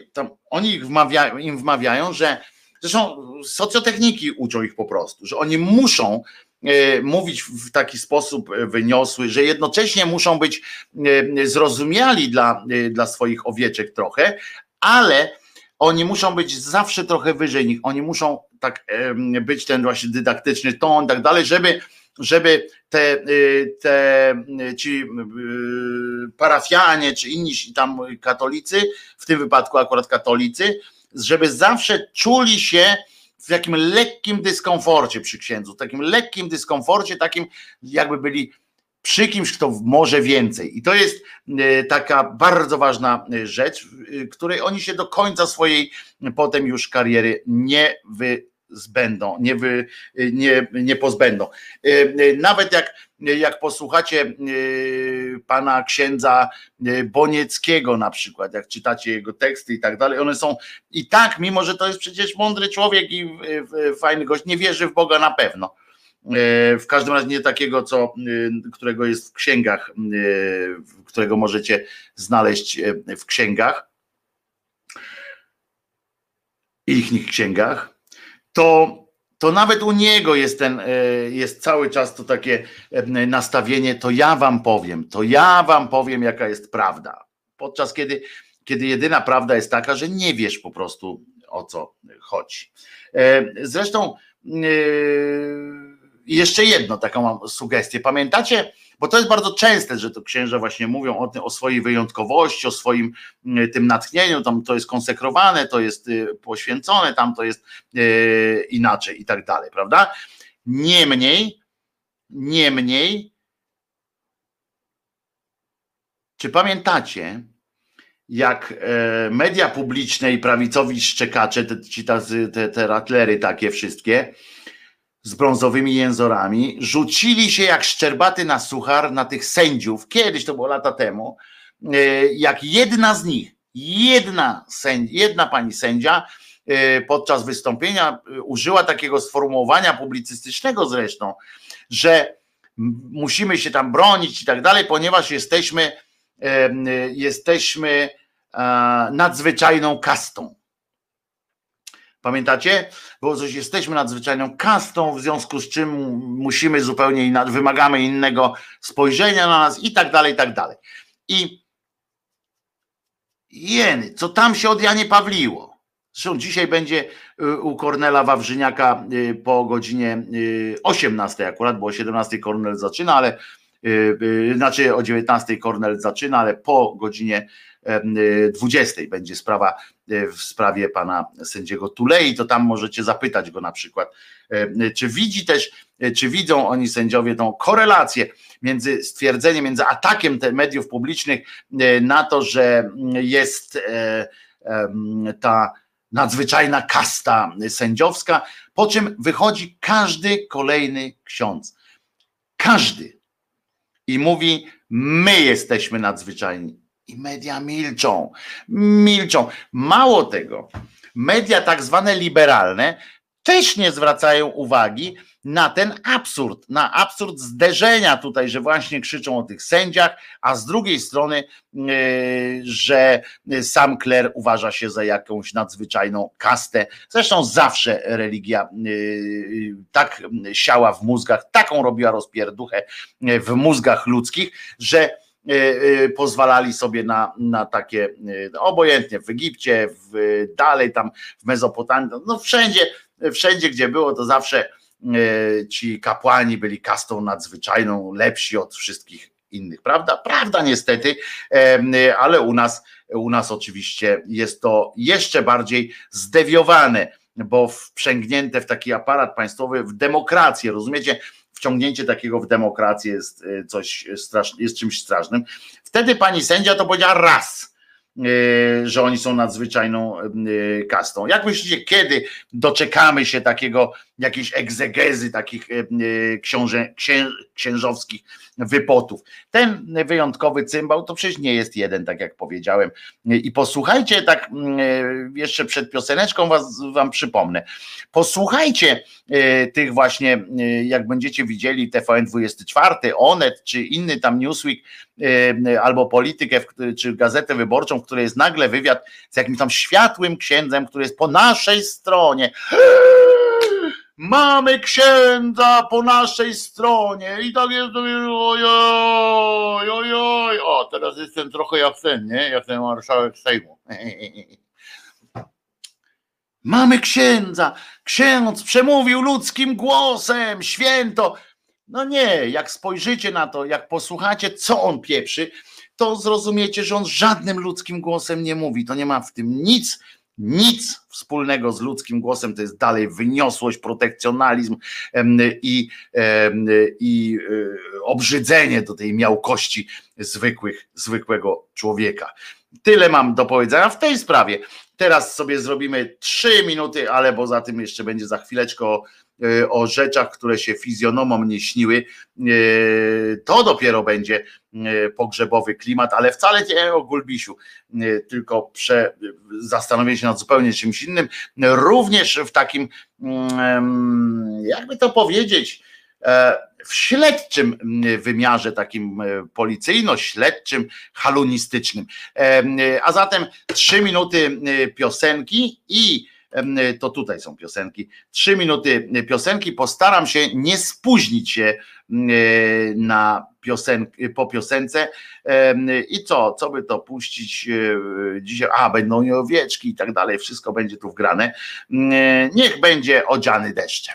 oni 0.51 0.81
wmawiają, 0.81 1.39
im 1.39 1.59
wmawiają, 1.59 2.13
że 2.13 2.41
zresztą 2.81 3.17
socjotechniki 3.45 4.31
uczą 4.31 4.63
ich 4.63 4.75
po 4.75 4.85
prostu, 4.85 5.27
że 5.27 5.37
oni 5.37 5.59
muszą 5.59 6.23
y, 6.69 7.03
mówić 7.03 7.43
w 7.43 7.71
taki 7.71 7.99
sposób 7.99 8.51
wyniosły, 8.67 9.29
że 9.29 9.43
jednocześnie 9.43 10.07
muszą 10.07 10.39
być 10.39 10.63
y, 11.37 11.49
zrozumiali 11.49 12.31
dla, 12.31 12.65
dla 12.91 13.07
swoich 13.07 13.47
owieczek 13.47 13.95
trochę, 13.95 14.39
ale 14.81 15.44
oni 15.85 16.05
muszą 16.05 16.35
być 16.35 16.59
zawsze 16.59 17.05
trochę 17.05 17.35
wyżej 17.35 17.66
nich, 17.66 17.81
oni 17.82 18.02
muszą 18.02 18.39
tak 18.61 18.85
być 19.40 19.65
ten 19.65 19.82
właśnie 19.82 20.09
dydaktyczny 20.09 20.73
ton, 20.73 21.06
tak 21.06 21.23
dalej, 21.23 21.44
żeby, 21.44 21.81
żeby 22.19 22.69
te, 22.89 23.24
y, 23.28 23.77
te 23.81 24.31
y, 24.70 24.74
ci 24.77 25.02
y, 25.02 25.05
parafianie 26.36 27.15
czy 27.15 27.28
inni 27.28 27.52
tam 27.74 27.98
katolicy, 28.20 28.82
w 29.19 29.27
tym 29.27 29.39
wypadku 29.39 29.78
akurat 29.78 30.06
katolicy, 30.06 30.81
żeby 31.15 31.52
zawsze 31.52 32.06
czuli 32.12 32.61
się 32.61 32.97
w 33.39 33.48
takim 33.48 33.74
lekkim 33.74 34.43
dyskomforcie 34.43 35.20
przy 35.20 35.39
księdzu, 35.39 35.74
w 35.74 35.77
takim 35.77 36.01
lekkim 36.01 36.48
dyskomforcie, 36.48 37.16
takim 37.16 37.47
jakby 37.82 38.19
byli 38.19 38.52
przy 39.05 39.28
kimś, 39.28 39.52
kto 39.52 39.81
może 39.85 40.22
więcej. 40.22 40.78
I 40.78 40.82
to 40.82 40.94
jest 40.94 41.24
e, 41.59 41.85
taka 41.85 42.24
bardzo 42.24 42.78
ważna 42.78 43.26
e, 43.32 43.47
rzecz, 43.47 43.89
której 44.31 44.60
oni 44.60 44.81
się 44.81 44.94
do 44.94 45.06
końca 45.06 45.47
swojej 45.47 45.90
potem 46.36 46.66
już 46.66 46.89
kariery 46.89 47.43
nie 47.47 47.97
wyzbędą, 48.10 49.36
nie, 49.40 49.56
wy, 49.56 49.86
nie, 50.32 50.66
nie 50.72 50.97
pozbędą. 50.97 51.48
E, 51.82 52.36
nawet 52.36 52.72
jak, 52.72 52.94
jak 53.20 53.60
posłuchacie 53.60 54.32
pana 55.47 55.82
księdza 55.82 56.48
Bonieckiego 57.05 57.97
na 57.97 58.10
przykład, 58.10 58.55
jak 58.55 58.68
czytacie 58.68 59.12
jego 59.12 59.32
teksty 59.32 59.74
i 59.74 59.81
tak 59.81 59.98
dalej, 59.98 60.18
one 60.18 60.35
są 60.35 60.56
i 60.90 61.09
tak, 61.09 61.39
mimo 61.39 61.64
że 61.64 61.74
to 61.74 61.86
jest 61.86 61.98
przecież 61.98 62.36
mądry 62.36 62.68
człowiek 62.68 63.10
i 63.10 63.39
fajny 64.01 64.24
gość, 64.24 64.44
nie 64.47 64.56
wierzy 64.56 64.86
w 64.86 64.94
Boga 64.94 65.18
na 65.18 65.31
pewno 65.31 65.74
E, 65.74 65.84
w 66.79 66.85
każdym 66.89 67.15
razie 67.15 67.27
nie 67.27 67.41
takiego, 67.41 67.83
co, 67.83 68.05
e, 68.05 68.71
którego 68.73 69.05
jest 69.05 69.29
w 69.29 69.33
księgach, 69.33 69.91
e, 69.91 71.03
którego 71.05 71.37
możecie 71.37 71.87
znaleźć 72.15 72.81
w 73.19 73.27
księgach, 73.27 73.91
ich 76.87 77.27
księgach, 77.27 77.99
to, 78.53 78.99
to 79.39 79.53
nawet 79.53 79.83
u 79.83 79.93
niego 79.93 80.35
jest 80.35 80.59
ten, 80.59 80.81
jest 81.31 81.63
cały 81.63 81.91
czas 81.91 82.15
to 82.15 82.25
takie 82.25 82.67
nastawienie, 83.27 83.95
to 83.95 84.11
ja 84.11 84.37
wam 84.37 84.63
powiem, 84.63 85.09
to 85.09 85.23
ja 85.23 85.63
wam 85.63 85.89
powiem, 85.89 86.23
jaka 86.23 86.49
jest 86.49 86.73
prawda. 86.73 87.25
Podczas 87.57 87.95
kiedy, 87.95 88.23
kiedy 88.65 88.87
jedyna 88.87 89.21
prawda 89.21 89.57
jest 89.57 89.71
taka, 89.71 89.95
że 89.95 90.09
nie 90.09 90.35
wiesz 90.35 90.59
po 90.59 90.71
prostu 90.71 91.25
o 91.49 91.65
co 91.65 91.95
chodzi. 92.21 92.73
Zresztą 93.63 94.15
i 94.45 94.65
jeszcze 96.27 96.65
jedno, 96.65 96.97
taką 96.97 97.23
mam 97.23 97.49
sugestię. 97.49 98.01
Pamiętacie, 98.01 98.73
bo 98.99 99.09
to 99.09 99.17
jest 99.17 99.29
bardzo 99.29 99.55
częste, 99.55 99.99
że 99.99 100.11
to 100.11 100.23
księża 100.23 100.59
właśnie 100.59 100.87
mówią 100.87 101.19
o, 101.19 101.45
o 101.45 101.51
swojej 101.51 101.83
wyjątkowości, 101.83 102.67
o 102.67 102.71
swoim 102.71 103.13
mm, 103.47 103.71
tym 103.71 103.87
natchnieniu, 103.87 104.43
tam 104.43 104.63
to 104.63 104.75
jest 104.75 104.87
konsekrowane, 104.87 105.69
to 105.69 105.81
jest 105.81 106.09
y, 106.09 106.39
poświęcone, 106.43 107.15
tam 107.15 107.35
to 107.35 107.45
jest 107.45 107.65
yy, 107.93 108.67
inaczej 108.71 109.21
i 109.21 109.25
tak 109.25 109.45
dalej, 109.45 109.71
prawda? 109.71 110.13
Niemniej, 110.67 111.61
niemniej, 112.31 113.35
czy 116.37 116.51
pamiętacie, 116.51 117.43
jak 118.29 118.75
e, 118.81 119.31
media 119.31 119.69
publiczne 119.69 120.33
i 120.33 120.39
prawicowi 120.39 121.01
szczekacze, 121.01 121.65
te, 121.65 121.81
ci 121.81 122.05
tacy, 122.05 122.49
te, 122.49 122.69
te 122.69 122.87
ratlery 122.87 123.39
takie 123.39 123.71
wszystkie, 123.71 124.35
z 125.25 125.35
brązowymi 125.35 125.95
jęzorami, 125.95 126.77
rzucili 126.81 127.51
się 127.51 127.63
jak 127.63 127.85
szczerbaty 127.85 128.45
na 128.45 128.59
suchar 128.59 129.13
na 129.13 129.25
tych 129.25 129.45
sędziów, 129.45 130.09
kiedyś 130.09 130.45
to 130.45 130.55
było 130.55 130.67
lata 130.67 130.93
temu, 130.93 131.37
e, 131.93 131.97
jak 132.27 132.65
jedna 132.65 133.15
z 133.15 133.25
nich, 133.25 133.53
jedna, 133.75 134.65
jedna 135.11 135.47
pani 135.47 135.73
sędzia 135.73 136.27
podczas 137.09 137.45
wystąpienia 137.45 138.19
użyła 138.45 138.85
takiego 138.85 139.21
sformułowania 139.21 139.95
publicystycznego 139.95 140.89
zresztą, 140.89 141.35
że 141.91 142.37
musimy 143.11 143.59
się 143.59 143.71
tam 143.71 143.93
bronić 143.93 144.43
i 144.43 144.45
tak 144.45 144.63
dalej, 144.63 144.85
ponieważ 144.85 145.31
jesteśmy, 145.31 145.93
jesteśmy 147.13 148.11
nadzwyczajną 149.13 149.99
kastą. 149.99 150.55
Pamiętacie? 152.25 152.89
Było 153.21 153.37
coś, 153.37 153.55
jesteśmy 153.55 153.95
nadzwyczajną 153.95 154.57
kastą, 154.57 155.15
w 155.15 155.21
związku 155.21 155.61
z 155.61 155.69
czym 155.69 155.91
musimy 156.19 156.81
zupełnie 156.81 157.27
inaczej, 157.27 157.53
wymagamy 157.53 158.03
innego 158.03 158.55
spojrzenia 158.81 159.47
na 159.47 159.59
nas 159.59 159.83
i 159.83 159.93
tak 159.93 160.13
dalej, 160.13 160.33
i 160.33 160.37
tak 160.37 160.55
dalej. 160.55 160.77
I 161.29 161.65
jeny, 163.51 164.15
co 164.15 164.29
tam 164.29 164.55
się 164.55 164.69
od 164.69 164.83
Janie 164.83 165.05
Pawliło? 165.05 165.79
Zresztą 166.13 166.39
dzisiaj 166.39 166.67
będzie 166.67 167.05
y, 167.43 167.61
u 167.61 167.77
Kornela 167.77 168.25
Wawrzyniaka 168.25 169.05
y, 169.13 169.35
po 169.35 169.65
godzinie 169.65 170.23
18 170.83 171.45
y, 171.45 171.47
akurat, 171.47 171.79
bo 171.79 171.87
o 171.87 171.93
17 171.93 172.39
Kornel 172.39 172.77
zaczyna, 172.77 173.15
ale 173.15 173.39
znaczy 174.57 174.95
o 174.95 175.03
19 175.03 175.57
Kornel 175.57 176.01
zaczyna, 176.01 176.39
ale 176.39 176.55
po 176.55 176.95
godzinie 176.95 177.49
20 178.55 179.02
będzie 179.09 179.36
sprawa 179.36 179.74
w 180.09 180.43
sprawie 180.43 180.89
pana 180.89 181.27
sędziego 181.44 181.89
Tulei, 181.89 182.35
to 182.35 182.44
tam 182.44 182.62
możecie 182.62 183.05
zapytać 183.05 183.51
go 183.51 183.61
na 183.61 183.73
przykład, 183.73 184.09
czy 184.94 185.09
widzi 185.09 185.47
też, 185.47 185.70
czy 186.16 186.28
widzą 186.28 186.69
oni 186.69 186.89
sędziowie 186.89 187.35
tą 187.35 187.52
korelację 187.52 188.27
między 188.62 189.02
stwierdzeniem, 189.02 189.65
między 189.65 189.85
atakiem 189.85 190.39
mediów 190.52 190.89
publicznych 190.89 191.40
na 192.01 192.24
to, 192.24 192.43
że 192.43 192.90
jest 193.15 193.78
ta 195.40 195.73
nadzwyczajna 196.12 196.82
kasta 196.82 197.56
sędziowska, 197.69 198.47
po 198.74 198.86
czym 198.86 199.16
wychodzi 199.19 199.77
każdy 199.81 200.47
kolejny 200.47 201.12
ksiądz. 201.24 201.77
Każdy. 202.56 203.19
I 204.06 204.19
mówi: 204.19 204.66
My 204.90 205.40
jesteśmy 205.40 205.98
nadzwyczajni. 205.98 206.84
I 207.09 207.16
media 207.16 207.60
milczą. 207.60 208.32
Milczą. 208.68 209.48
Mało 209.72 210.24
tego, 210.24 210.68
media 211.14 211.60
tak 211.60 211.82
zwane 211.82 212.16
liberalne 212.16 212.98
też 213.44 213.76
nie 213.76 213.93
zwracają 213.93 214.47
uwagi 214.47 215.16
na 215.44 215.70
ten 215.70 215.94
absurd, 216.05 216.68
na 216.68 216.93
absurd 216.93 217.39
zderzenia 217.39 218.16
tutaj, 218.16 218.48
że 218.48 218.60
właśnie 218.60 219.01
krzyczą 219.01 219.39
o 219.39 219.43
tych 219.43 219.62
sędziach, 219.62 220.16
a 220.40 220.56
z 220.56 220.66
drugiej 220.66 221.01
strony, 221.01 221.44
e, 221.76 221.81
że 222.62 223.22
sam 223.62 223.98
kler 223.98 224.32
uważa 224.35 224.72
się 224.72 224.90
za 224.90 225.05
jakąś 225.05 225.55
nadzwyczajną 225.55 226.31
kastę. 226.39 226.86
Zresztą 227.09 227.44
zawsze 227.44 228.02
religia 228.05 228.62
e, 228.62 228.66
tak 229.93 230.22
siała 230.52 230.93
w 230.93 231.02
mózgach, 231.02 231.51
taką 231.51 231.82
robiła 231.82 232.10
rozpierduchę 232.10 232.82
w 233.20 233.51
mózgach 233.51 234.06
ludzkich, 234.06 234.52
że 234.78 235.24
pozwalali 236.16 236.73
sobie 236.73 237.05
na, 237.05 237.33
na 237.39 237.66
takie, 237.66 238.15
obojętnie 238.59 239.21
w 239.21 239.31
Egipcie, 239.31 239.89
w, 239.91 240.47
dalej 240.57 240.93
tam 240.93 241.11
w 241.39 241.45
Mezopotamii, 241.45 242.11
no 242.27 242.39
wszędzie, 242.39 242.87
wszędzie 243.33 243.71
gdzie 243.71 243.89
było, 243.89 244.12
to 244.12 244.25
zawsze 244.25 244.69
ci 245.71 246.01
kapłani 246.01 246.59
byli 246.59 246.81
kastą 246.81 247.21
nadzwyczajną, 247.21 248.15
lepsi 248.15 248.57
od 248.57 248.75
wszystkich 248.75 249.31
innych, 249.51 249.83
prawda? 249.83 250.16
Prawda 250.16 250.62
niestety, 250.62 251.16
e, 251.51 252.16
ale 252.19 252.41
u 252.41 252.55
nas, 252.55 252.85
u 253.09 253.31
nas 253.31 253.53
oczywiście 253.53 254.23
jest 254.27 254.61
to 254.61 254.93
jeszcze 254.97 255.43
bardziej 255.43 255.93
zdewiowane, 256.11 257.12
bo 257.37 257.69
wprzęgnięte 257.69 258.61
w 258.61 258.66
taki 258.66 258.93
aparat 258.93 259.37
państwowy, 259.37 259.85
w 259.85 259.93
demokrację, 259.93 260.73
rozumiecie? 260.73 261.21
Wciągnięcie 261.55 262.05
takiego 262.05 262.40
w 262.40 262.47
demokrację 262.47 263.12
jest 263.12 263.44
e, 263.44 263.64
coś 263.64 264.09
strasznym, 264.16 264.62
jest 264.62 264.78
czymś 264.78 265.02
strasznym. 265.02 265.44
Wtedy 265.85 266.16
pani 266.16 266.43
sędzia 266.43 266.74
to 266.74 266.86
powiedziała 266.86 267.14
raz 267.14 267.74
że 268.85 269.03
oni 269.03 269.19
są 269.19 269.35
nadzwyczajną 269.35 270.20
e, 270.20 270.27
kastą. 270.85 271.27
Jak 271.27 271.47
myślicie, 271.47 271.81
kiedy 271.85 272.24
doczekamy 272.53 273.27
się 273.27 273.41
takiego, 273.41 273.93
jakiejś 274.19 274.53
egzegezy 274.57 275.31
takich 275.31 275.69
e, 275.70 276.39
książę, 276.39 276.95
księ, 276.97 277.27
księżowskich 277.55 278.23
wypotów? 278.59 279.20
Ten 279.51 279.86
wyjątkowy 280.07 280.65
cymbał 280.65 281.03
to 281.03 281.15
przecież 281.15 281.39
nie 281.39 281.55
jest 281.55 281.77
jeden, 281.77 282.05
tak 282.05 282.20
jak 282.20 282.36
powiedziałem. 282.36 282.91
I 283.24 283.53
posłuchajcie, 283.53 284.23
tak 284.23 284.51
jeszcze 285.35 285.65
przed 285.65 285.91
pioseneczką 285.91 286.49
was, 286.49 286.81
wam 286.93 287.11
przypomnę. 287.11 287.65
Posłuchajcie 288.12 289.05
tych 289.73 289.95
właśnie, 289.95 290.45
jak 290.85 291.07
będziecie 291.07 291.45
widzieli 291.45 291.91
TVN24, 291.91 292.95
Onet 293.16 293.65
czy 293.65 293.82
inny 293.82 294.20
tam 294.20 294.39
Newsweek 294.39 294.78
albo 295.82 296.07
Politykę 296.07 296.61
czy 296.99 297.16
Gazetę 297.16 297.55
Wyborczą, 297.55 297.99
w 297.99 298.07
której 298.07 298.23
jest 298.23 298.36
nagle 298.36 298.69
wywiad 298.69 299.05
z 299.31 299.36
jakimś 299.36 299.59
tam 299.59 299.70
światłym 299.70 300.36
księdzem, 300.36 300.86
który 300.86 301.05
jest 301.05 301.19
po 301.19 301.28
naszej 301.28 301.82
stronie. 301.82 302.53
Mamy 304.16 304.81
księdza 304.81 305.86
po 305.91 306.03
naszej 306.03 306.55
stronie 306.55 307.39
i 307.43 307.53
tak 307.53 307.70
jest, 307.70 307.97
ojoj, 307.97 309.91
ojoj, 309.91 310.61
o 310.61 310.85
teraz 310.85 311.19
jestem 311.19 311.51
trochę 311.51 311.78
jak 311.78 312.01
ten, 312.01 312.27
nie? 312.27 312.49
Jak 312.49 312.66
ten 312.66 312.81
marszałek 312.81 313.39
Sejmu. 313.39 313.78
Mamy 316.65 316.99
księdza, 316.99 317.74
ksiądz 318.05 318.62
przemówił 318.62 319.23
ludzkim 319.23 319.77
głosem, 319.77 320.62
święto. 320.62 321.35
No 321.89 322.05
nie, 322.05 322.48
jak 322.48 322.70
spojrzycie 322.70 323.31
na 323.31 323.47
to, 323.47 323.65
jak 323.65 323.89
posłuchacie, 323.89 324.51
co 324.51 324.82
on 324.82 325.01
pieprzy, 325.01 325.51
to 325.97 326.16
zrozumiecie, 326.16 326.85
że 326.85 326.97
on 326.97 327.06
żadnym 327.06 327.61
ludzkim 327.61 328.01
głosem 328.01 328.43
nie 328.43 328.55
mówi. 328.55 328.85
To 328.85 328.94
nie 328.94 329.06
ma 329.06 329.20
w 329.20 329.32
tym 329.32 329.62
nic, 329.62 329.98
nic 330.39 331.01
wspólnego 331.09 331.73
z 331.73 331.81
ludzkim 331.81 332.20
głosem, 332.20 332.55
to 332.55 332.62
jest 332.62 332.78
dalej 332.78 333.09
wyniosłość, 333.09 333.78
protekcjonalizm 333.78 334.77
i, 335.62 335.89
i 337.01 337.39
e, 337.98 338.02
obrzydzenie 338.05 338.82
do 338.82 338.94
tej 338.94 339.15
miałkości 339.15 339.89
zwykłych, 340.19 340.89
zwykłego 340.94 341.66
człowieka. 341.74 342.35
Tyle 342.82 343.09
mam 343.09 343.35
do 343.35 343.47
powiedzenia 343.47 343.89
w 343.89 343.98
tej 343.98 344.19
sprawie. 344.19 344.59
Teraz 344.97 345.35
sobie 345.35 345.61
zrobimy 345.61 346.16
trzy 346.20 346.66
minuty, 346.66 347.11
ale 347.11 347.32
poza 347.32 347.61
tym 347.61 347.81
jeszcze 347.81 348.05
będzie 348.05 348.27
za 348.27 348.39
chwileczkę 348.39 348.98
o 349.43 349.44
E, 349.44 349.69
o 349.69 349.86
rzeczach, 349.86 350.31
które 350.31 350.59
się 350.59 350.74
fizjonomom 350.74 351.48
nie 351.48 351.61
śniły, 351.61 352.05
e, 352.39 352.43
to 353.44 353.65
dopiero 353.65 354.02
będzie 354.02 354.44
e, 354.74 355.11
pogrzebowy 355.11 355.74
klimat, 355.74 356.12
ale 356.12 356.32
wcale 356.32 356.62
nie 356.62 356.93
o 356.94 357.02
Gulbisiu, 357.02 357.56
tylko 358.28 358.62
prze, 358.62 359.16
zastanowienie 359.61 360.19
się 360.19 360.27
nad 360.27 360.39
zupełnie 360.39 360.73
czymś 360.73 361.02
innym, 361.02 361.28
również 361.56 362.40
w 362.47 362.51
takim, 362.51 362.89
mm, 363.23 364.62
jakby 364.66 364.97
to 364.97 365.11
powiedzieć, 365.11 365.82
w 366.86 366.94
śledczym 366.94 367.78
wymiarze, 368.19 368.73
takim 368.73 369.23
policyjno-śledczym, 369.55 370.89
halunistycznym. 371.12 372.06
A 373.02 373.12
zatem 373.12 373.47
trzy 373.74 374.02
minuty 374.02 374.61
piosenki 374.97 375.81
i 375.89 376.27
to 377.01 377.10
tutaj 377.10 377.40
są 377.40 377.56
piosenki. 377.56 378.09
Trzy 378.31 378.56
minuty 378.56 379.09
piosenki. 379.28 379.72
Postaram 379.72 380.26
się 380.26 380.55
nie 380.55 380.78
spóźnić 380.78 381.51
się 381.51 381.78
na 382.97 383.47
piosenk, 383.60 384.09
po 384.35 384.47
piosence. 384.47 385.09
I 386.09 386.24
co? 386.24 386.55
Co 386.55 386.70
by 386.70 386.82
to 386.82 386.98
puścić 386.98 387.68
dzisiaj? 388.43 388.68
A, 388.76 388.90
będą 388.90 389.22
i 389.22 389.32
owieczki 389.32 389.89
i 389.89 389.94
tak 389.94 390.12
dalej. 390.12 390.39
Wszystko 390.39 390.72
będzie 390.72 390.97
tu 390.97 391.10
wgrane. 391.10 391.55
Niech 392.55 392.81
będzie 392.81 393.26
odziany 393.26 393.72
deszczem. 393.72 394.14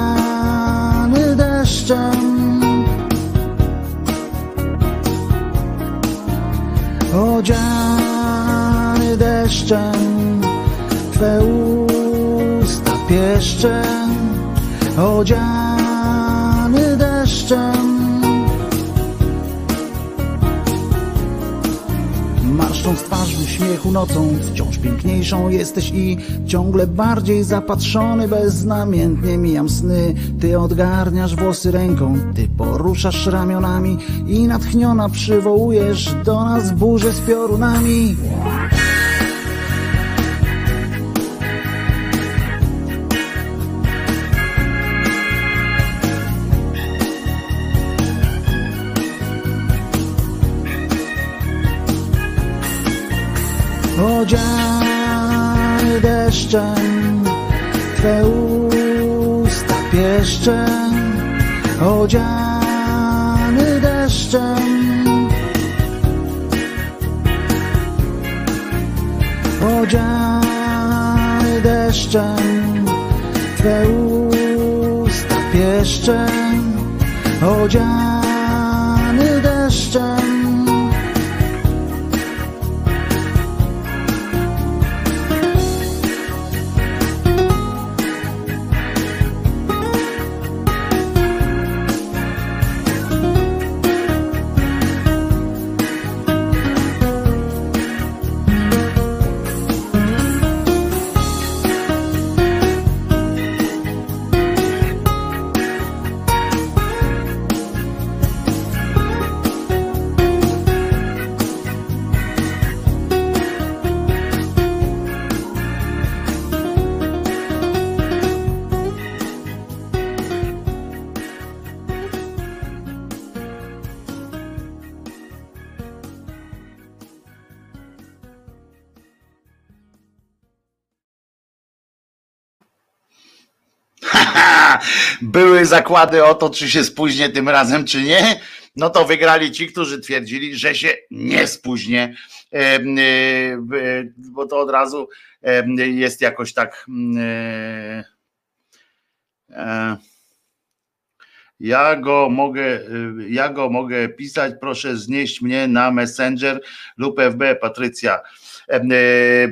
Odziany 7.13 9.17
deszczem, 9.17 10.41
Twe 11.13 11.43
usta 11.43 12.91
pieszczem, 13.09 14.09
odziany 14.97 16.97
deszczem. 16.97 17.91
Marszcząc 22.43 22.99
twarz 22.99 23.35
w 23.35 23.43
uśmiechu 23.43 23.91
nocą, 23.91 24.27
wciąż 24.51 24.77
piękniejszą 24.77 25.49
jesteś 25.49 25.91
i 25.91 26.17
ciągle 26.45 26.87
bardziej 26.87 27.43
zapatrzony, 27.43 28.27
beznamiętnie 28.27 29.37
mijam 29.37 29.69
sny. 29.69 30.13
Ty 30.41 30.59
odgarniasz 30.59 31.35
włosy 31.35 31.71
ręką, 31.71 32.15
ty 32.35 32.47
poruszasz 32.57 33.27
ramionami 33.27 33.97
i 34.27 34.47
natchniona 34.47 35.09
przywołujesz 35.09 36.13
do 36.25 36.45
nas 36.45 36.71
burzę 36.71 37.11
z 37.11 37.19
piorunami. 37.21 38.15
Odziany 54.21 56.01
deszczem, 56.01 56.90
pieszczem, 60.41 60.93
odziany 61.81 63.81
deszczem. 63.81 65.29
Odziany 69.81 71.61
deszczem, 71.61 72.85
Twe 73.57 73.89
usta 75.03 75.35
pieszczem, 75.53 76.73
odziany 77.41 79.41
deszczem. 79.41 80.30
Zakłady 135.71 136.23
o 136.23 136.35
to, 136.35 136.49
czy 136.49 136.69
się 136.69 136.83
spóźnię 136.83 137.29
tym 137.29 137.49
razem, 137.49 137.85
czy 137.85 138.01
nie. 138.01 138.41
No 138.75 138.89
to 138.89 139.05
wygrali 139.05 139.51
ci, 139.51 139.67
którzy 139.67 139.99
twierdzili, 139.99 140.55
że 140.55 140.75
się 140.75 140.89
nie 141.11 141.47
spóźnię, 141.47 142.15
Em, 142.51 142.97
e, 142.97 143.01
e, 143.01 144.03
bo 144.17 144.45
to 144.47 144.59
od 144.59 144.69
razu 144.69 145.09
jest 145.77 146.21
jakoś 146.21 146.53
tak. 146.53 146.85
e, 147.19 148.03
e, 149.49 149.97
Ja 151.59 151.95
go 151.95 152.29
mogę, 152.29 152.81
ja 153.29 153.49
go 153.49 153.69
mogę 153.69 154.09
pisać, 154.09 154.53
proszę 154.61 154.97
znieść 154.97 155.41
mnie 155.41 155.67
na 155.67 155.91
Messenger 155.91 156.61
lub 156.97 157.19
FB, 157.19 157.55
Patrycja. 157.55 158.19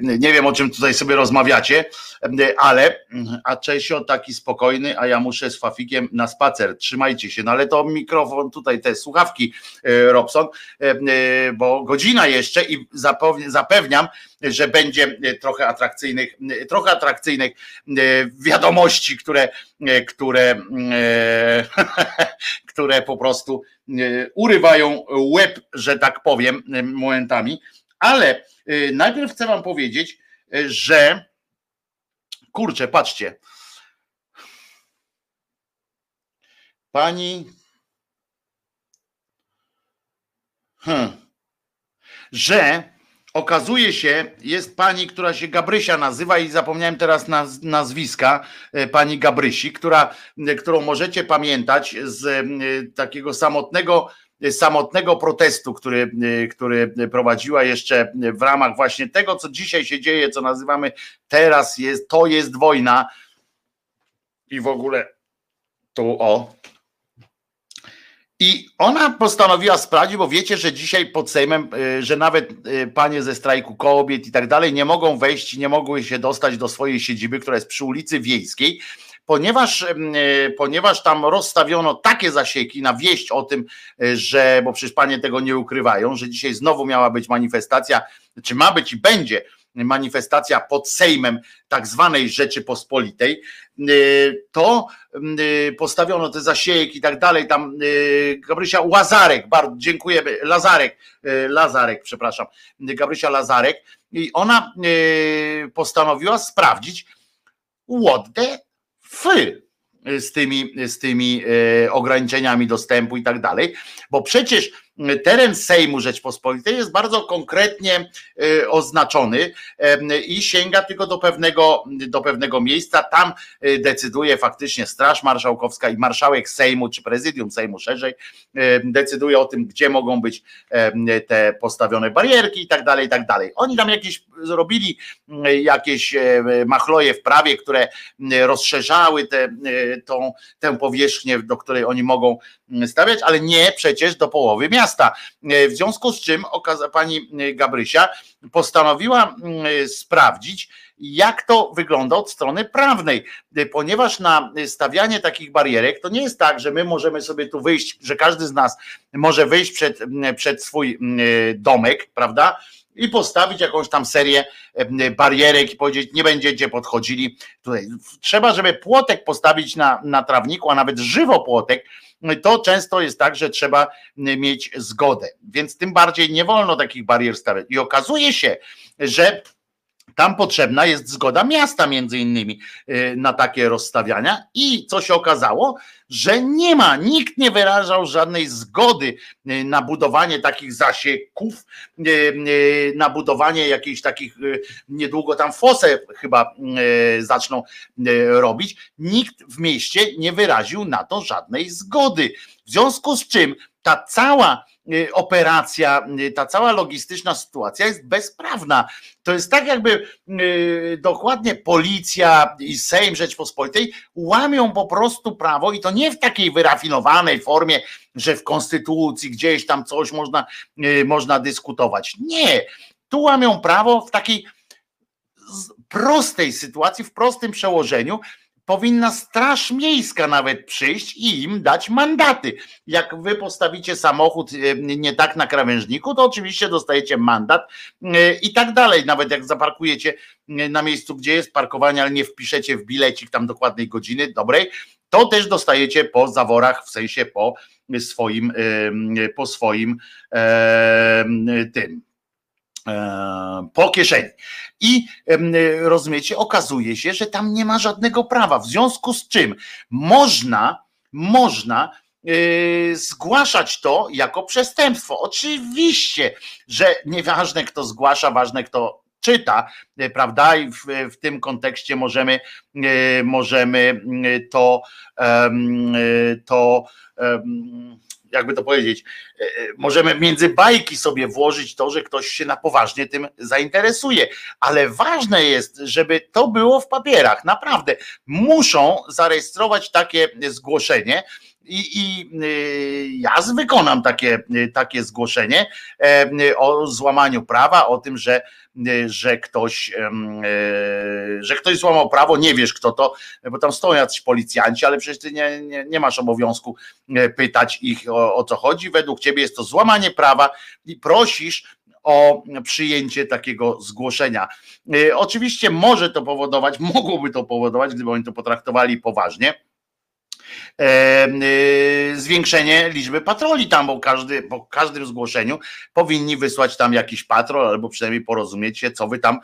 Nie 0.02 0.34
wiem, 0.34 0.46
o 0.46 0.54
czym 0.54 0.72
tutaj 0.72 0.94
sobie 0.94 1.16
rozmawiacie, 1.16 1.86
ale 2.58 3.06
a 3.44 3.56
Czesio 3.56 4.04
taki 4.04 4.34
spokojny, 4.34 5.00
a 5.00 5.08
ja 5.08 5.20
muszę 5.20 5.52
z 5.52 5.60
Fafikiem 5.60 6.10
na 6.12 6.28
spacer. 6.28 6.78
Trzymajcie 6.78 7.32
się. 7.32 7.44
No 7.44 7.52
ale 7.52 7.68
to 7.68 7.84
mikrofon 7.84 8.52
tutaj, 8.52 8.82
te 8.82 8.96
słuchawki, 8.96 9.54
e, 9.84 10.12
Robson, 10.12 10.48
e, 10.80 11.54
bo 11.54 11.84
godzina 11.84 12.28
jeszcze 12.28 12.64
i 12.64 12.88
zapewniam, 13.48 14.08
że 14.42 14.68
będzie 14.68 15.18
e, 15.24 15.34
trochę 15.34 15.68
atrakcyjnych, 15.68 16.38
trochę 16.70 16.92
atrakcyjnych 16.92 17.52
wiadomości, 18.40 19.18
które, 19.18 19.50
które, 20.08 20.62
które 22.74 23.02
po 23.02 23.18
prostu 23.18 23.62
urywają 24.36 25.06
łeb, 25.10 25.60
że 25.74 26.00
tak 26.00 26.24
powiem, 26.24 26.64
momentami. 26.84 27.62
Ale 28.00 28.44
najpierw 28.94 29.32
chcę 29.32 29.48
Wam 29.48 29.64
powiedzieć, 29.64 30.18
e, 30.54 30.70
że 30.70 31.26
kurczę, 32.52 32.88
patrzcie. 32.88 33.40
Pani. 36.92 37.46
Hmm. 40.78 41.12
Że 42.32 42.84
okazuje 43.34 43.94
się, 43.94 44.32
jest 44.42 44.78
pani, 44.78 45.08
która 45.08 45.34
się 45.34 45.48
Gabrysia 45.48 45.98
nazywa 45.98 46.38
i 46.38 46.50
zapomniałem 46.50 46.96
teraz 46.98 47.28
naz 47.28 47.62
nazwiska, 47.64 48.46
e, 48.74 48.88
pani 48.88 49.20
Gabrysi, 49.20 49.74
która, 49.74 50.16
którą 50.60 50.82
możecie 50.82 51.24
pamiętać 51.24 51.96
z 52.04 52.48
takiego 52.96 53.34
samotnego, 53.34 54.10
samotnego 54.52 55.16
protestu, 55.16 55.74
który, 55.74 56.12
który 56.52 56.94
prowadziła 57.12 57.64
jeszcze 57.64 58.14
w 58.34 58.42
ramach 58.42 58.76
właśnie 58.76 59.10
tego, 59.10 59.36
co 59.36 59.50
dzisiaj 59.50 59.86
się 59.86 60.00
dzieje, 60.00 60.30
co 60.30 60.42
nazywamy 60.42 60.92
teraz 61.28 61.78
jest, 61.78 62.08
to 62.08 62.26
jest 62.26 62.58
wojna. 62.58 63.10
I 64.52 64.62
w 64.62 64.68
ogóle 64.68 65.08
tu 65.94 66.18
o, 66.20 66.54
i 68.42 68.70
ona 68.78 69.10
postanowiła 69.10 69.78
sprawdzić, 69.78 70.18
bo 70.18 70.28
wiecie, 70.28 70.58
że 70.58 70.74
dzisiaj 70.74 71.06
pod 71.06 71.30
Sejmem, 71.30 71.70
y, 71.74 72.04
że 72.04 72.18
nawet 72.18 72.68
y, 72.68 72.88
panie 72.88 73.24
ze 73.24 73.36
strajku 73.36 73.76
kobiet 73.76 74.28
i 74.28 74.32
tak 74.32 74.48
dalej 74.48 74.74
nie 74.74 74.86
mogą 74.86 75.18
wejść, 75.18 75.58
nie 75.58 75.70
mogły 75.70 76.04
się 76.04 76.20
dostać 76.20 76.58
do 76.58 76.68
swojej 76.68 77.00
siedziby, 77.00 77.40
która 77.40 77.56
jest 77.56 77.68
przy 77.68 77.86
ulicy 77.86 78.20
Wiejskiej, 78.20 78.82
ponieważ, 79.30 79.86
ponieważ 80.58 81.04
tam 81.04 81.26
rozstawiono 81.26 81.94
takie 81.94 82.32
zasieki 82.32 82.82
na 82.82 82.94
wieść 82.94 83.32
o 83.32 83.44
tym, 83.44 83.66
że, 84.14 84.62
bo 84.66 84.74
przecież 84.74 84.94
panie 84.94 85.20
tego 85.20 85.40
nie 85.40 85.58
ukrywają, 85.58 86.16
że 86.16 86.30
dzisiaj 86.30 86.54
znowu 86.54 86.86
miała 86.86 87.10
być 87.10 87.30
manifestacja, 87.30 88.02
czy 88.44 88.56
ma 88.56 88.72
być 88.72 88.94
i 88.94 88.98
będzie 88.98 89.42
manifestacja 89.74 90.60
pod 90.60 90.90
Sejmem 90.90 91.40
tak 91.68 91.88
zwanej 91.88 92.30
Rzeczypospolitej, 92.30 93.42
to 94.52 94.88
postawiono 95.78 96.30
te 96.30 96.42
zasieki 96.42 96.98
i 96.98 97.02
tak 97.02 97.20
dalej, 97.20 97.48
tam 97.48 97.78
Gabrysia 98.48 98.82
Łazarek, 98.82 99.48
bardzo 99.48 99.76
dziękujemy, 99.78 100.38
Lazarek, 100.44 100.98
Lazarek, 101.50 102.04
przepraszam, 102.04 102.48
Gabrysia 102.80 103.30
Lazarek 103.30 103.84
i 104.12 104.34
ona 104.34 104.74
postanowiła 105.74 106.38
sprawdzić 106.38 107.06
what 107.88 108.26
the 108.34 108.69
f 109.12 109.28
z 110.20 110.32
tymi, 110.32 110.74
z 110.88 111.00
tymi 111.00 111.44
ograniczeniami 111.92 112.68
dostępu 112.68 113.18
i 113.18 113.24
tak 113.24 113.42
dalej, 113.42 113.74
bo 114.12 114.22
przecież 114.22 114.72
teren 115.24 115.56
Sejmu 115.56 116.00
Rzeczpospolitej 116.00 116.76
jest 116.76 116.92
bardzo 116.92 117.22
konkretnie 117.22 118.12
y, 118.44 118.70
oznaczony 118.70 119.52
i 120.28 120.42
sięga 120.42 120.82
tylko 120.82 121.08
do 121.08 121.18
pewnego, 121.18 121.84
do 121.88 122.22
pewnego 122.22 122.62
miejsca. 122.62 123.04
Tam 123.04 123.34
y, 123.66 123.80
decyduje 123.80 124.38
faktycznie 124.38 124.86
Straż 124.86 125.24
Marszałkowska 125.24 125.90
i 125.90 125.98
marszałek 125.98 126.50
Sejmu, 126.50 126.90
czy 126.90 127.04
prezydium 127.04 127.52
Sejmu 127.52 127.80
szerzej, 127.80 128.14
decyduje 128.84 129.40
o 129.40 129.46
tym, 129.46 129.66
gdzie 129.66 129.90
mogą 129.90 130.22
być 130.22 130.44
te 131.28 131.54
postawione 131.62 132.12
barierki 132.12 132.62
i 132.62 132.68
tak 132.68 132.84
dalej, 132.84 133.06
i 133.06 133.10
tak 133.10 133.26
dalej. 133.26 133.52
Oni 133.56 133.78
tam 133.78 133.90
jakieś 133.90 134.24
zrobili 134.44 134.98
jakieś 135.62 136.16
e, 136.16 136.44
machloje 136.68 137.14
w 137.14 137.22
prawie, 137.22 137.58
które 137.58 137.88
rozszerzały 138.42 139.28
te, 139.28 139.50
tą, 140.06 140.34
tę 140.60 140.78
powierzchnię, 140.78 141.40
do 141.40 141.58
której 141.58 141.86
oni 141.86 142.04
mogą 142.04 142.38
stawiać, 142.88 143.20
ale 143.22 143.40
nie 143.40 143.72
przecież 143.72 144.16
do 144.16 144.28
połowy 144.28 144.70
miasta 144.70 144.89
miasta. 144.90 145.14
E, 145.44 145.68
w 145.68 145.76
związku 145.76 146.12
z 146.12 146.22
czym 146.22 146.46
pani 146.94 147.30
e, 147.40 147.54
Gabrysia 147.54 148.10
postanowiła 148.52 149.36
mm, 149.44 149.88
sprawdzić, 149.88 150.70
jak 151.00 151.44
to 151.44 151.72
wygląda 151.76 152.16
od 152.16 152.32
strony 152.32 152.66
prawnej, 152.66 153.26
e, 153.56 153.66
ponieważ 153.66 154.20
na 154.20 154.54
stawianie 154.66 155.20
takich 155.20 155.52
barierek 155.52 156.02
to 156.02 156.10
nie 156.10 156.22
jest 156.22 156.40
tak, 156.40 156.60
że 156.60 156.72
my 156.72 156.84
możemy 156.84 157.22
sobie 157.22 157.48
tu 157.48 157.62
wyjść, 157.62 157.98
że 158.02 158.16
każdy 158.16 158.48
z 158.48 158.54
nas 158.54 158.78
może 159.14 159.46
wyjść 159.46 159.72
przed, 159.72 160.00
przed 160.36 160.64
swój 160.64 161.00
domek, 161.56 162.10
prawda? 162.14 162.58
I 162.96 163.10
postawić 163.10 163.62
jakąś 163.62 163.90
tam 163.90 164.06
serię 164.06 164.46
barierek 165.18 165.74
i 165.74 165.76
powiedzieć, 165.76 166.10
nie 166.14 166.24
będziecie 166.24 166.70
podchodzili 166.70 167.38
tutaj. 167.62 167.88
Trzeba, 168.22 168.54
żeby 168.54 168.74
płotek 168.74 169.24
postawić 169.24 169.76
na, 169.76 170.02
na 170.04 170.24
trawniku, 170.24 170.70
a 170.70 170.76
nawet 170.76 171.00
żywo 171.00 171.40
płotek, 171.40 171.86
to 172.44 172.60
często 172.60 173.02
jest 173.02 173.20
tak, 173.20 173.36
że 173.36 173.50
trzeba 173.50 173.88
mieć 174.18 174.72
zgodę. 174.76 175.28
Więc 175.44 175.78
tym 175.78 175.94
bardziej 175.94 176.32
nie 176.32 176.46
wolno 176.46 176.76
takich 176.76 177.06
barier 177.06 177.36
stawiać. 177.36 177.66
I 177.70 177.78
okazuje 177.78 178.34
się, 178.34 178.58
że 179.00 179.42
tam 180.20 180.36
potrzebna 180.36 180.86
jest 180.86 181.10
zgoda 181.10 181.44
miasta, 181.44 181.88
między 181.88 182.18
innymi, 182.18 182.60
y, 182.90 183.14
na 183.18 183.34
takie 183.34 183.70
rozstawiania. 183.70 184.44
I 184.54 184.86
co 184.86 185.02
się 185.02 185.14
okazało, 185.14 185.76
że 186.10 186.42
nie 186.42 186.76
ma, 186.76 186.96
nikt 186.96 187.38
nie 187.38 187.52
wyrażał 187.52 188.06
żadnej 188.06 188.48
zgody 188.48 189.16
y, 189.50 189.64
na 189.64 189.82
budowanie 189.82 190.40
takich 190.40 190.74
zasieków, 190.74 191.66
y, 192.08 192.94
na 192.96 193.10
budowanie 193.10 193.68
jakichś 193.68 194.02
takich, 194.02 194.36
niedługo 194.90 195.36
tam 195.36 195.54
fosę 195.54 196.00
chyba 196.18 196.54
zaczną 197.20 197.64
robić. 198.28 198.78
Nikt 198.98 199.44
w 199.44 199.60
mieście 199.60 200.18
nie 200.18 200.34
wyraził 200.34 200.86
na 200.86 201.04
to 201.04 201.22
żadnej 201.22 201.70
zgody. 201.70 202.34
W 202.66 202.72
związku 202.72 203.16
z 203.16 203.28
czym 203.28 203.56
ta 203.82 204.04
cała 204.08 204.66
operacja, 205.14 206.08
y, 206.20 206.32
ta 206.32 206.46
cała 206.46 206.72
logistyczna 206.72 207.36
sytuacja 207.36 207.86
jest 207.86 208.08
bezprawna. 208.08 208.90
To 209.24 209.34
jest 209.34 209.52
tak, 209.52 209.68
jakby 209.68 210.08
y, 210.30 211.00
dokładnie 211.02 211.56
policja 211.56 212.56
i 212.60 212.78
Sejm 212.78 213.16
Rzeczpospolitej 213.16 213.94
łamią 214.16 214.72
po 214.72 214.86
prostu 214.86 215.36
prawo 215.36 215.72
i 215.72 215.80
to 215.80 215.92
nie 215.92 216.12
w 216.12 216.20
takiej 216.20 216.52
wyrafinowanej 216.52 217.42
formie, 217.42 217.82
że 218.16 218.36
w 218.36 218.44
konstytucji 218.44 219.32
gdzieś 219.32 219.66
tam 219.66 219.86
coś 219.86 220.12
można, 220.12 220.46
można 221.06 221.40
dyskutować. 221.40 222.16
Nie. 222.20 222.66
Tu 223.10 223.22
łamią 223.22 223.60
prawo 223.60 224.02
w 224.02 224.12
takiej 224.12 224.46
prostej 225.88 226.54
sytuacji, 226.54 227.06
w 227.06 227.14
prostym 227.14 227.52
przełożeniu, 227.52 228.20
powinna 228.70 229.12
Straż 229.12 229.72
Miejska 229.72 230.28
nawet 230.28 230.66
przyjść 230.66 231.18
i 231.18 231.44
im 231.44 231.64
dać 231.64 231.90
mandaty. 231.90 232.54
Jak 232.88 233.22
wy 233.22 233.36
postawicie 233.36 233.96
samochód 233.96 234.52
e, 234.54 234.76
nie 234.76 235.14
tak 235.14 235.36
na 235.36 235.48
krawężniku, 235.48 236.16
to 236.16 236.26
oczywiście 236.26 236.70
dostajecie 236.70 237.18
mandat 237.18 237.72
e, 238.04 238.34
i 238.34 238.54
tak 238.54 238.74
dalej. 238.74 239.06
Nawet 239.06 239.32
jak 239.32 239.46
zaparkujecie 239.46 240.14
e, 240.50 240.70
na 240.70 240.82
miejscu, 240.82 241.16
gdzie 241.16 241.34
jest 241.34 241.54
parkowanie, 241.54 242.02
ale 242.02 242.12
nie 242.12 242.26
wpiszecie 242.26 242.78
w 242.78 242.86
bilecik 242.86 243.30
tam 243.30 243.48
dokładnej 243.48 243.88
godziny 243.88 244.34
dobrej, 244.34 244.72
to 245.10 245.26
też 245.26 245.48
dostajecie 245.48 246.04
po 246.04 246.28
zaworach, 246.28 246.86
w 246.86 246.90
sensie 246.90 247.26
po 247.26 247.54
swoim, 248.00 248.54
po 249.36 249.46
swoim 249.46 249.98
tym 251.74 252.02
po 253.74 253.90
kieszeni. 253.90 254.30
I 254.80 255.06
rozumiecie, 255.82 256.38
okazuje 256.38 256.96
się, 256.96 257.14
że 257.14 257.28
tam 257.28 257.54
nie 257.54 257.66
ma 257.66 257.80
żadnego 257.80 258.24
prawa. 258.24 258.60
W 258.60 258.68
związku 258.68 259.14
z 259.14 259.28
czym 259.28 259.56
można, 259.90 260.84
można 261.12 261.92
e, 262.26 262.96
zgłaszać 262.96 263.82
to 263.82 264.08
jako 264.12 264.44
przestępstwo. 264.44 265.20
Oczywiście, 265.20 266.34
że 266.68 266.96
nieważne 267.06 267.64
kto 267.64 267.84
zgłasza, 267.84 268.32
ważne 268.32 268.64
kto 268.64 269.04
czyta, 269.20 269.68
e, 269.98 270.10
prawda? 270.10 270.56
I 270.56 270.72
w, 270.72 270.86
w 271.12 271.18
tym 271.18 271.40
kontekście 271.40 271.96
możemy, 271.96 272.40
możemy 273.24 274.02
to, 274.52 274.82
to 276.46 276.86
jakby 278.32 278.54
to 278.54 278.64
powiedzieć, 278.64 279.04
e, 279.40 279.44
e, 279.44 279.48
możemy 279.78 280.16
między 280.16 280.50
bajki 280.50 280.98
sobie 280.98 281.28
włożyć 281.28 281.76
to, 281.76 281.90
że 281.90 282.04
ktoś 282.04 282.28
się 282.28 282.46
na 282.46 282.58
poważnie 282.58 283.08
tym 283.08 283.28
zainteresuje, 283.38 284.28
ale 284.60 284.90
ważne 284.90 285.44
jest, 285.44 285.78
żeby 285.78 286.22
to 286.32 286.48
było 286.48 286.82
w 286.82 286.88
papierach. 286.88 287.46
Naprawdę 287.46 287.96
muszą 288.28 288.98
zarejestrować 289.08 289.92
takie 289.92 290.30
zgłoszenie. 290.48 291.24
I, 291.70 292.00
i 292.00 292.30
y, 292.44 293.10
ja 293.20 293.36
wykonam 293.56 294.02
takie, 294.02 294.44
takie 294.74 295.04
zgłoszenie 295.04 295.72
e, 296.04 296.58
o 296.58 296.88
złamaniu 296.88 297.42
prawa, 297.42 297.88
o 297.88 297.98
tym, 297.98 298.18
że 298.18 298.42
że 299.06 299.38
ktoś, 299.38 299.94
że 301.40 301.56
ktoś 301.56 301.78
złamał 301.78 302.10
prawo, 302.10 302.38
nie 302.38 302.54
wiesz 302.54 302.74
kto 302.74 302.92
to, 302.92 303.14
bo 303.52 303.60
tam 303.60 303.72
stoją 303.72 303.94
jacyś 303.94 304.22
policjanci, 304.22 304.86
ale 304.86 304.98
przecież 304.98 305.20
ty 305.20 305.32
nie, 305.32 305.62
nie, 305.62 305.86
nie 305.86 306.00
masz 306.00 306.20
obowiązku 306.20 306.76
e, 307.16 307.30
pytać 307.30 307.80
ich 307.82 308.10
o, 308.10 308.36
o 308.36 308.44
co 308.44 308.56
chodzi. 308.56 308.90
Według 308.90 309.20
ciebie 309.20 309.42
jest 309.42 309.56
to 309.56 309.64
złamanie 309.64 310.12
prawa 310.12 310.50
i 310.86 310.96
prosisz 310.96 311.78
o 312.04 312.44
przyjęcie 312.64 313.26
takiego 313.26 313.82
zgłoszenia. 313.82 314.48
E, 314.94 315.18
oczywiście 315.18 315.70
może 315.70 316.10
to 316.10 316.22
powodować, 316.22 316.80
mogłoby 316.80 317.30
to 317.30 317.44
powodować, 317.44 317.96
gdyby 317.96 318.12
oni 318.12 318.24
to 318.24 318.32
potraktowali 318.32 318.98
poważnie 318.98 319.54
Y, 319.54 319.69
zwiększenie 322.16 322.90
liczby 322.90 323.22
patroli 323.22 323.68
tam, 323.68 323.88
bo 323.88 324.00
każdy, 324.00 324.42
po 324.42 324.62
każdym 324.66 325.06
zgłoszeniu 325.06 325.60
powinni 325.94 326.38
wysłać 326.38 326.78
tam 326.78 326.94
jakiś 326.94 327.24
patrol, 327.24 327.68
albo 327.68 327.90
przynajmniej 327.90 328.22
porozumieć 328.22 328.80
się, 328.80 328.92
co 328.92 329.08
wy 329.08 329.20
tam, 329.20 329.40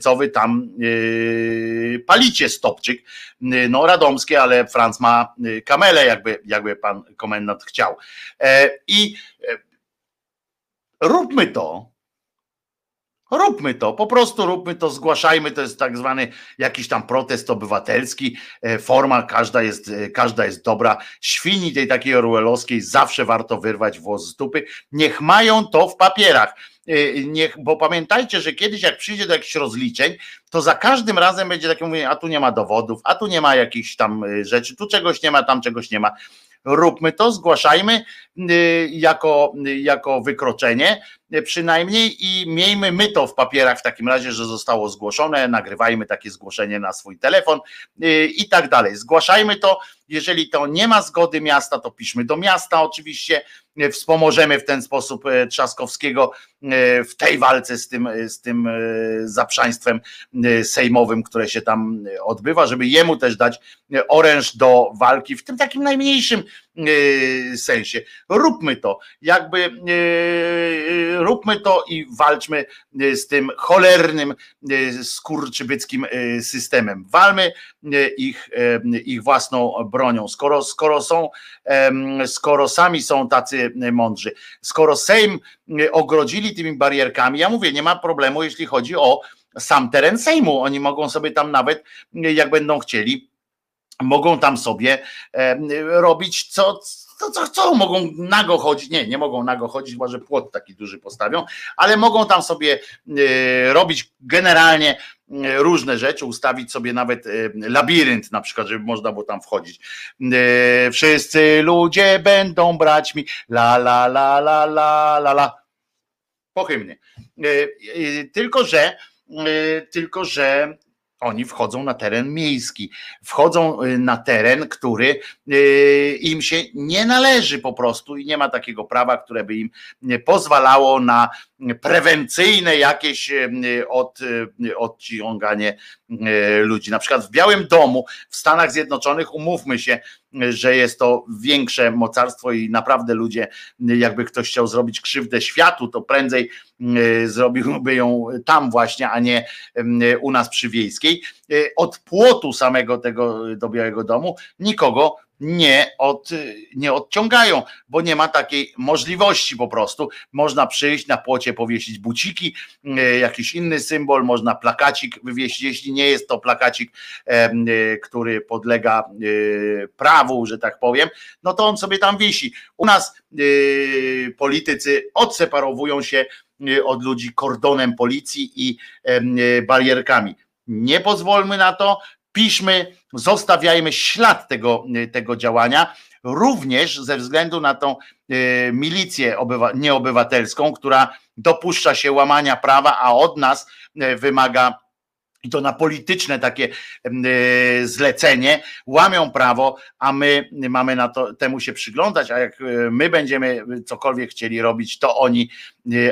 co 0.00 0.16
wy 0.16 0.28
tam 0.28 0.68
y, 0.82 2.04
palicie 2.06 2.48
stopczyk. 2.48 3.00
Y, 3.42 3.68
no 3.68 3.86
radomskie, 3.86 4.42
ale 4.42 4.66
Franc 4.66 5.00
ma 5.00 5.34
kamele, 5.64 6.06
jakby, 6.06 6.38
jakby 6.44 6.76
pan 6.76 7.02
komendant 7.16 7.64
chciał. 7.64 7.96
E, 8.40 8.70
I 8.86 9.14
e, 9.48 9.58
róbmy 11.00 11.46
to, 11.46 11.91
Róbmy 13.32 13.74
to, 13.74 13.92
po 13.92 14.06
prostu 14.06 14.46
róbmy 14.46 14.74
to, 14.74 14.90
zgłaszajmy, 14.90 15.50
to 15.50 15.60
jest 15.60 15.78
tak 15.78 15.98
zwany 15.98 16.32
jakiś 16.58 16.88
tam 16.88 17.02
protest 17.02 17.50
obywatelski, 17.50 18.36
e, 18.62 18.78
forma 18.78 19.22
każda 19.22 19.62
jest, 19.62 19.88
e, 19.88 20.10
każda 20.10 20.44
jest 20.44 20.64
dobra, 20.64 20.98
świni 21.20 21.72
tej 21.72 21.88
takiej 21.88 22.14
orwellowskiej 22.14 22.80
zawsze 22.80 23.24
warto 23.24 23.60
wyrwać 23.60 24.00
włos 24.00 24.26
z 24.26 24.36
dupy, 24.36 24.64
niech 24.92 25.20
mają 25.20 25.66
to 25.66 25.88
w 25.88 25.96
papierach, 25.96 26.54
e, 26.88 27.24
niech, 27.24 27.56
bo 27.58 27.76
pamiętajcie, 27.76 28.40
że 28.40 28.52
kiedyś 28.52 28.82
jak 28.82 28.98
przyjdzie 28.98 29.26
do 29.26 29.32
jakichś 29.32 29.54
rozliczeń, 29.54 30.14
to 30.50 30.62
za 30.62 30.74
każdym 30.74 31.18
razem 31.18 31.48
będzie 31.48 31.68
takie 31.68 31.84
mówienie, 31.84 32.08
a 32.08 32.16
tu 32.16 32.28
nie 32.28 32.40
ma 32.40 32.52
dowodów, 32.52 33.00
a 33.04 33.14
tu 33.14 33.26
nie 33.26 33.40
ma 33.40 33.56
jakichś 33.56 33.96
tam 33.96 34.24
rzeczy, 34.42 34.76
tu 34.76 34.86
czegoś 34.86 35.22
nie 35.22 35.30
ma, 35.30 35.42
tam 35.42 35.60
czegoś 35.60 35.90
nie 35.90 36.00
ma, 36.00 36.12
róbmy 36.64 37.12
to, 37.12 37.32
zgłaszajmy 37.32 38.04
jako, 38.90 39.52
jako 39.64 40.20
wykroczenie 40.20 41.02
przynajmniej 41.44 42.26
i 42.26 42.48
miejmy 42.48 42.92
my 42.92 43.08
to 43.08 43.26
w 43.26 43.34
papierach 43.34 43.78
w 43.78 43.82
takim 43.82 44.08
razie, 44.08 44.32
że 44.32 44.46
zostało 44.46 44.88
zgłoszone, 44.88 45.48
nagrywajmy 45.48 46.06
takie 46.06 46.30
zgłoszenie 46.30 46.80
na 46.80 46.92
swój 46.92 47.18
telefon 47.18 47.60
i 48.36 48.48
tak 48.48 48.68
dalej. 48.68 48.96
Zgłaszajmy 48.96 49.56
to, 49.56 49.78
jeżeli 50.08 50.48
to 50.48 50.66
nie 50.66 50.88
ma 50.88 51.02
zgody 51.02 51.40
miasta, 51.40 51.78
to 51.78 51.90
piszmy 51.90 52.24
do 52.24 52.36
miasta 52.36 52.82
oczywiście, 52.82 53.42
wspomożemy 53.92 54.58
w 54.58 54.64
ten 54.64 54.82
sposób 54.82 55.24
Trzaskowskiego 55.50 56.32
w 57.08 57.16
tej 57.18 57.38
walce 57.38 57.78
z 57.78 57.88
tym, 57.88 58.08
z 58.26 58.40
tym 58.40 58.68
zaprzaństwem 59.24 60.00
sejmowym, 60.62 61.22
które 61.22 61.48
się 61.48 61.62
tam 61.62 62.04
odbywa, 62.24 62.66
żeby 62.66 62.86
jemu 62.86 63.16
też 63.16 63.36
dać 63.36 63.58
oręż 64.08 64.56
do 64.56 64.92
walki 65.00 65.36
w 65.36 65.44
tym 65.44 65.56
takim 65.56 65.82
najmniejszym 65.82 66.42
sensie. 67.56 68.00
Róbmy 68.28 68.76
to, 68.76 68.98
jakby 69.22 69.70
róbmy 71.18 71.60
to 71.60 71.84
i 71.88 72.06
walczmy 72.18 72.64
z 73.14 73.26
tym 73.26 73.50
cholernym 73.56 74.34
skurczybyckim 75.02 76.06
systemem. 76.42 77.04
Walmy 77.10 77.52
ich, 78.18 78.48
ich 79.04 79.22
własną 79.22 79.74
bronią. 79.92 80.28
Skoro, 80.28 80.62
skoro 80.62 81.02
są, 81.02 81.28
skoro 82.26 82.68
sami 82.68 83.02
są 83.02 83.28
tacy 83.28 83.72
mądrzy, 83.92 84.32
skoro 84.60 84.96
Sejm 84.96 85.38
ogrodzili 85.92 86.54
tymi 86.54 86.76
barierkami, 86.76 87.38
ja 87.38 87.48
mówię, 87.48 87.72
nie 87.72 87.82
ma 87.82 87.96
problemu, 87.96 88.42
jeśli 88.42 88.66
chodzi 88.66 88.96
o 88.96 89.20
sam 89.58 89.90
teren 89.90 90.18
Sejmu. 90.18 90.62
Oni 90.62 90.80
mogą 90.80 91.10
sobie 91.10 91.30
tam 91.30 91.50
nawet, 91.50 91.84
jak 92.12 92.50
będą 92.50 92.78
chcieli, 92.78 93.31
mogą 94.00 94.38
tam 94.38 94.56
sobie 94.56 95.02
robić 95.88 96.48
co, 96.48 96.80
to 97.20 97.30
co 97.30 97.44
chcą, 97.44 97.74
mogą 97.74 98.10
nago 98.18 98.58
chodzić, 98.58 98.90
nie, 98.90 99.06
nie 99.06 99.18
mogą 99.18 99.44
nago 99.44 99.68
chodzić, 99.68 99.94
chyba 99.94 100.18
płot 100.26 100.52
taki 100.52 100.74
duży 100.74 100.98
postawią, 100.98 101.44
ale 101.76 101.96
mogą 101.96 102.26
tam 102.26 102.42
sobie 102.42 102.80
robić 103.72 104.12
generalnie 104.20 104.98
różne 105.56 105.98
rzeczy, 105.98 106.24
ustawić 106.24 106.72
sobie 106.72 106.92
nawet 106.92 107.24
labirynt 107.54 108.32
na 108.32 108.40
przykład, 108.40 108.66
żeby 108.66 108.84
można 108.84 109.12
było 109.12 109.24
tam 109.24 109.42
wchodzić. 109.42 109.80
Wszyscy 110.92 111.62
ludzie 111.62 112.18
będą 112.18 112.78
brać 112.78 113.14
mi 113.14 113.26
la 113.50 113.76
la 113.76 114.06
la 114.06 114.38
la 114.38 114.64
la 114.64 115.16
la 115.16 115.30
la 115.30 115.62
po 116.52 116.64
hymnie. 116.64 116.98
Tylko, 118.32 118.64
że 118.64 118.96
tylko, 119.90 120.24
że 120.24 120.78
oni 121.22 121.44
wchodzą 121.44 121.84
na 121.84 121.94
teren 121.94 122.34
miejski, 122.34 122.90
wchodzą 123.24 123.78
na 123.98 124.16
teren, 124.16 124.68
który 124.68 125.20
im 126.20 126.42
się 126.42 126.56
nie 126.74 127.06
należy 127.06 127.58
po 127.58 127.72
prostu 127.72 128.16
i 128.16 128.26
nie 128.26 128.36
ma 128.36 128.48
takiego 128.48 128.84
prawa, 128.84 129.16
które 129.16 129.44
by 129.44 129.54
im 129.56 129.70
pozwalało 130.24 131.00
na 131.00 131.28
prewencyjne 131.80 132.76
jakieś 132.76 133.30
od, 133.88 134.18
odciąganie 134.76 135.78
ludzi. 136.62 136.90
Na 136.90 136.98
przykład 136.98 137.26
w 137.26 137.30
Białym 137.30 137.66
Domu 137.68 138.04
w 138.28 138.36
Stanach 138.36 138.72
Zjednoczonych, 138.72 139.34
umówmy 139.34 139.78
się, 139.78 140.00
że 140.50 140.76
jest 140.76 140.98
to 140.98 141.24
większe 141.40 141.90
mocarstwo 141.90 142.52
i 142.52 142.70
naprawdę 142.70 143.14
ludzie, 143.14 143.48
jakby 143.78 144.24
ktoś 144.24 144.48
chciał 144.48 144.66
zrobić 144.66 145.00
krzywdę 145.00 145.40
światu, 145.40 145.88
to 145.88 146.02
prędzej 146.02 146.50
zrobiłby 147.24 147.94
ją 147.94 148.26
tam 148.44 148.70
właśnie, 148.70 149.10
a 149.10 149.20
nie 149.20 149.46
u 150.20 150.30
nas 150.30 150.48
przy 150.48 150.68
Wiejskiej. 150.68 151.22
Od 151.76 151.98
płotu 151.98 152.52
samego 152.52 152.98
tego 152.98 153.56
do 153.56 153.68
Białego 153.68 154.04
Domu 154.04 154.36
nikogo 154.58 155.16
nie, 155.42 155.90
od, 155.98 156.28
nie 156.76 156.92
odciągają, 156.92 157.62
bo 157.88 158.00
nie 158.00 158.16
ma 158.16 158.28
takiej 158.28 158.74
możliwości 158.78 159.56
po 159.56 159.68
prostu. 159.68 160.08
Można 160.32 160.66
przyjść 160.66 161.06
na 161.06 161.16
płocie, 161.16 161.52
powiesić 161.52 161.98
buciki, 161.98 162.54
jakiś 163.20 163.54
inny 163.54 163.80
symbol, 163.80 164.24
można 164.24 164.54
plakacik 164.54 165.18
wywiesić, 165.24 165.62
jeśli 165.62 165.92
nie 165.92 166.06
jest 166.06 166.28
to 166.28 166.38
plakacik, 166.38 166.92
który 168.02 168.40
podlega 168.40 169.04
prawu, 169.96 170.46
że 170.46 170.58
tak 170.58 170.78
powiem, 170.78 171.08
no 171.42 171.54
to 171.54 171.66
on 171.66 171.76
sobie 171.76 171.98
tam 171.98 172.18
wisi. 172.18 172.52
U 172.76 172.86
nas 172.86 173.14
politycy 174.38 175.10
odseparowują 175.14 176.02
się 176.02 176.24
od 176.84 177.02
ludzi 177.02 177.32
kordonem 177.34 177.94
policji 177.94 178.52
i 178.56 178.76
barierkami. 179.66 180.34
Nie 180.66 181.00
pozwólmy 181.00 181.58
na 181.58 181.72
to, 181.72 181.98
piszmy, 182.32 182.96
zostawiajmy 183.12 183.92
ślad 183.92 184.48
tego, 184.48 184.84
tego 185.12 185.36
działania, 185.36 185.94
również 186.24 186.98
ze 186.98 187.16
względu 187.16 187.60
na 187.60 187.74
tą 187.74 187.96
milicję 188.72 189.36
nieobywatelską, 189.74 190.72
która 190.72 191.14
dopuszcza 191.36 191.94
się 191.94 192.12
łamania 192.12 192.56
prawa, 192.56 192.98
a 192.98 193.12
od 193.12 193.36
nas 193.36 193.66
wymaga 194.16 194.78
i 195.42 195.50
to 195.50 195.60
na 195.60 195.72
polityczne 195.72 196.38
takie 196.38 196.68
zlecenie, 197.84 198.62
łamią 198.86 199.30
prawo, 199.30 199.76
a 199.98 200.12
my 200.12 200.48
mamy 200.52 200.96
na 200.96 201.08
to 201.08 201.34
temu 201.34 201.60
się 201.60 201.72
przyglądać, 201.72 202.30
a 202.30 202.38
jak 202.38 202.58
my 202.90 203.08
będziemy 203.10 203.64
cokolwiek 203.86 204.30
chcieli 204.30 204.62
robić, 204.62 204.98
to 204.98 205.18
oni 205.18 205.50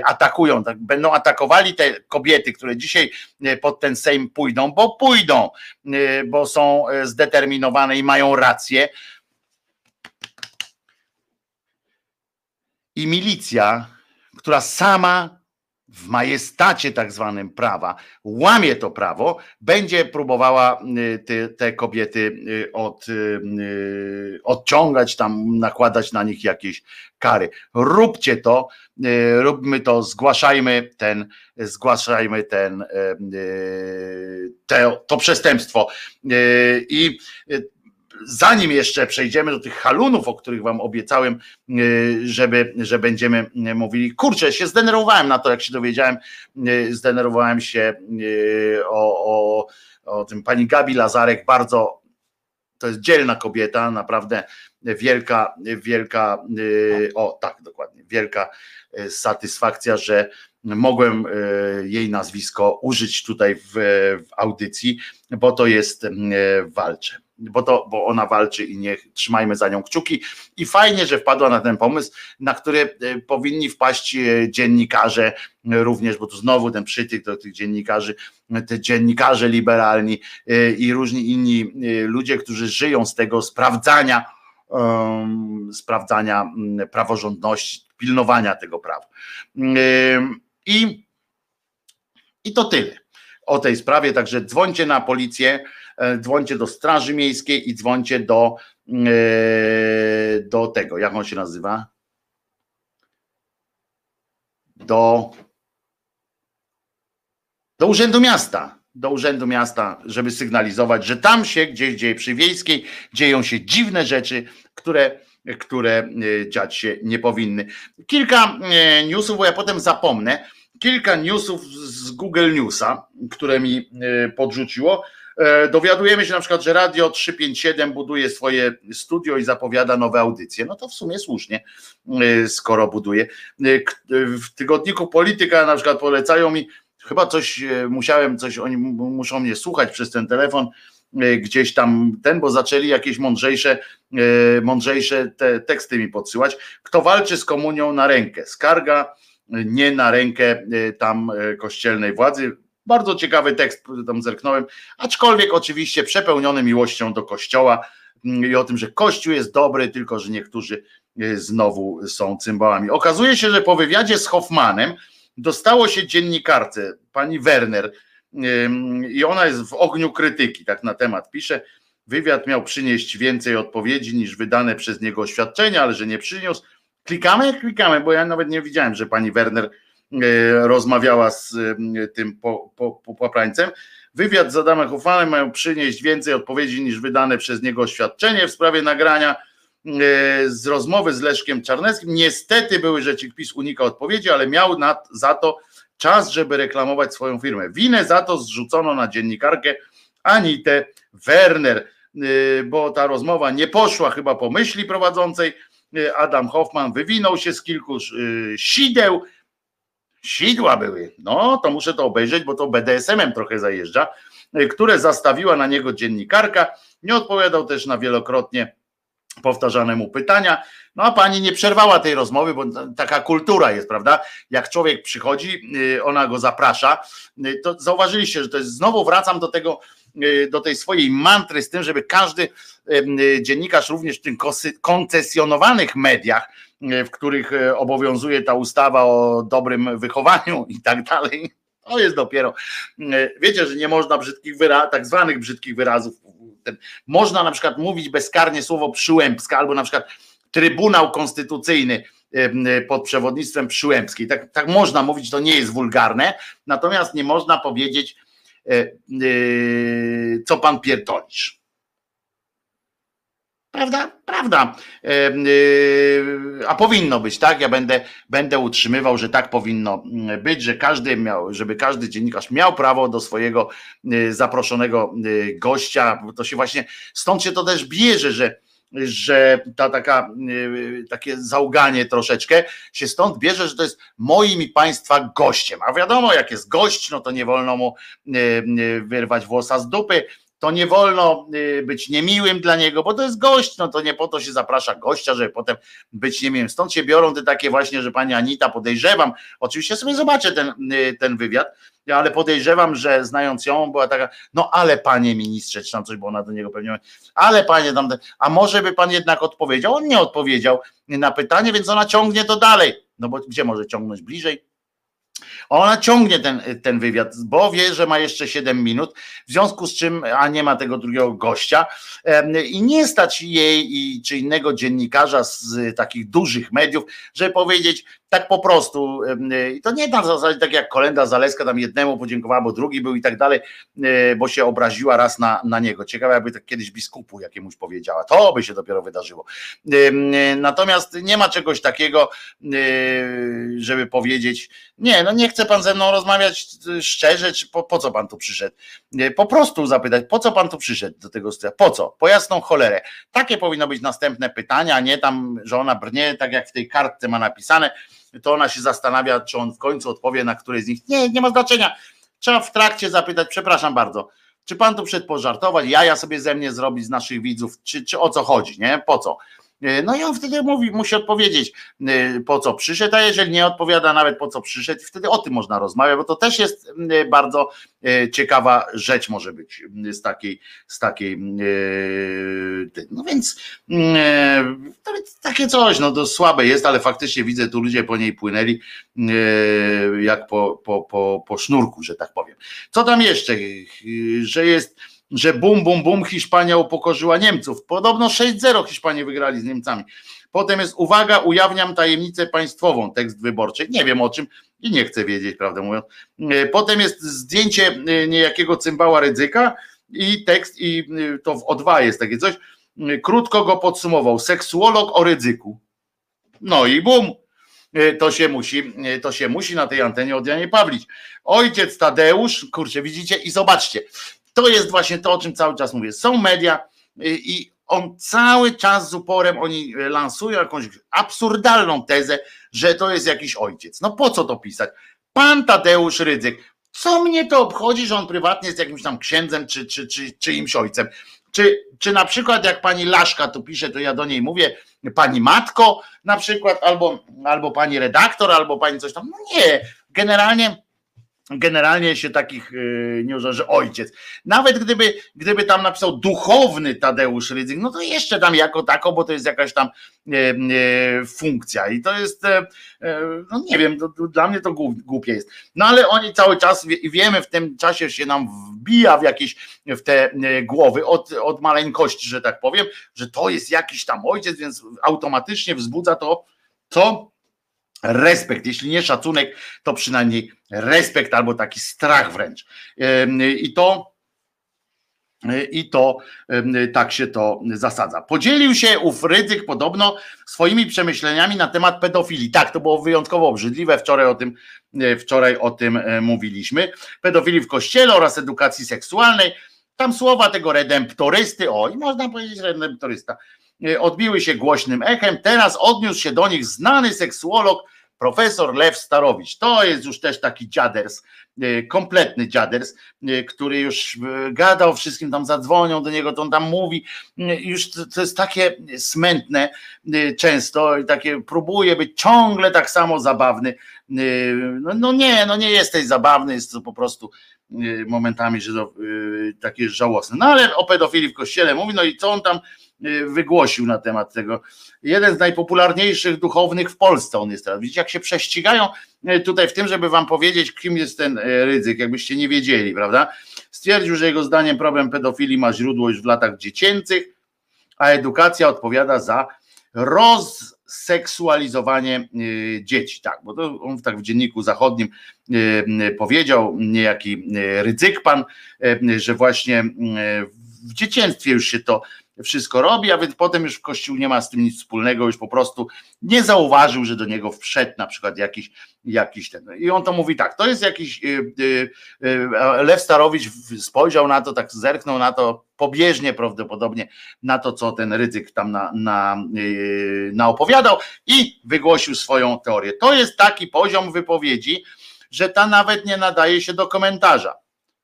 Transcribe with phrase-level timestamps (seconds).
[0.04, 3.10] atakują, tak, będą atakowali te kobiety, które dzisiaj
[3.62, 5.50] pod ten Sejm pójdą, bo pójdą,
[6.26, 8.88] bo są zdeterminowane i mają rację.
[12.96, 13.86] I milicja,
[14.36, 15.39] która sama
[15.92, 17.94] w majestacie tak zwanym prawa,
[18.24, 20.82] łamie to prawo, będzie próbowała
[21.26, 23.06] te, te kobiety od,
[24.44, 26.82] odciągać, tam nakładać na nich jakieś
[27.18, 27.50] kary.
[27.74, 28.68] Róbcie to,
[29.38, 32.84] róbmy to, zgłaszajmy ten, zgłaszajmy ten,
[34.66, 35.88] te, to przestępstwo.
[36.88, 37.18] I
[38.26, 41.38] zanim jeszcze przejdziemy do tych halunów, o których wam obiecałem,
[41.70, 46.16] y, żeby, że będziemy mówili, kurczę, się zdenerwowałem na to, jak się dowiedziałem,
[46.68, 49.66] y, zdenerwowałem się y, o, o,
[50.04, 50.42] o tym.
[50.42, 52.00] Pani Gabi Lazarek, bardzo
[52.78, 54.44] to jest dzielna kobieta, naprawdę
[54.82, 56.44] wielka, wielka,
[57.14, 58.50] o tak, dokładnie, wielka
[59.08, 60.30] satysfakcja, że
[60.64, 61.24] mogłem
[61.84, 63.72] jej nazwisko użyć tutaj w,
[64.28, 64.98] w audycji,
[65.30, 66.06] bo to jest
[66.66, 70.22] walcze bo, to, bo ona walczy i niech trzymajmy za nią kciuki.
[70.56, 75.32] I fajnie, że wpadła na ten pomysł, na który e, powinni wpaść e, dziennikarze
[75.64, 78.14] również, bo tu znowu ten przytyk do tych dziennikarzy,
[78.66, 81.72] te dziennikarze liberalni e, i różni inni
[82.06, 84.24] ludzie, którzy żyją z tego sprawdzania,
[84.68, 86.52] um, sprawdzania
[86.92, 89.06] praworządności, pilnowania tego prawa.
[90.66, 91.06] I,
[92.44, 92.96] I to tyle
[93.46, 95.79] o tej sprawie, także dzwońcie na policję E,
[96.20, 98.56] dzwońcie do Straży Miejskiej i dzwońcie do,
[98.88, 101.86] e, do tego, jak on się nazywa?
[104.76, 105.30] Do,
[107.78, 108.80] do Urzędu Miasta.
[108.94, 114.06] Do Urzędu Miasta, żeby sygnalizować, że tam się gdzieś dzieje przy Wiejskiej, dzieją się dziwne
[114.06, 114.44] rzeczy,
[114.74, 115.20] które
[115.58, 116.08] które
[116.44, 117.66] e, dziać się nie powinny.
[118.06, 118.58] Kilka
[119.08, 120.50] newsów, bo ja potem zapomnę,
[120.80, 123.90] kilka newsów z Google Newsa, które mi
[124.36, 125.19] podrzuciło, E,
[125.72, 130.64] dowiadujemy się na przykład, że Radio 357 buduje swoje studio i zapowiada nowe audycje.
[130.64, 131.64] No to w sumie słusznie,
[132.20, 133.22] e, skoro buduje.
[133.22, 133.80] E,
[134.26, 136.68] w tygodniku Polityka na przykład polecają mi,
[137.04, 140.68] chyba coś musiałem, coś oni muszą mnie słuchać przez ten telefon,
[141.38, 143.78] gdzieś tam ten, bo zaczęli jakieś mądrzejsze,
[144.62, 146.56] mądrzejsze te teksty mi podsyłać.
[146.82, 148.46] Kto walczy z komunią na rękę?
[148.46, 149.14] Skarga
[149.48, 150.62] nie na rękę
[150.98, 152.56] tam kościelnej władzy
[152.90, 154.64] bardzo ciekawy tekst, tam zerknąłem,
[154.98, 157.86] aczkolwiek oczywiście przepełniony miłością do Kościoła
[158.24, 160.84] mm, i o tym, że Kościół jest dobry, tylko że niektórzy
[161.20, 162.90] e, znowu są cymbałami.
[162.90, 164.94] Okazuje się, że po wywiadzie z Hoffmanem
[165.36, 167.92] dostało się dziennikarce, pani Werner,
[169.10, 171.60] i ona jest w ogniu krytyki, tak na temat pisze.
[172.06, 176.62] Wywiad miał przynieść więcej odpowiedzi niż wydane przez niego oświadczenia, ale że nie przyniósł.
[177.04, 177.60] Klikamy?
[177.60, 179.70] Klikamy, bo ja nawet nie widziałem, że pani Werner
[180.62, 183.30] rozmawiała z e, tym po, po, po.
[184.14, 188.82] Wywiad z Adamem Hoffmanem mają przynieść więcej odpowiedzi niż wydane przez niego oświadczenie w sprawie
[188.82, 189.36] nagrania e,
[190.46, 192.14] z rozmowy z Leszkiem Czarneckim.
[192.14, 195.58] Niestety były rzeczy PiS unika odpowiedzi, ale miał na, za to
[195.96, 197.70] czas, żeby reklamować swoją firmę.
[197.70, 199.74] Winę za to zrzucono na dziennikarkę
[200.22, 201.88] Anitę Werner,
[202.64, 205.52] bo ta rozmowa nie poszła chyba po myśli prowadzącej.
[206.16, 207.98] Adam Hoffman wywinął się z kilku
[208.56, 209.22] sideł,
[210.22, 211.14] sidła były.
[211.18, 214.08] No, to muszę to obejrzeć, bo to BDSM-em trochę zajeżdża,
[214.60, 216.66] y, które zastawiła na niego dziennikarka.
[217.02, 218.76] Nie odpowiadał też na wielokrotnie
[219.42, 220.62] powtarzane mu pytania.
[220.96, 222.64] No a pani nie przerwała tej rozmowy, bo
[222.96, 224.20] taka kultura jest, prawda?
[224.50, 226.98] Jak człowiek przychodzi, y, ona go zaprasza,
[227.46, 229.80] y, to zauważyliście, że to jest, znowu wracam do tego,
[230.50, 232.48] do tej swojej mantry z tym, żeby każdy
[233.42, 234.34] dziennikarz również w tych
[234.80, 236.48] koncesjonowanych mediach,
[236.80, 241.50] w których e, obowiązuje ta ustawa o dobrym wychowaniu i tak dalej.
[241.84, 242.54] To jest dopiero.
[243.00, 246.14] E, wiecie, że nie można brzydkich wyrazów, tak zwanych brzydkich wyrazów.
[247.06, 250.04] Można na przykład mówić bezkarnie słowo przyłębska, albo na przykład
[250.50, 254.26] Trybunał Konstytucyjny e, pod przewodnictwem Przyłębskiej.
[254.26, 256.34] Tak, tak można mówić, to nie jest wulgarne,
[256.66, 258.16] natomiast nie można powiedzieć,
[260.46, 261.59] co pan pierdolisz.
[263.70, 264.10] Prawda?
[264.24, 264.76] Prawda.
[265.04, 267.60] Y, a powinno być, tak?
[267.60, 272.50] Ja będę, będę utrzymywał, że tak powinno mm, być, że każdy miał, żeby każdy dziennikarz
[272.50, 273.68] miał prawo do swojego
[274.12, 276.22] y, zaproszonego y, gościa.
[276.36, 276.84] To się właśnie,
[277.14, 278.60] stąd się to też bierze, że
[278.92, 280.30] że ta taka,
[281.10, 285.80] takie załganie troszeczkę się stąd bierze, że to jest moim i państwa gościem.
[285.86, 287.94] A wiadomo, jak jest gość, no to nie wolno mu
[289.06, 290.26] wyrwać włosa z dupy,
[290.60, 294.14] to nie wolno y, być niemiłym dla niego, bo to jest gość, no to nie
[294.14, 295.76] po to się zaprasza gościa, żeby potem
[296.12, 296.68] być niemiłym.
[296.68, 301.16] Stąd się biorą te takie właśnie, że pani Anita, podejrzewam, oczywiście sobie zobaczę ten, y,
[301.20, 301.66] ten wywiad,
[302.12, 306.26] ale podejrzewam, że znając ją była taka, no ale panie ministrze, czy tam coś, bo
[306.26, 306.98] ona do niego pewnie,
[307.34, 308.08] ale panie tam,
[308.38, 309.94] a może by pan jednak odpowiedział?
[309.94, 312.94] On nie odpowiedział na pytanie, więc ona ciągnie to dalej.
[313.18, 314.69] No bo gdzie może ciągnąć bliżej?
[315.68, 319.14] Ona ciągnie ten, ten wywiad, bo wie, że ma jeszcze 7 minut,
[319.48, 321.86] w związku z czym, a nie ma tego drugiego gościa
[322.64, 327.04] i nie stać jej i czy innego dziennikarza z takich dużych mediów,
[327.34, 329.20] żeby powiedzieć, tak po prostu.
[329.74, 333.14] I to nie na zasadzie tak jak Kolenda Zaleska tam jednemu podziękowała, bo drugi był
[333.14, 333.60] i tak dalej,
[334.02, 336.04] e, bo się obraziła raz na, na niego.
[336.04, 338.24] Ciekawe, jakby tak kiedyś biskupu jakiemuś powiedziała.
[338.24, 339.44] To by się dopiero wydarzyło.
[340.56, 342.30] Natomiast nie ma czegoś takiego,
[343.76, 346.66] żeby powiedzieć, nie, no nie chce pan ze mną rozmawiać
[347.00, 348.76] szczerze, czy po, po co pan tu przyszedł?
[349.36, 351.72] Po prostu zapytać, po co pan tu przyszedł do tego studia?
[351.76, 352.16] Po co?
[352.18, 353.00] Po jasną cholerę.
[353.32, 356.88] Takie powinno być następne pytania, a nie tam, że ona brnie, tak jak w tej
[356.88, 357.90] kartce ma napisane,
[358.42, 361.08] to ona się zastanawia, czy on w końcu odpowie na któreś z nich.
[361.08, 361.96] Nie, nie ma znaczenia.
[362.38, 364.28] Trzeba w trakcie zapytać, przepraszam bardzo,
[364.64, 368.20] czy pan tu przed pożartować, ja sobie ze mnie zrobić z naszych widzów, czy, czy
[368.20, 369.02] o co chodzi, nie?
[369.06, 369.38] Po co?
[369.82, 371.72] E, no i on wtedy mówi, musi odpowiedzieć,
[372.06, 375.52] e, po co przyszedł, a jeżeli nie odpowiada nawet po co przyszedł, wtedy o tym
[375.52, 377.70] można rozmawiać, bo to też jest e, bardzo
[378.32, 379.82] ciekawa rzecz może być
[380.12, 381.38] z takiej, z takiej
[383.10, 383.60] no więc
[385.42, 388.80] takie coś, no to słabe jest, ale faktycznie widzę, tu ludzie po niej płynęli
[390.20, 392.56] jak po, po, po, po sznurku, że tak powiem.
[392.90, 393.56] Co tam jeszcze,
[394.42, 394.96] że jest
[395.30, 397.84] że bum, bum, bum, Hiszpania upokorzyła Niemców.
[397.84, 400.04] Podobno 6-0 Hiszpanie wygrali z Niemcami.
[400.52, 403.86] Potem jest uwaga, ujawniam tajemnicę państwową, tekst wyborczy.
[403.90, 404.46] Nie wiem o czym
[404.80, 406.04] i nie chcę wiedzieć, prawdę mówiąc.
[406.40, 409.74] E, potem jest zdjęcie e, niejakiego cymbała ryzyka
[410.10, 410.98] i tekst, i
[411.34, 412.54] e, to w O2 jest takie coś.
[413.22, 414.38] Krótko go podsumował.
[414.38, 415.78] Seksuolog o ryzyku.
[416.60, 417.32] No i bum.
[418.18, 421.06] To się musi, to się musi na tej antenie od Janie Pawlić.
[421.44, 424.00] Ojciec Tadeusz, kurczę, widzicie i zobaczcie,
[424.52, 426.12] to jest właśnie to, o czym cały czas mówię.
[426.12, 426.78] Są media
[427.20, 432.38] y, i on cały czas z uporem oni lansują jakąś absurdalną tezę,
[432.72, 434.00] że to jest jakiś ojciec.
[434.00, 434.90] No po co to pisać?
[435.32, 436.58] Pan Tadeusz Rydzyk.
[436.92, 440.76] Co mnie to obchodzi, że on prywatnie jest jakimś tam księdzem czy, czy, czy czyimś
[440.76, 441.08] ojcem?
[441.52, 444.76] Czy, czy na przykład jak pani Laszka tu pisze, to ja do niej mówię,
[445.14, 449.30] pani matko na przykład, albo, albo pani redaktor, albo pani coś tam.
[449.30, 450.82] No nie, generalnie
[451.50, 454.12] generalnie się takich yy, nie używa, że ojciec.
[454.44, 459.24] Nawet gdyby, gdyby tam napisał duchowny Tadeusz Rydzyk, no to jeszcze tam jako tako, bo
[459.24, 459.88] to jest jakaś tam
[460.26, 462.66] yy, yy, funkcja i to jest, e,
[463.02, 463.20] e,
[463.50, 465.50] no nie wiem, to, dla mnie to głu- głupie jest.
[465.74, 469.56] No ale oni cały czas, wie, wiemy, w tym czasie się nam wbija w jakieś,
[469.86, 474.26] w te e, głowy od, od maleńkości, że tak powiem, że to jest jakiś tam
[474.26, 476.44] ojciec, więc automatycznie wzbudza to,
[476.88, 477.29] co
[478.02, 482.66] respekt, jeśli nie szacunek, to przynajmniej respekt albo taki strach wręcz.
[483.60, 484.10] I to
[485.70, 486.18] i to
[486.92, 488.22] tak się to zasadza.
[488.22, 490.16] Podzielił się ów Rydzyk podobno
[490.46, 492.50] swoimi przemyśleniami na temat pedofilii.
[492.50, 493.98] Tak, to było wyjątkowo obrzydliwe.
[493.98, 494.54] Wczoraj o tym,
[495.00, 496.92] e, wczoraj o tym e, mówiliśmy.
[497.20, 499.52] Pedofilii w kościele oraz edukacji seksualnej.
[499.96, 503.36] Tam słowa tego redemptorysty, o i można powiedzieć redemptorysta, e,
[503.98, 505.38] odbiły się głośnym echem.
[505.42, 507.82] Teraz odniósł się do nich znany seksuolog
[508.20, 509.58] profesor Lew Starowicz.
[509.58, 511.22] To jest już też taki dziaders,
[511.60, 512.94] e, kompletny dziaders,
[513.28, 514.18] e, który już
[514.52, 517.04] gadał wszystkim, tam zadzwonią do niego, to on tam mówi.
[517.60, 519.70] Już to, jest takie smętne
[520.38, 523.74] często i takie próbuje być ciągle tak samo zabawny.
[524.80, 527.30] No, no nie, no nie jesteś zabawny, jest to po prostu
[528.06, 528.92] momentami że to,
[529.60, 530.36] takie żałosne.
[530.40, 532.60] No ale o pedofilii w kościele mówi, no i co on tam
[533.26, 534.60] wygłosił na temat tego.
[535.02, 537.80] Jeden z najpopularniejszych duchownych w Polsce on jest teraz.
[537.80, 538.88] Widzicie, jak się prześcigają
[539.24, 542.94] e, tutaj w tym, żeby wam powiedzieć, kim jest ten e, Rydzyk, jakbyście nie wiedzieli,
[542.94, 543.32] prawda?
[543.70, 547.24] Stwierdził, że jego zdaniem problem pedofilii ma źródło już w latach dziecięcych,
[547.96, 549.46] a edukacja odpowiada za
[549.94, 553.20] rozseksualizowanie y, dzieci.
[553.20, 555.08] Tak, bo to on tak w dzienniku zachodnim
[555.50, 558.44] y, y, powiedział niejaki y, Rydzyk pan,
[558.84, 559.86] y, że właśnie y,
[560.88, 562.02] w dzieciństwie już się to
[562.44, 565.36] wszystko robi, a więc potem już w kościół nie ma z tym nic wspólnego, już
[565.36, 565.86] po prostu
[566.22, 568.70] nie zauważył, że do niego wszedł na przykład jakiś,
[569.04, 569.66] jakiś ten.
[569.78, 571.90] I on to mówi tak, to jest jakiś, y, y,
[572.24, 572.48] y,
[572.82, 577.08] Lew Starowicz spojrzał na to, tak zerknął na to, pobieżnie prawdopodobnie
[577.42, 579.44] na to, co ten ryzyk tam na, na,
[580.32, 582.92] naopowiadał i wygłosił swoją teorię.
[582.92, 584.84] To jest taki poziom wypowiedzi,
[585.30, 587.54] że ta nawet nie nadaje się do komentarza.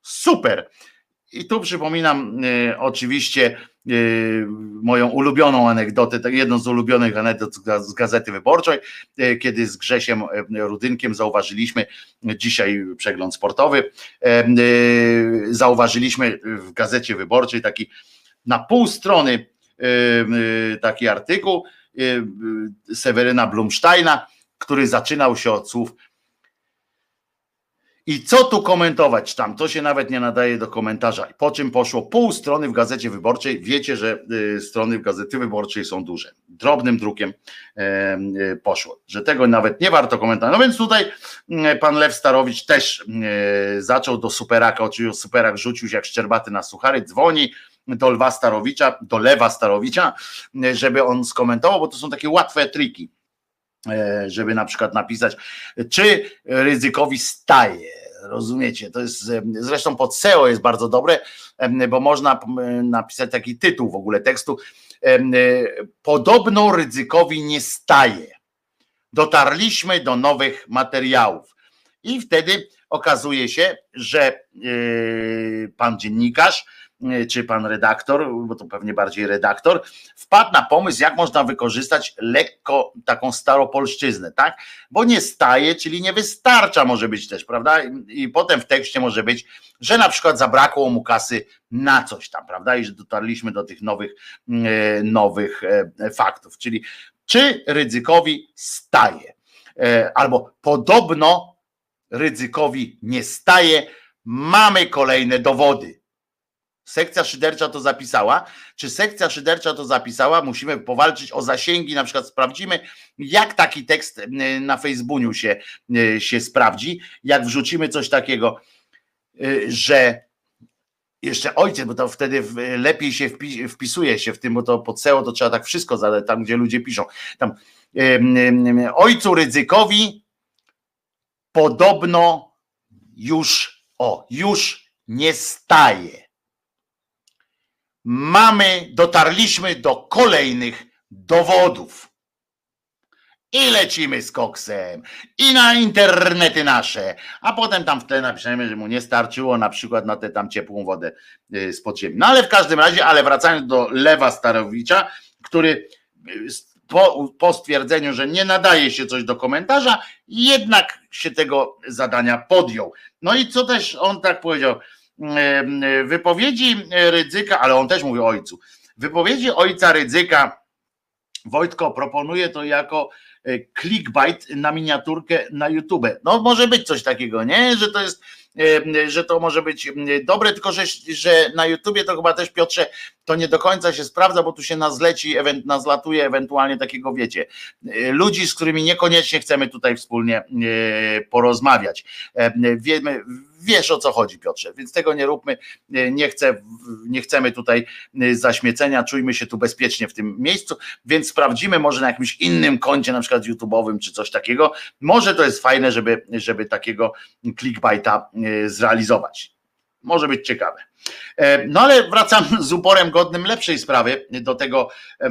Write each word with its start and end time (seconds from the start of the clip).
Super. 0.03 0.71
I 1.33 1.47
tu 1.47 1.61
przypominam 1.61 2.45
y, 2.45 2.75
oczywiście 2.79 3.57
y, 3.91 4.47
moją 4.83 5.09
ulubioną 5.09 5.71
anegdotę, 5.71 6.21
tak 6.21 6.35
jedną 6.35 6.59
z 6.59 6.67
ulubionych 6.67 7.17
anegdot 7.17 7.55
z 7.55 7.59
ga- 7.65 7.83
z 7.83 7.95
Gazety 7.95 8.33
Wyborczej, 8.33 8.79
y, 9.21 9.37
kiedy 9.37 9.67
z 9.67 9.77
Grzesiem 9.77 10.23
Rudynkiem 10.59 11.15
zauważyliśmy, 11.15 11.87
dzisiaj 12.23 12.85
przegląd 12.97 13.35
sportowy, 13.35 13.91
zauważyliśmy 15.51 16.39
w 16.45 16.73
Gazecie 16.73 17.17
Wyborczej 17.17 17.63
taki 17.63 17.91
na 18.47 18.59
pół 18.59 18.87
strony 18.87 19.47
taki 20.81 21.09
artykuł 21.09 21.65
Seweryna 22.95 23.47
Blumsteina, 23.47 24.27
który 24.59 24.87
zaczynał 24.87 25.37
się 25.37 25.53
od 25.53 25.71
słów 25.71 25.93
i 28.09 28.25
co 28.25 28.45
tu 28.45 28.63
komentować 28.63 29.35
tam? 29.35 29.57
To 29.57 29.69
się 29.69 29.83
nawet 29.83 30.11
nie 30.11 30.21
nadaje 30.21 30.59
do 30.59 30.67
komentarza. 30.67 31.29
Po 31.39 31.51
czym 31.51 31.71
poszło 31.71 32.03
pół 32.03 32.33
strony 32.33 32.69
w 32.69 32.73
gazecie 32.73 33.11
wyborczej. 33.11 33.61
Wiecie, 33.61 33.97
że 33.97 34.19
y, 34.57 34.61
strony 34.61 34.99
w 34.99 35.03
gazety 35.03 35.39
wyborczej 35.39 35.85
są 35.85 36.05
duże. 36.05 36.33
Drobnym 36.49 36.99
drukiem 36.99 37.33
y, 37.79 38.61
poszło, 38.63 39.01
że 39.07 39.23
tego 39.23 39.47
nawet 39.47 39.81
nie 39.81 39.91
warto 39.91 40.19
komentować. 40.19 40.53
No 40.53 40.63
więc 40.63 40.77
tutaj 40.77 41.05
y, 41.51 41.77
pan 41.81 41.95
Lew 41.95 42.15
Starowicz 42.15 42.67
też 42.67 43.05
y, 43.79 43.83
zaczął 43.83 44.19
do 44.19 44.31
superaka, 44.31 44.85
oczywiście 44.85 45.21
superak 45.21 45.59
rzucił 45.59 45.89
się 45.89 45.97
jak 45.97 46.05
szczerbaty 46.05 46.51
na 46.51 46.63
suchary, 46.63 47.03
dzwoni 47.03 47.53
do 47.89 48.11
Lwa 48.11 48.31
Starowicza, 48.31 48.99
do 49.03 49.19
Lewa 49.19 49.51
Starowicza, 49.51 50.13
żeby 50.73 51.05
on 51.05 51.25
skomentował, 51.25 51.81
bo 51.81 51.89
to 51.89 51.97
są 51.97 52.11
takie 52.11 52.29
łatwe 52.29 52.69
triki 52.69 53.11
żeby 54.27 54.55
na 54.55 54.65
przykład 54.65 54.95
napisać, 54.95 55.37
czy 55.91 56.31
ryzykowi 56.45 57.19
staje. 57.19 57.91
Rozumiecie? 58.23 58.91
To 58.91 59.01
jest 59.01 59.31
e, 59.31 59.43
zresztą 59.53 59.97
pod 59.97 60.17
SEO 60.17 60.49
jest 60.49 60.61
bardzo 60.61 60.89
dobre, 60.89 61.21
em, 61.59 61.91
bo 61.91 62.01
można 62.01 62.41
napisać 62.83 63.31
taki 63.31 63.59
tytuł 63.59 63.91
w 63.91 63.95
ogóle 63.95 64.21
tekstu. 64.21 64.59
e, 65.03 65.19
Podobno 66.03 66.73
ryzykowi 66.77 67.43
nie 67.43 67.61
staje. 67.61 68.27
Dotarliśmy 69.13 70.01
do 70.01 70.17
nowych 70.17 70.67
materiałów. 70.69 71.57
I 72.03 72.21
wtedy 72.21 72.69
okazuje 72.91 73.49
się, 73.49 73.77
że 73.95 74.23
e, 74.23 74.39
pan 75.77 75.99
dziennikarz, 75.99 76.61
e, 76.61 76.67
czy 77.31 77.45
pan 77.45 77.67
redaktor, 77.67 78.29
bo 78.47 78.55
to 78.55 78.65
pewnie 78.65 78.95
bardziej 78.95 79.27
redaktor, 79.27 79.83
wpadł 80.17 80.53
na 80.53 80.63
pomysł, 80.63 81.03
jak 81.03 81.17
można 81.17 81.45
wykorzystać 81.45 82.15
lekko 82.19 82.93
taką 83.05 83.33
staropolszczyznę, 83.33 84.33
tak? 84.33 84.59
Bo 84.91 85.05
nie 85.05 85.21
staje, 85.21 85.75
czyli 85.75 86.03
nie 86.03 86.13
wystarcza 86.13 86.85
może 86.85 87.09
być 87.09 87.29
też, 87.29 87.45
prawda? 87.45 87.83
I, 88.09 88.29
potem 88.29 88.61
w 88.61 88.67
tekście 88.67 89.01
może 89.01 89.23
być, 89.23 89.45
że 89.81 89.99
na 89.99 90.09
przykład 90.09 90.39
zabrakło 90.39 90.91
mu 90.91 91.03
kasy 91.03 91.47
na 91.71 92.05
coś 92.05 92.31
tam, 92.31 92.47
prawda? 92.47 92.77
I 92.77 92.85
że 92.85 92.93
dotarliśmy 92.93 93.53
do 93.53 93.65
tych 93.65 93.83
nowych, 93.83 94.13
e, 94.49 95.03
nowych 95.03 95.63
e, 95.65 96.11
faktów, 96.11 96.59
czyli 96.59 96.85
czy 97.27 97.65
ryzykowi 97.67 98.53
staje, 98.55 99.33
e, 99.81 100.13
albo 100.15 100.51
podobno 100.61 101.57
ryzykowi 102.11 102.99
nie 103.03 103.23
staje, 103.23 103.87
mamy 104.25 104.87
kolejne 104.87 105.39
dowody. 105.39 106.01
Sekcja 106.87 107.25
szydercza 107.25 107.69
to 107.69 107.81
zapisała. 107.81 108.45
Czy 108.77 108.91
sekcja 108.91 109.31
szydercza 109.31 109.75
to 109.75 109.85
zapisała? 109.85 110.43
Musimy 110.43 110.79
powalczyć 110.79 111.33
o 111.33 111.43
zasięgi, 111.43 111.95
na 111.95 112.05
przykład 112.05 112.27
sprawdzimy, 112.27 112.81
jak 113.19 113.55
taki 113.55 113.85
tekst 113.85 114.19
y, 114.19 114.61
na 114.61 114.77
Facebooku 114.77 115.33
się, 115.35 115.57
y, 115.97 116.21
się 116.21 116.41
sprawdzi, 116.41 117.01
jak 117.25 117.47
wrzucimy 117.47 117.89
coś 117.89 118.09
takiego, 118.09 118.61
y, 119.41 119.65
że 119.69 120.23
jeszcze 121.23 121.55
ojciec, 121.55 121.87
bo 121.87 121.95
to 121.95 122.09
wtedy 122.09 122.45
lepiej 122.79 123.13
się 123.13 123.31
wpi- 123.31 123.69
wpisuje 123.69 124.19
się 124.19 124.33
w 124.33 124.39
tym, 124.39 124.55
bo 124.55 124.63
to 124.63 124.79
pod 124.79 125.01
SEO 125.01 125.23
to 125.23 125.33
trzeba 125.33 125.51
tak 125.51 125.65
wszystko 125.67 125.97
zadać, 125.97 126.27
tam 126.27 126.45
gdzie 126.45 126.57
ludzie 126.57 126.81
piszą. 126.81 127.05
Tam, 127.39 127.55
ojcu 128.95 129.35
ryzykowi 129.35 130.25
podobno 131.53 132.53
już, 133.17 133.83
o, 133.99 134.27
już 134.31 134.91
nie 135.09 135.33
staje. 135.33 136.26
Mamy, 138.07 138.89
dotarliśmy 138.93 139.75
do 139.75 139.97
kolejnych 139.97 140.87
dowodów. 141.11 142.09
I 143.53 143.71
lecimy 143.71 144.23
z 144.23 144.33
koksem. 144.33 145.03
I 145.39 145.55
na 145.55 145.75
internety 145.75 146.65
nasze. 146.65 147.15
A 147.41 147.53
potem 147.53 147.85
tam 147.85 148.01
w 148.01 148.07
tle 148.07 148.21
napiszemy, 148.21 148.69
że 148.69 148.77
mu 148.77 148.87
nie 148.87 149.01
starczyło 149.01 149.59
na 149.59 149.69
przykład 149.69 150.07
na 150.07 150.17
tę 150.17 150.31
tam 150.31 150.51
ciepłą 150.51 150.85
wodę 150.85 151.13
y, 151.55 151.73
z 151.73 151.83
podziemi. 151.83 152.17
No 152.19 152.27
ale 152.27 152.43
w 152.43 152.49
każdym 152.49 152.79
razie, 152.79 153.07
ale 153.07 153.23
wracając 153.23 153.67
do 153.67 153.89
Lewa 153.91 154.31
Starowicza, 154.31 155.11
który 155.43 155.89
y, 156.29 156.49
po, 156.89 157.35
po 157.39 157.53
stwierdzeniu, 157.53 158.13
że 158.13 158.27
nie 158.27 158.45
nadaje 158.45 158.91
się 158.91 159.07
coś 159.07 159.25
do 159.25 159.37
komentarza, 159.37 160.03
jednak 160.29 160.99
się 161.11 161.31
tego 161.31 161.79
zadania 161.89 162.39
podjął. 162.39 162.93
No 163.23 163.35
i 163.35 163.49
co 163.49 163.65
też 163.65 163.95
on 163.95 164.21
tak 164.21 164.41
powiedział, 164.41 164.81
wypowiedzi 166.05 166.77
Rydzyka, 167.11 167.61
ale 167.61 167.75
on 167.75 167.89
też 167.89 168.03
mówi 168.03 168.21
o 168.21 168.27
ojcu, 168.27 168.59
wypowiedzi 168.97 169.51
ojca 169.51 169.93
Rydzyka, 169.93 170.67
Wojtko 171.47 171.91
proponuje 171.91 172.49
to 172.49 172.65
jako 172.65 173.11
e, 173.45 173.59
clickbait 173.81 174.47
na 174.57 174.73
miniaturkę 174.73 175.45
na 175.51 175.69
YouTube. 175.69 176.07
No 176.25 176.43
może 176.43 176.69
być 176.69 176.87
coś 176.87 177.03
takiego, 177.03 177.45
nie? 177.45 177.77
Że 177.77 177.93
to 177.93 178.03
jest, 178.03 178.23
e, 178.59 179.11
że 179.11 179.25
to 179.25 179.41
może 179.41 179.63
być 179.63 179.93
dobre, 180.25 180.53
tylko 180.53 180.73
że, 180.73 180.83
że 181.09 181.53
na 181.55 181.67
YouTubie 181.67 182.05
to 182.05 182.17
chyba 182.17 182.33
też 182.33 182.51
Piotrze 182.51 182.87
to 183.25 183.35
nie 183.35 183.49
do 183.49 183.59
końca 183.59 183.93
się 183.93 184.05
sprawdza, 184.05 184.43
bo 184.43 184.53
tu 184.53 184.63
się 184.63 184.77
nazleci, 184.77 185.35
nazlatuje 185.65 186.27
ewentualnie 186.27 186.77
takiego, 186.77 187.15
wiecie, 187.15 187.47
e, 187.89 188.13
ludzi, 188.13 188.47
z 188.47 188.55
którymi 188.55 188.83
niekoniecznie 188.83 189.41
chcemy 189.41 189.69
tutaj 189.69 189.97
wspólnie 189.97 190.43
porozmawiać. 191.31 192.05
Wiemy, 192.77 193.25
wiesz 193.67 193.91
o 193.91 193.99
co 193.99 194.13
chodzi, 194.13 194.39
Piotrze, 194.39 194.73
więc 194.77 194.93
tego 194.93 195.15
nie 195.15 195.27
róbmy. 195.27 195.59
Nie, 195.89 196.29
chcę, 196.29 196.63
nie 197.09 197.23
chcemy 197.23 197.53
tutaj 197.53 197.87
zaśmiecenia, 198.33 199.05
czujmy 199.05 199.35
się 199.35 199.47
tu 199.47 199.59
bezpiecznie 199.59 200.09
w 200.09 200.15
tym 200.15 200.37
miejscu, 200.39 200.77
więc 201.07 201.29
sprawdzimy 201.29 201.79
może 201.79 202.01
na 202.01 202.07
jakimś 202.07 202.37
innym 202.37 202.79
koncie, 202.79 203.13
na 203.13 203.21
przykład 203.21 203.45
YouTube'owym 203.45 203.99
czy 203.99 204.13
coś 204.13 204.31
takiego. 204.31 204.73
Może 205.01 205.35
to 205.35 205.45
jest 205.45 205.63
fajne, 205.63 205.93
żeby, 205.93 206.27
żeby 206.33 206.67
takiego 206.67 207.13
clickbaita 207.59 208.31
e, 208.35 208.69
zrealizować. 208.69 209.57
Może 210.03 210.29
być 210.29 210.47
ciekawe. 210.47 210.79
E, 211.37 211.67
no 211.67 211.81
ale 211.81 212.11
wracam 212.11 212.45
z 212.69 212.73
uporem 212.73 213.11
godnym 213.11 213.45
lepszej 213.45 213.79
sprawy 213.79 214.27
do 214.31 214.55
tego 214.55 214.89
e, 215.21 215.31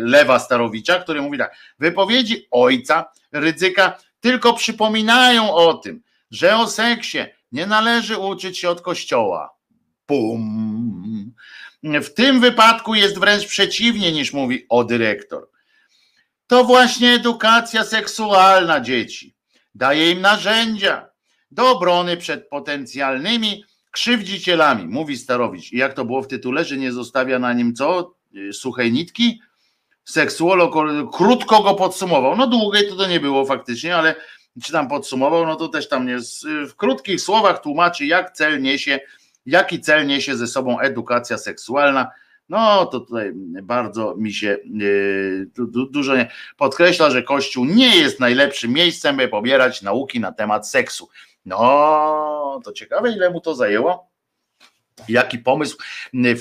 Lewa 0.00 0.38
Starowicza, 0.38 0.98
który 0.98 1.22
mówi 1.22 1.38
tak, 1.38 1.56
wypowiedzi 1.78 2.48
ojca 2.50 3.12
Rydzyka 3.32 3.98
tylko 4.20 4.54
przypominają 4.54 5.54
o 5.54 5.74
tym, 5.74 6.02
że 6.32 6.56
o 6.56 6.68
seksie 6.68 7.18
nie 7.52 7.66
należy 7.66 8.18
uczyć 8.18 8.58
się 8.58 8.70
od 8.70 8.80
kościoła. 8.80 9.54
Pum. 10.06 11.34
W 11.82 12.14
tym 12.14 12.40
wypadku 12.40 12.94
jest 12.94 13.18
wręcz 13.18 13.46
przeciwnie 13.46 14.12
niż 14.12 14.32
mówi 14.32 14.66
o 14.68 14.84
dyrektor. 14.84 15.48
To 16.46 16.64
właśnie 16.64 17.12
edukacja 17.12 17.84
seksualna 17.84 18.80
dzieci 18.80 19.34
daje 19.74 20.10
im 20.10 20.20
narzędzia 20.20 21.08
do 21.50 21.70
obrony 21.70 22.16
przed 22.16 22.48
potencjalnymi 22.48 23.64
krzywdzicielami, 23.90 24.86
mówi 24.86 25.16
Starowicz. 25.16 25.72
I 25.72 25.76
jak 25.76 25.94
to 25.94 26.04
było 26.04 26.22
w 26.22 26.28
tytule, 26.28 26.64
że 26.64 26.76
nie 26.76 26.92
zostawia 26.92 27.38
na 27.38 27.52
nim 27.52 27.74
co? 27.74 28.14
Suchej 28.52 28.92
nitki? 28.92 29.40
Seksuolog 30.04 30.74
krótko 31.12 31.62
go 31.62 31.74
podsumował. 31.74 32.36
No 32.36 32.46
długiej 32.46 32.88
to 32.88 32.96
to 32.96 33.06
nie 33.06 33.20
było 33.20 33.44
faktycznie, 33.44 33.96
ale 33.96 34.14
czy 34.62 34.72
tam 34.72 34.88
podsumował, 34.88 35.46
no 35.46 35.56
to 35.56 35.68
też 35.68 35.88
tam 35.88 36.08
jest 36.08 36.46
w 36.68 36.76
krótkich 36.76 37.20
słowach 37.20 37.60
tłumaczy, 37.62 38.06
jak 38.06 38.30
cel 38.30 38.62
niesie, 38.62 39.00
jaki 39.46 39.80
cel 39.80 40.06
niesie 40.06 40.36
ze 40.36 40.46
sobą 40.46 40.80
edukacja 40.80 41.38
seksualna. 41.38 42.10
No 42.48 42.86
to 42.86 43.00
tutaj 43.00 43.32
bardzo 43.62 44.14
mi 44.16 44.32
się 44.32 44.58
yy, 44.64 45.46
du, 45.54 45.86
dużo 45.86 46.16
nie, 46.16 46.30
podkreśla, 46.56 47.10
że 47.10 47.22
Kościół 47.22 47.64
nie 47.64 47.96
jest 47.96 48.20
najlepszym 48.20 48.72
miejscem, 48.72 49.16
by 49.16 49.28
pobierać 49.28 49.82
nauki 49.82 50.20
na 50.20 50.32
temat 50.32 50.68
seksu. 50.68 51.08
No 51.44 52.60
to 52.64 52.72
ciekawe, 52.72 53.12
ile 53.12 53.30
mu 53.30 53.40
to 53.40 53.54
zajęło. 53.54 54.11
Jaki 55.08 55.38
pomysł 55.38 55.76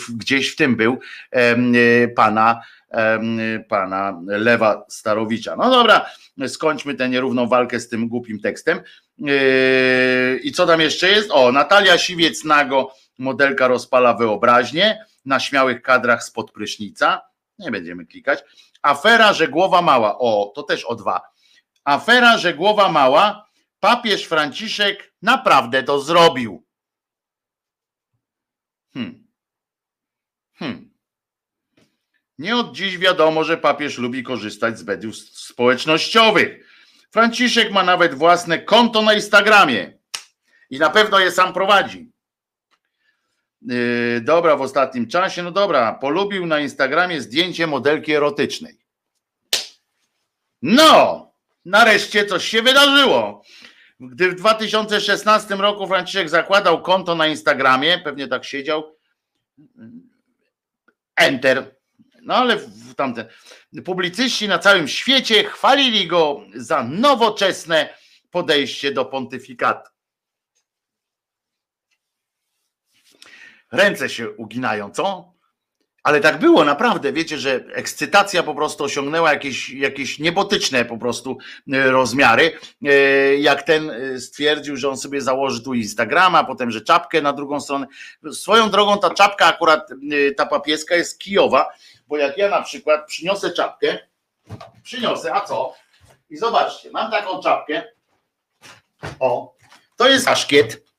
gdzieś 0.10 0.54
w 0.54 0.56
tym 0.56 0.76
był 0.76 1.00
pana 2.16 2.62
pana 3.70 4.22
Lewa 4.26 4.86
Starowicza. 4.90 5.56
No 5.56 5.70
dobra, 5.70 6.06
skończmy 6.48 6.96
tę 6.96 7.10
nierówną 7.10 7.48
walkę 7.48 7.80
z 7.80 7.90
tym 7.90 8.08
głupim 8.08 8.40
tekstem. 8.40 8.82
Yy, 9.18 10.40
I 10.44 10.52
co 10.52 10.68
tam 10.68 10.82
jeszcze 10.82 11.10
jest? 11.10 11.32
O, 11.32 11.52
Natalia 11.52 11.98
Siwiec-Nago, 11.98 12.88
modelka 13.18 13.68
rozpala 13.68 14.14
wyobraźnię 14.14 15.06
na 15.26 15.40
śmiałych 15.40 15.82
kadrach 15.82 16.24
spod 16.24 16.52
prysznica. 16.52 17.22
Nie 17.60 17.72
będziemy 17.72 18.06
klikać. 18.06 18.44
Afera, 18.82 19.34
że 19.34 19.48
głowa 19.48 19.82
mała. 19.82 20.20
O, 20.20 20.52
to 20.56 20.64
też 20.64 20.86
o 20.86 20.96
dwa. 20.96 21.22
Afera, 21.84 22.38
że 22.38 22.54
głowa 22.54 22.92
mała. 22.92 23.46
Papież 23.80 24.26
Franciszek 24.26 25.14
naprawdę 25.22 25.84
to 25.84 26.00
zrobił. 26.00 26.64
Hmm. 28.94 29.28
Hmm. 30.54 30.92
Nie 32.38 32.56
od 32.56 32.76
dziś 32.76 32.98
wiadomo, 32.98 33.44
że 33.44 33.58
papież 33.58 33.98
lubi 33.98 34.24
korzystać 34.24 34.80
z 34.80 34.84
mediów 34.84 35.18
społecznościowych. 35.18 36.68
Franciszek 37.12 37.72
ma 37.72 37.84
nawet 37.84 38.14
własne 38.14 38.60
konto 38.60 39.02
na 39.02 39.14
Instagramie 39.14 39.98
i 40.70 40.80
na 40.80 40.90
pewno 40.90 41.20
je 41.20 41.32
sam 41.32 41.54
prowadzi. 41.54 42.12
Yy, 43.62 44.22
dobra, 44.22 44.56
w 44.56 44.62
ostatnim 44.62 45.08
czasie, 45.08 45.44
no 45.44 45.52
dobra, 45.52 45.94
polubił 45.94 46.46
na 46.46 46.60
Instagramie 46.60 47.22
zdjęcie 47.22 47.68
modelki 47.68 48.14
erotycznej. 48.14 48.80
No, 50.62 51.32
nareszcie 51.66 52.26
coś 52.26 52.46
się 52.46 52.62
wydarzyło. 52.62 53.44
Gdy 54.02 54.30
w 54.30 54.36
2016 54.36 55.56
roku 55.56 55.88
Franciszek 55.88 56.30
zakładał 56.30 56.82
konto 56.82 57.16
na 57.16 57.28
Instagramie, 57.28 58.00
pewnie 58.00 58.28
tak 58.28 58.46
siedział, 58.46 58.96
enter, 61.16 61.76
no 62.22 62.36
ale 62.36 62.58
w 62.58 62.96
tamten. 62.96 63.28
Publicyści 63.86 64.48
na 64.48 64.60
całym 64.60 64.88
świecie 64.88 65.44
chwalili 65.44 66.08
go 66.08 66.42
za 66.56 66.84
nowoczesne 66.84 67.94
podejście 68.32 68.92
do 68.92 69.06
pontyfikatu. 69.06 69.90
Ręce 73.72 74.10
się 74.10 74.30
uginają, 74.30 74.92
co? 74.92 75.34
Ale 76.04 76.20
tak 76.22 76.40
było, 76.40 76.64
naprawdę. 76.64 77.14
Wiecie, 77.14 77.38
że 77.38 77.52
ekscytacja 77.74 78.44
po 78.44 78.56
prostu 78.56 78.84
osiągnęła 78.84 79.34
jakieś, 79.34 79.70
jakieś 79.70 80.20
niebotyczne 80.20 80.86
po 80.86 80.98
prostu 80.98 81.38
e, 81.74 81.92
rozmiary. 81.92 82.58
E, 82.86 82.92
jak 83.36 83.64
ten 83.64 83.90
e, 83.90 84.20
stwierdził, 84.20 84.78
że 84.78 84.90
on 84.90 84.98
sobie 84.98 85.22
założy 85.22 85.64
tu 85.64 85.74
Instagrama, 85.74 86.44
potem, 86.44 86.72
że 86.72 86.82
czapkę 86.82 87.22
na 87.22 87.34
drugą 87.34 87.60
stronę. 87.60 87.88
Swoją 88.32 88.70
drogą 88.70 89.00
ta 89.00 89.10
czapka 89.10 89.46
akurat, 89.46 89.90
ta 90.38 90.46
papieska 90.46 90.96
jest 90.96 91.20
kijowa, 91.20 91.70
bo 92.08 92.18
jak 92.18 92.38
ja 92.38 92.50
na 92.50 92.62
przykład 92.62 93.06
przyniosę 93.08 93.52
czapkę, 93.52 93.98
przyniosę, 94.84 95.34
a 95.34 95.42
co? 95.42 95.74
I 96.30 96.38
zobaczcie, 96.38 96.92
mam 96.92 97.12
taką 97.12 97.42
czapkę. 97.42 97.84
O, 99.20 99.56
to 99.98 100.10
jest 100.10 100.26
kaszkiet. 100.26 100.91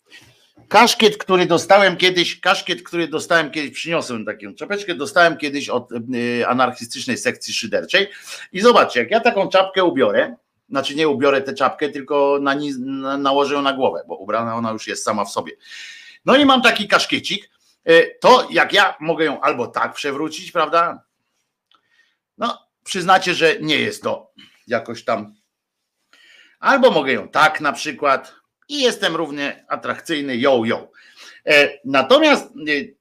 Kaszkiet, 0.73 1.17
który 1.17 1.47
dostałem 1.47 1.97
kiedyś, 1.97 2.41
kaszkiet, 2.41 2.83
który 2.83 3.09
dostałem 3.09 3.51
kiedyś, 3.51 3.71
przyniosłem 3.71 4.25
taką 4.25 4.55
czapeczkę, 4.55 4.95
dostałem 4.95 5.37
kiedyś 5.37 5.69
od 5.69 5.93
y, 5.93 6.47
anarchistycznej 6.47 7.19
sekcji 7.19 7.55
szyderczej. 7.55 8.09
I 8.53 8.61
zobaczcie, 8.61 9.01
jak 9.01 9.11
ja 9.11 9.21
taką 9.21 9.49
czapkę 9.49 9.85
ubiorę, 9.85 10.37
znaczy 10.69 10.95
nie 10.95 11.09
ubiorę 11.09 11.43
tę 11.43 11.55
czapkę, 11.55 11.89
tylko 11.89 12.39
na, 12.43 12.55
na, 12.79 13.17
nałożę 13.17 13.55
ją 13.55 13.63
na 13.63 13.73
głowę, 13.73 14.03
bo 14.09 14.17
ubrana 14.17 14.57
ona 14.57 14.71
już 14.71 14.87
jest 14.87 15.05
sama 15.05 15.25
w 15.25 15.31
sobie. 15.31 15.53
No 16.25 16.37
i 16.37 16.45
mam 16.45 16.63
taki 16.63 16.89
kaszkiecik, 16.89 17.53
E, 17.85 18.15
to 18.15 18.49
jak 18.51 18.73
ja 18.73 18.97
mogę 19.01 19.25
ją 19.25 19.41
albo 19.41 19.67
tak 19.67 19.93
przewrócić, 19.95 20.53
prawda? 20.53 21.03
No, 22.39 22.69
przyznacie, 22.85 23.35
że 23.35 23.61
nie 23.61 23.79
jest 23.79 24.03
to 24.03 24.33
jakoś 24.67 25.05
tam. 25.05 25.35
Albo 26.61 26.91
mogę 26.91 27.13
ją 27.13 27.29
tak 27.29 27.61
na 27.61 27.73
przykład 27.73 28.35
i 28.73 28.83
jestem 28.83 29.17
równie 29.17 29.65
atrakcyjny, 29.69 30.37
yo, 30.37 30.63
yo. 30.65 30.89
E, 31.47 31.79
natomiast 31.85 32.53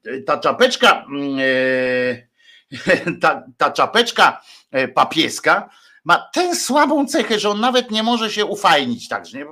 e, 0.06 0.20
ta 0.22 0.38
czapeczka, 0.38 1.06
mm, 1.08 1.38
ta, 3.22 3.44
ta 3.56 3.70
czapeczka 3.70 4.42
papieska, 4.94 5.70
ma 6.04 6.28
tę 6.32 6.56
słabą 6.56 7.06
cechę, 7.06 7.38
że 7.38 7.50
on 7.50 7.60
nawet 7.60 7.90
nie 7.90 8.02
może 8.02 8.30
się 8.30 8.44
ufajnić 8.44 9.08
także, 9.08 9.38
nie? 9.38 9.44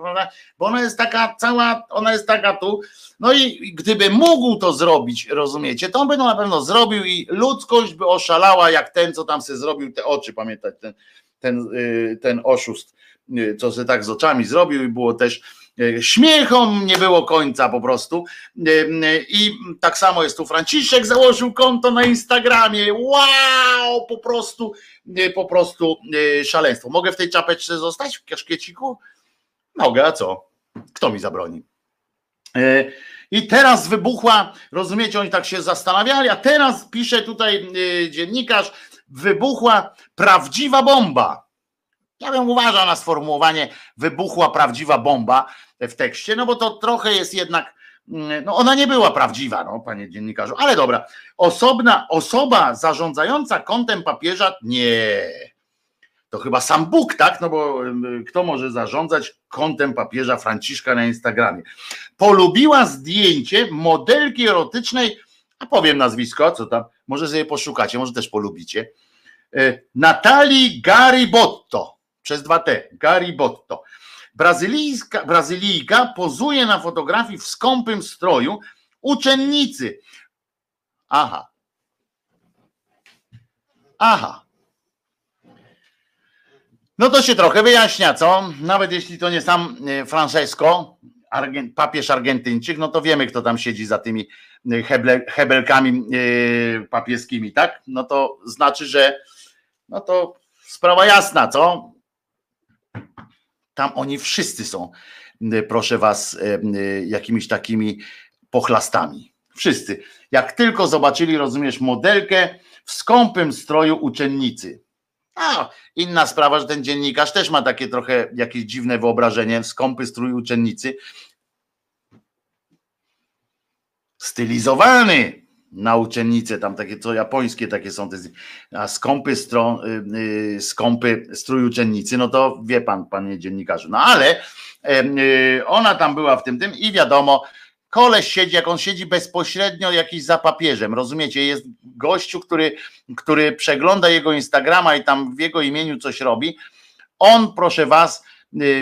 bo 0.59 0.67
ona 0.67 0.81
jest 0.81 0.99
taka 0.99 1.35
cała, 1.39 1.83
ona 1.89 2.13
jest 2.13 2.27
taka 2.27 2.57
tu, 2.57 2.81
no 3.21 3.33
i 3.33 3.73
gdyby 3.75 4.11
mógł 4.11 4.57
to 4.57 4.73
zrobić, 4.73 5.29
rozumiecie, 5.29 5.89
to 5.89 6.01
on 6.01 6.09
by 6.09 6.17
to 6.17 6.25
na 6.25 6.37
pewno 6.37 6.63
zrobił 6.63 7.05
i 7.05 7.27
ludzkość 7.31 7.95
by 7.95 8.07
oszalała 8.07 8.71
jak 8.71 8.91
ten, 8.91 9.15
co 9.15 9.25
tam 9.25 9.43
sobie 9.43 9.59
zrobił 9.59 9.93
te 9.93 10.05
oczy, 10.05 10.33
pamiętać, 10.33 10.75
ten, 10.81 10.95
ten, 11.41 11.75
y, 11.75 12.19
ten 12.23 12.41
oszust, 12.45 12.95
y, 13.39 13.57
co 13.57 13.73
się 13.73 13.85
tak 13.85 14.05
z 14.05 14.11
oczami 14.11 14.45
zrobił 14.45 14.85
i 14.85 14.89
było 14.89 15.15
też 15.15 15.41
E, 15.41 15.60
Śmiechom 16.01 16.87
nie 16.87 16.99
było 16.99 17.23
końca 17.23 17.69
po 17.69 17.81
prostu. 17.81 18.25
E, 18.67 19.19
I 19.29 19.57
tak 19.81 19.99
samo 19.99 20.23
jest 20.23 20.37
tu 20.37 20.47
Franciszek 20.47 21.07
założył 21.07 21.53
konto 21.53 21.91
na 21.91 22.05
Instagramie. 22.05 22.95
Wow, 22.95 24.07
po 24.09 24.19
prostu, 24.19 24.73
e, 25.17 25.31
po 25.31 25.45
prostu 25.45 25.97
e, 26.41 26.45
szaleństwo. 26.45 26.89
Mogę 26.91 27.13
w 27.13 27.17
tej 27.17 27.31
czapeczce 27.31 27.79
zostać 27.79 28.17
w 28.17 28.25
kaszkieciku? 28.25 28.99
Mogę, 29.77 30.07
a 30.07 30.13
co? 30.13 30.51
Kto 30.95 31.11
mi 31.11 31.19
zabroni? 31.19 31.63
E, 32.57 32.93
I 33.31 33.47
teraz 33.47 33.89
wybuchła, 33.89 34.53
rozumiecie, 34.73 35.21
oni 35.21 35.31
tak 35.31 35.47
się 35.47 35.63
zastanawiali, 35.63 36.29
a 36.29 36.37
teraz 36.37 36.89
pisze 36.89 37.23
tutaj 37.23 37.69
e, 38.05 38.11
dziennikarz, 38.11 38.73
wybuchła 39.09 39.95
prawdziwa 40.15 40.83
bomba. 40.83 41.50
Ja 42.21 42.31
bym 42.33 42.51
uważał 42.51 42.87
na 42.87 42.97
sformułowanie 42.97 43.69
wybuchła 43.97 44.51
prawdziwa 44.51 44.99
bomba 44.99 45.47
w 45.81 45.95
tekście, 45.95 46.37
no 46.37 46.47
bo 46.47 46.57
to 46.57 46.71
trochę 46.71 47.13
jest 47.13 47.35
jednak, 47.35 47.75
mm, 48.09 48.45
no 48.45 48.57
ona 48.57 48.75
nie 48.75 48.87
była 48.87 49.11
prawdziwa, 49.11 49.65
no 49.65 49.81
panie 49.81 50.11
dziennikarzu, 50.11 50.55
ale 50.59 50.77
dobra. 50.77 51.07
Osobna 51.37 52.07
osoba 52.09 52.75
zarządzająca 52.75 53.61
kontem 53.61 54.03
papieża, 54.03 54.55
nie. 54.63 55.23
To 56.31 56.39
chyba 56.39 56.61
sam 56.61 56.87
Bóg, 56.87 57.15
tak? 57.15 57.41
No 57.41 57.51
bo 57.51 57.87
y, 57.87 58.25
kto 58.29 58.43
może 58.43 58.71
zarządzać 58.71 59.35
kontem 59.49 59.95
papieża 59.95 60.37
Franciszka 60.37 60.95
na 60.95 61.07
Instagramie? 61.07 61.63
Polubiła 62.17 62.87
zdjęcie 62.87 63.69
modelki 63.71 64.49
erotycznej, 64.49 65.19
a 65.59 65.67
powiem 65.67 65.99
nazwisko, 65.99 66.53
co 66.53 66.67
tam, 66.67 66.85
może 67.09 67.29
sobie 67.29 67.45
poszukacie, 67.45 67.99
może 67.99 68.13
też 68.13 68.29
polubicie. 68.29 68.91
Y, 69.57 69.89
Natalii 69.95 70.81
Garibotto, 70.83 72.00
przez 72.23 72.43
dwa 72.43 72.59
T, 72.59 72.89
Garibotto. 72.93 73.83
Brazylijska, 74.35 75.25
Brazylijka 75.25 76.13
pozuje 76.17 76.67
na 76.67 76.81
fotografii 76.81 77.39
w 77.39 77.47
skąpym 77.47 78.03
stroju 78.03 78.59
uczennicy. 79.01 79.99
Aha. 81.09 81.49
Aha. 83.99 84.45
No 86.99 87.11
to 87.11 87.23
się 87.23 87.35
trochę 87.35 87.63
wyjaśnia, 87.63 88.15
co? 88.15 88.53
Nawet 88.61 88.93
jeśli 88.93 89.19
to 89.19 89.31
nie 89.31 89.41
sam 89.41 89.77
e, 89.87 90.07
Francesco, 90.07 90.97
papież 91.75 92.11
Argentyńczyk, 92.11 92.79
no 92.79 92.89
to 92.89 93.03
wiemy, 93.03 93.27
kto 93.27 93.43
tam 93.43 93.59
siedzi 93.59 93.87
za 93.87 93.99
tymi 93.99 94.29
e, 94.73 94.83
heble, 94.83 95.21
hebelkami 95.29 96.03
e, 96.13 96.87
papieskimi, 96.87 97.53
tak? 97.53 97.83
No 97.87 98.05
to 98.05 98.39
znaczy, 98.47 98.87
że 98.87 99.21
no 99.89 100.01
to 100.01 100.41
sprawa 100.67 101.07
jasna, 101.07 101.49
co? 101.49 101.93
Tam 103.81 103.93
oni 103.95 104.19
wszyscy 104.19 104.65
są, 104.65 104.91
proszę 105.69 105.99
was, 105.99 106.35
y, 106.35 106.61
y, 106.77 107.05
jakimiś 107.07 107.49
takimi 107.49 107.99
pochlastami. 108.51 109.35
Wszyscy. 109.57 110.03
Jak 110.33 110.53
tylko 110.53 110.87
zobaczyli, 110.87 111.37
rozumiesz, 111.37 111.81
modelkę 111.81 112.59
w 112.85 112.93
skąpym 112.93 113.53
stroju 113.53 113.97
uczennicy. 113.97 114.83
A, 115.35 115.71
inna 115.97 116.27
sprawa, 116.27 116.61
że 116.61 116.67
ten 116.67 116.85
dziennikarz 116.85 117.33
też 117.33 117.51
ma 117.51 117.63
takie 117.63 117.89
trochę 117.89 118.29
jakieś 118.35 118.65
dziwne 118.65 118.99
wyobrażenie, 118.99 119.65
skąpy 119.65 120.07
strój 120.07 120.33
uczennicy. 120.33 120.97
Stylizowany 124.19 125.47
na 125.73 125.97
uczennicę, 125.97 126.59
tam 126.59 126.75
takie 126.75 126.99
co 126.99 127.15
japońskie 127.15 127.69
takie 127.69 127.91
są 127.91 128.09
a 128.73 128.89
skąpy, 128.89 129.37
stro, 129.37 129.81
y, 129.87 130.17
y, 130.57 130.61
skąpy 130.61 131.27
strój 131.35 131.65
uczennicy, 131.65 132.19
no 132.19 132.29
to 132.29 132.63
wie 132.65 132.81
pan, 132.81 133.07
panie 133.07 133.39
dziennikarzu. 133.39 133.89
No 133.89 133.99
ale 133.99 134.41
y, 134.89 135.67
ona 135.67 135.95
tam 135.95 136.15
była 136.15 136.37
w 136.37 136.45
tym 136.45 136.59
tym 136.59 136.73
i 136.79 136.93
wiadomo, 136.93 137.45
koleś 137.91 138.33
siedzi, 138.33 138.55
jak 138.55 138.69
on 138.69 138.79
siedzi 138.79 139.07
bezpośrednio 139.07 139.93
jakiś 139.93 140.25
za 140.25 140.39
papieżem, 140.39 140.95
rozumiecie? 140.95 141.47
Jest 141.47 141.65
gościu, 141.83 142.41
który, 142.41 142.77
który 143.17 143.53
przegląda 143.53 144.09
jego 144.09 144.33
Instagrama 144.33 144.97
i 144.97 145.05
tam 145.05 145.37
w 145.37 145.41
jego 145.41 145.61
imieniu 145.61 145.99
coś 145.99 146.21
robi. 146.21 146.57
On, 147.19 147.55
proszę 147.55 147.87
was, 147.87 148.25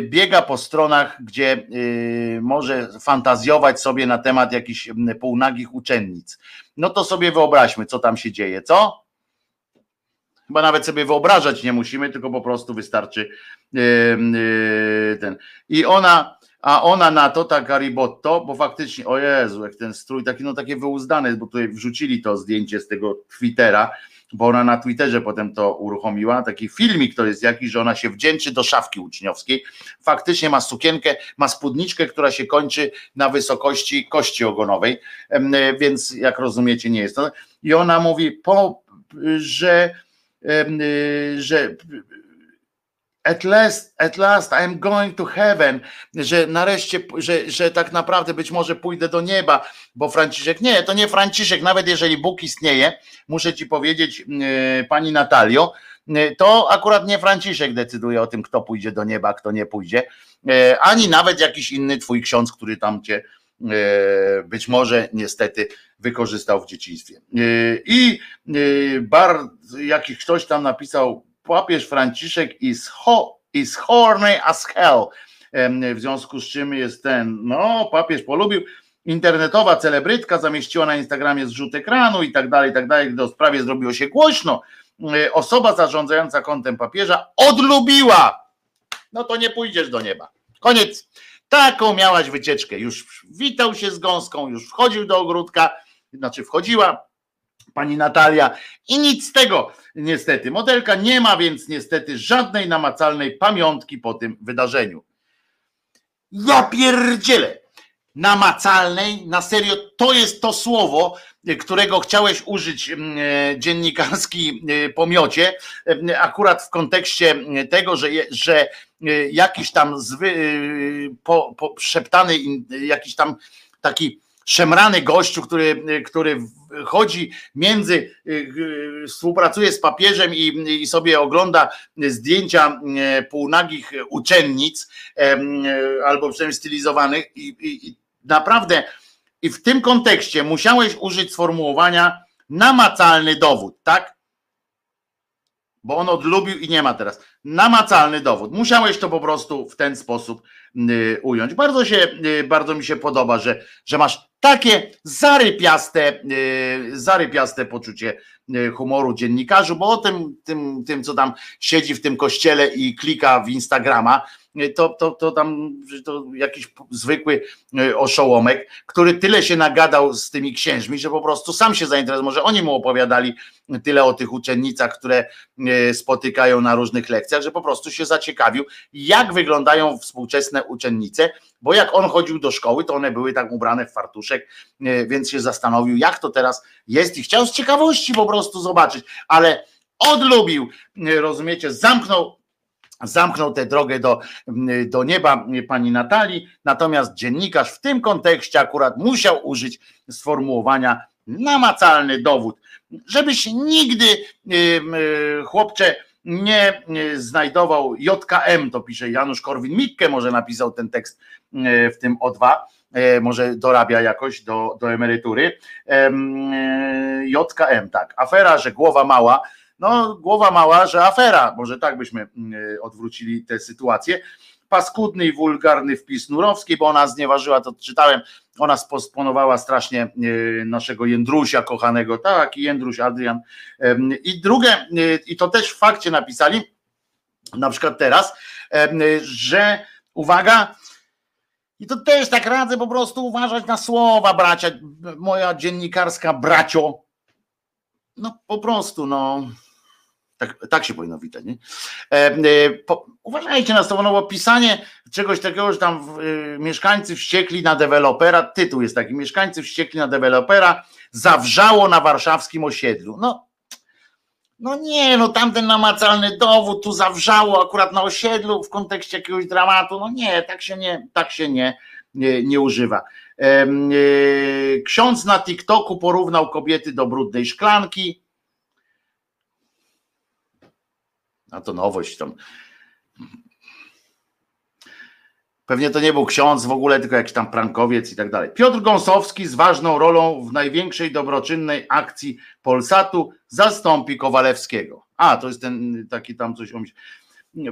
biega 0.02 0.42
po 0.42 0.56
stronach, 0.56 1.16
gdzie 1.24 1.66
y, 1.72 2.40
może 2.42 2.88
fantazjować 3.00 3.80
sobie 3.80 4.06
na 4.06 4.18
temat 4.18 4.52
jakichś 4.52 4.90
półnagich 5.20 5.74
uczennic. 5.74 6.38
No 6.76 6.90
to 6.90 7.04
sobie 7.04 7.32
wyobraźmy, 7.32 7.86
co 7.86 7.98
tam 7.98 8.16
się 8.16 8.32
dzieje, 8.32 8.62
co? 8.62 9.04
Chyba 10.46 10.62
nawet 10.62 10.86
sobie 10.86 11.04
wyobrażać 11.04 11.62
nie 11.62 11.72
musimy, 11.72 12.10
tylko 12.10 12.30
po 12.30 12.40
prostu 12.40 12.74
wystarczy 12.74 13.30
yy, 13.72 15.18
ten. 15.20 15.36
I 15.68 15.84
ona, 15.84 16.38
a 16.60 16.82
ona 16.82 17.10
na 17.10 17.30
to, 17.30 17.44
ta 17.44 17.60
Garibotto, 17.60 18.44
bo 18.44 18.54
faktycznie, 18.54 19.06
o 19.06 19.18
Jezu, 19.18 19.64
jak 19.64 19.74
ten 19.76 19.94
strój 19.94 20.24
taki, 20.24 20.44
no 20.44 20.54
takie 20.54 20.76
wyuzdane, 20.76 21.36
bo 21.36 21.46
tutaj 21.46 21.68
wrzucili 21.68 22.22
to 22.22 22.36
zdjęcie 22.36 22.80
z 22.80 22.88
tego 22.88 23.18
Twittera, 23.38 23.90
bo 24.32 24.46
ona 24.46 24.64
na 24.64 24.76
Twitterze 24.76 25.20
potem 25.20 25.54
to 25.54 25.74
uruchomiła, 25.74 26.42
taki 26.42 26.68
filmik 26.68 27.14
to 27.14 27.26
jest 27.26 27.42
jakiś, 27.42 27.70
że 27.70 27.80
ona 27.80 27.94
się 27.94 28.10
wdzięczy 28.10 28.52
do 28.52 28.62
szafki 28.62 29.00
uczniowskiej, 29.00 29.64
faktycznie 30.00 30.50
ma 30.50 30.60
sukienkę, 30.60 31.16
ma 31.36 31.48
spódniczkę, 31.48 32.06
która 32.06 32.30
się 32.30 32.46
kończy 32.46 32.90
na 33.16 33.28
wysokości 33.28 34.08
kości 34.08 34.44
ogonowej, 34.44 35.00
więc 35.80 36.10
jak 36.10 36.38
rozumiecie 36.38 36.90
nie 36.90 37.00
jest 37.00 37.16
to. 37.16 37.30
I 37.62 37.74
ona 37.74 38.00
mówi, 38.00 38.32
po, 38.32 38.82
że, 39.36 39.94
że 41.36 41.76
at 43.24 43.44
last, 43.44 43.94
at 43.98 44.16
last 44.16 44.52
I'm 44.52 44.78
going 44.78 45.14
to 45.14 45.24
heaven, 45.24 45.80
że 46.14 46.46
nareszcie, 46.46 47.00
że, 47.16 47.50
że 47.50 47.70
tak 47.70 47.92
naprawdę 47.92 48.34
być 48.34 48.50
może 48.50 48.76
pójdę 48.76 49.08
do 49.08 49.20
nieba, 49.20 49.68
bo 49.94 50.08
Franciszek, 50.08 50.60
nie, 50.60 50.82
to 50.82 50.92
nie 50.92 51.08
Franciszek, 51.08 51.62
nawet 51.62 51.88
jeżeli 51.88 52.18
Bóg 52.18 52.42
istnieje, 52.42 52.92
muszę 53.28 53.54
ci 53.54 53.66
powiedzieć, 53.66 54.24
yy, 54.28 54.84
pani 54.88 55.12
Natalio, 55.12 55.72
yy, 56.06 56.36
to 56.36 56.72
akurat 56.72 57.08
nie 57.08 57.18
Franciszek 57.18 57.74
decyduje 57.74 58.22
o 58.22 58.26
tym, 58.26 58.42
kto 58.42 58.60
pójdzie 58.60 58.92
do 58.92 59.04
nieba, 59.04 59.34
kto 59.34 59.52
nie 59.52 59.66
pójdzie, 59.66 60.02
yy, 60.44 60.80
ani 60.80 61.08
nawet 61.08 61.40
jakiś 61.40 61.72
inny 61.72 61.98
twój 61.98 62.22
ksiądz, 62.22 62.52
który 62.52 62.76
tam 62.76 63.02
cię 63.02 63.22
być 64.44 64.68
może 64.68 65.08
niestety 65.12 65.68
wykorzystał 65.98 66.60
w 66.60 66.66
dzieciństwie. 66.66 67.20
I 67.86 68.18
bar, 69.02 69.38
jakiś 69.78 70.18
ktoś 70.18 70.46
tam 70.46 70.62
napisał, 70.62 71.27
papież 71.48 71.88
Franciszek 71.88 72.62
is, 72.62 72.88
ho, 72.88 73.38
is 73.52 73.76
horny 73.76 74.44
as 74.44 74.66
hell. 74.66 75.06
W 75.94 76.00
związku 76.00 76.40
z 76.40 76.48
czym 76.48 76.74
jest 76.74 77.02
ten, 77.02 77.38
no, 77.42 77.88
papież 77.92 78.22
polubił. 78.22 78.62
Internetowa 79.04 79.76
celebrytka 79.76 80.38
zamieściła 80.38 80.86
na 80.86 80.96
Instagramie 80.96 81.46
zrzut 81.46 81.74
ekranu 81.74 82.22
i 82.22 82.32
tak 82.32 82.50
dalej, 82.50 82.70
i 82.70 82.74
tak 82.74 82.88
dalej. 82.88 83.12
Gdy 83.12 83.22
o 83.22 83.28
sprawie 83.28 83.62
zrobiło 83.62 83.92
się 83.92 84.08
głośno, 84.08 84.62
e, 85.14 85.32
osoba 85.32 85.76
zarządzająca 85.76 86.42
kontem 86.42 86.76
papieża 86.76 87.26
odlubiła. 87.36 88.44
No 89.12 89.24
to 89.24 89.36
nie 89.36 89.50
pójdziesz 89.50 89.90
do 89.90 90.00
nieba. 90.00 90.28
Koniec. 90.60 91.08
Taką 91.48 91.94
miałaś 91.94 92.30
wycieczkę. 92.30 92.78
Już 92.78 93.26
witał 93.30 93.74
się 93.74 93.90
z 93.90 93.98
gąską, 93.98 94.48
już 94.48 94.68
wchodził 94.68 95.06
do 95.06 95.18
ogródka, 95.18 95.70
znaczy 96.12 96.44
wchodziła 96.44 97.07
pani 97.74 97.96
Natalia 97.96 98.56
i 98.88 98.98
nic 98.98 99.28
z 99.28 99.32
tego 99.32 99.72
niestety. 99.94 100.50
Modelka 100.50 100.94
nie 100.94 101.20
ma 101.20 101.36
więc 101.36 101.68
niestety 101.68 102.18
żadnej 102.18 102.68
namacalnej 102.68 103.36
pamiątki 103.36 103.98
po 103.98 104.14
tym 104.14 104.36
wydarzeniu. 104.40 105.04
Ja 106.32 106.62
pierdzielę! 106.62 107.58
Namacalnej, 108.14 109.26
na 109.26 109.42
serio, 109.42 109.74
to 109.96 110.12
jest 110.12 110.42
to 110.42 110.52
słowo, 110.52 111.16
którego 111.60 112.00
chciałeś 112.00 112.42
użyć 112.46 112.90
mm, 112.90 113.18
e, 113.18 113.58
dziennikarski 113.58 114.64
e, 114.68 114.88
pomiocie, 114.88 115.54
e, 116.08 116.20
akurat 116.20 116.62
w 116.62 116.70
kontekście 116.70 117.34
tego, 117.70 117.96
że, 117.96 118.08
że 118.30 118.68
jakiś 119.30 119.72
tam 119.72 120.00
zwy, 120.00 120.34
po, 121.22 121.54
po, 121.58 121.74
szeptany, 121.78 122.38
jakiś 122.80 123.14
tam 123.14 123.36
taki 123.80 124.20
szemrany 124.48 125.02
gościu, 125.02 125.42
który, 125.42 125.84
który 126.06 126.38
chodzi 126.84 127.30
między, 127.54 128.14
y, 128.26 128.32
y, 128.32 129.06
współpracuje 129.08 129.72
z 129.72 129.80
papieżem 129.80 130.34
i, 130.34 130.46
i 130.82 130.86
sobie 130.86 131.20
ogląda 131.20 131.68
zdjęcia 131.96 132.80
e, 132.96 133.22
półnagich 133.22 133.92
uczennic, 134.10 134.88
albo 136.06 136.30
przynajmniej 136.30 136.56
stylizowanych 136.56 137.36
i, 137.36 137.48
i, 137.48 137.88
i 137.88 137.96
naprawdę 138.24 138.84
i 139.42 139.50
w 139.50 139.62
tym 139.62 139.80
kontekście 139.80 140.42
musiałeś 140.42 140.96
użyć 141.00 141.32
sformułowania 141.32 142.18
namacalny 142.50 143.36
dowód, 143.36 143.74
tak? 143.82 144.16
Bo 145.84 145.96
on 145.96 146.08
odlubił 146.08 146.58
i 146.58 146.68
nie 146.68 146.82
ma 146.82 146.94
teraz. 146.94 147.20
Namacalny 147.44 148.20
dowód. 148.20 148.52
Musiałeś 148.52 148.98
to 148.98 149.08
po 149.08 149.20
prostu 149.20 149.68
w 149.68 149.76
ten 149.76 149.96
sposób 149.96 150.42
y, 150.42 150.48
ująć. 151.22 151.54
Bardzo 151.54 151.84
się, 151.84 152.08
y, 152.24 152.44
bardzo 152.44 152.74
mi 152.74 152.84
się 152.84 152.96
podoba, 152.96 153.38
że, 153.38 153.64
że 153.86 153.98
masz 153.98 154.28
takie 154.40 154.90
zarypiaste, 155.04 156.20
y, 156.32 157.00
zarypiaste 157.00 157.66
poczucie 157.66 158.16
y, 158.54 158.70
humoru 158.70 159.14
dziennikarzu, 159.14 159.76
bo 159.76 159.88
o 159.88 159.96
tym, 159.96 160.36
tym, 160.44 160.84
tym, 160.84 161.04
co 161.04 161.14
tam 161.14 161.32
siedzi 161.60 161.94
w 161.94 162.02
tym 162.02 162.16
kościele 162.16 162.66
i 162.66 162.94
klika 162.94 163.40
w 163.40 163.48
Instagrama, 163.48 164.22
to, 164.76 164.88
to, 164.88 165.10
to 165.10 165.32
tam 165.32 165.74
to 166.04 166.24
jakiś 166.34 166.74
zwykły 166.90 167.42
oszołomek, 167.96 168.70
który 168.86 169.14
tyle 169.14 169.42
się 169.42 169.56
nagadał 169.56 170.14
z 170.14 170.30
tymi 170.30 170.54
księżmi, 170.54 170.98
że 170.98 171.10
po 171.10 171.20
prostu 171.20 171.52
sam 171.52 171.74
się 171.74 171.86
zainteresował, 171.86 172.24
może 172.24 172.42
oni 172.42 172.62
mu 172.62 172.74
opowiadali 172.74 173.34
tyle 173.84 174.04
o 174.04 174.14
tych 174.14 174.32
uczennicach, 174.32 174.98
które 174.98 175.26
spotykają 175.92 176.60
na 176.60 176.74
różnych 176.74 177.08
lekcjach, 177.08 177.42
że 177.42 177.50
po 177.50 177.62
prostu 177.62 177.90
się 177.90 178.06
zaciekawił, 178.06 178.64
jak 178.92 179.32
wyglądają 179.32 179.98
współczesne 179.98 180.64
uczennice, 180.64 181.30
bo 181.62 181.74
jak 181.74 181.94
on 181.94 182.04
chodził 182.04 182.38
do 182.38 182.50
szkoły, 182.50 182.84
to 182.84 182.94
one 182.94 183.10
były 183.10 183.32
tak 183.32 183.52
ubrane 183.52 183.86
w 183.86 183.92
fartuszek, 183.92 184.48
więc 185.06 185.30
się 185.30 185.40
zastanowił, 185.40 185.96
jak 185.96 186.18
to 186.18 186.30
teraz 186.30 186.62
jest 186.88 187.18
i 187.18 187.22
chciał 187.22 187.46
z 187.46 187.52
ciekawości 187.52 188.12
po 188.12 188.26
prostu 188.26 188.60
zobaczyć, 188.60 189.04
ale 189.28 189.64
odlubił, 189.98 190.68
rozumiecie, 191.20 191.72
zamknął 191.72 192.37
zamknął 193.02 193.52
tę 193.52 193.66
drogę 193.66 193.98
do, 193.98 194.20
do 194.86 195.04
nieba 195.04 195.46
pani 195.68 195.90
Natalii, 195.90 196.48
natomiast 196.64 197.14
dziennikarz 197.14 197.72
w 197.72 197.80
tym 197.80 198.00
kontekście 198.00 198.60
akurat 198.60 198.96
musiał 198.96 199.48
użyć 199.48 199.80
sformułowania 200.10 201.00
namacalny 201.26 202.22
dowód, 202.22 202.60
żebyś 203.06 203.46
nigdy 203.46 204.04
chłopcze 205.46 205.96
nie 206.24 206.82
znajdował 207.14 207.94
JKM, 207.96 208.70
to 208.70 208.80
pisze 208.80 209.10
Janusz 209.10 209.42
Korwin-Mikke, 209.42 210.08
może 210.08 210.30
napisał 210.30 210.72
ten 210.72 210.90
tekst 210.90 211.20
w 211.92 211.98
tym 212.00 212.16
O2, 212.18 212.56
może 213.20 213.56
dorabia 213.56 214.00
jakoś 214.00 214.40
do, 214.40 214.78
do 214.80 214.92
emerytury. 214.92 215.58
JKM, 217.26 217.90
tak, 217.90 218.14
afera, 218.16 218.58
że 218.58 218.72
głowa 218.72 219.04
mała, 219.04 219.42
no 219.78 220.14
głowa 220.14 220.50
mała, 220.50 220.86
że 220.86 221.04
afera, 221.04 221.54
może 221.56 221.78
tak 221.78 221.98
byśmy 221.98 222.28
odwrócili 222.82 223.44
tę 223.44 223.58
sytuację. 223.58 224.20
Paskudny 224.68 225.24
i 225.24 225.32
wulgarny 225.32 225.96
wpis 225.96 226.28
Nurowski, 226.28 226.76
bo 226.76 226.86
ona 226.86 227.06
znieważyła, 227.06 227.60
to 227.60 227.72
czytałem, 227.72 228.20
ona 228.58 228.76
sposponowała 228.76 229.58
strasznie 229.58 230.12
naszego 230.66 231.06
Jędrusia 231.06 231.62
kochanego, 231.62 232.18
tak, 232.18 232.56
Jędruś, 232.56 233.00
Adrian. 233.00 233.40
I 234.24 234.40
drugie, 234.40 234.86
i 235.26 235.36
to 235.36 235.48
też 235.48 235.72
w 235.72 235.78
fakcie 235.78 236.10
napisali, 236.10 236.62
na 237.54 237.70
przykład 237.70 237.98
teraz, 237.98 238.32
że 239.20 239.86
uwaga, 240.14 240.74
i 241.80 241.86
to 241.86 241.96
też 241.96 242.28
tak 242.28 242.46
radzę 242.46 242.78
po 242.78 242.86
prostu 242.86 243.26
uważać 243.26 243.66
na 243.66 243.76
słowa, 243.76 244.34
bracia, 244.34 244.70
moja 245.16 245.54
dziennikarska 245.54 246.34
bracio. 246.34 246.98
No 248.16 248.38
po 248.46 248.58
prostu, 248.58 249.06
no. 249.06 249.48
Tak, 250.38 250.66
tak 250.70 250.84
się 250.84 250.94
powinno 250.94 251.18
witać. 251.18 251.44
Nie? 251.44 251.56
E, 252.10 252.70
po, 252.70 253.06
uważajcie 253.22 253.74
na 253.74 253.84
to, 253.84 254.02
no 254.02 254.12
bo 254.12 254.22
pisanie 254.22 254.86
czegoś 255.12 255.40
takiego, 255.40 255.72
że 255.72 255.78
tam 255.78 256.20
y, 256.20 256.56
mieszkańcy 256.60 257.16
wściekli 257.16 257.62
na 257.62 257.74
dewelopera, 257.74 258.42
tytuł 258.42 258.82
jest 258.82 258.94
taki, 258.94 259.14
mieszkańcy 259.14 259.62
wściekli 259.62 259.98
na 259.98 260.08
dewelopera, 260.08 260.84
zawrzało 261.10 261.88
na 261.88 262.00
warszawskim 262.00 262.64
osiedlu. 262.64 263.16
No, 263.20 263.48
no 264.58 264.76
nie, 264.76 265.18
no 265.18 265.28
tamten 265.28 265.66
namacalny 265.66 266.38
dowód, 266.38 266.84
tu 266.84 266.92
zawrzało 266.92 267.64
akurat 267.64 267.92
na 267.92 268.02
osiedlu 268.02 268.64
w 268.64 268.68
kontekście 268.68 269.16
jakiegoś 269.16 269.46
dramatu, 269.46 270.00
no 270.00 270.10
nie, 270.10 270.42
tak 270.42 270.62
się 270.62 270.76
nie, 270.76 271.08
tak 271.12 271.30
się 271.30 271.48
nie, 271.48 271.78
nie, 272.14 272.42
nie 272.42 272.60
używa. 272.60 273.02
E, 273.40 273.66
ksiądz 274.84 275.24
na 275.24 275.38
TikToku 275.38 275.98
porównał 275.98 276.50
kobiety 276.50 276.92
do 276.92 277.06
brudnej 277.06 277.46
szklanki, 277.46 278.22
A 281.50 281.60
to 281.60 281.72
nowość 281.72 282.16
tam. 282.16 282.34
Pewnie 285.66 285.90
to 285.90 286.00
nie 286.00 286.12
był 286.12 286.26
ksiądz 286.26 286.64
w 286.64 286.70
ogóle, 286.70 287.00
tylko 287.00 287.16
jakiś 287.16 287.32
tam 287.32 287.50
prankowiec 287.50 288.12
i 288.12 288.16
tak 288.16 288.30
dalej. 288.30 288.50
Piotr 288.54 288.80
Gąsowski 288.80 289.46
z 289.46 289.54
ważną 289.54 289.98
rolą 289.98 290.48
w 290.48 290.52
największej 290.52 291.12
dobroczynnej 291.12 291.86
akcji 291.88 292.38
Polsatu 292.62 293.32
zastąpi 293.48 294.16
Kowalewskiego. 294.16 295.06
A, 295.16 295.36
to 295.36 295.48
jest 295.48 295.60
ten 295.60 296.06
taki 296.10 296.36
tam 296.36 296.56
coś 296.56 296.72
o 296.72 296.78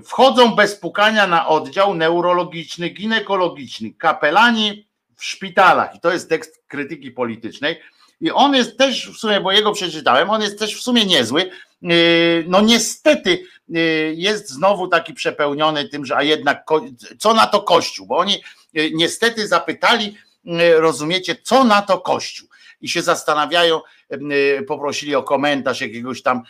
Wchodzą 0.04 0.54
bez 0.54 0.76
pukania 0.76 1.26
na 1.26 1.48
oddział 1.48 1.94
neurologiczny, 1.94 2.88
ginekologiczny, 2.88 3.94
kapelani 3.94 4.88
w 5.16 5.24
szpitalach. 5.24 5.94
I 5.94 6.00
to 6.00 6.12
jest 6.12 6.28
tekst 6.28 6.64
krytyki 6.68 7.10
politycznej. 7.10 7.80
I 8.20 8.30
on 8.30 8.54
jest 8.54 8.78
też 8.78 9.10
w 9.10 9.16
sumie, 9.16 9.40
bo 9.40 9.52
jego 9.52 9.72
przeczytałem, 9.72 10.30
on 10.30 10.42
jest 10.42 10.58
też 10.58 10.76
w 10.76 10.82
sumie 10.82 11.04
niezły. 11.04 11.50
Yy, 11.82 12.44
no 12.48 12.60
niestety 12.60 13.42
yy, 13.68 14.14
jest 14.16 14.50
znowu 14.50 14.88
taki 14.88 15.14
przepełniony 15.14 15.88
tym, 15.88 16.06
że 16.06 16.16
a 16.16 16.22
jednak 16.22 16.64
co 17.18 17.34
na 17.34 17.46
to 17.46 17.62
Kościół, 17.62 18.06
bo 18.06 18.16
oni 18.16 18.42
yy, 18.72 18.90
niestety 18.94 19.48
zapytali, 19.48 20.16
rozumiecie, 20.76 21.36
co 21.42 21.64
na 21.64 21.82
to 21.82 21.98
Kościół? 21.98 22.48
I 22.80 22.88
się 22.88 23.02
zastanawiają, 23.02 23.80
poprosili 24.68 25.14
o 25.14 25.22
komentarz 25.22 25.80
jakiegoś 25.80 26.22
tam 26.22 26.42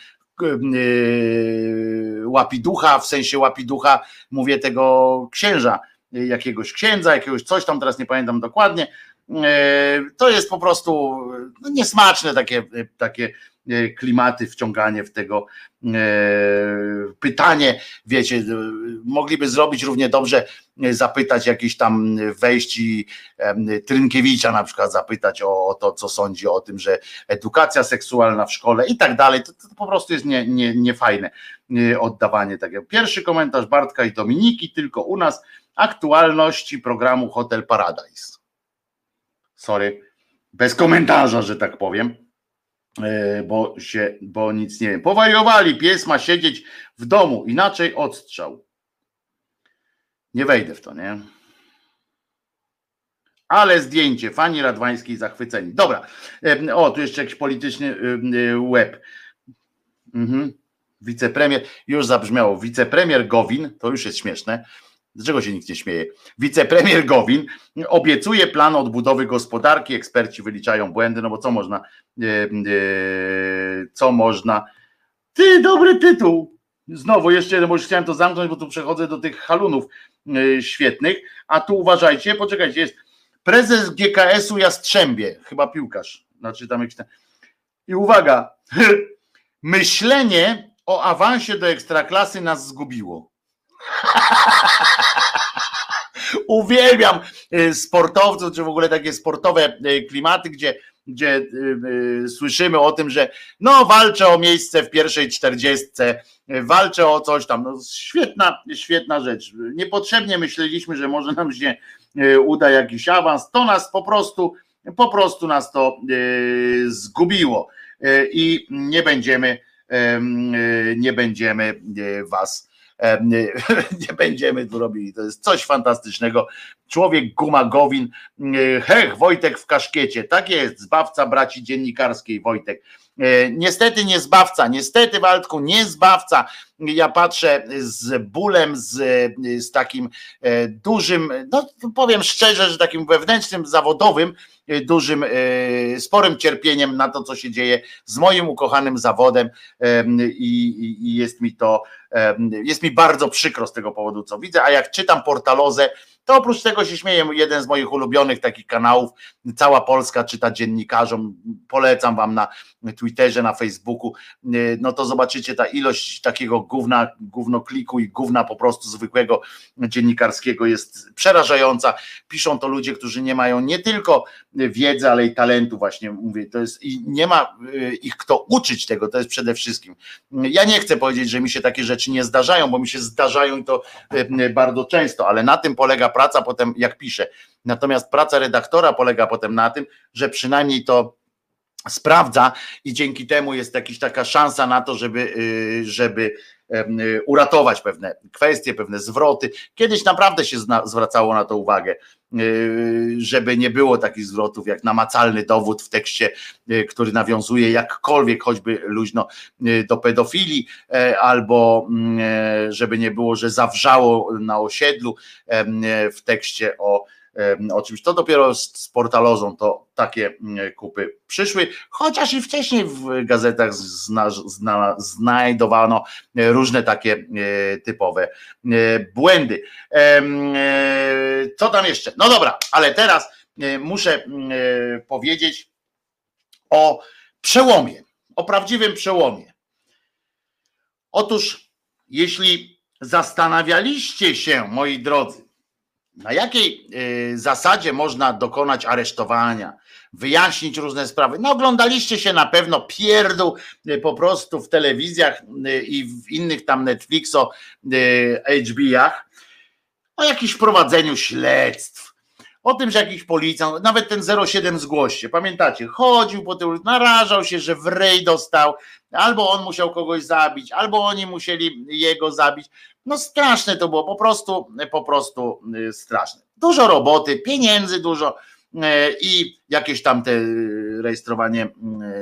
łapiducha, 2.25 2.99
w 2.99 3.05
sensie 3.05 3.39
łapiducha, 3.39 4.05
mówię 4.31 4.59
tego 4.59 5.27
księża, 5.31 5.79
jakiegoś 6.11 6.73
księdza, 6.73 7.15
jakiegoś 7.15 7.43
coś 7.43 7.65
tam, 7.65 7.79
teraz 7.79 7.99
nie 7.99 8.05
pamiętam 8.05 8.39
dokładnie, 8.39 8.87
to 10.17 10.29
jest 10.29 10.49
po 10.49 10.59
prostu 10.59 11.19
no, 11.61 11.69
niesmaczne 11.69 12.33
takie, 12.33 12.63
takie 12.97 13.33
E, 13.69 13.89
klimaty, 13.89 14.47
wciąganie 14.47 15.03
w 15.03 15.11
tego 15.11 15.45
e, 15.85 15.89
pytanie, 17.19 17.81
wiecie, 18.05 18.43
mogliby 19.05 19.49
zrobić 19.49 19.83
równie 19.83 20.09
dobrze, 20.09 20.47
e, 20.83 20.93
zapytać 20.93 21.47
jakieś 21.47 21.77
tam 21.77 22.17
wejść 22.39 22.79
i 22.79 23.05
Trynkiewicza 23.87 24.51
na 24.51 24.63
przykład 24.63 24.91
zapytać 24.91 25.41
o, 25.41 25.77
to, 25.81 25.91
co 25.91 26.09
sądzi 26.09 26.47
o 26.47 26.59
tym, 26.59 26.79
że 26.79 26.99
edukacja 27.27 27.83
seksualna 27.83 28.45
w 28.45 28.53
szkole 28.53 28.87
i 28.87 28.97
tak 28.97 29.15
dalej, 29.15 29.43
to, 29.43 29.53
to 29.53 29.75
po 29.77 29.87
prostu 29.87 30.13
jest 30.13 30.25
nie, 30.25 30.47
nie, 30.47 30.75
niefajne 30.75 31.31
oddawanie 31.99 32.57
takiego. 32.57 32.83
Pierwszy 32.83 33.23
komentarz 33.23 33.65
Bartka 33.65 34.05
i 34.05 34.13
Dominiki, 34.13 34.71
tylko 34.71 35.01
u 35.01 35.17
nas 35.17 35.41
aktualności 35.75 36.79
programu 36.79 37.29
Hotel 37.29 37.65
Paradise. 37.65 38.36
Sorry, 39.57 40.01
bez 40.53 40.75
komentarza, 40.75 41.41
że 41.41 41.55
tak 41.55 41.77
powiem. 41.77 42.15
E, 43.03 43.43
bo 43.43 43.79
się, 43.79 44.17
bo 44.21 44.51
nic 44.51 44.81
nie 44.81 44.89
wiem. 44.89 45.01
Powariowali, 45.01 45.77
pies 45.77 46.07
ma 46.07 46.19
siedzieć 46.19 46.63
w 46.97 47.05
domu, 47.05 47.45
inaczej 47.47 47.95
odstrzał. 47.95 48.65
Nie 50.33 50.45
wejdę 50.45 50.75
w 50.75 50.81
to, 50.81 50.93
nie? 50.93 51.17
Ale 53.47 53.81
zdjęcie, 53.81 54.31
fani 54.31 54.61
Radwańskiej 54.61 55.17
zachwyceni. 55.17 55.73
Dobra, 55.73 56.07
e, 56.43 56.75
o, 56.75 56.91
tu 56.91 57.01
jeszcze 57.01 57.21
jakiś 57.21 57.35
polityczny 57.35 57.87
e, 57.87 58.71
web. 58.71 59.01
Mhm. 60.13 60.53
Wicepremier, 61.01 61.63
już 61.87 62.05
zabrzmiało, 62.05 62.57
wicepremier 62.57 63.27
Gowin, 63.27 63.77
to 63.79 63.89
już 63.89 64.05
jest 64.05 64.17
śmieszne, 64.17 64.65
Dlaczego 65.17 65.41
się 65.41 65.53
nikt 65.53 65.69
nie 65.69 65.75
śmieje? 65.75 66.05
Wicepremier 66.39 67.05
Gowin 67.05 67.45
obiecuje 67.87 68.47
plan 68.47 68.75
odbudowy 68.75 69.25
gospodarki. 69.25 69.93
Eksperci 69.93 70.43
wyliczają 70.43 70.93
błędy, 70.93 71.21
no 71.21 71.29
bo 71.29 71.37
co 71.37 71.51
można, 71.51 71.81
e, 72.21 72.25
e, 72.25 72.49
co 73.93 74.11
można. 74.11 74.65
Ty, 75.33 75.61
dobry 75.61 75.95
tytuł. 75.95 76.57
Znowu 76.87 77.31
jeszcze 77.31 77.55
jeden, 77.55 77.69
bo 77.69 77.75
już 77.75 77.85
chciałem 77.85 78.05
to 78.05 78.13
zamknąć, 78.13 78.49
bo 78.49 78.55
tu 78.55 78.67
przechodzę 78.67 79.07
do 79.07 79.17
tych 79.17 79.37
halunów 79.37 79.85
e, 80.27 80.61
świetnych. 80.61 81.17
A 81.47 81.61
tu 81.61 81.79
uważajcie, 81.79 82.35
poczekajcie, 82.35 82.79
jest 82.79 82.95
prezes 83.43 83.89
GKS-u 83.89 84.57
Jastrzębie, 84.57 85.39
chyba 85.43 85.67
piłkarz. 85.67 86.27
Znaczy 86.39 86.67
tam 86.67 86.81
jakiś 86.81 86.95
ten... 86.95 87.05
I 87.87 87.95
uwaga, 87.95 88.49
myślenie 89.63 90.71
o 90.85 91.03
awansie 91.03 91.57
do 91.57 91.67
ekstraklasy 91.67 92.41
nas 92.41 92.67
zgubiło. 92.67 93.36
Uwielbiam 96.47 97.19
y, 97.53 97.73
sportowców, 97.73 98.55
czy 98.55 98.63
w 98.63 98.67
ogóle 98.67 98.89
takie 98.89 99.13
sportowe 99.13 99.77
y, 99.85 100.05
klimaty, 100.09 100.49
gdzie, 100.49 100.75
gdzie 101.07 101.37
y, 101.37 102.29
słyszymy 102.29 102.79
o 102.79 102.91
tym, 102.91 103.09
że 103.09 103.31
no 103.59 103.85
walczę 103.85 104.27
o 104.27 104.39
miejsce 104.39 104.83
w 104.83 104.89
pierwszej 104.89 105.29
czterdziestce, 105.29 106.23
walczę 106.47 107.07
o 107.07 107.21
coś 107.21 107.45
tam. 107.45 107.63
No, 107.63 107.79
świetna, 107.91 108.63
świetna 108.75 109.19
rzecz. 109.19 109.51
Niepotrzebnie 109.75 110.37
myśleliśmy, 110.37 110.97
że 110.97 111.07
może 111.07 111.31
nam 111.31 111.51
się 111.51 111.75
uda 112.45 112.69
jakiś 112.69 113.09
awans. 113.09 113.51
To 113.51 113.65
nas 113.65 113.91
po 113.91 114.03
prostu, 114.03 114.53
po 114.95 115.09
prostu 115.09 115.47
nas 115.47 115.71
to 115.71 115.97
zgubiło 116.87 117.67
i 118.31 118.67
nie 118.69 119.03
będziemy, 119.03 119.59
nie 120.97 121.13
będziemy 121.13 121.81
was 122.31 122.69
nie 124.07 124.13
będziemy 124.17 124.65
tu 124.65 124.79
robili. 124.79 125.13
To 125.13 125.21
jest 125.21 125.43
coś 125.43 125.65
fantastycznego. 125.65 126.47
Człowiek 126.87 127.33
guma 127.33 127.65
Gowin, 127.65 128.09
hech, 128.83 129.17
Wojtek 129.17 129.59
w 129.59 129.65
kaszkiecie. 129.65 130.23
Tak 130.23 130.49
jest, 130.49 130.79
zbawca 130.79 131.27
braci 131.27 131.63
dziennikarskiej 131.63 132.41
Wojtek. 132.41 132.83
E, 133.19 133.51
Niestety 133.51 134.05
nie 134.05 134.19
zbawca, 134.19 134.67
niestety 134.67 135.19
Waldku, 135.19 135.59
nie 135.59 135.85
zbawca. 135.85 136.45
Ja 136.79 137.09
patrzę 137.09 137.63
z 137.77 138.23
bólem, 138.23 138.75
z, 138.75 138.95
z 139.65 139.71
takim 139.71 140.09
e, 140.41 140.67
dużym, 140.67 141.33
no 141.51 141.67
powiem 141.95 142.23
szczerze, 142.23 142.69
że 142.69 142.77
takim 142.77 143.05
wewnętrznym, 143.05 143.65
zawodowym, 143.65 144.33
e, 144.67 144.81
dużym, 144.81 145.25
sporym 145.99 146.37
cierpieniem 146.37 146.97
na 146.97 147.09
to, 147.09 147.23
co 147.23 147.35
się 147.35 147.51
dzieje 147.51 147.81
z 148.05 148.17
moim 148.17 148.49
ukochanym 148.49 148.97
zawodem 148.97 149.49
em, 149.79 150.21
i, 150.21 150.67
i, 150.79 151.07
i 151.07 151.15
jest 151.15 151.41
mi 151.41 151.55
to, 151.55 151.83
jest 152.63 152.83
mi 152.83 152.91
bardzo 152.91 153.29
przykro 153.29 153.67
z 153.67 153.73
tego 153.73 153.91
powodu, 153.91 154.23
co 154.23 154.39
widzę, 154.39 154.63
a 154.63 154.71
jak 154.71 154.91
czytam 154.91 155.23
portalozę, 155.23 155.89
to 156.27 156.35
oprócz 156.35 156.61
tego 156.61 156.85
się 156.85 156.97
śmieję, 156.97 157.25
jeden 157.31 157.63
z 157.63 157.67
moich 157.67 157.93
ulubionych 157.93 158.39
takich 158.39 158.67
kanałów, 158.67 159.11
cała 159.55 159.81
Polska 159.81 160.23
czyta 160.23 160.51
dziennikarzom, 160.51 161.35
polecam 161.67 162.15
wam 162.15 162.33
na 162.33 162.47
Twitterze, 162.97 163.43
na 163.43 163.53
Facebooku, 163.53 164.13
no 164.79 164.93
to 164.93 165.05
zobaczycie 165.05 165.55
ta 165.55 165.65
ilość 165.65 166.21
takiego 166.21 166.59
gówna, 166.59 167.07
gówno 167.19 167.61
kliku 167.61 167.99
i 167.99 168.09
gówna 168.09 168.43
po 168.43 168.55
prostu 168.55 168.89
zwykłego 168.89 169.41
dziennikarskiego 169.77 170.65
jest 170.65 171.13
przerażająca. 171.15 171.93
Piszą 172.27 172.59
to 172.59 172.67
ludzie, 172.67 172.93
którzy 172.93 173.21
nie 173.21 173.35
mają 173.35 173.59
nie 173.59 173.79
tylko 173.79 174.23
wiedzy, 174.57 175.09
ale 175.09 175.25
i 175.25 175.35
talentu 175.35 175.77
właśnie 175.77 176.11
mówię, 176.11 176.45
to 176.45 176.59
jest 176.59 176.83
i 176.83 177.03
nie 177.07 177.27
ma 177.27 177.57
y, 177.73 177.95
ich 177.95 178.17
kto 178.17 178.45
uczyć 178.49 178.85
tego, 178.85 179.07
to 179.07 179.17
jest 179.17 179.29
przede 179.29 179.53
wszystkim. 179.53 179.95
Ja 180.31 180.63
nie 180.63 180.79
chcę 180.79 180.97
powiedzieć, 180.97 181.29
że 181.29 181.41
mi 181.41 181.49
się 181.49 181.61
takie 181.61 181.83
rzeczy 181.83 182.11
nie 182.11 182.23
zdarzają, 182.23 182.67
bo 182.67 182.79
mi 182.79 182.87
się 182.87 182.99
zdarzają 182.99 183.57
i 183.57 183.63
to 183.63 183.83
y, 184.39 184.49
bardzo 184.49 184.85
często, 184.85 185.27
ale 185.27 185.43
na 185.43 185.57
tym 185.57 185.75
polega 185.75 186.09
praca 186.09 186.41
potem, 186.41 186.73
jak 186.77 186.97
piszę. 186.97 187.27
Natomiast 187.65 188.11
praca 188.11 188.39
redaktora 188.39 188.93
polega 188.93 189.27
potem 189.27 189.55
na 189.55 189.69
tym, 189.69 189.85
że 190.13 190.29
przynajmniej 190.29 190.83
to 190.83 191.17
sprawdza 191.89 192.51
i 192.83 192.93
dzięki 192.93 193.27
temu 193.27 193.53
jest 193.53 193.75
jakaś 193.75 193.99
taka 193.99 194.25
szansa 194.25 194.67
na 194.67 194.81
to, 194.81 194.95
żeby, 194.95 195.19
y, 195.19 195.85
żeby 195.85 196.21
y, 196.21 196.56
uratować 197.25 197.81
pewne 197.81 198.15
kwestie, 198.31 198.73
pewne 198.73 198.99
zwroty. 198.99 199.49
Kiedyś 199.75 200.05
naprawdę 200.05 200.45
się 200.45 200.57
zwracało 200.85 201.33
na 201.33 201.45
to 201.45 201.57
uwagę, 201.57 201.95
y, 202.39 203.15
żeby 203.17 203.57
nie 203.57 203.69
było 203.69 203.97
takich 203.97 204.25
zwrotów 204.25 204.67
jak 204.67 204.83
namacalny 204.83 205.43
dowód 205.43 205.81
w 205.81 205.89
tekście, 205.89 206.29
y, 206.71 206.85
który 206.85 207.11
nawiązuje 207.11 207.71
jakkolwiek 207.71 208.43
choćby 208.43 208.81
luźno 208.85 209.27
y, 209.67 209.85
do 209.89 209.97
pedofilii, 209.97 210.67
e, 210.93 211.19
albo 211.19 211.87
mm, 211.89 212.19
e, 212.19 212.73
żeby 212.73 212.97
nie 212.97 213.11
było, 213.11 213.35
że 213.35 213.49
zawrzało 213.49 214.39
na 214.39 214.59
osiedlu 214.59 215.15
e, 215.47 216.11
w 216.11 216.21
tekście 216.21 216.77
o 216.77 217.05
em, 217.37 217.71
o 217.71 217.81
czymś. 217.81 218.01
To 218.01 218.13
dopiero 218.13 218.55
z, 218.55 218.89
portalozą 218.89 219.57
to 219.57 219.87
takie 219.95 220.33
mm, 220.41 220.71
kupy 220.73 221.17
przyszły, 221.27 221.67
chociaż 221.89 222.33
i 222.33 222.41
wcześniej 222.41 222.83
w 222.85 223.25
gazetach 223.25 223.73
zna, 223.73 224.29
zna, 224.29 224.95
znajdowano 224.97 226.03
e, 226.35 226.51
różne 226.51 226.83
takie 226.83 227.13
e, 227.13 227.77
typowe 227.77 228.23
e, 228.23 228.29
błędy. 228.99 229.63
Co 231.59 231.69
tam 231.69 231.85
jeszcze? 231.85 232.11
No 232.17 232.29
dobra, 232.29 232.59
ale 232.71 232.93
teraz 232.93 233.29
muszę 233.79 234.23
mm, 234.23 234.51
powiedzieć 235.07 235.69
o 236.69 237.03
przełomie, 237.41 238.03
o 238.35 238.43
prawdziwym 238.43 238.93
przełomie. 238.93 239.53
Otóż, 241.11 241.69
jeśli 242.09 242.79
zastanawialiście 243.01 244.35
się, 244.35 244.67
moi 244.67 244.99
drodzy, 244.99 245.46
na 246.17 246.33
jakiej 246.33 246.87
y, 247.33 247.37
zasadzie 247.37 247.93
można 247.93 248.33
dokonać 248.33 248.85
aresztowania, 248.85 249.73
wyjaśnić 250.13 250.77
różne 250.77 251.07
sprawy. 251.07 251.37
No 251.39 251.51
oglądaliście 251.51 252.19
się 252.19 252.33
na 252.33 252.45
pewno 252.45 252.81
pierdół 252.81 253.57
y, 253.87 253.97
po 253.97 254.13
prostu 254.13 254.61
w 254.61 254.69
telewizjach 254.69 255.41
y, 255.67 255.81
i 255.81 256.03
w 256.03 256.31
innych 256.31 256.65
tam 256.65 256.83
Netflixo, 256.83 257.51
HB-ach 258.45 259.27
o 260.17 260.23
jakimś 260.23 260.55
prowadzeniu 260.55 261.17
śledztw. 261.17 262.13
O 262.63 262.73
tym, 262.73 262.91
że 262.91 262.99
jakiś 262.99 263.23
policjant, 263.23 263.83
nawet 263.83 264.09
ten 264.09 264.21
07 264.47 264.79
zgłoście, 264.79 265.29
pamiętacie, 265.29 265.87
chodził 265.87 266.43
po 266.43 266.55
tym, 266.55 266.79
narażał 266.85 267.43
się, 267.43 267.59
że 267.59 267.75
w 267.75 267.85
rej 267.85 268.23
dostał, 268.23 268.75
albo 269.11 269.49
on 269.49 269.63
musiał 269.63 269.91
kogoś 269.91 270.23
zabić, 270.23 270.71
albo 270.71 271.05
oni 271.05 271.25
musieli 271.25 271.85
jego 271.89 272.31
zabić. 272.31 272.67
No 273.07 273.17
straszne 273.17 273.77
to 273.77 273.89
było, 273.89 274.03
po 274.03 274.15
prostu, 274.15 274.67
po 274.91 275.03
prostu 275.03 275.61
y, 275.75 275.93
straszne. 275.93 276.41
Dużo 276.57 276.87
roboty, 276.87 277.39
pieniędzy 277.39 277.99
dużo 277.99 278.37
y, 278.73 278.79
i 279.21 279.61
jakieś 279.69 280.03
tam 280.03 280.23
te 280.23 280.31
y, 280.31 281.01
rejestrowanie 281.01 281.69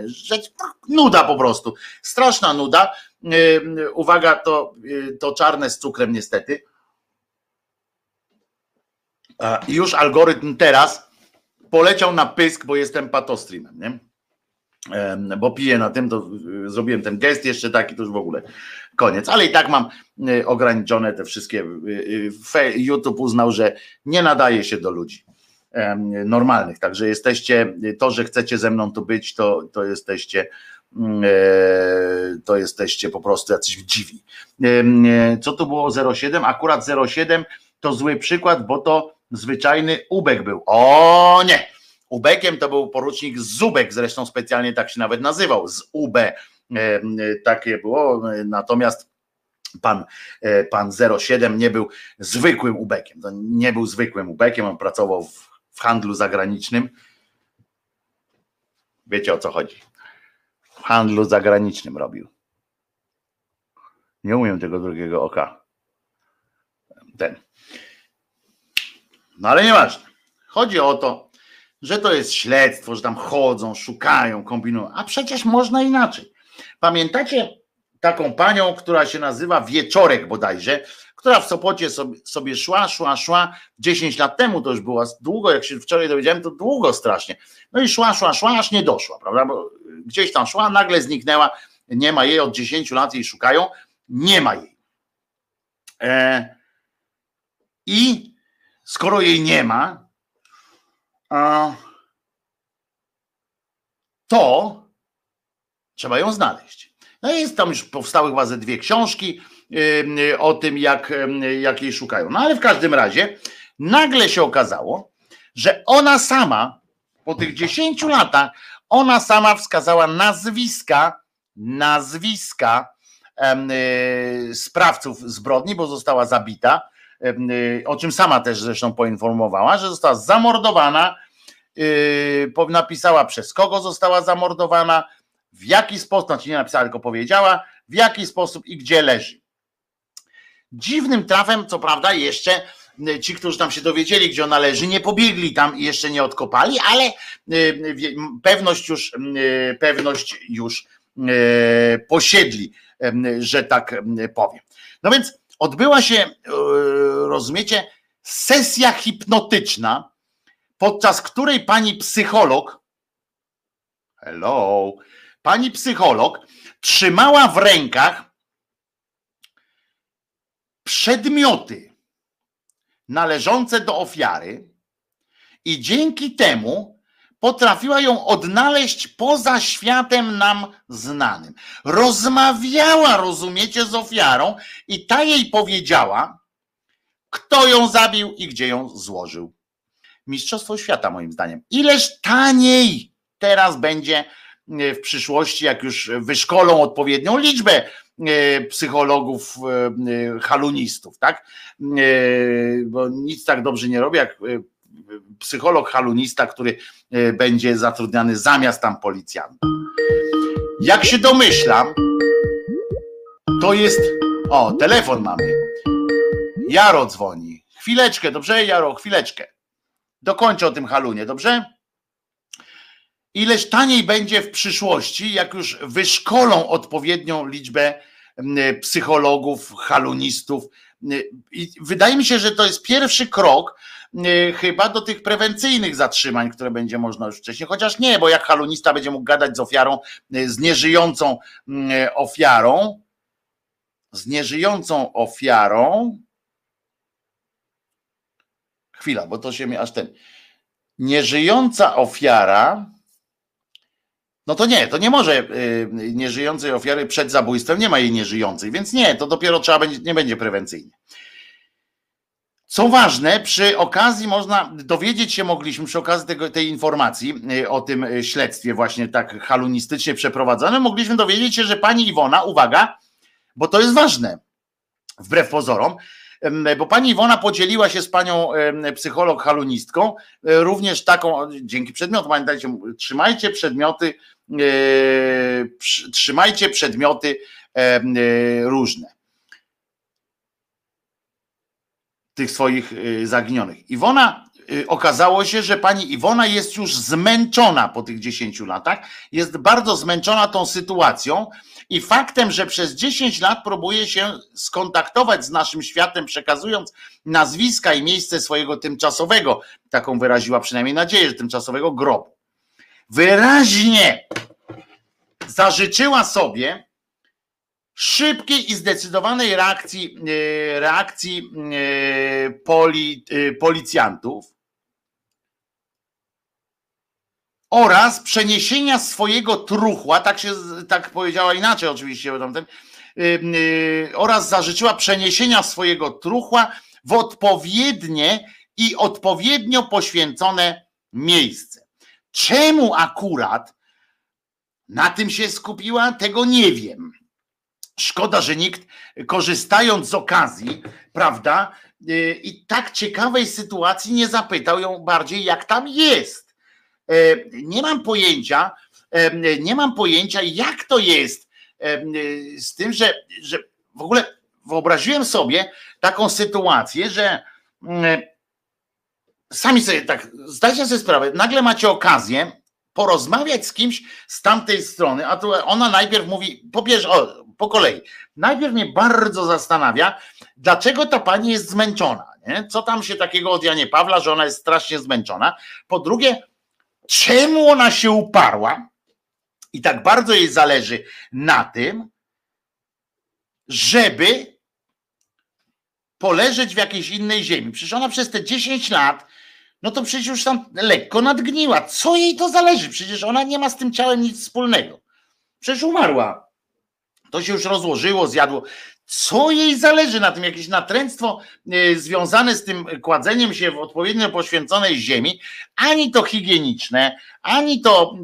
rzeczy, 0.05 0.49
no, 0.59 0.73
nuda 0.89 1.23
po 1.23 1.37
prostu, 1.37 1.73
straszna 2.01 2.53
nuda. 2.53 2.93
Uwaga, 3.93 4.35
to, 4.35 4.75
to 5.19 5.33
czarne 5.33 5.69
z 5.69 5.79
cukrem 5.79 6.11
niestety. 6.11 6.63
Już 9.67 9.93
algorytm 9.93 10.57
teraz 10.57 11.09
poleciał 11.71 12.13
na 12.13 12.25
pysk, 12.25 12.65
bo 12.65 12.75
jestem 12.75 13.09
patostreamem, 13.09 13.79
nie? 13.79 13.99
Bo 15.37 15.51
piję 15.51 15.77
na 15.77 15.89
tym, 15.89 16.09
to 16.09 16.29
y, 16.65 16.69
zrobiłem 16.69 17.01
ten 17.01 17.19
gest 17.19 17.45
jeszcze 17.45 17.69
taki, 17.69 17.95
to 17.95 18.03
już 18.03 18.11
w 18.11 18.15
ogóle 18.15 18.41
koniec. 18.95 19.29
Ale 19.29 19.45
i 19.45 19.51
tak 19.51 19.69
mam 19.69 19.89
y, 20.29 20.47
ograniczone 20.47 21.13
te 21.13 21.25
wszystkie. 21.25 21.63
y, 21.87 22.73
YouTube 22.75 23.19
uznał, 23.19 23.51
że 23.51 23.75
nie 24.05 24.21
nadaje 24.23 24.63
się 24.63 24.77
do 24.77 24.91
ludzi 24.91 25.25
normalnych. 26.25 26.79
Także 26.79 27.07
jesteście, 27.07 27.73
to, 27.99 28.11
że 28.11 28.23
chcecie 28.23 28.57
ze 28.57 28.71
mną 28.71 28.91
tu 28.91 29.05
być, 29.05 29.33
to, 29.35 29.63
to 29.73 29.83
jesteście. 29.83 30.47
mm, 30.97 31.23
e, 31.23 31.29
To 32.45 32.57
jesteście 32.57 33.09
po 33.09 33.21
prostu 33.21 33.53
jacyś 33.53 33.75
dziwi. 33.77 34.23
E, 34.63 35.37
Co 35.37 35.53
to 35.53 35.65
było 35.65 36.13
07? 36.15 36.45
Akurat 36.45 36.85
07 37.07 37.43
to 37.79 37.93
zły 37.93 38.15
przykład, 38.15 38.67
bo 38.67 38.77
to 38.77 39.13
zwyczajny 39.31 39.99
ubek 40.09 40.43
był. 40.43 40.63
O 40.65 41.43
nie! 41.47 41.67
Ubekiem 42.15 42.57
to 42.57 42.69
był 42.69 42.89
porucznik 42.89 43.39
Zubek, 43.39 43.93
zresztą 43.93 44.25
specjalnie 44.25 44.73
tak 44.73 44.89
się 44.89 44.99
nawet 44.99 45.21
nazywał, 45.21 45.67
z 45.67 45.89
UB. 45.91 46.17
E, 46.17 46.35
Takie 47.43 47.77
było, 47.77 48.33
e, 48.35 48.43
natomiast 48.43 49.09
pan, 49.81 50.05
e, 50.41 50.63
pan 50.63 50.91
07 51.19 51.57
nie 51.57 51.69
był 51.69 51.89
zwykłym 52.19 52.77
ubekiem. 52.77 53.21
Nie 53.43 53.73
był 53.73 53.85
zwykłym 53.85 54.29
ubekiem, 54.29 54.65
on 54.65 54.77
pracował 54.77 55.23
w, 55.23 55.49
w 55.71 55.79
handlu 55.79 56.13
zagranicznym. 56.13 56.89
Wiecie 59.07 59.33
o 59.33 59.37
co 59.37 59.51
chodzi. 59.51 59.75
W 60.61 60.83
handlu 60.83 61.23
zagranicznym 61.23 61.97
robił. 61.97 62.27
Nie 64.23 64.37
umiem 64.37 64.59
tego 64.59 64.79
drugiego 64.79 65.23
oka. 65.23 65.61
Ten. 67.17 67.35
No 69.39 69.49
ale 69.49 69.63
nieważne. 69.63 70.05
Chodzi 70.47 70.79
o 70.79 70.93
to, 70.93 71.24
że 71.85 71.99
to 71.99 72.13
jest 72.13 72.33
śledztwo, 72.33 72.95
że 72.95 73.01
tam 73.01 73.15
chodzą, 73.15 73.75
szukają, 73.75 74.43
kombinują. 74.43 74.91
A 74.93 75.03
przecież 75.03 75.45
można 75.45 75.81
inaczej. 75.81 76.31
Pamiętacie 76.79 77.49
taką 77.99 78.33
panią, 78.33 78.73
która 78.75 79.05
się 79.05 79.19
nazywa 79.19 79.61
Wieczorek 79.61 80.27
bodajże, 80.27 80.85
która 81.15 81.39
w 81.39 81.47
Sopocie 81.47 81.89
sobie, 81.89 82.19
sobie 82.25 82.55
szła, 82.55 82.87
szła, 82.87 83.17
szła 83.17 83.55
10 83.79 84.17
lat 84.17 84.37
temu 84.37 84.61
to 84.61 84.71
już 84.71 84.81
była 84.81 85.05
długo, 85.21 85.51
jak 85.51 85.63
się 85.63 85.79
wczoraj 85.79 86.09
dowiedziałem, 86.09 86.41
to 86.41 86.51
długo 86.51 86.93
strasznie. 86.93 87.35
No 87.71 87.81
i 87.81 87.87
szła, 87.87 88.13
szła, 88.13 88.33
szła, 88.33 88.59
aż 88.59 88.71
nie 88.71 88.83
doszła, 88.83 89.19
prawda? 89.19 89.45
Bo 89.45 89.69
gdzieś 90.05 90.31
tam 90.31 90.47
szła, 90.47 90.69
nagle 90.69 91.01
zniknęła, 91.01 91.51
nie 91.87 92.13
ma 92.13 92.25
jej, 92.25 92.39
od 92.39 92.55
10 92.55 92.91
lat 92.91 93.13
jej 93.13 93.23
szukają, 93.23 93.67
nie 94.09 94.41
ma 94.41 94.55
jej. 94.55 94.77
E, 96.01 96.55
I 97.85 98.33
skoro 98.83 99.21
jej 99.21 99.41
nie 99.41 99.63
ma, 99.63 100.04
to 104.27 104.83
trzeba 105.95 106.19
ją 106.19 106.31
znaleźć. 106.31 106.95
No 107.21 107.31
jest 107.31 107.57
tam 107.57 107.69
już 107.69 107.83
powstały 107.83 108.29
chyba 108.29 108.45
ze 108.45 108.57
dwie 108.57 108.77
książki 108.77 109.41
o 110.39 110.53
tym, 110.53 110.77
jak, 110.77 111.13
jak 111.61 111.81
jej 111.81 111.93
szukają. 111.93 112.29
No 112.29 112.39
ale 112.39 112.55
w 112.55 112.59
każdym 112.59 112.93
razie 112.93 113.37
nagle 113.79 114.29
się 114.29 114.43
okazało, 114.43 115.11
że 115.55 115.83
ona 115.85 116.19
sama 116.19 116.79
po 117.25 117.35
tych 117.35 117.53
10 117.53 118.03
latach, 118.03 118.51
ona 118.89 119.19
sama 119.19 119.55
wskazała 119.55 120.07
nazwiska, 120.07 121.21
nazwiska 121.55 122.87
yy, 124.47 124.55
sprawców 124.55 125.19
zbrodni, 125.19 125.75
bo 125.75 125.87
została 125.87 126.25
zabita, 126.25 126.89
yy, 127.21 127.83
o 127.85 127.95
czym 127.95 128.11
sama 128.11 128.39
też 128.39 128.61
zresztą 128.61 128.93
poinformowała, 128.93 129.77
że 129.77 129.89
została 129.89 130.15
zamordowana, 130.15 131.15
napisała 132.69 133.25
przez 133.25 133.53
kogo 133.53 133.81
została 133.81 134.21
zamordowana, 134.21 135.09
w 135.53 135.63
jaki 135.63 135.99
sposób, 135.99 136.27
znaczy 136.27 136.49
nie 136.49 136.55
napisała, 136.55 136.83
tylko 136.83 136.99
powiedziała, 136.99 137.63
w 137.89 137.93
jaki 137.93 138.25
sposób 138.25 138.65
i 138.65 138.77
gdzie 138.77 139.01
leży. 139.01 139.39
Dziwnym 140.71 141.25
trafem, 141.25 141.67
co 141.67 141.79
prawda, 141.79 142.13
jeszcze 142.13 142.61
ci, 143.21 143.35
którzy 143.35 143.57
tam 143.57 143.71
się 143.71 143.81
dowiedzieli, 143.81 144.29
gdzie 144.29 144.43
ona 144.43 144.59
leży, 144.59 144.87
nie 144.87 144.99
pobiegli 144.99 145.53
tam 145.53 145.77
i 145.77 145.83
jeszcze 145.83 146.09
nie 146.09 146.23
odkopali, 146.23 146.77
ale 146.91 147.11
pewność 148.43 148.89
już, 148.89 149.11
pewność 149.79 150.37
już 150.49 150.85
posiedli, 152.07 152.71
że 153.39 153.63
tak 153.63 153.95
powiem. 154.35 154.61
No 155.03 155.11
więc 155.11 155.33
odbyła 155.59 156.01
się, 156.01 156.29
rozumiecie, 157.27 157.87
sesja 158.23 158.91
hipnotyczna, 158.91 160.09
podczas 160.77 161.21
której 161.21 161.65
pani 161.65 161.97
psycholog, 161.97 162.81
hello, 164.17 164.93
pani 165.41 165.71
psycholog 165.71 166.39
trzymała 166.81 167.47
w 167.47 167.57
rękach 167.57 168.35
przedmioty 170.83 171.95
należące 173.07 173.79
do 173.79 173.97
ofiary 173.97 174.69
i 175.65 175.81
dzięki 175.81 176.35
temu 176.35 176.95
potrafiła 177.39 178.01
ją 178.01 178.25
odnaleźć 178.25 179.07
poza 179.07 179.59
światem 179.59 180.37
nam 180.37 180.73
znanym. 180.89 181.53
Rozmawiała, 181.83 183.17
rozumiecie, 183.17 183.85
z 183.85 183.95
ofiarą 183.95 184.55
i 184.87 185.05
ta 185.05 185.23
jej 185.23 185.45
powiedziała, 185.49 186.39
kto 187.29 187.67
ją 187.67 187.87
zabił 187.87 188.33
i 188.33 188.47
gdzie 188.47 188.67
ją 188.67 188.89
złożył. 188.89 189.54
Mistrzostwo 190.27 190.77
świata, 190.77 191.09
moim 191.09 191.31
zdaniem. 191.31 191.61
Ileż 191.69 192.21
taniej 192.21 193.11
teraz 193.39 193.79
będzie 193.79 194.25
e, 194.69 194.93
w 194.93 195.01
przyszłości, 195.01 195.65
jak 195.65 195.83
już 195.83 196.11
wyszkolą 196.19 196.81
odpowiednią 196.81 197.37
liczbę 197.37 197.83
e, 198.19 198.61
psychologów, 198.61 199.55
e, 200.37 200.39
halunistów, 200.39 201.17
tak? 201.17 201.45
Bo 202.85 203.09
nic 203.09 203.45
tak 203.45 203.63
dobrze 203.63 203.87
nie 203.87 204.01
robi, 204.01 204.17
jak 204.17 204.39
psycholog 205.39 205.89
halunista, 205.89 206.47
który 206.47 206.77
będzie 207.33 207.77
zatrudniany 207.77 208.37
zamiast 208.37 208.81
tam 208.81 208.99
policjanta. 208.99 209.67
Jak 210.81 211.05
się 211.05 211.17
domyślam, 211.17 211.87
to 213.61 213.73
jest. 213.73 214.01
O, 214.49 214.71
telefon 214.71 215.23
mamy. 215.23 215.53
Jaro 216.69 217.05
dzwoni. 217.05 217.65
Chwileczkę, 217.79 218.31
dobrze, 218.31 218.65
Jaro, 218.65 218.95
chwileczkę. 218.95 219.54
Dokończę 220.25 220.67
o 220.67 220.71
tym 220.71 220.85
halunie, 220.85 221.25
dobrze? 221.25 221.65
Ileż 223.33 223.69
taniej 223.69 224.03
będzie 224.03 224.41
w 224.41 224.51
przyszłości, 224.51 225.33
jak 225.33 225.53
już 225.53 225.79
wyszkolą 225.81 226.67
odpowiednią 226.67 227.47
liczbę 227.47 228.01
psychologów, 228.81 229.73
halunistów. 229.77 230.63
I 231.51 231.71
wydaje 231.81 232.15
mi 232.15 232.25
się, 232.25 232.39
że 232.39 232.51
to 232.51 232.65
jest 232.65 232.83
pierwszy 232.83 233.27
krok 233.27 233.79
chyba 234.55 234.89
do 234.89 235.01
tych 235.01 235.23
prewencyjnych 235.23 235.95
zatrzymań, 235.95 236.51
które 236.51 236.71
będzie 236.71 236.97
można 236.97 237.25
już 237.25 237.37
wcześniej, 237.37 237.67
chociaż 237.67 237.99
nie, 237.99 238.19
bo 238.19 238.29
jak 238.29 238.43
halunista 238.43 238.93
będzie 238.93 239.11
mógł 239.11 239.23
gadać 239.23 239.57
z 239.57 239.59
ofiarą, 239.59 239.99
z 240.29 240.59
nieżyjącą 240.59 241.37
ofiarą, 242.15 243.01
z 244.11 244.27
nieżyjącą 244.27 245.13
ofiarą, 245.13 246.17
chwila, 249.05 249.27
bo 249.27 249.37
to 249.37 249.51
się 249.51 249.67
mi 249.67 249.77
aż 249.77 249.91
ten. 249.91 250.13
Nieżyjąca 250.99 251.95
ofiara, 251.95 252.85
no 254.47 254.55
to 254.55 254.65
nie, 254.65 254.87
to 254.87 254.97
nie 254.97 255.09
może 255.09 255.39
y, 255.39 255.89
nieżyjącej 255.91 256.71
ofiary 256.71 257.05
przed 257.05 257.31
zabójstwem, 257.31 257.79
nie 257.79 257.89
ma 257.89 257.99
jej 257.99 258.11
nieżyjącej, 258.11 258.71
więc 258.71 258.93
nie, 258.93 259.15
to 259.15 259.27
dopiero 259.27 259.59
trzeba 259.59 259.79
będzie, 259.79 259.99
nie 259.99 260.13
będzie 260.13 260.37
prewencyjnie. 260.37 260.91
Co 262.65 262.89
ważne, 262.89 263.39
przy 263.39 263.77
okazji 263.77 264.27
można 264.27 264.71
dowiedzieć 264.73 265.33
się 265.33 265.43
mogliśmy, 265.43 265.85
przy 265.85 265.99
okazji 265.99 266.27
tego, 266.27 266.49
tej 266.49 266.67
informacji 266.67 267.33
y, 267.51 267.69
o 267.69 267.81
tym 267.81 268.03
y, 268.03 268.23
śledztwie 268.23 268.73
właśnie 268.73 269.07
tak 269.07 269.43
halunistycznie 269.43 270.13
przeprowadzonym, 270.13 270.81
mogliśmy 270.81 271.15
dowiedzieć 271.15 271.55
się, 271.55 271.63
że 271.63 271.77
pani 271.77 272.07
Iwona, 272.07 272.43
uwaga, 272.43 272.97
bo 273.55 273.67
to 273.67 273.81
jest 273.81 273.93
ważne, 273.93 274.39
wbrew 275.19 275.49
pozorom, 275.49 275.95
bo 276.77 276.87
pani 276.87 277.09
Iwona 277.09 277.37
podzieliła 277.37 277.89
się 277.89 278.01
z 278.01 278.09
panią 278.09 278.49
psycholog 278.95 279.43
halunistką, 279.43 280.15
e, 280.43 280.63
również 280.63 281.03
taką, 281.03 281.49
dzięki 281.61 281.93
przedmiotom, 281.93 282.29
pamiętajcie, 282.29 282.77
trzymajcie 282.97 283.49
przedmioty, 283.49 284.13
e, 284.59 284.65
trzymajcie 286.11 286.69
przedmioty 286.69 287.37
e, 287.73 288.01
różne. 288.63 289.15
Tych 292.33 292.51
swoich 292.51 292.93
zaginionych. 293.23 293.89
Iwona, 293.89 294.49
okazało 294.87 295.45
się, 295.45 295.61
że 295.61 295.77
pani 295.77 296.11
Iwona 296.11 296.47
jest 296.47 296.77
już 296.77 296.95
zmęczona 296.95 297.89
po 297.89 298.03
tych 298.03 298.19
10 298.19 298.59
latach, 298.59 298.99
jest 299.31 299.57
bardzo 299.57 299.95
zmęczona 299.95 300.47
tą 300.47 300.65
sytuacją 300.65 301.47
i 301.89 302.01
faktem, 302.01 302.51
że 302.51 302.65
przez 302.65 302.95
10 302.95 303.41
lat 303.41 303.63
próbuje 303.63 304.07
się 304.07 304.33
skontaktować 304.55 305.45
z 305.45 305.49
naszym 305.49 305.81
światem, 305.81 306.25
przekazując 306.25 306.93
nazwiska 307.25 307.93
i 307.93 308.03
miejsce 308.03 308.41
swojego 308.41 308.77
tymczasowego, 308.77 309.61
taką 309.89 310.19
wyraziła 310.19 310.59
przynajmniej 310.59 310.93
nadzieję, 310.93 311.27
że 311.27 311.33
tymczasowego 311.33 311.91
grobu. 311.91 312.35
Wyraźnie 313.09 314.27
zażyczyła 315.47 316.23
sobie 316.23 316.87
szybkiej 317.93 318.71
i 318.71 318.75
zdecydowanej 318.75 319.55
reakcji, 319.55 320.17
e, 320.75 320.79
reakcji 320.79 321.51
e, 321.73 322.49
poli, 322.51 323.25
e, 323.29 323.53
policjantów, 323.53 324.54
oraz 327.75 328.19
przeniesienia 328.19 328.99
swojego 328.99 329.55
truchła, 329.55 330.19
tak 330.19 330.39
się 330.39 330.53
tak 330.87 331.09
powiedziała 331.09 331.53
inaczej 331.53 331.89
oczywiście, 331.89 332.39
tamten, 332.39 332.65
yy, 333.15 334.11
oraz 334.15 334.49
zażyczyła 334.49 334.93
przeniesienia 334.93 335.63
swojego 335.63 336.11
truchła 336.11 336.71
w 337.05 337.13
odpowiednie 337.13 338.53
i 338.77 338.95
odpowiednio 338.95 339.83
poświęcone 339.83 340.85
miejsce. 341.13 341.85
Czemu 342.31 342.93
akurat 342.93 343.73
na 344.89 345.09
tym 345.09 345.29
się 345.29 345.49
skupiła, 345.49 346.11
tego 346.11 346.45
nie 346.45 346.71
wiem. 346.71 347.11
Szkoda, 347.99 348.41
że 348.41 348.55
nikt 348.55 348.87
korzystając 349.27 350.09
z 350.09 350.13
okazji, 350.13 350.81
prawda, 351.13 351.71
yy, 352.01 352.39
i 352.43 352.65
tak 352.65 352.91
ciekawej 352.91 353.47
sytuacji 353.47 354.13
nie 354.13 354.27
zapytał 354.27 354.79
ją 354.79 354.99
bardziej, 354.99 355.43
jak 355.43 355.65
tam 355.65 355.87
jest 355.87 356.44
nie 357.53 357.81
mam 357.81 358.03
pojęcia, 358.03 358.71
e, 359.11 359.59
nie 359.59 359.75
mam 359.75 359.95
pojęcia, 359.95 360.41
jak 360.41 360.83
to 360.83 360.97
jest 360.97 361.49
e, 361.79 362.01
z 362.59 362.75
tym, 362.75 362.93
że, 362.93 363.13
że 363.41 363.57
w 363.95 364.01
ogóle 364.01 364.37
wyobraziłem 364.65 365.25
sobie 365.25 365.71
taką 365.99 366.29
sytuację, 366.29 367.09
że 367.09 367.43
mm, 367.83 368.21
sami 369.53 369.81
sobie 369.81 370.01
tak, 370.01 370.27
zdajcie 370.45 370.85
sobie 370.85 370.99
sprawę, 370.99 371.31
nagle 371.35 371.61
macie 371.61 371.89
okazję 371.89 372.51
porozmawiać 372.93 373.65
z 373.65 373.73
kimś 373.73 374.03
z 374.27 374.41
tamtej 374.41 374.81
strony, 374.81 375.27
a 375.27 375.37
tu 375.37 375.51
ona 375.65 375.89
najpierw 375.89 376.27
mówi, 376.27 376.69
po 376.73 376.83
o, 377.09 377.45
po 377.57 377.67
kolei, 377.67 378.01
najpierw 378.37 378.73
mnie 378.73 378.85
bardzo 378.85 379.45
zastanawia, 379.45 380.19
dlaczego 380.57 381.05
ta 381.05 381.19
pani 381.19 381.51
jest 381.51 381.69
zmęczona, 381.69 382.25
nie? 382.47 382.67
co 382.67 382.81
tam 382.81 383.03
się 383.03 383.15
takiego 383.15 383.51
od 383.51 383.63
Janie 383.63 383.87
Pawla, 383.87 384.19
że 384.19 384.33
ona 384.33 384.45
jest 384.45 384.59
strasznie 384.59 384.99
zmęczona, 384.99 385.55
po 385.87 385.99
drugie, 385.99 386.41
czemu 387.09 387.69
ona 387.69 387.91
się 387.91 388.11
uparła 388.11 388.89
i 389.73 389.81
tak 389.81 390.03
bardzo 390.03 390.33
jej 390.33 390.47
zależy 390.49 391.03
na 391.31 391.63
tym, 391.63 392.09
żeby 393.67 394.57
poleżeć 396.17 396.75
w 396.75 396.77
jakiejś 396.77 397.09
innej 397.09 397.43
ziemi. 397.43 397.71
Przecież 397.71 397.93
ona 397.93 398.09
przez 398.09 398.29
te 398.29 398.43
10 398.43 398.89
lat, 398.89 399.25
no 399.81 399.91
to 399.91 400.03
przecież 400.03 400.27
już 400.27 400.43
tam 400.43 400.65
lekko 400.73 401.21
nadgniła. 401.21 401.81
Co 401.81 402.15
jej 402.15 402.35
to 402.35 402.49
zależy? 402.49 402.89
Przecież 402.89 403.23
ona 403.23 403.43
nie 403.43 403.59
ma 403.59 403.69
z 403.69 403.77
tym 403.77 403.93
ciałem 403.93 404.21
nic 404.21 404.41
wspólnego. 404.41 405.01
Przecież 405.59 405.83
umarła. 405.83 406.47
To 407.31 407.41
się 407.41 407.53
już 407.53 407.65
rozłożyło, 407.65 408.27
zjadło. 408.27 408.63
Co 409.05 409.51
jej 409.51 409.79
zależy 409.79 410.19
na 410.19 410.31
tym, 410.31 410.43
jakieś 410.43 410.67
natręctwo 410.67 411.39
e, 411.71 411.95
związane 411.95 412.55
z 412.55 412.63
tym 412.63 412.85
kładzeniem 413.01 413.53
się 413.53 413.71
w 413.71 413.77
odpowiednio 413.77 414.29
poświęconej 414.29 414.97
ziemi, 414.97 415.39
ani 415.75 416.11
to 416.11 416.23
higieniczne, 416.23 417.17
ani 417.41 417.81
to 417.81 418.15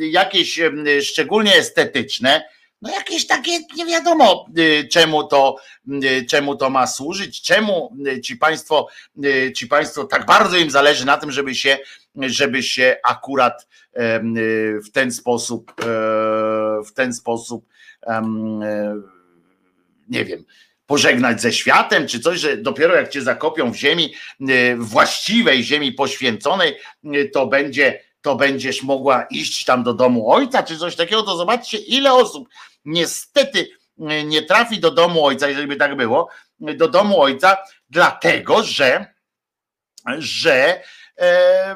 e, 0.00 0.06
jakieś 0.06 0.60
e, 0.60 0.72
szczególnie 1.02 1.54
estetyczne, 1.54 2.42
no 2.82 2.90
jakieś 2.90 3.26
takie 3.26 3.50
nie 3.76 3.86
wiadomo 3.86 4.46
czemu 4.90 5.24
to, 5.24 5.56
czemu 6.28 6.56
to 6.56 6.70
ma 6.70 6.86
służyć, 6.86 7.42
czemu 7.42 7.96
ci 8.24 8.36
państwo, 8.36 8.88
ci 9.56 9.66
państwo 9.66 10.04
tak 10.04 10.26
bardzo 10.26 10.56
im 10.56 10.70
zależy 10.70 11.06
na 11.06 11.16
tym, 11.16 11.32
żeby 11.32 11.54
się, 11.54 11.78
żeby 12.16 12.62
się 12.62 12.96
akurat 13.04 13.68
w 14.84 14.90
ten 14.92 15.12
sposób 15.12 15.72
w 16.86 16.92
ten 16.94 17.14
sposób 17.14 17.66
nie 20.10 20.24
wiem, 20.24 20.44
pożegnać 20.86 21.40
ze 21.40 21.52
światem, 21.52 22.06
czy 22.06 22.20
coś, 22.20 22.40
że 22.40 22.56
dopiero 22.56 22.94
jak 22.94 23.08
cię 23.08 23.22
zakopią 23.22 23.72
w 23.72 23.76
ziemi, 23.76 24.14
właściwej 24.78 25.64
ziemi 25.64 25.92
poświęconej, 25.92 26.76
to 27.32 27.46
będzie, 27.46 28.00
to 28.20 28.36
będziesz 28.36 28.82
mogła 28.82 29.22
iść 29.22 29.64
tam 29.64 29.82
do 29.82 29.94
domu 29.94 30.32
ojca, 30.32 30.62
czy 30.62 30.78
coś 30.78 30.96
takiego, 30.96 31.22
to 31.22 31.36
zobaczcie, 31.36 31.78
ile 31.78 32.12
osób 32.12 32.48
niestety 32.84 33.68
nie 34.24 34.42
trafi 34.42 34.80
do 34.80 34.90
domu 34.90 35.24
ojca, 35.24 35.48
jeżeli 35.48 35.66
by 35.66 35.76
tak 35.76 35.96
było, 35.96 36.28
do 36.60 36.88
domu 36.88 37.22
ojca, 37.22 37.56
dlatego 37.90 38.62
że, 38.62 39.14
że 40.18 40.82
e, 41.18 41.74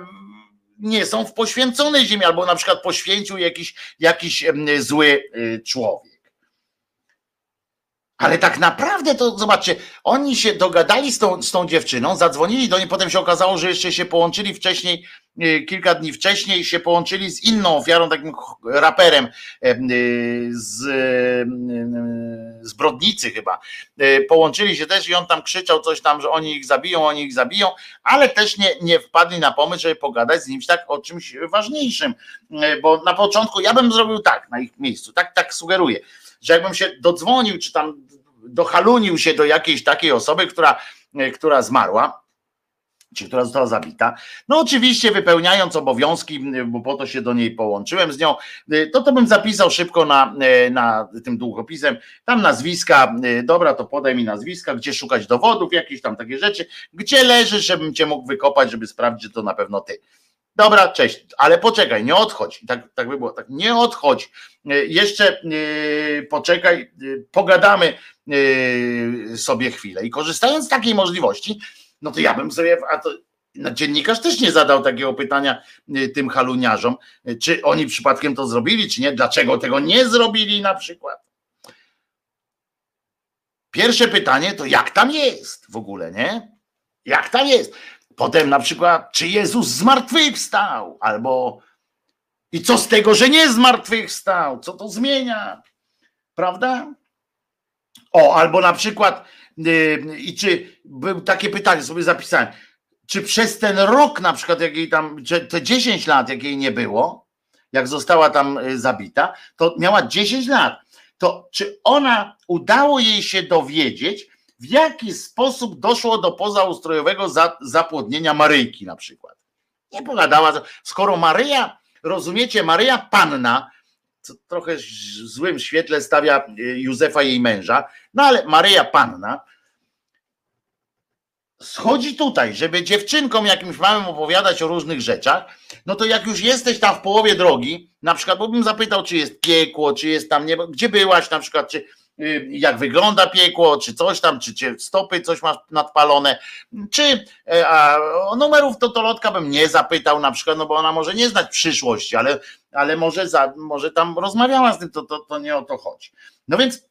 nie 0.79 1.07
są 1.07 1.25
w 1.25 1.35
poświęconej 1.35 2.07
ziemi, 2.07 2.25
albo 2.25 2.47
na 2.47 2.55
przykład 2.57 2.83
poświęcił 2.83 3.39
jakiś, 3.39 3.75
jakiś 3.99 4.45
zły 4.79 5.23
e, 5.33 5.59
człowiek. 5.59 6.14
Ale 8.25 8.39
tak 8.39 8.59
naprawdę 8.59 9.15
to 9.15 9.39
zobaczcie, 9.39 9.77
oni 10.05 10.37
się 10.37 10.55
dogadali 10.55 11.13
z 11.13 11.19
tą, 11.19 11.43
z 11.43 11.51
tą 11.51 11.67
dziewczyną, 11.67 12.17
zadzwonili 12.17 12.69
do 12.69 12.79
niej, 12.79 12.89
potem 12.89 13.11
się 13.11 13.19
okazało, 13.19 13.59
że 13.59 13.69
jeszcze 13.69 13.93
się 13.93 14.05
połączyli 14.05 14.55
wcześniej, 14.55 15.05
e, 15.41 15.61
kilka 15.61 15.95
dni 15.95 16.13
wcześniej 16.13 16.65
się 16.65 16.81
połączyli 16.81 17.31
z 17.31 17.45
inną 17.45 17.77
ofiarą, 17.77 18.09
takim 18.09 18.33
raperem 18.65 19.25
e, 19.25 19.31
z, 20.51 20.77
z 22.63 22.75
Brodnicy 22.75 23.31
chyba. 23.31 23.61
Połączyli 24.29 24.77
się 24.77 24.87
też 24.87 25.09
i 25.09 25.15
on 25.15 25.27
tam 25.27 25.43
krzyczał 25.43 25.81
coś 25.81 26.01
tam, 26.01 26.21
że 26.21 26.31
oni 26.31 26.57
ich 26.57 26.65
zabiją, 26.65 27.07
oni 27.07 27.23
ich 27.23 27.33
zabiją, 27.33 27.69
ale 28.03 28.29
też 28.29 28.59
nie, 28.59 28.71
nie 28.83 29.01
wpadli 29.01 29.39
na 29.39 29.53
pomysł, 29.53 29.83
żeby 29.83 29.97
pogadać 29.97 30.43
z 30.43 30.47
nim 30.47 30.61
tak 30.69 30.85
o 30.89 30.99
czymś 30.99 31.37
ważniejszym, 31.53 32.15
bo 32.83 33.03
na 33.07 33.15
początku 33.15 33.61
ja 33.61 33.75
bym 33.75 33.93
zrobił 33.93 34.19
tak 34.19 34.51
na 34.51 34.61
ich 34.61 34.79
miejscu, 34.79 35.13
tak, 35.13 35.35
tak 35.35 35.55
sugeruję 35.55 36.01
że 36.45 36.53
jakbym 36.53 36.75
się 36.75 36.93
dodzwonił, 37.01 37.59
czy 37.59 37.73
tam 37.73 38.04
dochalunił 38.49 39.19
się 39.19 39.35
do 39.35 39.45
jakiejś 39.45 39.85
takiej 39.85 40.13
osoby, 40.13 40.47
która, 40.47 40.79
e, 41.15 41.31
która 41.31 41.63
zmarła, 41.63 42.25
czy 43.17 43.27
która 43.27 43.45
została 43.45 43.67
zabita. 43.67 44.15
No 44.49 44.61
oczywiście 44.61 45.11
wypełniając 45.11 45.77
obowiązki, 45.77 46.41
bo 46.67 46.81
po 46.81 46.95
to 46.95 47.07
się 47.07 47.23
do 47.23 47.33
niej 47.33 47.51
połączyłem 47.51 48.13
z 48.13 48.19
nią, 48.19 48.37
e, 48.71 48.87
to 48.87 49.03
to 49.03 49.13
bym 49.13 49.27
zapisał 49.27 49.71
szybko 49.71 50.05
na, 50.05 50.35
e, 50.41 50.71
na 50.71 51.09
tym 51.25 51.39
długopisem, 51.39 51.97
tam 52.25 52.43
nazwiska, 52.43 53.15
dobra 53.45 53.75
to 53.75 53.85
podaj 53.85 54.15
mi 54.15 54.25
nazwiska, 54.25 54.75
gdzie 54.75 54.95
szukać 54.95 55.27
dowodów, 55.27 55.73
jakieś 55.73 56.01
tam 56.03 56.17
takie 56.17 56.39
rzeczy, 56.39 56.67
gdzie 56.93 57.25
leżysz, 57.25 57.67
żebym 57.67 57.95
cię 57.95 58.07
mógł 58.07 58.27
wykopać, 58.27 58.71
żeby 58.71 58.87
sprawdzić, 58.87 59.23
że 59.23 59.31
to 59.31 59.43
na 59.43 59.55
pewno 59.55 59.81
ty. 59.81 60.01
Dobra, 60.57 60.89
cześć, 60.89 61.27
ale 61.39 61.59
poczekaj, 61.59 62.05
nie 62.05 62.15
odchodź. 62.15 62.65
Tak, 62.69 62.89
tak 62.95 63.09
by 63.09 63.19
było, 63.19 63.31
tak, 63.31 63.47
nie 63.49 63.77
odchodź. 63.77 64.31
Jeszcze 64.87 65.41
yy, 65.45 66.27
poczekaj, 66.31 66.91
yy, 67.01 67.27
pogadamy 67.33 67.95
sobie 69.37 69.71
chwilę. 69.71 70.07
I 70.07 70.11
korzystając 70.11 70.67
z 70.67 70.69
takiej 70.69 70.95
możliwości, 70.95 71.61
no 72.03 72.13
to 72.13 72.21
ja 72.21 72.35
bym 72.35 72.51
sobie, 72.53 72.79
a 72.91 72.99
to 72.99 73.11
no, 73.55 73.71
dziennikarz 73.71 74.21
też 74.21 74.41
nie 74.41 74.53
zadał 74.53 74.83
takiego 74.83 75.15
pytania 75.15 75.63
tym 76.15 76.29
haluniarzom, 76.29 76.97
czy 77.43 77.63
oni 77.63 77.87
przypadkiem 77.87 78.35
to 78.35 78.47
zrobili, 78.47 78.91
czy 78.91 79.01
nie, 79.01 79.13
dlaczego 79.13 79.59
tego 79.59 79.81
nie 79.81 80.09
zrobili 80.09 80.63
na 80.63 80.75
przykład. 80.75 81.19
Pierwsze 83.71 84.09
pytanie 84.09 84.53
to 84.53 84.67
jak 84.67 84.91
tam 84.91 85.11
jest 85.11 85.71
w 85.71 85.77
ogóle, 85.77 86.13
nie? 86.13 86.53
Jak 87.05 87.29
tam 87.29 87.47
jest? 87.47 87.75
Potem 88.17 88.51
na 88.51 88.61
przykład, 88.61 89.13
czy 89.13 89.29
Jezus 89.29 89.69
zmartwychwstał, 89.69 90.99
albo 91.01 91.61
i 92.53 92.63
co 92.63 92.79
z 92.79 92.89
tego, 92.89 93.15
że 93.15 93.29
nie 93.29 93.53
zmartwychwstał, 93.53 94.61
co 94.61 94.73
to 94.73 94.89
zmienia, 94.89 95.63
prawda? 96.35 96.95
O, 98.13 98.35
albo 98.35 98.61
na 98.61 98.73
przykład, 98.73 99.25
yy, 99.57 100.19
i 100.19 100.35
czy, 100.35 100.77
był 100.85 101.21
takie 101.21 101.51
pytanie 101.51 101.83
sobie 101.83 102.03
zapisałem, 102.03 102.47
czy 103.07 103.23
przez 103.23 103.59
ten 103.59 103.79
rok 103.79 104.21
na 104.21 104.33
przykład, 104.33 104.61
jak 104.61 104.77
jej 104.77 104.89
tam, 104.89 105.17
te 105.49 105.63
10 105.63 106.07
lat, 106.07 106.29
jak 106.29 106.43
jej 106.43 106.57
nie 106.57 106.73
było, 106.73 107.27
jak 107.73 107.89
została 107.89 108.31
tam 108.31 108.59
y, 108.59 108.79
zabita, 108.79 109.35
to 109.57 109.75
miała 109.79 110.07
10 110.07 110.47
lat, 110.47 110.81
to 111.19 111.49
czy 111.53 111.81
ona, 111.85 112.37
udało 112.49 113.01
jej 113.01 113.23
się 113.23 113.43
dowiedzieć, 113.43 114.27
w 114.59 114.67
jaki 114.71 115.13
sposób 115.13 115.81
doszło 115.81 116.19
do 116.19 116.33
pozaustrojowego 116.33 117.27
zapłodnienia 117.61 118.35
Maryjki 118.35 118.87
na 118.87 118.97
przykład. 118.97 119.35
Nie 119.93 120.03
pogadała, 120.03 120.53
skoro 120.83 121.17
Maryja, 121.17 121.79
rozumiecie, 122.03 122.63
Maryja 122.63 122.99
Panna, 122.99 123.71
trochę 124.49 124.77
w 124.77 124.81
złym 125.29 125.59
świetle 125.59 126.01
stawia 126.01 126.47
y, 126.59 126.81
Józefa 126.81 127.23
jej 127.23 127.41
męża, 127.41 127.85
no 128.15 128.23
ale 128.23 128.47
Maryja 128.47 128.85
Panna. 128.85 129.41
Schodzi 131.63 132.17
tutaj, 132.17 132.55
żeby 132.55 132.83
dziewczynkom 132.83 133.47
jakimś 133.47 133.79
małym 133.79 134.07
opowiadać 134.07 134.63
o 134.63 134.69
różnych 134.69 135.01
rzeczach, 135.01 135.45
no 135.87 135.95
to 135.95 136.05
jak 136.05 136.27
już 136.27 136.41
jesteś 136.41 136.81
tam 136.81 136.97
w 136.97 137.01
połowie 137.01 137.35
drogi, 137.35 137.91
na 138.03 138.15
przykład, 138.15 138.39
bo 138.39 138.49
bym 138.49 138.65
zapytał, 138.65 139.03
czy 139.03 139.17
jest 139.17 139.41
piekło, 139.41 139.93
czy 139.93 140.09
jest 140.09 140.31
tam 140.31 140.47
niebo, 140.47 140.69
gdzie 140.69 140.89
byłaś 140.89 141.31
na 141.31 141.39
przykład, 141.39 141.71
czy 141.71 141.85
jak 142.49 142.79
wygląda 142.79 143.27
piekło, 143.27 143.77
czy 143.77 143.95
coś 143.95 144.21
tam, 144.21 144.41
czy 144.41 144.55
cię 144.55 144.75
stopy 144.79 145.21
coś 145.21 145.43
masz 145.43 145.57
nadpalone, 145.71 146.39
czy 146.91 147.25
e, 147.53 147.69
a, 147.69 147.97
o 148.29 148.37
numerów 148.37 148.79
totolotka 148.79 149.31
bym 149.31 149.51
nie 149.51 149.69
zapytał 149.69 150.21
na 150.21 150.33
przykład, 150.33 150.59
no 150.59 150.67
bo 150.67 150.75
ona 150.75 150.93
może 150.93 151.15
nie 151.15 151.29
znać 151.29 151.51
przyszłości, 151.51 152.17
ale, 152.17 152.41
ale 152.73 152.97
może, 152.97 153.29
za, 153.29 153.53
może 153.57 153.91
tam 153.91 154.19
rozmawiała 154.19 154.73
z 154.73 154.79
tym, 154.79 154.91
to, 154.91 155.03
to, 155.03 155.19
to 155.19 155.39
nie 155.39 155.57
o 155.57 155.63
to 155.63 155.79
chodzi. 155.79 156.13
No 156.49 156.57
więc 156.57 156.83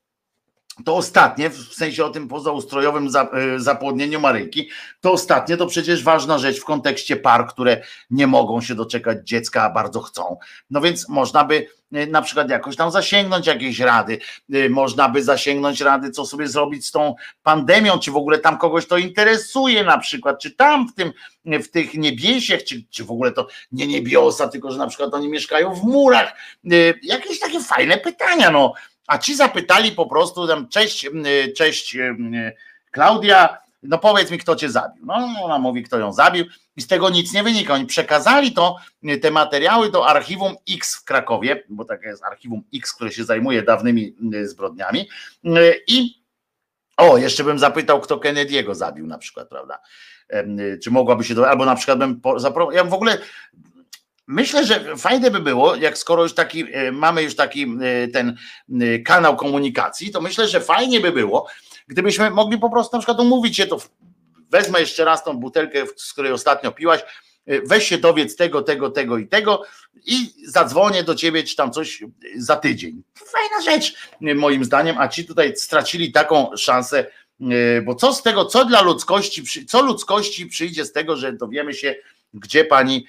to 0.85 0.95
ostatnie, 0.95 1.49
w 1.49 1.73
sensie 1.73 2.05
o 2.05 2.09
tym 2.09 2.27
pozaustrojowym 2.27 3.07
e, 3.07 3.59
zapłodnieniu 3.59 4.19
Maryjki, 4.19 4.69
to 5.01 5.11
ostatnie 5.11 5.57
to 5.57 5.67
przecież 5.67 6.03
ważna 6.03 6.37
rzecz 6.37 6.59
w 6.59 6.65
kontekście 6.65 7.15
par, 7.15 7.47
które 7.47 7.81
nie 8.09 8.27
mogą 8.27 8.61
się 8.61 8.75
doczekać 8.75 9.17
dziecka, 9.27 9.63
a 9.63 9.69
bardzo 9.69 10.01
chcą. 10.01 10.37
No 10.69 10.81
więc 10.81 11.09
można 11.09 11.43
by 11.43 11.67
e, 11.91 12.07
na 12.07 12.21
przykład 12.21 12.49
jakoś 12.49 12.75
tam 12.75 12.91
zasięgnąć 12.91 13.47
jakiejś 13.47 13.79
rady, 13.79 14.19
e, 14.53 14.69
można 14.69 15.09
by 15.09 15.23
zasięgnąć 15.23 15.81
rady, 15.81 16.11
co 16.11 16.25
sobie 16.25 16.47
zrobić 16.47 16.85
z 16.85 16.91
tą 16.91 17.15
pandemią, 17.43 17.99
czy 17.99 18.11
w 18.11 18.17
ogóle 18.17 18.39
tam 18.39 18.57
kogoś 18.57 18.87
to 18.87 18.97
interesuje 18.97 19.83
na 19.83 19.97
przykład, 19.97 20.39
czy 20.39 20.51
tam 20.51 20.87
w 20.87 20.93
tym, 20.93 21.13
w 21.45 21.67
tych 21.67 21.93
niebiesiach, 21.93 22.63
czy, 22.63 22.83
czy 22.89 23.03
w 23.03 23.11
ogóle 23.11 23.31
to 23.31 23.47
nie 23.71 23.87
niebiosa, 23.87 24.47
tylko 24.47 24.71
że 24.71 24.77
na 24.77 24.87
przykład 24.87 25.13
oni 25.13 25.29
mieszkają 25.29 25.73
w 25.73 25.83
murach. 25.83 26.33
Jakieś 27.03 27.39
takie 27.39 27.59
fajne 27.59 27.97
pytania, 27.97 28.51
no 28.51 28.73
a 29.07 29.17
ci 29.17 29.35
zapytali 29.35 29.91
po 29.91 30.05
prostu 30.05 30.47
tam, 30.47 30.67
cześć, 30.69 31.09
cześć 31.57 31.97
Klaudia, 32.91 33.57
no 33.83 33.97
powiedz 33.97 34.31
mi, 34.31 34.37
kto 34.37 34.55
cię 34.55 34.69
zabił. 34.69 35.05
No 35.05 35.13
ona 35.43 35.59
mówi, 35.59 35.83
kto 35.83 35.99
ją 35.99 36.13
zabił 36.13 36.45
i 36.75 36.81
z 36.81 36.87
tego 36.87 37.09
nic 37.09 37.33
nie 37.33 37.43
wynika. 37.43 37.73
Oni 37.73 37.85
przekazali 37.85 38.51
to, 38.51 38.75
te 39.21 39.31
materiały 39.31 39.91
do 39.91 40.07
archiwum 40.07 40.55
X 40.69 40.95
w 40.95 41.03
Krakowie, 41.03 41.63
bo 41.69 41.85
takie 41.85 42.07
jest 42.07 42.23
archiwum 42.23 42.63
X, 42.75 42.93
które 42.93 43.11
się 43.11 43.23
zajmuje 43.23 43.61
dawnymi 43.61 44.15
zbrodniami 44.43 45.09
i 45.87 46.23
o, 46.97 47.17
jeszcze 47.17 47.43
bym 47.43 47.59
zapytał, 47.59 48.01
kto 48.01 48.17
Kennedy'ego 48.17 48.75
zabił 48.75 49.07
na 49.07 49.17
przykład, 49.17 49.49
prawda? 49.49 49.79
Czy 50.83 50.91
mogłaby 50.91 51.23
się, 51.23 51.35
do, 51.35 51.49
albo 51.49 51.65
na 51.65 51.75
przykład 51.75 51.99
bym 51.99 52.21
zaproponował, 52.37 52.71
ja 52.71 52.83
w 52.83 52.93
ogóle 52.93 53.17
Myślę, 54.27 54.65
że 54.65 54.97
fajne 54.97 55.31
by 55.31 55.39
było, 55.39 55.75
jak 55.75 55.97
skoro 55.97 56.23
już 56.23 56.33
taki 56.33 56.65
e, 56.73 56.91
mamy 56.91 57.23
już 57.23 57.35
taki 57.35 57.77
e, 57.81 58.07
ten 58.07 58.37
e, 58.81 58.99
kanał 58.99 59.35
komunikacji, 59.35 60.11
to 60.11 60.21
myślę, 60.21 60.47
że 60.47 60.61
fajnie 60.61 60.99
by 60.99 61.11
było, 61.11 61.47
gdybyśmy 61.87 62.29
mogli 62.29 62.57
po 62.57 62.69
prostu 62.69 62.97
na 62.97 62.99
przykład 62.99 63.19
umówić 63.19 63.57
się, 63.57 63.67
to 63.67 63.77
wezmę 64.49 64.79
jeszcze 64.79 65.05
raz 65.05 65.23
tą 65.23 65.37
butelkę, 65.37 65.85
z 65.95 66.13
której 66.13 66.31
ostatnio 66.31 66.71
piłaś, 66.71 67.01
weź 67.65 67.87
się 67.87 67.97
dowiedz 67.97 68.35
tego, 68.35 68.61
tego, 68.61 68.89
tego 68.89 69.17
i 69.17 69.27
tego 69.27 69.63
i 70.05 70.33
zadzwonię 70.47 71.03
do 71.03 71.15
ciebie, 71.15 71.43
czy 71.43 71.55
tam 71.55 71.71
coś 71.71 72.03
za 72.37 72.55
tydzień. 72.55 73.03
Fajna 73.15 73.71
rzecz, 73.71 73.95
moim 74.35 74.65
zdaniem, 74.65 74.97
a 74.97 75.07
ci 75.07 75.25
tutaj 75.25 75.55
stracili 75.55 76.11
taką 76.11 76.57
szansę, 76.57 77.05
bo 77.85 77.95
co 77.95 78.13
z 78.13 78.23
tego, 78.23 78.45
co 78.45 78.65
dla 78.65 78.81
ludzkości, 78.81 79.67
co 79.67 79.81
ludzkości 79.81 80.45
przyjdzie 80.45 80.85
z 80.85 80.91
tego, 80.91 81.15
że 81.15 81.33
dowiemy 81.33 81.73
się, 81.73 81.95
gdzie 82.33 82.65
pani, 82.65 83.05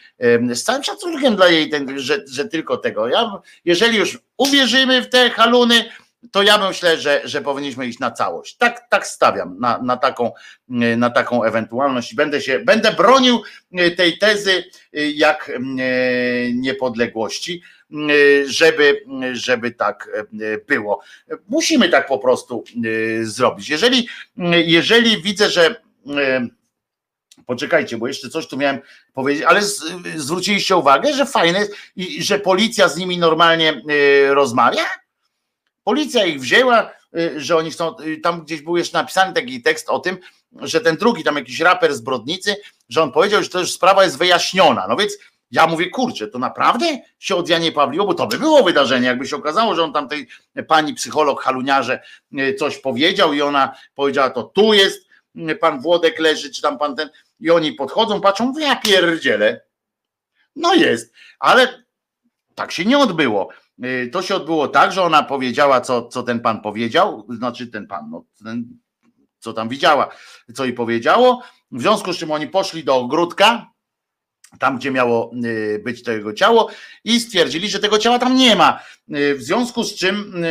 z 0.52 0.62
całym 0.62 0.84
szacunkiem 0.84 1.36
dla 1.36 1.48
jej, 1.48 1.70
że, 1.96 2.24
że 2.26 2.44
tylko 2.44 2.76
tego. 2.76 3.08
Ja, 3.08 3.40
jeżeli 3.64 3.98
już 3.98 4.18
uwierzymy 4.36 5.02
w 5.02 5.08
te 5.08 5.30
haluny, 5.30 5.84
to 6.30 6.42
ja 6.42 6.68
myślę, 6.68 6.98
że, 6.98 7.20
że 7.24 7.40
powinniśmy 7.40 7.86
iść 7.86 7.98
na 7.98 8.10
całość. 8.10 8.56
Tak, 8.56 8.88
tak 8.90 9.06
stawiam 9.06 9.58
na, 9.60 9.78
na, 9.82 9.96
taką, 9.96 10.32
na 10.96 11.10
taką 11.10 11.44
ewentualność. 11.44 12.14
Będę 12.14 12.40
się, 12.40 12.58
będę 12.58 12.92
bronił 12.92 13.42
tej 13.96 14.18
tezy 14.18 14.64
jak 15.14 15.52
niepodległości, 16.54 17.62
żeby, 18.46 19.04
żeby 19.32 19.70
tak 19.70 20.08
było. 20.66 21.00
Musimy 21.48 21.88
tak 21.88 22.06
po 22.06 22.18
prostu 22.18 22.64
zrobić. 23.22 23.68
Jeżeli, 23.68 24.08
jeżeli 24.66 25.22
widzę, 25.22 25.50
że 25.50 25.82
Poczekajcie, 27.46 27.98
bo 27.98 28.06
jeszcze 28.06 28.28
coś 28.28 28.46
tu 28.46 28.56
miałem 28.56 28.80
powiedzieć, 29.14 29.44
ale 29.44 29.62
z, 29.62 29.84
zwróciliście 30.16 30.76
uwagę, 30.76 31.14
że 31.14 31.26
fajne 31.26 31.58
jest 31.58 31.72
i 31.96 32.22
że 32.22 32.38
policja 32.38 32.88
z 32.88 32.96
nimi 32.96 33.18
normalnie 33.18 33.82
y, 33.90 34.34
rozmawia? 34.34 34.84
Policja 35.84 36.24
ich 36.24 36.40
wzięła, 36.40 36.90
y, 37.16 37.40
że 37.40 37.56
oni 37.56 37.70
chcą, 37.70 37.96
y, 38.00 38.20
tam 38.20 38.44
gdzieś 38.44 38.62
był 38.62 38.76
jeszcze 38.76 38.98
napisany 38.98 39.32
taki 39.32 39.62
tekst 39.62 39.88
o 39.88 39.98
tym, 39.98 40.18
że 40.60 40.80
ten 40.80 40.96
drugi, 40.96 41.24
tam 41.24 41.36
jakiś 41.36 41.60
raper 41.60 41.94
z 41.94 42.00
Brodnicy, 42.00 42.56
że 42.88 43.02
on 43.02 43.12
powiedział, 43.12 43.42
że 43.42 43.48
to 43.48 43.60
już 43.60 43.72
sprawa 43.72 44.04
jest 44.04 44.18
wyjaśniona. 44.18 44.86
No 44.88 44.96
więc 44.96 45.18
ja 45.50 45.66
mówię, 45.66 45.90
kurczę, 45.90 46.28
to 46.28 46.38
naprawdę 46.38 46.98
się 47.18 47.36
od 47.36 47.48
Janie 47.48 47.72
Pawliło, 47.72 48.06
bo 48.06 48.14
to 48.14 48.26
by 48.26 48.38
było 48.38 48.62
wydarzenie, 48.62 49.06
jakby 49.06 49.26
się 49.26 49.36
okazało, 49.36 49.74
że 49.74 49.82
on 49.82 49.92
tam 49.92 50.08
tej 50.08 50.28
pani 50.68 50.94
psycholog 50.94 51.42
haluniarze 51.42 52.02
y, 52.38 52.54
coś 52.54 52.78
powiedział 52.78 53.32
i 53.32 53.42
ona 53.42 53.76
powiedziała, 53.94 54.30
to 54.30 54.42
tu 54.42 54.74
jest, 54.74 55.06
y, 55.50 55.56
pan 55.56 55.80
Włodek 55.80 56.18
leży, 56.18 56.50
czy 56.50 56.62
tam 56.62 56.78
pan 56.78 56.96
ten, 56.96 57.10
i 57.40 57.50
oni 57.50 57.72
podchodzą, 57.72 58.20
patrzą, 58.20 58.44
mówię, 58.46 58.64
ja 58.64 58.76
pierdzielę. 58.76 59.60
No 60.56 60.74
jest, 60.74 61.14
ale 61.38 61.84
tak 62.54 62.72
się 62.72 62.84
nie 62.84 62.98
odbyło. 62.98 63.48
Y, 63.84 64.10
To 64.12 64.22
się 64.22 64.34
odbyło 64.34 64.68
tak, 64.68 64.92
że 64.92 65.02
ona 65.02 65.22
powiedziała, 65.22 65.80
co, 65.80 66.08
co 66.08 66.22
ten 66.22 66.40
pan 66.40 66.60
powiedział, 66.60 67.26
znaczy 67.30 67.66
ten 67.66 67.86
pan, 67.86 68.10
no, 68.10 68.24
ten, 68.44 68.64
co 69.38 69.52
tam 69.52 69.68
widziała, 69.68 70.08
co 70.54 70.64
jej 70.64 70.74
powiedziało. 70.74 71.42
W 71.70 71.80
związku 71.80 72.12
z 72.12 72.18
czym 72.18 72.30
oni 72.30 72.46
poszli 72.46 72.84
do 72.84 72.96
ogródka, 72.96 73.70
tam 74.58 74.78
gdzie 74.78 74.90
miało 74.90 75.30
y, 75.44 75.82
być 75.84 76.02
to 76.02 76.12
jego 76.12 76.32
ciało, 76.32 76.70
i 77.04 77.20
stwierdzili, 77.20 77.68
że 77.68 77.78
tego 77.78 77.98
ciała 77.98 78.18
tam 78.18 78.36
nie 78.36 78.56
ma. 78.56 78.80
Y, 79.16 79.34
W 79.34 79.42
związku 79.42 79.84
z 79.84 79.94
czym 79.94 80.44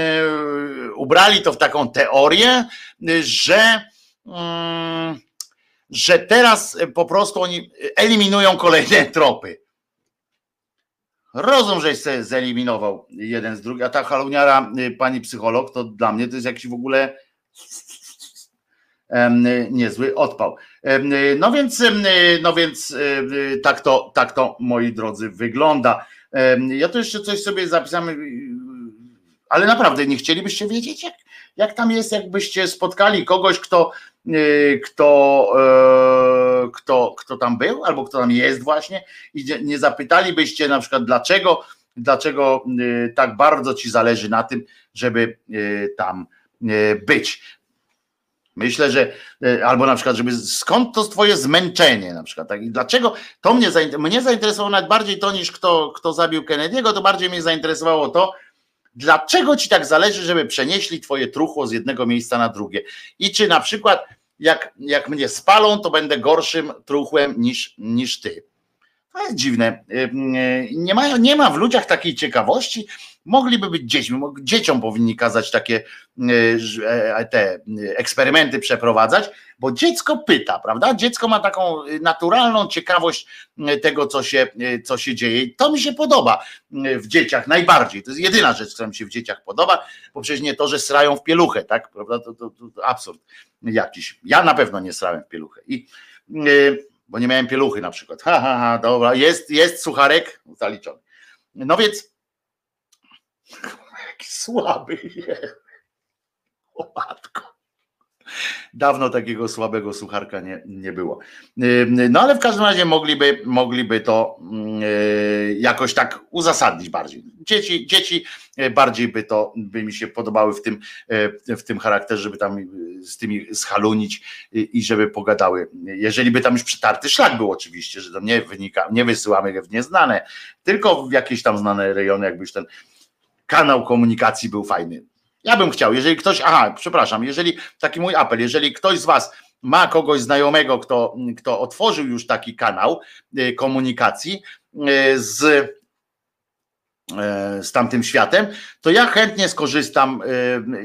ubrali 0.95 1.41
to 1.41 1.53
w 1.53 1.57
taką 1.57 1.89
teorię, 1.91 2.65
że, 3.21 3.81
mm, 4.25 5.19
że 5.93 6.19
teraz 6.19 6.75
y, 6.75 6.87
po 6.87 7.05
prostu 7.05 7.41
oni 7.41 7.71
eliminują 7.95 8.57
kolejne 8.57 9.05
tropy. 9.15 9.61
Rozum, 11.33 11.81
żeś 11.81 11.97
se 12.01 12.23
zeliminował 12.23 13.07
jeden 13.09 13.55
z 13.55 13.61
drugim, 13.61 13.85
a 13.85 13.89
ta 13.89 14.03
haluniara, 14.03 14.71
y, 14.79 14.91
pani 14.91 15.21
psycholog, 15.21 15.73
to 15.73 15.83
dla 15.83 16.11
mnie 16.11 16.27
to 16.27 16.35
jest 16.35 16.45
jakiś 16.45 16.67
w 16.67 16.73
ogóle 16.73 17.17
niezły 19.71 20.15
odpał. 20.15 20.55
No 21.37 21.51
więc, 21.51 21.83
no 22.41 22.53
więc 22.53 22.95
tak 23.63 23.81
to, 23.81 24.11
tak 24.15 24.31
to, 24.31 24.57
moi 24.59 24.93
drodzy, 24.93 25.29
wygląda. 25.29 26.05
Ja 26.69 26.89
tu 26.89 26.97
jeszcze 26.97 27.19
coś 27.19 27.43
sobie 27.43 27.67
zapisałem, 27.67 28.07
ale 29.53 29.65
naprawdę 29.65 30.07
nie 30.07 30.17
chcielibyście 30.17 30.67
wiedzieć, 30.67 31.03
jak, 31.03 31.13
jak 31.57 31.73
tam 31.73 31.91
jest, 31.91 32.11
jakbyście 32.11 32.67
spotkali 32.67 33.25
kogoś, 33.25 33.59
kto, 33.59 33.91
y, 34.27 34.81
kto, 34.85 35.47
e, 36.65 36.71
kto, 36.73 37.15
kto 37.17 37.37
tam 37.37 37.57
był, 37.57 37.85
albo 37.85 38.03
kto 38.03 38.19
tam 38.19 38.31
jest 38.31 38.63
właśnie, 38.63 39.03
i 39.33 39.45
nie- 39.63 39.79
zapytalibyście 39.79 40.67
na 40.67 40.79
przykład, 40.79 41.05
dlaczego, 41.05 41.63
dlaczego 41.97 42.63
y, 42.79 43.13
tak 43.15 43.37
bardzo 43.37 43.73
ci 43.73 43.89
zależy 43.89 44.29
na 44.29 44.43
tym, 44.43 44.63
żeby 44.93 45.37
y, 45.49 45.93
tam 45.97 46.27
być. 47.07 47.41
Myślę, 48.55 48.91
że 48.91 49.13
albo 49.65 49.85
na 49.85 49.95
przykład, 49.95 50.15
żeby 50.15 50.31
skąd 50.37 50.95
to 50.95 51.03
twoje 51.03 51.37
zmęczenie 51.37 52.13
na 52.13 52.23
przykład, 52.23 52.47
tak? 52.47 52.61
I 52.63 52.71
dlaczego 52.71 53.13
to 53.41 53.53
mnie, 53.53 53.71
zainter- 53.71 53.99
mnie 53.99 54.21
zainteresowało 54.21 54.69
nawet 54.69 54.89
bardziej 54.89 55.19
to 55.19 55.31
niż 55.31 55.51
kto, 55.51 55.93
kto 55.95 56.13
zabił 56.13 56.41
Kennedy'ego, 56.41 56.93
to 56.93 57.01
bardziej 57.01 57.29
mnie 57.29 57.41
zainteresowało 57.41 58.09
to, 58.09 58.33
dlaczego 58.95 59.55
ci 59.55 59.69
tak 59.69 59.85
zależy, 59.85 60.23
żeby 60.23 60.45
przenieśli 60.45 60.99
twoje 60.99 61.27
truchło 61.27 61.67
z 61.67 61.71
jednego 61.71 62.05
miejsca 62.05 62.37
na 62.37 62.49
drugie. 62.49 62.81
I 63.19 63.31
czy 63.31 63.47
na 63.47 63.59
przykład 63.59 64.05
jak, 64.39 64.73
jak 64.79 65.09
mnie 65.09 65.29
spalą, 65.29 65.79
to 65.79 65.91
będę 65.91 66.17
gorszym 66.17 66.73
truchłem 66.85 67.33
niż, 67.37 67.75
niż 67.77 68.19
ty. 68.19 68.43
To 69.13 69.23
jest 69.23 69.35
dziwne. 69.35 69.83
Nie 70.71 70.93
ma, 70.95 71.17
nie 71.17 71.35
ma 71.35 71.49
w 71.49 71.57
ludziach 71.57 71.85
takiej 71.85 72.15
ciekawości. 72.15 72.87
Mogliby 73.25 73.69
być 73.69 73.83
dziećmi. 73.91 74.19
Dzieciom 74.41 74.81
powinni 74.81 75.15
kazać 75.15 75.51
takie 75.51 75.83
y, 76.29 76.59
że, 76.59 77.15
e, 77.17 77.25
te 77.25 77.55
y, 77.55 77.97
eksperymenty 77.97 78.59
przeprowadzać, 78.59 79.29
bo 79.59 79.71
dziecko 79.71 80.17
pyta, 80.17 80.59
prawda? 80.59 80.93
Dziecko 80.93 81.27
ma 81.27 81.39
taką 81.39 81.85
y, 81.87 81.99
naturalną 81.99 82.67
ciekawość 82.67 83.27
tego, 83.81 84.07
co 84.07 84.23
się, 84.23 84.47
co 84.83 84.97
się 84.97 85.15
dzieje. 85.15 85.55
To 85.57 85.71
mi 85.71 85.79
się 85.79 85.93
podoba 85.93 86.45
w 86.71 87.07
dzieciach 87.07 87.47
najbardziej. 87.47 88.03
To 88.03 88.11
jest 88.11 88.21
jedyna 88.21 88.53
rzecz, 88.53 88.73
która 88.73 88.87
mi 88.87 88.95
się 88.95 89.05
w 89.05 89.09
dzieciach 89.09 89.43
podoba, 89.43 89.85
bo 90.13 90.21
przecież 90.21 90.41
nie 90.41 90.55
to, 90.55 90.67
że 90.67 90.79
srają 90.79 91.15
w 91.15 91.23
pieluchę, 91.23 91.63
tak? 91.63 91.91
Prawda? 91.91 92.19
To, 92.19 92.33
to, 92.33 92.49
to, 92.75 92.85
absurd 92.85 93.19
jakiś. 93.61 94.19
Ja 94.23 94.43
na 94.43 94.53
pewno 94.53 94.79
nie 94.79 94.93
srałem 94.93 95.23
w 95.23 95.27
pieluchę. 95.27 95.61
I 95.67 95.87
y, 96.47 96.92
bo 97.13 97.19
nie 97.19 97.27
miałem 97.27 97.47
pieluchy 97.47 97.81
na 97.81 97.91
przykład. 97.91 98.21
Ha, 98.21 98.41
ha, 98.41 98.57
ha, 98.57 98.77
dobra, 98.77 99.15
jest, 99.15 99.49
jest 99.49 99.83
sucharek 99.83 100.41
zaliczony. 100.45 100.99
No 101.55 101.77
więc 101.77 102.15
jaki 104.07 104.25
słaby 104.25 104.99
jest. 105.03 105.55
O 106.73 106.93
matko. 106.95 107.52
Dawno 108.73 109.09
takiego 109.09 109.47
słabego 109.47 109.93
sucharka 109.93 110.39
nie, 110.39 110.63
nie 110.65 110.91
było. 110.91 111.19
No 112.09 112.21
ale 112.21 112.35
w 112.35 112.39
każdym 112.39 112.63
razie 112.63 112.85
mogliby, 112.85 113.41
mogliby 113.45 114.01
to 114.01 114.39
yy, 114.79 115.55
jakoś 115.59 115.93
tak 115.93 116.19
uzasadnić 116.29 116.89
bardziej. 116.89 117.23
Dzieci, 117.41 117.87
dzieci 117.87 118.25
yy, 118.57 118.69
bardziej 118.69 119.07
by 119.07 119.23
to 119.23 119.53
by 119.57 119.83
mi 119.83 119.93
się 119.93 120.07
podobały 120.07 120.53
w 120.53 120.61
tym, 120.61 120.79
yy, 121.47 121.57
w 121.57 121.63
tym 121.63 121.79
charakterze, 121.79 122.23
żeby 122.23 122.37
tam 122.37 122.57
z 123.01 123.17
tymi 123.17 123.55
schalunić 123.55 124.21
i 124.51 124.69
i 124.73 124.83
żeby 124.83 125.07
pogadały. 125.09 125.69
Jeżeli 125.83 126.31
by 126.31 126.41
tam 126.41 126.53
już 126.53 126.63
przytarty 126.63 127.09
szlak 127.09 127.37
był 127.37 127.51
oczywiście, 127.51 128.01
że 128.01 128.11
to 128.11 128.19
nie 128.19 128.41
wynika, 128.41 128.89
nie 128.91 129.05
wysyłamy 129.05 129.61
w 129.61 129.71
nieznane, 129.71 130.25
tylko 130.63 131.07
w 131.07 131.11
jakieś 131.11 131.43
tam 131.43 131.57
znane 131.57 131.93
rejony, 131.93 132.25
jakby 132.25 132.41
już 132.41 132.51
ten 132.51 132.65
kanał 133.47 133.85
komunikacji 133.85 134.49
był 134.49 134.63
fajny. 134.63 135.03
Ja 135.43 135.57
bym 135.57 135.71
chciał, 135.71 135.93
jeżeli 135.93 136.15
ktoś, 136.15 136.41
aha, 136.41 136.73
przepraszam, 136.77 137.23
jeżeli 137.23 137.57
taki 137.79 138.01
mój 138.01 138.15
apel, 138.15 138.39
jeżeli 138.39 138.73
ktoś 138.73 138.99
z 138.99 139.05
Was 139.05 139.31
ma 139.61 139.87
kogoś 139.87 140.21
znajomego, 140.21 140.79
kto, 140.79 141.15
kto 141.37 141.59
otworzył 141.59 142.05
już 142.05 142.27
taki 142.27 142.55
kanał 142.55 143.01
y, 143.37 143.53
komunikacji 143.53 144.41
y, 144.75 145.19
z, 145.19 145.43
y, 145.43 145.73
z 147.63 147.71
tamtym 147.71 148.03
światem, 148.03 148.47
to 148.81 148.89
ja 148.89 149.05
chętnie 149.05 149.49
skorzystam. 149.49 150.21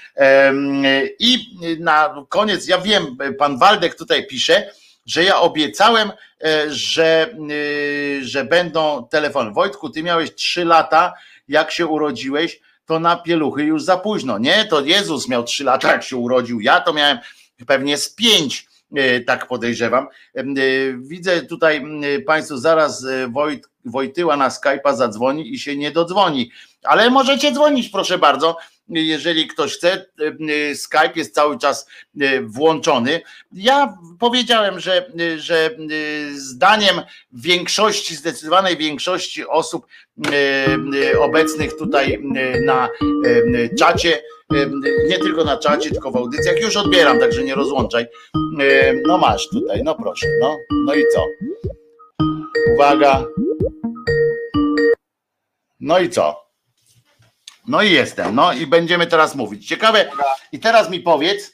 I 1.19 1.57
na 1.81 2.25
koniec, 2.29 2.69
ja 2.69 2.79
wiem, 2.79 3.17
pan 3.39 3.59
Waldek 3.59 3.95
tutaj 3.95 4.27
pisze, 4.27 4.71
że 5.07 5.25
ja 5.25 5.41
obiecałem, 5.41 6.13
e, 6.45 6.71
że, 6.71 7.35
y, 7.51 8.21
że 8.23 8.45
będą 8.45 9.09
telefony. 9.11 9.51
Wojtku, 9.51 9.91
ty 9.91 10.03
miałeś 10.03 10.35
trzy 10.35 10.65
lata, 10.65 11.15
jak 11.49 11.71
się 11.71 11.87
urodziłeś, 11.87 12.61
to 12.87 13.01
na 13.01 13.17
pieluchy 13.17 13.65
już 13.65 13.83
za 13.83 13.97
późno. 13.97 14.39
Nie, 14.39 14.65
to 14.65 14.81
Jezus 14.81 15.29
miał 15.29 15.45
trzy 15.45 15.65
lata, 15.65 15.93
jak 15.93 16.03
się 16.03 16.17
urodził. 16.17 16.61
Ja 16.61 16.81
to 16.81 16.93
miałem 16.93 17.19
pewnie 17.67 17.97
z 17.97 18.15
pięć, 18.15 18.67
e, 18.67 18.70
tak 19.27 19.47
podejrzewam. 19.49 20.07
E, 20.35 20.45
Widzę 20.99 21.43
tutaj 21.43 21.77
m, 21.77 22.03
Państwu 22.27 22.57
zaraz 22.57 23.05
e, 23.05 23.29
Wojt, 23.29 23.69
Wojtyła 23.85 24.37
na 24.37 24.49
Skype'a 24.49 24.97
zadzwoni 24.97 25.55
i 25.55 25.59
się 25.59 25.77
nie 25.77 25.91
dodzwoni. 25.91 26.51
Ale 26.83 27.11
możecie 27.11 27.53
dzwonić, 27.53 27.89
proszę 27.89 28.19
bardzo. 28.19 28.57
Jeżeli 28.91 29.47
ktoś 29.47 29.77
chce, 29.77 29.93
e, 29.93 30.05
e, 30.71 30.75
Skype 30.75 31.13
jest 31.17 31.35
cały 31.35 31.59
czas 31.59 31.87
e, 32.21 32.41
włączony. 32.43 33.21
Ja 33.53 33.99
powiedziałem, 34.19 34.81
że, 34.81 35.11
że 35.37 35.71
zdaniem 36.33 37.03
większości, 37.33 38.17
zdecydowanej 38.17 38.77
większości 38.77 39.47
osób 39.47 39.87
obecnych 41.21 41.77
tutaj 41.77 42.23
na 42.67 42.89
czacie, 43.79 44.23
nie 45.09 45.19
tylko 45.19 45.45
na 45.45 45.57
czacie, 45.57 45.91
tylko 45.91 46.11
w 46.11 46.17
audycjach, 46.17 46.61
już 46.61 46.77
odbieram, 46.77 47.21
także 47.21 47.45
nie 47.45 47.55
rozłączaj. 47.55 48.07
No 49.07 49.19
masz 49.19 49.49
tutaj, 49.49 49.83
no 49.85 49.95
proszę, 49.95 50.27
no, 50.41 50.57
no 50.87 50.95
i 50.95 51.05
co? 51.15 51.25
Uwaga. 52.75 53.25
No 55.81 55.99
i 55.99 56.11
co? 56.11 56.50
No 57.71 57.83
i 57.83 57.91
jestem, 57.93 58.35
no 58.35 58.53
i 58.53 58.67
będziemy 58.67 59.07
teraz 59.07 59.35
mówić. 59.35 59.67
Ciekawe, 59.69 60.11
i 60.53 60.59
teraz 60.59 60.91
mi 60.91 61.01
powiedz, 61.01 61.53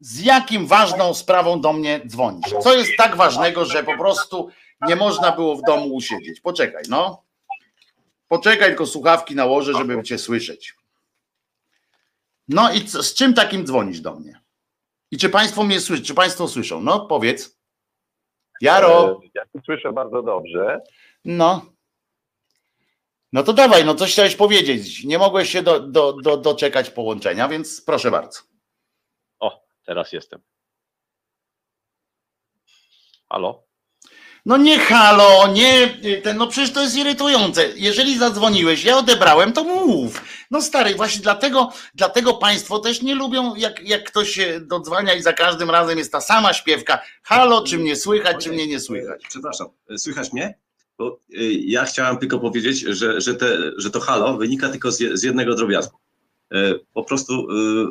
z 0.00 0.20
jakim 0.20 0.66
ważną 0.66 1.14
sprawą 1.14 1.60
do 1.60 1.72
mnie 1.72 2.00
dzwonisz? 2.06 2.54
Co 2.62 2.74
jest 2.76 2.90
tak 2.96 3.16
ważnego, 3.16 3.64
że 3.64 3.84
po 3.84 3.96
prostu 3.98 4.50
nie 4.88 4.96
można 4.96 5.32
było 5.32 5.56
w 5.56 5.62
domu 5.62 5.94
usiedzieć? 5.94 6.40
Poczekaj, 6.40 6.82
no. 6.88 7.22
Poczekaj, 8.28 8.68
tylko 8.68 8.86
słuchawki 8.86 9.34
nałożę, 9.34 9.72
żeby 9.72 10.02
cię 10.02 10.18
słyszeć. 10.18 10.74
No 12.48 12.72
i 12.72 12.84
co, 12.84 13.02
z 13.02 13.14
czym 13.14 13.34
takim 13.34 13.66
dzwonisz 13.66 14.00
do 14.00 14.14
mnie? 14.14 14.40
I 15.10 15.18
czy 15.18 15.28
państwo 15.28 15.64
mnie 15.64 15.80
słyszą? 15.80 16.02
Czy 16.02 16.14
państwo 16.14 16.48
słyszą? 16.48 16.80
No 16.80 17.06
powiedz. 17.06 17.58
Jaro, 18.60 19.20
Ja 19.34 19.42
słyszę 19.64 19.92
bardzo 19.92 20.22
dobrze. 20.22 20.80
no. 21.24 21.66
No 23.32 23.42
to 23.42 23.52
dawaj, 23.52 23.84
no 23.84 23.94
coś 23.94 24.12
chciałeś 24.12 24.36
powiedzieć. 24.36 25.04
Nie 25.04 25.18
mogłeś 25.18 25.50
się 25.50 25.62
do, 25.62 25.80
do, 25.80 26.12
do, 26.12 26.36
doczekać 26.36 26.90
połączenia, 26.90 27.48
więc 27.48 27.80
proszę 27.80 28.10
bardzo. 28.10 28.40
O, 29.40 29.62
teraz 29.86 30.12
jestem. 30.12 30.40
Halo? 33.28 33.70
No 34.46 34.56
nie 34.56 34.78
halo, 34.78 35.52
nie, 35.52 35.88
ten, 36.22 36.36
no 36.36 36.46
przecież 36.46 36.72
to 36.72 36.82
jest 36.82 36.96
irytujące. 36.96 37.68
Jeżeli 37.76 38.18
zadzwoniłeś, 38.18 38.84
ja 38.84 38.96
odebrałem, 38.98 39.52
to 39.52 39.64
mów. 39.64 40.24
No 40.50 40.62
stary, 40.62 40.94
właśnie 40.94 41.22
dlatego, 41.22 41.72
dlatego 41.94 42.34
państwo 42.34 42.78
też 42.78 43.02
nie 43.02 43.14
lubią, 43.14 43.54
jak, 43.54 43.80
jak 43.80 44.04
ktoś 44.04 44.30
się 44.30 44.60
dodzwania 44.60 45.14
i 45.14 45.22
za 45.22 45.32
każdym 45.32 45.70
razem 45.70 45.98
jest 45.98 46.12
ta 46.12 46.20
sama 46.20 46.52
śpiewka. 46.52 47.02
Halo, 47.22 47.64
czy 47.64 47.78
mnie 47.78 47.96
słychać, 47.96 48.44
czy 48.44 48.50
mnie 48.50 48.66
nie 48.66 48.80
słychać. 48.80 49.22
Przepraszam, 49.28 49.68
słychać 49.98 50.32
mnie? 50.32 50.58
Bo 51.00 51.18
y, 51.34 51.52
ja 51.52 51.84
chciałem 51.84 52.18
tylko 52.18 52.38
powiedzieć, 52.38 52.80
że, 52.80 53.20
że, 53.20 53.34
te, 53.34 53.58
że 53.76 53.90
to 53.90 54.00
halo 54.00 54.36
wynika 54.36 54.68
tylko 54.68 54.92
z, 54.92 55.00
je- 55.00 55.16
z 55.16 55.22
jednego 55.22 55.54
drobiazgu. 55.54 55.96
Y, 56.54 56.80
Po 56.94 57.04
prostu 57.04 57.32
y, 57.50 57.86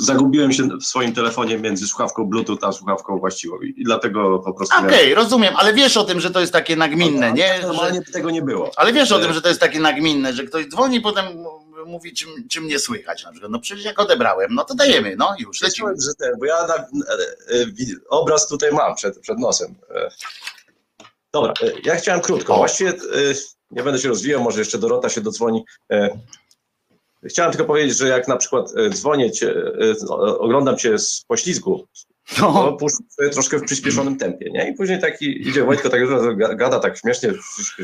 zagubiłem 0.00 0.52
się 0.52 0.68
w 0.78 0.84
swoim 0.84 1.12
telefonie 1.14 1.58
między 1.58 1.86
słuchawką 1.86 2.24
Bluetooth 2.24 2.58
a 2.62 2.72
słuchawką 2.72 3.18
właściwą 3.18 3.60
i 3.60 3.84
dlatego 3.84 4.38
po 4.38 4.52
prostu... 4.54 4.76
Okej, 4.78 5.14
rozumiem, 5.14 5.54
ale 5.56 5.74
wiesz 5.74 5.96
o 5.96 6.04
tym, 6.04 6.20
że 6.20 6.30
to 6.30 6.40
jest 6.40 6.52
takie 6.52 6.76
nagminne, 6.76 7.32
nie? 7.32 7.60
Że, 7.60 7.66
Normalnie 7.66 8.00
by 8.00 8.12
tego 8.12 8.30
nie 8.30 8.42
było. 8.42 8.70
ale 8.76 8.92
wiesz 8.92 9.12
o 9.12 9.18
tym, 9.18 9.32
że 9.32 9.42
to 9.42 9.48
jest 9.48 9.60
takie 9.60 9.80
nagminne, 9.80 10.32
że 10.32 10.44
ktoś 10.44 10.66
dzwoni, 10.66 11.00
potem 11.00 11.24
mówi, 11.86 12.12
czym, 12.12 12.30
czym 12.48 12.66
nie 12.66 12.78
słychać. 12.78 13.24
Na 13.24 13.30
przykład, 13.30 13.52
no 13.52 13.58
przecież 13.60 13.84
jak 13.84 14.00
odebrałem, 14.00 14.54
no 14.54 14.64
to 14.64 14.74
dajemy, 14.74 15.16
no 15.18 15.34
już 15.38 15.60
lecimy. 15.62 15.90
Myślałem, 15.92 16.00
że 16.00 16.14
ten, 16.18 16.38
bo 16.38 16.44
ja 16.46 16.66
na, 16.66 16.74
e, 16.74 16.82
e, 17.60 17.66
obraz 18.08 18.48
tutaj 18.48 18.72
mam 18.72 18.94
przed, 18.94 19.18
przed 19.20 19.38
nosem. 19.38 19.74
Dobra, 21.32 21.52
e, 21.62 21.72
ja 21.84 21.96
chciałem 21.96 22.20
krótko. 22.20 22.56
Właściwie 22.56 22.92
nie 23.70 23.82
będę 23.82 23.98
się 23.98 24.08
rozwijał, 24.08 24.42
może 24.42 24.58
jeszcze 24.58 24.78
Dorota 24.78 25.08
się 25.08 25.20
dodzwoni. 25.20 25.64
E, 25.92 26.18
Chciałem 27.24 27.52
tylko 27.52 27.64
powiedzieć, 27.66 27.98
że 27.98 28.08
jak 28.08 28.28
na 28.28 28.36
przykład 28.36 28.66
e, 28.76 28.90
dzwonię 28.90 29.30
cię, 29.30 29.54
oglądam 30.38 30.76
cię 30.76 30.98
z 30.98 31.24
poślizgu, 31.28 31.86
to 32.36 32.52
No, 32.52 32.72
puszczę 32.72 32.98
sobie 33.10 33.30
troszkę 33.30 33.58
w 33.58 33.64
przyspieszonym 33.64 34.16
tempie, 34.18 34.50
nie? 34.50 34.70
I 34.70 34.74
później 34.74 35.00
taki 35.00 35.48
idzie 35.48 35.64
Wojtko, 35.64 35.88
tak 35.88 36.00
ga- 36.00 36.56
gada 36.56 36.80
tak 36.80 36.98
śmiesznie 36.98 37.32
w 37.32 37.38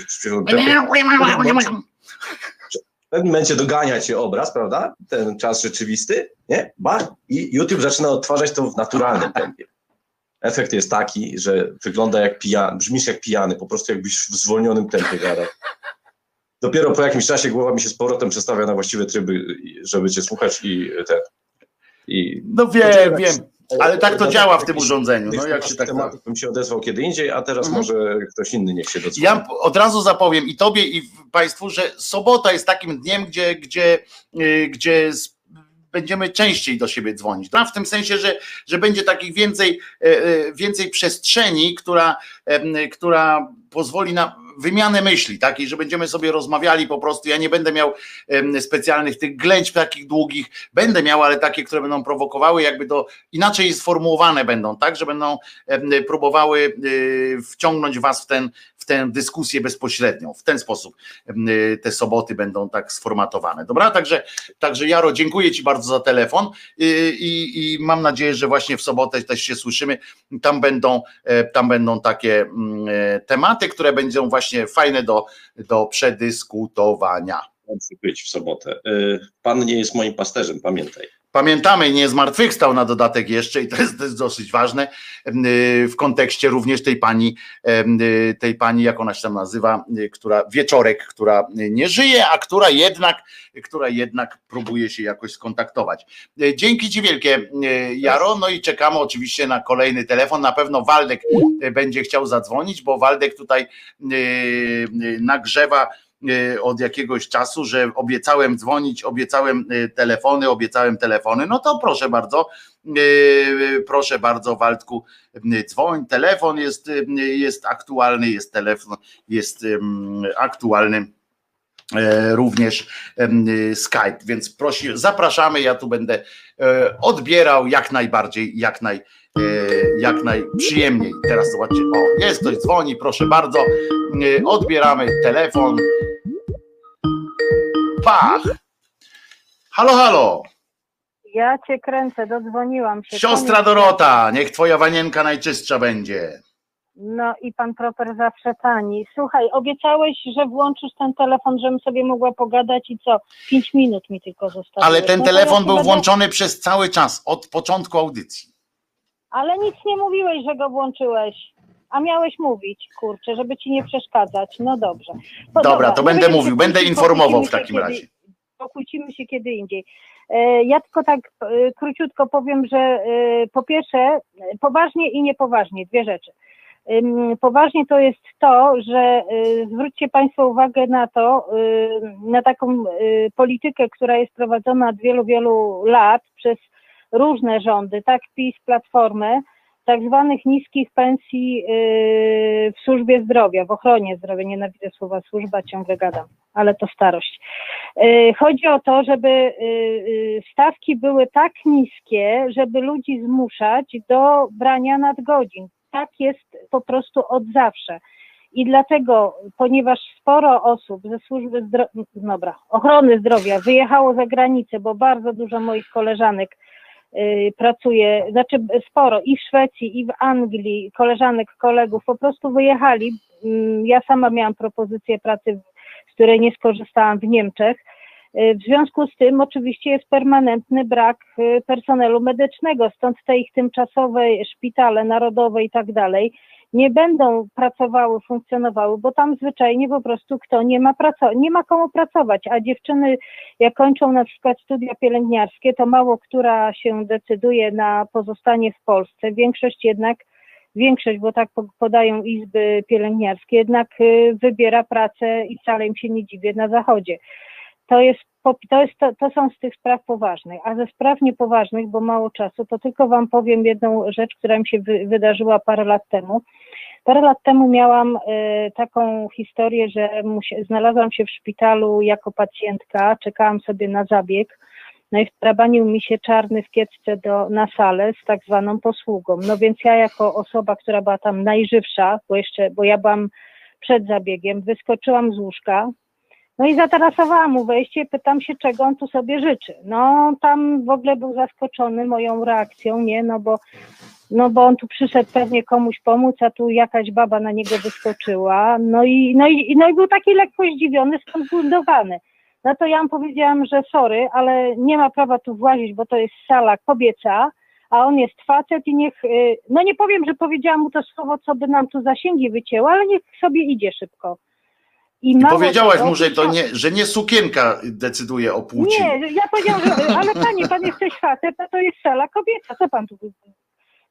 przyspieszonym 0.07 0.45
tempie. 0.45 0.65
W 3.07 3.11
pewnym 3.11 3.27
momencie 3.33 3.57
dogania 3.57 4.01
cię 4.01 4.19
obraz, 4.19 4.53
prawda? 4.53 4.95
Ten 5.09 5.39
czas 5.39 5.63
rzeczywisty, 5.63 6.31
nie? 6.49 6.73
Ba, 6.79 7.17
i 7.29 7.57
YouTube 7.57 7.81
zaczyna 7.81 8.09
odtwarzać 8.09 8.53
to 8.53 8.71
w 8.71 8.77
naturalnym 8.77 9.33
tempie. 9.33 9.65
Efekt 10.41 10.73
jest 10.73 10.91
taki, 10.91 11.39
że 11.39 11.73
wygląda 11.85 12.21
jak 12.21 12.39
pijany, 12.39 12.79
brzmisz 12.79 13.07
jak 13.07 13.21
pijany, 13.21 13.57
po 13.57 13.67
prostu 13.67 13.93
jakbyś 13.93 14.17
w 14.17 14.37
zwolnionym 14.37 14.89
tempie 14.89 15.19
gadał. 15.19 15.47
Dopiero 16.63 16.93
po 16.93 17.03
jakimś 17.03 17.27
czasie 17.27 17.49
głowa 17.51 17.73
mi 17.75 17.81
się 17.81 17.89
z 17.89 17.95
powrotem 17.97 18.31
przestawia 18.31 18.67
na 18.67 18.75
właściwe 18.75 19.07
tryby, 19.07 19.45
żeby 19.83 20.11
cię 20.11 20.23
słuchać 20.23 20.61
i 20.65 20.91
ten. 21.07 21.19
I 22.07 22.43
no 22.55 22.67
wiem, 22.67 23.17
wiem, 23.17 23.35
ale 23.81 23.99
tak 23.99 24.17
to 24.19 24.27
działa 24.27 24.59
w 24.59 24.65
tym 24.65 24.77
urządzeniu, 24.77 25.31
no 25.37 25.47
jak 25.47 25.65
się 25.65 25.75
tak 25.75 25.87
tematów 25.87 26.23
bym 26.25 26.37
się 26.37 26.49
odezwał 26.49 26.81
kiedy 26.81 27.03
indziej, 27.03 27.31
a 27.31 27.43
teraz 27.43 27.67
Mhm. 27.67 27.77
może 27.85 28.19
ktoś 28.33 28.55
inny 28.55 28.75
niech 28.75 28.91
się 28.91 29.01
dodzwoni. 29.01 29.25
Ja 29.25 29.47
od 29.61 29.77
razu 29.77 30.03
zapowiem 30.03 30.49
i 30.49 30.57
tobie, 30.57 30.85
i 30.87 31.03
państwu, 31.33 31.71
że 31.71 31.91
sobota 31.97 32.53
jest 32.53 32.67
takim 32.67 33.01
dniem, 33.01 33.25
gdzie, 33.27 33.55
gdzie, 33.55 33.99
y, 34.41 34.69
gdzie 34.71 35.13
z- 35.13 35.38
będziemy 35.93 36.29
częściej 36.29 36.79
do 36.79 36.89
siebie 36.89 37.15
dzwonić. 37.15 37.51
Tak? 37.51 37.69
W 37.69 37.73
tym 37.73 37.87
sensie, 37.87 38.19
że, 38.19 38.39
że 38.67 38.79
będzie 38.79 39.03
takich 39.03 39.35
więcej, 39.35 39.81
e, 40.01 40.05
e, 40.05 40.53
więcej 40.53 40.91
przestrzeni, 40.91 41.75
która, 41.75 42.17
która 42.93 43.49
pozwoli 43.71 44.13
na 44.13 44.37
wymianę 44.59 45.03
myśli, 45.03 45.39
takiej, 45.39 45.69
że 45.69 45.77
będziemy 45.77 46.09
sobie 46.09 46.33
rozmawiali 46.33 46.87
po 46.87 46.99
prostu. 46.99 47.29
Ja 47.29 47.37
nie 47.37 47.49
będę 47.49 47.73
miał 47.73 47.95
specjalnych 48.61 49.19
tych 49.19 49.37
ględź 49.37 49.73
takich 49.73 50.07
długich, 50.07 50.47
będę 50.75 51.03
miał, 51.03 51.23
ale 51.23 51.39
takie, 51.39 51.65
które 51.65 51.81
będą 51.81 52.05
prowokowały, 52.05 52.63
jakby 52.63 52.87
do 52.87 53.07
inaczej 53.33 53.73
sformułowane 53.73 54.45
będą, 54.45 54.77
tak, 54.77 54.97
że 54.97 55.07
będą 55.07 55.39
próbowały 56.07 56.73
y, 56.85 57.39
wciągnąć 57.51 57.99
was 57.99 58.23
w 58.23 58.27
ten, 58.27 58.51
tę 58.89 59.09
dyskusję 59.11 59.61
bezpośrednią. 59.61 60.35
W 60.35 60.43
ten 60.43 60.59
sposób 60.59 60.97
y, 61.49 61.79
te 61.83 61.93
soboty 61.93 62.35
będą 62.35 62.69
tak 62.69 62.93
sformatowane. 62.93 63.65
Dobra, 63.65 63.91
także, 63.91 64.25
także 64.59 64.89
Jaro, 64.89 65.13
dziękuję 65.13 65.51
Ci 65.51 65.63
bardzo 65.63 65.89
za 65.89 66.01
telefon 66.01 66.47
y, 66.81 67.17
i, 67.19 67.75
i 67.75 67.79
mam 67.81 68.03
nadzieję, 68.03 68.35
że 68.35 68.47
właśnie 68.47 68.77
w 68.77 68.83
sobotę 68.83 69.23
też 69.23 69.43
się 69.43 69.55
słyszymy. 69.55 69.99
Tam 70.43 70.61
będą, 70.61 71.03
e, 71.25 71.45
tam 71.45 71.69
będą 71.69 72.01
takie 72.01 72.41
mm, 72.41 72.89
e, 72.89 73.21
tematy, 73.21 73.69
które 73.69 73.93
będą 73.93 74.29
właśnie 74.29 74.67
fajne 74.67 75.03
do, 75.03 75.27
do 75.57 75.87
przedyskutowania. 75.87 77.41
Być 78.03 78.23
w 78.23 78.29
sobotę. 78.29 78.81
Y, 78.87 79.21
Pan 79.43 79.65
nie 79.65 79.79
jest 79.79 79.95
moim 79.95 80.15
pasterzem, 80.15 80.61
pamiętaj. 80.61 81.18
Pamiętamy, 81.39 81.93
nie 81.93 82.09
zmartwychwstał 82.09 82.75
na 82.75 82.85
dodatek 82.85 83.31
jeszcze 83.31 83.63
i 83.63 83.69
to 83.69 83.77
jest, 83.77 83.99
to 83.99 84.05
jest 84.05 84.19
dosyć 84.19 84.53
ważne 84.53 84.89
y, 85.27 85.89
w 85.89 85.97
kontekście 85.97 86.49
również 86.49 86.83
tej 86.83 86.97
pani, 86.97 87.37
y, 88.01 88.35
tej 88.35 88.55
pani, 88.55 88.83
jak 88.83 89.01
ona 89.01 89.15
się 89.15 89.23
tam 89.23 89.35
nazywa, 89.35 89.85
y, 89.99 90.11
która 90.11 90.45
wieczorek, 90.53 91.07
która 91.07 91.47
nie 91.55 91.89
żyje, 91.89 92.29
a 92.29 92.39
która 92.39 92.71
jednak, 92.71 93.23
która 93.65 93.89
jednak 93.89 94.39
próbuje 94.49 94.91
się 94.91 95.03
jakoś 95.03 95.33
skontaktować. 95.33 96.07
Dzięki 96.57 96.91
Ci 96.91 97.03
wielkie, 97.03 97.51
Jaro. 97.97 98.39
No 98.39 98.49
i 98.49 98.61
czekamy 98.61 98.99
oczywiście 98.99 99.47
na 99.47 99.61
kolejny 99.61 100.05
telefon. 100.05 100.41
Na 100.41 100.53
pewno 100.53 100.85
Waldek 100.85 101.23
będzie 101.73 102.03
chciał 102.03 102.27
zadzwonić, 102.27 102.83
bo 102.83 102.99
Waldek 102.99 103.37
tutaj 103.37 103.67
nagrzewa 105.21 105.89
od 106.63 106.81
jakiegoś 106.81 107.29
czasu, 107.29 107.65
że 107.65 107.91
obiecałem 107.95 108.59
dzwonić, 108.59 109.05
obiecałem 109.05 109.73
y, 109.73 109.89
telefony, 109.89 110.51
obiecałem 110.51 110.99
telefony, 110.99 111.47
no 111.47 111.59
to 111.59 111.79
proszę 111.79 112.09
bardzo, 112.09 112.49
y, 112.97 113.85
proszę 113.87 114.19
bardzo 114.19 114.57
Waldku, 114.57 115.05
dzwoń, 115.67 116.07
telefon 116.07 116.59
jest, 116.59 116.91
jest 117.17 117.67
aktualny, 117.67 118.31
jest 118.31 118.53
telefon, 118.53 118.97
jest 119.29 119.65
aktualny 120.37 121.07
e, 121.97 122.37
również 122.37 122.87
Skype, 123.75 124.19
więc 124.25 124.51
prosi, 124.51 124.89
zapraszamy, 124.95 125.61
ja 125.61 125.75
tu 125.75 125.89
będę 125.89 126.25
e, 126.61 126.99
odbierał 127.01 127.67
jak 127.67 127.93
najbardziej, 127.93 128.59
jak 128.59 128.83
naj, 128.83 128.97
e, 128.97 129.03
jak 129.99 130.25
najprzyjemniej. 130.25 131.13
Teraz 131.29 131.53
zobaczcie, 131.53 131.83
o, 131.97 132.21
jest 132.27 132.41
ktoś 132.41 132.57
dzwoni, 132.57 132.97
proszę 132.97 133.27
bardzo, 133.27 133.59
E, 134.23 134.45
odbieramy 134.45 135.07
telefon. 135.23 135.77
Pach! 138.05 138.43
Halo, 139.71 139.93
halo! 139.93 140.43
Ja 141.35 141.59
cię 141.67 141.79
kręcę, 141.79 142.27
dodzwoniłam 142.27 143.05
się. 143.05 143.19
Siostra 143.19 143.63
Dorota, 143.63 144.31
niech 144.31 144.51
twoja 144.51 144.79
wanienka 144.79 145.23
najczystsza 145.23 145.79
będzie. 145.79 146.43
No 146.97 147.35
i 147.43 147.53
pan 147.53 147.75
proper 147.75 148.17
zawsze 148.17 148.53
tani. 148.63 149.07
Słuchaj, 149.15 149.49
obiecałeś, 149.53 150.19
że 150.37 150.47
włączysz 150.47 150.91
ten 150.99 151.15
telefon, 151.15 151.59
żebym 151.59 151.81
sobie 151.81 152.05
mogła 152.05 152.33
pogadać 152.33 152.91
i 152.91 152.99
co? 152.99 153.17
Pięć 153.51 153.75
minut 153.75 154.11
mi 154.11 154.21
tylko 154.21 154.51
zostało. 154.51 154.85
Ale 154.87 155.03
ten 155.03 155.23
telefon 155.23 155.65
był 155.65 155.83
włączony 155.83 156.29
przez 156.29 156.61
cały 156.61 156.89
czas, 156.89 157.23
od 157.25 157.47
początku 157.47 157.99
audycji. 157.99 158.53
Ale 159.31 159.59
nic 159.59 159.75
nie 159.87 159.97
mówiłeś, 159.97 160.45
że 160.45 160.57
go 160.57 160.71
włączyłeś. 160.71 161.35
A 161.91 162.01
miałeś 162.01 162.35
mówić, 162.39 162.89
kurczę, 163.01 163.37
żeby 163.37 163.57
ci 163.57 163.71
nie 163.71 163.85
przeszkadzać. 163.85 164.57
No 164.61 164.77
dobrze. 164.77 165.13
No 165.55 165.63
Dobra, 165.63 165.93
to 165.93 166.03
będę 166.03 166.29
mówię, 166.29 166.37
mówił, 166.39 166.57
będę 166.57 166.83
informował 166.83 167.45
w 167.45 167.51
takim 167.51 167.67
kiedy- 167.67 167.81
razie. 167.81 168.07
Pokłócimy 168.59 169.13
się 169.13 169.27
kiedy 169.27 169.51
indziej. 169.51 169.85
E, 170.31 170.63
Ja 170.65 170.81
tylko 170.81 171.03
tak 171.05 171.21
e, 171.43 171.73
króciutko 171.73 172.27
powiem, 172.27 172.67
że 172.67 172.77
e, 172.79 173.01
po 173.53 173.63
pierwsze, 173.63 174.21
poważnie 174.61 175.11
i 175.11 175.23
niepoważnie, 175.23 175.87
dwie 175.87 176.05
rzeczy. 176.05 176.31
Poważnie 177.41 177.87
to 177.87 177.99
jest 177.99 178.19
to, 178.39 178.73
że 178.83 179.23
zwróćcie 179.73 180.09
Państwo 180.09 180.49
uwagę 180.49 180.87
na 180.87 181.07
to, 181.07 181.47
na 182.25 182.43
taką 182.43 182.85
politykę, 183.37 183.89
która 183.89 184.17
jest 184.17 184.35
prowadzona 184.35 184.89
od 184.89 184.97
wielu, 184.97 185.25
wielu 185.25 185.85
lat 185.85 186.23
przez 186.37 186.59
różne 187.13 187.61
rządy, 187.61 188.03
tak 188.03 188.21
PiS, 188.35 188.55
Platformę, 188.65 189.41
tak 189.85 190.03
zwanych 190.03 190.45
niskich 190.45 190.89
pensji 190.95 191.55
yy, 191.55 192.73
w 192.73 192.81
służbie 192.85 193.23
zdrowia, 193.25 193.65
w 193.65 193.71
ochronie 193.71 194.17
zdrowia. 194.17 194.43
Nienawidzę 194.43 194.91
słowa 194.91 195.21
służba, 195.21 195.63
ciągle 195.63 195.97
gadam, 195.97 196.27
ale 196.55 196.75
to 196.75 196.87
starość. 196.87 197.41
Yy, 197.97 198.35
Chodzi 198.35 198.67
o 198.67 198.81
to, 198.81 199.05
żeby 199.05 199.29
yy, 199.29 200.43
stawki 200.53 200.97
były 200.97 201.27
tak 201.27 201.53
niskie, 201.65 202.47
żeby 202.57 202.81
ludzi 202.81 203.21
zmuszać 203.21 203.97
do 204.09 204.49
brania 204.53 204.99
nadgodzin. 204.99 205.69
Tak 205.91 206.09
jest 206.19 206.57
po 206.71 206.81
prostu 206.81 207.23
od 207.29 207.43
zawsze. 207.55 207.99
I 208.53 208.65
dlatego, 208.65 209.35
ponieważ 209.57 209.99
sporo 210.21 210.63
osób 210.63 211.03
ze 211.03 211.19
służby 211.19 211.63
zdrowia, 211.63 212.03
dobra, 212.15 212.55
ochrony 212.71 213.19
zdrowia 213.19 213.61
wyjechało 213.61 214.15
za 214.15 214.27
granicę, 214.27 214.81
bo 214.81 214.95
bardzo 214.95 215.33
dużo 215.33 215.61
moich 215.61 215.89
koleżanek 215.89 216.57
pracuje, 217.57 218.25
znaczy 218.31 218.57
sporo 218.91 219.21
i 219.25 219.37
w 219.37 219.41
Szwecji, 219.41 219.99
i 220.01 220.07
w 220.07 220.13
Anglii, 220.21 220.93
koleżanek, 220.97 221.49
kolegów 221.59 222.05
po 222.05 222.19
prostu 222.19 222.51
wyjechali. 222.51 223.11
Mm, 223.45 223.87
Ja 223.87 224.01
sama 224.07 224.31
miałam 224.31 224.55
propozycję 224.55 225.19
pracy, 225.19 225.61
z 226.11 226.15
której 226.15 226.41
nie 226.41 226.53
skorzystałam 226.53 227.19
w 227.19 227.23
Niemczech. 227.25 227.77
Y, 228.39 228.55
W 228.55 228.63
związku 228.63 229.07
z 229.07 229.17
tym 229.17 229.41
oczywiście 229.41 229.91
jest 229.91 230.09
permanentny 230.09 230.85
brak 230.85 231.17
y, 231.39 231.63
personelu 231.67 232.21
medycznego, 232.21 232.91
stąd 232.91 233.17
te 233.27 233.37
ich 233.39 233.53
tymczasowe 233.53 234.45
szpitale 234.45 235.05
narodowe 235.05 235.63
i 235.65 235.71
tak 235.71 235.93
dalej 235.93 236.33
nie 236.73 236.91
będą 236.91 237.49
pracowały, 237.55 238.21
funkcjonowały, 238.21 238.99
bo 238.99 239.13
tam 239.13 239.37
zwyczajnie 239.37 239.89
po 239.89 240.01
prostu 240.01 240.39
kto 240.39 240.63
nie 240.63 240.81
ma 240.81 240.93
praco- 240.95 241.37
nie 241.37 241.51
ma 241.51 241.63
komu 241.65 241.89
pracować, 241.89 242.43
a 242.51 242.61
dziewczyny 242.61 243.17
jak 243.59 243.75
kończą 243.75 244.13
na 244.13 244.25
przykład 244.25 244.61
studia 244.61 244.95
pielęgniarskie, 244.95 245.75
to 245.75 245.87
mało 245.87 246.19
która 246.19 246.73
się 246.73 247.05
decyduje 247.07 247.73
na 247.73 248.07
pozostanie 248.13 248.73
w 248.73 248.85
Polsce. 248.85 249.33
Większość 249.33 249.85
jednak 249.85 250.17
większość, 250.77 251.19
bo 251.19 251.33
tak 251.33 251.49
po- 251.55 251.69
podają 251.79 252.23
izby 252.23 252.85
pielęgniarskie, 252.89 253.57
jednak 253.57 253.89
y, 254.01 254.37
wybiera 254.43 254.85
pracę 254.85 255.45
i 255.47 255.59
wcale 255.59 255.87
im 255.87 255.97
się 255.97 256.09
nie 256.09 256.25
dziwię 256.25 256.53
na 256.57 256.69
zachodzie. 256.69 257.19
To 257.87 258.01
jest 258.01 258.21
to, 258.43 258.83
jest, 258.83 258.99
to, 258.99 259.15
to 259.21 259.31
są 259.31 259.51
z 259.51 259.59
tych 259.59 259.75
spraw 259.75 260.05
poważnych, 260.05 260.61
a 260.65 260.75
ze 260.75 260.87
spraw 260.87 261.21
niepoważnych, 261.21 261.87
bo 261.87 262.01
mało 262.01 262.31
czasu, 262.31 262.65
to 262.65 262.79
tylko 262.79 263.09
Wam 263.09 263.29
powiem 263.29 263.67
jedną 263.67 264.13
rzecz, 264.13 264.35
która 264.39 264.59
mi 264.59 264.69
się 264.69 264.79
wy, 264.79 265.07
wydarzyła 265.07 265.59
parę 265.59 265.85
lat 265.85 266.03
temu. 266.09 266.43
Parę 267.05 267.21
lat 267.21 267.39
temu 267.43 267.69
miałam 267.69 268.17
y, 268.17 268.21
taką 268.75 269.29
historię, 269.37 269.89
że 269.89 270.23
musi, 270.23 270.65
znalazłam 270.65 271.13
się 271.13 271.25
w 271.25 271.31
szpitalu 271.31 272.03
jako 272.03 272.33
pacjentka, 272.33 273.17
czekałam 273.23 273.61
sobie 273.61 273.89
na 273.89 274.05
zabieg, 274.05 274.59
no 275.13 275.21
i 275.21 275.27
wtrabanił 275.27 275.85
mi 275.85 276.03
się 276.03 276.19
czarny 276.19 276.63
w 276.63 276.71
kiecce 276.71 277.17
do, 277.17 277.49
na 277.49 277.67
salę 277.77 278.13
z 278.23 278.27
tak 278.27 278.41
zwaną 278.45 278.81
posługą. 278.81 279.37
No 279.47 279.57
więc 279.57 279.79
ja 279.85 279.95
jako 279.95 280.35
osoba, 280.35 280.77
która 280.77 281.03
była 281.03 281.19
tam 281.19 281.45
najżywsza, 281.45 282.21
bo 282.29 282.37
jeszcze, 282.37 282.71
bo 282.71 282.85
ja 282.85 282.99
byłam 282.99 283.29
przed 283.81 284.07
zabiegiem, 284.07 284.61
wyskoczyłam 284.61 285.33
z 285.33 285.39
łóżka, 285.39 285.91
no 286.59 286.67
i 286.67 286.75
zatarasowałam 286.75 287.51
mu 287.51 287.65
wejście, 287.65 288.07
pytam 288.07 288.41
się, 288.41 288.55
czego 288.57 288.85
on 288.85 288.97
tu 288.97 289.07
sobie 289.07 289.41
życzy. 289.41 289.75
No 289.85 290.33
tam 290.41 290.85
w 290.85 290.91
ogóle 290.91 291.17
był 291.17 291.35
zaskoczony 291.35 292.07
moją 292.07 292.45
reakcją, 292.45 293.01
nie, 293.01 293.23
no 293.23 293.41
bo, 293.41 293.59
no 294.31 294.51
bo 294.51 294.67
on 294.67 294.77
tu 294.77 294.87
przyszedł 294.87 295.31
pewnie 295.33 295.63
komuś 295.63 296.01
pomóc, 296.05 296.37
a 296.41 296.51
tu 296.51 296.71
jakaś 296.71 297.11
baba 297.11 297.41
na 297.41 297.53
niego 297.53 297.79
wyskoczyła. 297.83 298.79
No 298.79 299.05
i, 299.05 299.37
no 299.37 299.49
i, 299.49 299.77
no 299.77 299.89
i 299.89 299.95
był 299.95 300.09
taki 300.09 300.35
lekko 300.35 300.63
zdziwiony, 300.77 301.19
skonfundowany. 301.29 302.19
No 302.65 302.75
to 302.77 302.87
ja 302.87 303.03
mu 303.03 303.09
powiedziałam, 303.09 303.67
że 303.67 303.83
sorry, 303.91 304.29
ale 304.33 304.77
nie 304.77 304.99
ma 304.99 305.11
prawa 305.11 305.39
tu 305.39 305.55
włazić, 305.55 305.95
bo 305.95 306.07
to 306.07 306.17
jest 306.17 306.35
sala 306.49 306.77
kobieca, 306.77 307.51
a 307.91 308.07
on 308.07 308.19
jest 308.19 308.43
facet 308.47 308.87
i 308.87 308.95
niech, 308.95 309.25
y, 309.25 309.57
no 309.71 309.83
nie 309.83 309.95
powiem, 309.95 310.25
że 310.27 310.35
powiedziałam 310.35 310.81
mu 310.81 310.91
to 310.91 311.03
słowo, 311.03 311.39
co 311.39 311.55
by 311.55 311.69
nam 311.69 311.89
tu 311.89 312.03
zasięgi 312.03 312.51
wycięło, 312.51 312.91
ale 312.91 313.07
niech 313.07 313.23
sobie 313.41 313.63
idzie 313.63 313.93
szybko. 313.93 314.39
I 315.23 315.39
powiedziałaś 315.51 316.01
mu, 316.03 316.15
że 316.15 316.31
to 316.31 316.47
nie, 316.47 316.69
że 316.73 316.91
nie 316.91 317.07
sukienka 317.07 317.81
decyduje 317.85 318.55
o 318.55 318.63
płci. 318.63 319.03
nie, 319.03 319.33
ja 319.33 319.43
powiedziałam, 319.51 319.83
że 319.83 320.17
ale 320.17 320.35
panie, 320.35 320.69
pan 320.69 320.83
jesteś 320.83 321.15
facet, 321.15 321.55
a 321.59 321.69
to 321.69 321.79
jest 321.79 321.99
sala 322.03 322.29
kobieca, 322.29 322.75
co 322.79 322.89
pan 322.89 323.07
tu 323.07 323.17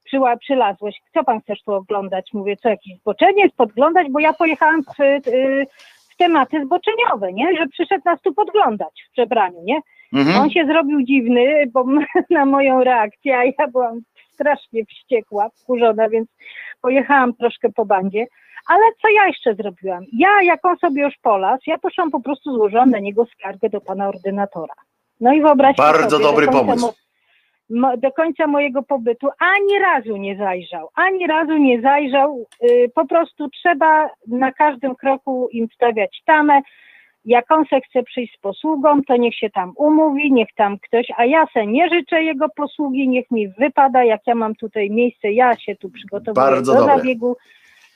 przyła, 0.03 0.37
przylazłeś, 0.37 0.95
co 1.13 1.23
pan 1.23 1.41
chcesz 1.41 1.63
tu 1.63 1.73
oglądać? 1.73 2.29
Mówię, 2.33 2.57
co 2.57 2.69
jakiś 2.69 2.97
zboczeniec 2.97 3.53
podglądać, 3.55 4.07
bo 4.09 4.19
ja 4.19 4.33
pojechałam 4.33 4.83
w, 4.83 4.99
y, 4.99 5.65
w 6.09 6.17
tematy 6.17 6.65
zboczeniowe, 6.65 7.33
nie, 7.33 7.57
że 7.57 7.67
przyszedł 7.67 8.01
nas 8.05 8.21
tu 8.21 8.33
podglądać 8.33 9.03
w 9.07 9.11
przebraniu, 9.11 9.63
nie? 9.63 9.81
Mhm. 10.13 10.41
On 10.41 10.49
się 10.49 10.65
zrobił 10.65 11.01
dziwny, 11.01 11.63
bo 11.73 11.85
na 12.29 12.45
moją 12.45 12.83
reakcję, 12.83 13.37
a 13.37 13.43
ja 13.45 13.67
byłam 13.71 13.99
strasznie 14.33 14.85
wściekła, 14.85 15.49
wkurzona, 15.49 16.09
więc 16.09 16.29
pojechałam 16.81 17.33
troszkę 17.33 17.69
po 17.71 17.85
bandzie. 17.85 18.25
Ale 18.67 18.83
co 19.01 19.07
ja 19.09 19.27
jeszcze 19.27 19.55
zrobiłam? 19.55 20.03
Ja, 20.13 20.29
jak 20.43 20.65
on 20.65 20.77
sobie 20.77 21.01
już 21.01 21.13
polas, 21.21 21.59
ja 21.67 21.77
poszłam 21.77 22.11
po 22.11 22.19
prostu, 22.19 22.53
złożyłam 22.53 22.89
na 22.89 22.99
niego 22.99 23.25
skargę 23.25 23.69
do 23.69 23.81
pana 23.81 24.07
ordynatora. 24.09 24.73
No 25.21 25.33
i 25.33 25.41
wyobraźcie 25.41 25.83
Bardzo 25.83 26.09
sobie, 26.17 26.23
dobry 26.23 26.47
pomysł. 26.47 26.93
do 27.97 28.11
końca 28.11 28.47
mojego 28.47 28.83
pobytu 28.83 29.27
ani 29.39 29.79
razu 29.79 30.17
nie 30.17 30.37
zajrzał, 30.37 30.89
ani 30.95 31.27
razu 31.27 31.57
nie 31.57 31.81
zajrzał. 31.81 32.45
y, 32.63 32.91
po 32.95 33.05
prostu 33.07 33.49
trzeba 33.49 34.09
na 34.27 34.51
każdym 34.51 34.95
kroku 34.95 35.49
im 35.51 35.67
stawiać 35.75 36.21
tamę. 36.25 36.61
Jak 37.25 37.51
on 37.51 37.65
se 37.65 37.81
chce 37.81 38.03
przyjść 38.03 38.35
z 38.37 38.39
posługą, 38.41 39.01
to 39.07 39.15
niech 39.17 39.35
się 39.35 39.49
tam 39.49 39.73
umówi, 39.75 40.31
niech 40.33 40.47
tam 40.55 40.77
ktoś, 40.79 41.07
a 41.17 41.25
ja 41.25 41.45
se 41.53 41.65
nie 41.67 41.89
życzę 41.89 42.23
jego 42.23 42.49
posługi, 42.49 43.09
niech 43.09 43.31
mi 43.31 43.47
wypada, 43.47 44.03
jak 44.03 44.21
ja 44.27 44.35
mam 44.35 44.55
tutaj 44.55 44.89
miejsce, 44.89 45.31
ja 45.31 45.55
się 45.57 45.75
tu 45.75 45.89
przygotowuję 45.89 46.45
Bardzo 46.47 46.73
do 46.73 46.79
dobre. 46.79 46.97
zabiegu 46.97 47.35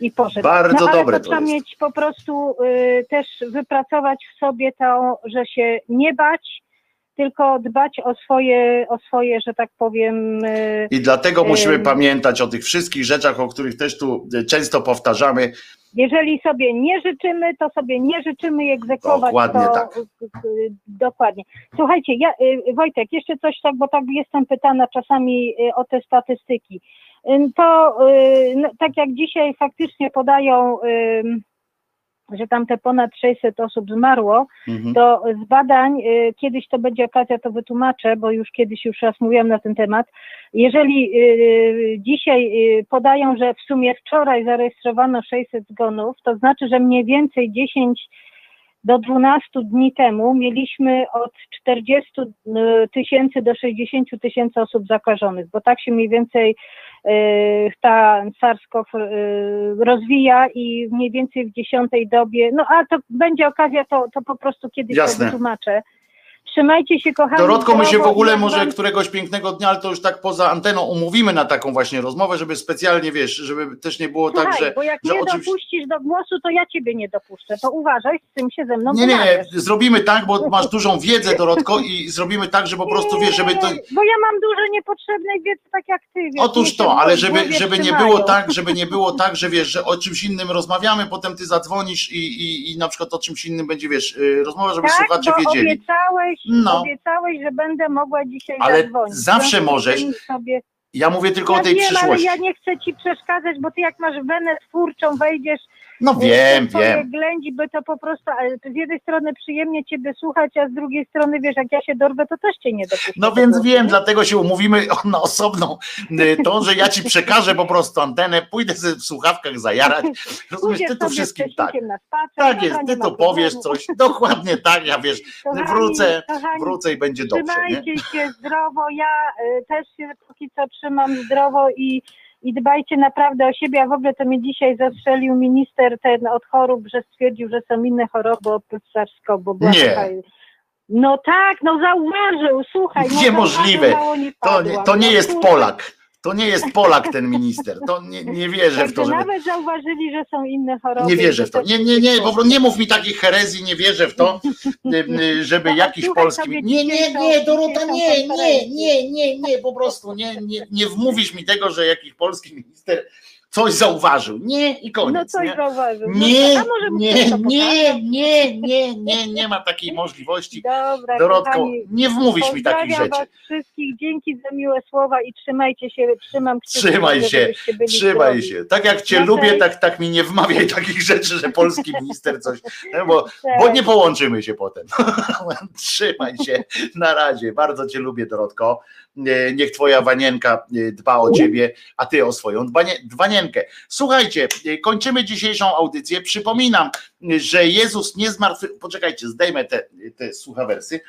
i 0.02 0.12
poszedł. 0.12 0.44
Bardzo 0.44 0.86
no, 0.86 0.92
ale 0.92 1.00
dobre 1.00 1.20
to 1.20 1.24
trzeba 1.24 1.40
jest. 1.42 1.54
mieć 1.54 1.76
po 1.80 1.92
prostu 1.92 2.56
y, 2.64 3.06
też 3.10 3.28
wypracować 3.52 4.20
w 4.36 4.40
sobie 4.40 4.72
to, 4.72 5.20
że 5.26 5.46
się 5.46 5.80
nie 5.90 6.14
bać, 6.14 6.62
tylko 7.16 7.60
dbać 7.60 8.00
o 8.04 8.16
swoje, 8.16 8.86
o 8.90 8.98
swoje, 8.98 9.40
że 9.48 9.54
tak 9.54 9.70
powiem, 9.78 10.46
y, 10.46 10.88
I 10.92 11.02
dlatego 11.02 11.44
musimy 11.44 11.74
Ym. 11.74 11.84
pamiętać 11.84 12.42
o 12.42 12.48
tych 12.48 12.64
wszystkich 12.64 13.06
rzeczach, 13.06 13.40
o 13.40 13.48
których 13.48 13.78
też 13.78 13.98
tu 13.98 14.30
często 14.50 14.82
powtarzamy. 14.82 15.52
Jeżeli 15.94 16.40
sobie 16.40 16.74
nie 16.74 17.02
życzymy, 17.02 17.56
to 17.58 17.70
sobie 17.70 18.00
nie 18.00 18.22
życzymy 18.22 18.66
i 18.66 18.72
egzekwować 18.72 19.32
Dokładnie 19.32 19.61
to. 19.66 19.74
tak. 19.74 19.98
y, 19.98 20.48
y, 20.48 20.72
Dokładnie. 20.88 21.44
Słuchajcie, 21.76 22.14
ja, 22.16 22.30
y, 22.42 22.74
Wojtek, 22.74 23.08
jeszcze 23.11 23.38
coś 23.38 23.60
tak, 23.64 23.76
bo 23.76 23.88
tak 23.88 24.03
jestem 24.10 24.45
pytana 24.45 24.88
czasami 24.88 25.53
y, 25.70 25.76
o 25.76 25.84
te 25.84 26.02
statystyki. 26.02 26.82
Ym, 27.30 27.53
To 27.53 27.98
y, 28.10 28.53
no, 28.56 28.70
tak 28.80 28.98
jak 28.98 29.10
dzisiaj 29.14 29.53
faktycznie 29.53 30.10
podają, 30.10 30.78
że 32.38 32.48
tam 32.48 32.66
te 32.66 32.77
ponad 32.77 33.11
600 33.16 33.60
osób 33.60 33.92
zmarło, 33.92 34.48
Mhm. 34.68 34.93
to 34.95 35.24
z 35.43 35.48
badań, 35.48 36.01
y, 36.01 36.34
kiedyś 36.38 36.68
to 36.68 36.80
będzie 36.80 37.06
okazja, 37.06 37.40
to 37.40 37.51
wytłumaczę, 37.51 38.16
bo 38.16 38.32
już 38.32 38.51
kiedyś 38.51 38.85
już 38.85 39.01
raz 39.01 39.16
mówiłam 39.19 39.48
na 39.48 39.60
ten 39.60 39.76
temat. 39.76 40.08
Jeżeli 40.53 41.11
y, 41.16 41.95
dzisiaj 42.00 42.51
y, 42.80 42.85
podają, 42.90 43.38
że 43.38 43.53
w 43.53 43.61
sumie 43.61 43.95
wczoraj 43.95 44.45
zarejestrowano 44.45 45.22
600 45.22 45.68
zgonów, 45.68 46.16
to 46.24 46.35
znaczy, 46.35 46.68
że 46.68 46.80
mniej 46.80 47.06
więcej 47.06 47.51
10 47.51 48.10
do 48.84 49.00
12 49.00 49.48
dni 49.64 49.93
temu 49.93 50.34
mieliśmy 50.34 51.06
od 51.14 51.32
40 51.61 52.11
tysięcy 52.93 53.42
do 53.42 53.56
60 53.56 54.08
tysięcy 54.22 54.61
osób 54.61 54.88
zakażonych, 54.88 55.50
bo 55.50 55.61
tak 55.61 55.82
się 55.82 55.92
mniej 55.92 56.10
więcej 56.10 56.56
y, 57.06 57.72
ta 57.82 58.24
SARS-CoV 58.42 58.85
y, 58.95 59.85
rozwija 59.85 60.48
i 60.56 60.88
mniej 60.92 61.11
więcej 61.11 61.45
w 61.45 61.53
dziesiątej 61.53 62.08
dobie, 62.08 62.51
no 62.53 62.66
a 62.69 62.85
to 62.85 62.98
będzie 63.10 63.48
okazja, 63.48 63.85
to, 63.85 64.06
to 64.14 64.22
po 64.22 64.38
prostu 64.38 64.69
kiedyś 64.69 64.98
Jasne. 64.98 65.26
to 65.26 65.32
wytłumaczę. 65.32 65.82
Trzymajcie 66.52 67.00
się 67.00 67.14
kochani. 67.14 67.38
Dorotko, 67.38 67.76
my 67.78 67.86
się 67.86 67.98
w 67.98 68.02
ogóle 68.02 68.38
może 68.38 68.68
któregoś 68.68 69.10
pięknego 69.10 69.52
dnia, 69.52 69.70
ale 69.70 69.80
to 69.80 69.90
już 69.90 70.02
tak 70.02 70.22
poza 70.22 70.52
anteną 70.52 70.82
umówimy 70.82 71.34
na 71.34 71.46
taką 71.46 71.74
właśnie 71.74 72.02
rozmowę, 72.02 72.38
żeby 72.38 72.56
specjalnie, 72.56 73.12
wiesz, 73.12 73.36
żeby 73.36 73.78
też 73.78 74.00
nie 74.00 74.10
było 74.10 74.30
Słuchaj, 74.30 74.46
tak, 74.46 74.60
że... 74.60 74.74
bo 74.76 74.84
jak 74.84 75.00
że 75.06 75.14
nie 75.14 75.20
oczywiście- 75.22 75.52
dopuścisz 75.52 75.88
do 75.88 76.00
głosu, 76.00 76.40
to 76.44 76.50
ja 76.50 76.66
ciebie 76.66 76.96
nie 76.96 77.10
dopuszczę. 77.10 77.56
To 77.62 77.72
uważaj, 77.72 78.20
z 78.32 78.34
tym 78.34 78.52
się 78.52 78.66
ze 78.66 78.78
mną 78.78 78.92
Nie, 78.94 79.08
nie, 79.08 79.46
zrobimy 79.52 80.00
tak, 80.00 80.26
bo 80.26 80.50
masz 80.50 80.68
dużą 80.70 81.00
wiedzę, 81.08 81.36
Dorotko, 81.36 81.80
i 81.80 82.10
zrobimy 82.10 82.48
tak, 82.48 82.68
że 82.68 82.78
po 82.78 82.88
prostu, 82.88 83.20
wiesz, 83.20 83.36
żeby 83.36 83.54
to... 83.56 83.68
Bo 83.92 84.04
ja 84.04 84.16
mam 84.22 84.40
dużo 84.42 84.62
niepotrzebnej 84.72 85.42
wiedzy, 85.42 85.62
tak 85.72 85.84
jak 85.88 86.02
ty. 86.14 86.22
Wiesz, 86.24 86.34
Otóż 86.40 86.68
mnie 86.68 86.78
to, 86.78 86.98
ale 87.00 87.18
żeby, 87.18 87.54
żeby 87.54 87.80
nie 87.80 87.94
było 87.94 88.20
tak, 88.20 88.52
żeby 88.52 88.74
nie 88.74 88.86
było 88.86 89.12
tak, 89.12 89.36
że 89.36 89.50
wiesz, 89.50 89.68
że 89.68 89.86
o 89.86 89.98
czymś 89.98 90.24
innym 90.24 90.52
rozmawiamy, 90.52 91.06
potem 91.06 91.36
ty 91.36 91.46
zadzwonisz 91.46 92.12
i, 92.12 92.18
i, 92.18 92.72
i 92.72 92.78
na 92.78 92.88
przykład 92.88 93.14
o 93.14 93.20
czymś 93.20 93.46
innym 93.46 93.68
będzie, 93.68 93.90
wiesz, 93.90 94.16
y, 94.18 94.44
rozmowa, 94.44 94.74
żeby 94.74 94.88
tak, 94.88 94.98
słuchacze 94.98 95.32
wiedzieli. 95.40 95.72
Obiecałeś, 95.72 96.41
No. 96.45 96.82
obiecałeś, 96.82 97.38
że 97.44 97.52
będę 97.52 97.90
mogła 97.90 98.26
dzisiaj 98.26 98.58
Ale 98.60 98.82
zadzwonić. 98.84 99.16
zawsze 99.16 99.61
możesz. 99.61 100.06
Sobie... 100.28 100.61
Ja 100.94 101.10
mówię 101.10 101.32
tylko 101.32 101.53
ja 101.53 101.60
o 101.60 101.64
tej 101.64 101.76
wiem, 101.76 101.84
przyszłości. 101.86 102.28
ale 102.28 102.38
ja 102.38 102.42
nie 102.42 102.53
chcę 102.53 102.80
ci 102.80 102.94
przeszkadzać, 102.94 103.60
bo 103.60 103.72
ty 103.72 103.82
jak 103.82 104.00
masz 104.00 104.16
wenę 104.26 104.58
twórczą, 104.70 105.16
wejdziesz 105.16 105.61
No 106.02 106.16
wiem, 106.16 106.68
twoje 106.68 106.96
wiem. 106.96 107.12
ględzi, 107.12 107.52
by 107.52 107.70
to 107.70 107.82
po 107.82 107.98
prostu, 107.98 108.32
z 108.74 108.76
jednej 108.76 109.00
strony 109.00 109.34
przyjemnie 109.34 109.86
ciebie 109.86 110.14
słuchać, 110.20 110.58
a 110.58 110.68
z 110.68 110.74
drugiej 110.74 111.06
strony, 111.06 111.40
wiesz, 111.40 111.56
jak 111.58 111.72
ja 111.72 111.82
się 111.82 111.96
dorwę, 111.96 112.28
to 112.30 112.38
też 112.38 112.58
cię 112.58 112.74
nie 112.74 112.88
dopuszczę. 112.88 113.12
No 113.16 113.32
więc 113.32 113.62
wiem, 113.62 113.84
nie? 113.84 113.90
dlatego 113.90 114.26
się 114.26 114.38
umówimy 114.38 114.86
na 115.06 115.22
osobną 115.22 115.78
y, 116.12 116.38
to, 116.44 116.64
że 116.64 116.76
ja 116.76 116.90
ci 116.90 117.04
przekażę 117.04 117.56
po 117.56 117.66
prostu 117.66 118.02
antenę, 118.02 118.42
pójdę 118.42 118.74
w 118.74 119.02
słuchawkach 119.02 119.60
zajarać. 119.60 120.06
Rozumiesz, 120.52 120.82
ty 120.88 120.96
to 120.96 121.10
wszystkim 121.10 121.46
tak. 121.58 121.70
Spacer, 122.08 122.30
Tak 122.36 122.64
jest, 122.64 122.80
nie 122.80 122.88
ty 122.88 122.98
to 122.98 123.12
powiesz 123.12 123.54
coś. 123.54 123.86
Dokładnie 123.98 124.58
tak, 124.58 124.86
ja 124.86 125.00
wiesz, 125.00 125.20
Kochani, 125.44 125.68
wrócę, 125.68 126.24
kochani, 126.28 126.60
wrócę 126.60 126.94
i 126.94 126.98
będzie 126.98 127.26
dobrze, 127.26 127.54
nie? 127.70 127.82
Trzymajcie 127.82 128.04
się 128.12 128.32
zdrowo. 128.32 128.82
Ja 128.96 129.46
y, 129.46 129.66
też 129.68 129.88
się 129.98 130.12
póki 130.28 130.50
co 130.56 130.68
trzymam 130.68 131.16
zdrowo 131.16 131.70
i, 131.70 132.02
i 132.42 132.53
dbajcie 132.53 132.98
naprawdę 132.98 133.48
o 133.48 133.53
siebie. 133.53 133.82
A 133.82 133.88
w 133.88 133.92
ogóle 133.92 134.14
to 134.14 134.26
mnie 134.26 134.42
dzisiaj 134.42 134.78
zastrzelił 134.78 135.36
minister 135.36 136.00
ten 136.00 136.28
od 136.28 136.45
chorób, 136.45 136.88
że 136.94 137.02
stwierdził, 137.02 137.50
że 137.50 137.61
są 137.68 137.84
inne 137.84 138.08
choroby 138.08 138.53
oprócz 138.53 138.84
SARS-CoV. 138.95 139.42
bo 139.44 139.70
Nie. 139.70 140.22
No 140.90 141.18
tak, 141.18 141.58
no 141.64 141.80
zauważył, 141.80 142.61
słuchaj. 142.72 143.08
No 143.10 143.22
mało 143.95 144.16
nie 144.16 144.32
To 144.42 144.61
nie, 144.61 144.84
to 144.84 144.95
nie 144.95 145.08
No 145.08 145.14
jest. 145.14 145.42
Polak. 145.42 146.01
To 146.22 146.33
nie 146.33 146.48
jest 146.48 146.66
Polak 146.74 147.11
ten 147.11 147.30
minister. 147.30 147.80
To 147.88 148.01
nie, 148.01 148.24
nie 148.24 148.50
wierzę 148.50 148.88
w 148.88 148.93
to, 148.93 149.06
żeby. 149.06 149.17
nawet 149.17 149.43
zauważyli, 149.43 150.11
że 150.11 150.24
są 150.32 150.43
inne 150.43 150.80
choroby. 150.80 151.08
Nie 151.08 151.17
wierzę 151.17 151.45
w 151.45 151.51
to. 151.51 151.61
Nie, 151.61 151.83
nie, 151.83 152.00
nie, 152.00 152.22
po 152.22 152.43
nie 152.43 152.59
mów 152.59 152.77
mi 152.77 152.88
takich 152.88 153.19
herezji, 153.19 153.64
nie 153.64 153.75
wierzę 153.75 154.08
w 154.08 154.16
to, 154.16 154.41
żeby 155.41 155.75
jakiś 155.75 156.06
polski. 156.16 156.50
Nie, 156.50 156.85
nie, 156.85 157.14
nie, 157.14 157.43
Dorota, 157.45 157.85
nie, 157.85 158.27
nie, 158.27 158.69
nie, 158.69 159.11
nie, 159.11 159.40
nie, 159.40 159.58
po 159.59 159.74
prostu 159.74 160.14
nie, 160.14 160.35
nie, 160.41 160.67
nie 160.72 160.88
wmówisz 160.88 161.33
mi 161.33 161.45
tego, 161.45 161.69
że 161.69 161.85
jakiś 161.85 162.14
polski 162.14 162.56
minister 162.56 163.06
coś 163.52 163.74
zauważył. 163.74 164.38
Nie 164.42 164.80
i 164.80 164.92
No 164.96 165.04
koniec. 165.04 165.32
coś 165.32 165.48
Nie, 165.48 165.56
zauważył. 165.56 166.10
No, 166.10 166.28
nie, 166.28 166.64
mu 166.64 166.98
nie, 167.00 167.14
pokaże? 167.14 167.38
nie, 167.46 168.02
nie, 168.04 168.58
nie, 168.60 168.96
nie, 168.96 169.28
nie 169.28 169.48
ma 169.48 169.60
takiej 169.62 169.94
możliwości. 169.94 170.62
Dobra, 170.62 171.20
Dorotko, 171.20 171.52
kochani, 171.52 171.84
nie 171.92 172.10
wmówisz 172.10 172.54
mi 172.54 172.64
takich 172.64 172.98
rzeczy. 172.98 173.10
was 173.10 173.28
wszystkich, 173.44 173.98
dzięki 173.98 174.38
za 174.38 174.56
miłe 174.56 174.80
słowa 174.90 175.22
i 175.22 175.34
trzymajcie 175.34 175.90
się, 175.90 176.08
trzymam 176.22 176.60
kciuki, 176.60 176.88
Trzymaj 176.88 177.24
się, 177.24 177.54
Trzymaj 177.88 178.42
zdrowi. 178.42 178.44
się. 178.44 178.66
Tak 178.66 178.86
jak 178.86 179.02
cię 179.02 179.20
No 179.20 179.26
lubię, 179.26 179.54
tak, 179.54 179.76
tak 179.76 180.00
mi 180.00 180.10
nie 180.10 180.24
wmawiaj 180.24 180.68
takich 180.68 181.02
rzeczy, 181.02 181.38
że 181.38 181.50
polski 181.50 181.94
minister 182.02 182.42
coś. 182.42 182.60
no 182.94 183.06
Bo, 183.06 183.26
bo 183.60 183.72
nie 183.72 183.84
połączymy 183.84 184.44
się 184.44 184.54
potem. 184.54 184.86
Trzymaj 185.78 186.38
się. 186.46 186.64
Na 186.96 187.14
razie. 187.14 187.52
Bardzo 187.54 187.88
cię 187.88 188.00
lubię, 188.00 188.26
Dorotko. 188.26 188.80
E, 189.17 189.53
Niech 189.53 189.72
twoja 189.72 190.01
wanienka 190.01 190.65
e, 190.75 190.91
dba 190.91 191.17
o 191.17 191.31
ciebie, 191.31 191.73
a 191.98 192.06
ty 192.06 192.25
o 192.25 192.31
swoją 192.31 192.65
dwanienkę. 193.03 193.65
Słuchajcie, 193.90 194.48
e, 194.65 194.77
kończymy 194.77 195.25
dzisiejszą 195.25 195.75
audycję. 195.75 196.22
Przypominam, 196.22 196.90
że 197.22 197.67
Jezus 197.67 198.15
nie 198.15 198.31
zmartwychwstał. 198.31 198.80
Poczekajcie, 198.80 199.27
zdejmę 199.27 199.65
te, 199.65 199.85
te 200.17 200.33
słuchawersy. 200.33 200.99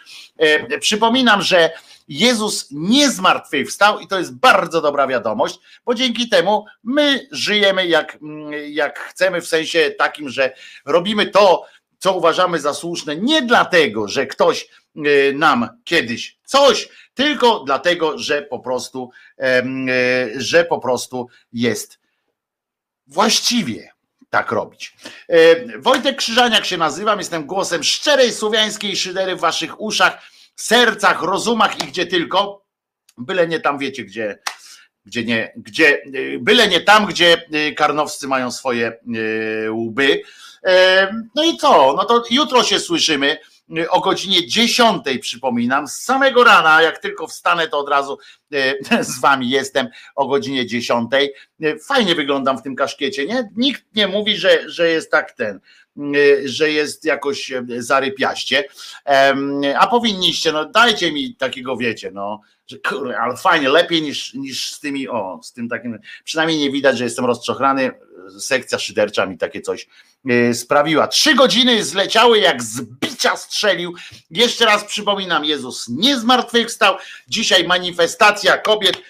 Przypominam, 0.80 1.42
że 1.42 1.70
Jezus 2.08 2.68
nie 2.70 3.10
zmartwychwstał 3.10 4.00
i 4.00 4.06
to 4.06 4.18
jest 4.18 4.34
bardzo 4.34 4.80
dobra 4.80 5.06
wiadomość, 5.06 5.58
bo 5.84 5.94
dzięki 5.94 6.28
temu 6.28 6.64
my 6.84 7.28
żyjemy 7.30 7.86
jak, 7.86 8.18
mm, 8.22 8.52
jak 8.68 8.98
chcemy, 8.98 9.40
w 9.40 9.46
sensie 9.46 9.90
takim, 9.98 10.28
że 10.28 10.54
robimy 10.86 11.26
to, 11.26 11.64
co 11.98 12.16
uważamy 12.16 12.60
za 12.60 12.74
słuszne, 12.74 13.16
nie 13.16 13.42
dlatego, 13.42 14.08
że 14.08 14.26
ktoś 14.26 14.68
nam 15.34 15.68
kiedyś 15.84 16.38
coś, 16.44 16.88
tylko 17.14 17.64
dlatego, 17.66 18.18
że 18.18 18.42
po 18.42 18.58
prostu, 18.58 19.10
y, 19.40 20.32
że 20.36 20.64
po 20.64 20.78
prostu 20.78 21.28
jest 21.52 21.98
właściwie 23.06 23.92
tak 24.30 24.52
robić. 24.52 24.96
E, 25.28 25.78
Wojtek 25.78 26.16
Krzyżaniak 26.16 26.64
się 26.64 26.76
nazywam, 26.76 27.18
jestem 27.18 27.46
głosem 27.46 27.82
szczerej 27.82 28.32
słowiańskiej 28.32 28.96
szydery 28.96 29.36
w 29.36 29.40
waszych 29.40 29.80
uszach, 29.80 30.22
sercach, 30.56 31.22
rozumach 31.22 31.82
i 31.82 31.86
gdzie 31.86 32.06
tylko, 32.06 32.64
byle 33.18 33.48
nie 33.48 33.60
tam 33.60 33.78
wiecie, 33.78 34.04
gdzie, 34.04 34.38
gdzie 35.06 35.24
nie, 35.24 35.52
gdzie, 35.56 36.02
y, 36.16 36.38
byle 36.40 36.68
nie 36.68 36.80
tam, 36.80 37.06
gdzie 37.06 37.44
karnowscy 37.76 38.28
mają 38.28 38.50
swoje 38.50 38.92
łby. 39.70 40.22
E, 40.66 41.14
No 41.34 41.44
i 41.44 41.56
co? 41.56 41.94
No 41.96 42.04
to 42.04 42.24
jutro 42.30 42.64
się 42.64 42.80
słyszymy 42.80 43.38
o 43.90 44.00
godzinie 44.00 44.46
10, 44.46 45.02
przypominam, 45.20 45.88
z 45.88 45.92
samego 45.92 46.44
rana, 46.44 46.82
jak 46.82 46.98
tylko 46.98 47.26
wstanę, 47.26 47.68
to 47.68 47.78
od 47.78 47.88
razu 47.88 48.18
y, 48.54 48.78
z 49.12 49.20
wami 49.20 49.50
jestem 49.50 49.88
o 50.14 50.28
godzinie 50.28 50.66
10. 50.66 51.10
Y, 51.62 51.78
Fajnie 51.86 52.14
wyglądam 52.14 52.58
w 52.58 52.62
tym 52.62 52.76
kaszkiecie, 52.76 53.26
nie? 53.26 53.48
Nikt 53.56 53.84
nie 53.94 54.08
mówi, 54.08 54.36
że, 54.36 54.70
że 54.70 54.88
jest 54.88 55.10
tak 55.10 55.32
ten, 55.32 55.60
że 56.44 56.70
jest 56.70 57.04
jakoś 57.04 57.52
y, 57.52 57.82
zarypiaście. 57.82 58.64
A 59.78 59.86
powinniście, 59.86 60.52
no 60.52 60.64
dajcie 60.64 61.12
mi 61.12 61.34
takiego, 61.34 61.76
wiecie, 61.76 62.10
no, 62.14 62.40
że 62.66 62.78
kurde, 62.78 63.18
ale 63.18 63.36
fajnie, 63.36 63.68
lepiej 63.68 64.02
niż, 64.02 64.34
niż 64.34 64.72
z 64.72 64.80
tymi, 64.80 65.08
o, 65.08 65.40
z 65.42 65.52
tym 65.52 65.68
takim, 65.68 65.98
przynajmniej 66.24 66.58
nie 66.58 66.70
widać, 66.70 66.98
że 66.98 67.04
jestem 67.04 67.24
rozczochrany, 67.24 67.90
sekcja 68.40 68.78
szydercza 68.78 69.26
mi 69.26 69.38
takie 69.38 69.60
coś 69.60 69.88
y, 70.30 70.54
sprawiła. 70.54 71.08
Trzy 71.08 71.34
godziny 71.34 71.84
zleciały, 71.84 72.38
jak 72.38 72.62
z 72.62 72.82
bicia 72.82 73.36
strzelił. 73.36 73.94
Jeszcze 74.30 74.64
raz 74.64 74.84
przypominam, 74.84 75.44
Jezus 75.44 75.88
nie 75.88 76.18
zmartwychwstał. 76.18 76.96
Dzisiaj 77.28 77.66
manifestacja 77.66 78.58
kobiet 78.58 79.02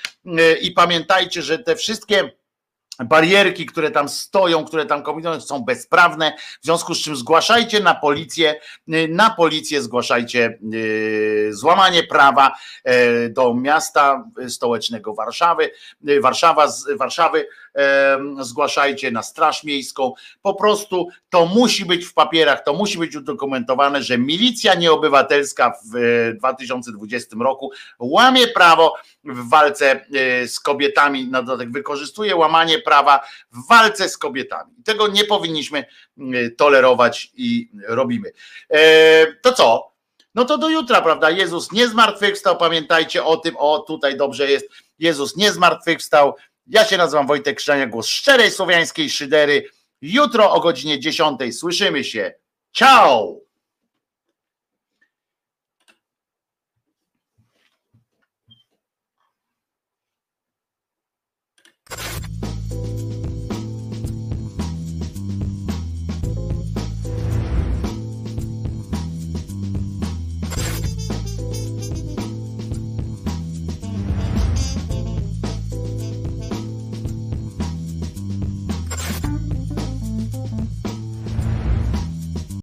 i 0.60 0.70
pamiętajcie, 0.70 1.42
że 1.42 1.58
te 1.58 1.76
wszystkie 1.76 2.32
barierki, 3.00 3.66
które 3.66 3.90
tam 3.90 4.08
stoją, 4.08 4.64
które 4.64 4.86
tam 4.86 5.02
kombinują, 5.02 5.40
są 5.40 5.60
bezprawne, 5.64 6.36
w 6.60 6.64
związku 6.64 6.94
z 6.94 6.98
czym 6.98 7.16
zgłaszajcie 7.16 7.80
na 7.80 7.94
policję, 7.94 8.60
y, 8.94 9.08
na 9.08 9.30
policję 9.30 9.82
zgłaszajcie 9.82 10.58
y, 10.74 11.50
złamanie 11.52 12.02
prawa 12.02 12.52
y, 12.88 13.30
do 13.30 13.54
miasta 13.54 14.24
stołecznego 14.48 15.14
Warszawy, 15.14 15.70
Warszawa 16.20 16.68
Warszawy, 16.96 17.46
zgłaszajcie 18.40 19.10
na 19.10 19.22
Straż 19.22 19.64
Miejską, 19.64 20.12
po 20.42 20.54
prostu 20.54 21.08
to 21.30 21.46
musi 21.46 21.84
być 21.84 22.04
w 22.04 22.14
papierach, 22.14 22.64
to 22.64 22.74
musi 22.74 22.98
być 22.98 23.16
udokumentowane, 23.16 24.02
że 24.02 24.18
milicja 24.18 24.74
nieobywatelska 24.74 25.72
w 25.92 25.96
e, 25.96 26.34
2020 26.34 27.36
roku 27.40 27.70
łamie 27.98 28.48
prawo 28.48 28.94
w 29.24 29.48
walce 29.48 29.90
e, 29.90 30.48
z 30.48 30.60
kobietami, 30.60 31.28
na 31.28 31.42
dodatek 31.42 31.72
wykorzystuje 31.72 32.36
łamanie 32.36 32.78
prawa 32.78 33.20
w 33.52 33.68
walce 33.68 34.08
z 34.08 34.18
kobietami. 34.18 34.72
Tego 34.84 35.08
nie 35.08 35.24
powinniśmy 35.24 35.78
e, 35.78 36.50
tolerować 36.50 37.32
i 37.34 37.68
robimy. 37.88 38.32
E, 38.70 39.26
To 39.34 39.52
co? 39.52 39.92
No 40.34 40.44
to 40.44 40.58
do 40.58 40.68
jutra, 40.68 41.02
prawda? 41.02 41.30
Jezus 41.30 41.72
nie 41.72 41.88
zmartwychwstał, 41.88 42.56
pamiętajcie 42.56 43.24
o 43.24 43.36
tym, 43.36 43.56
o 43.58 43.78
tutaj 43.78 44.16
dobrze 44.16 44.50
jest, 44.50 44.68
Jezus 44.98 45.36
nie 45.36 45.52
zmartwychwstał. 45.52 46.34
Ja 46.66 46.84
się 46.84 46.96
nazywam 46.96 47.26
Wojtek 47.26 47.56
Krzyżania, 47.56 47.86
głos 47.86 48.06
szczerej 48.06 48.50
słowiańskiej 48.50 49.10
szydery. 49.10 49.68
Jutro 50.00 50.52
o 50.52 50.60
godzinie 50.60 51.00
10 51.00 51.58
słyszymy 51.58 52.04
się. 52.04 52.34
Ciao! 52.72 53.40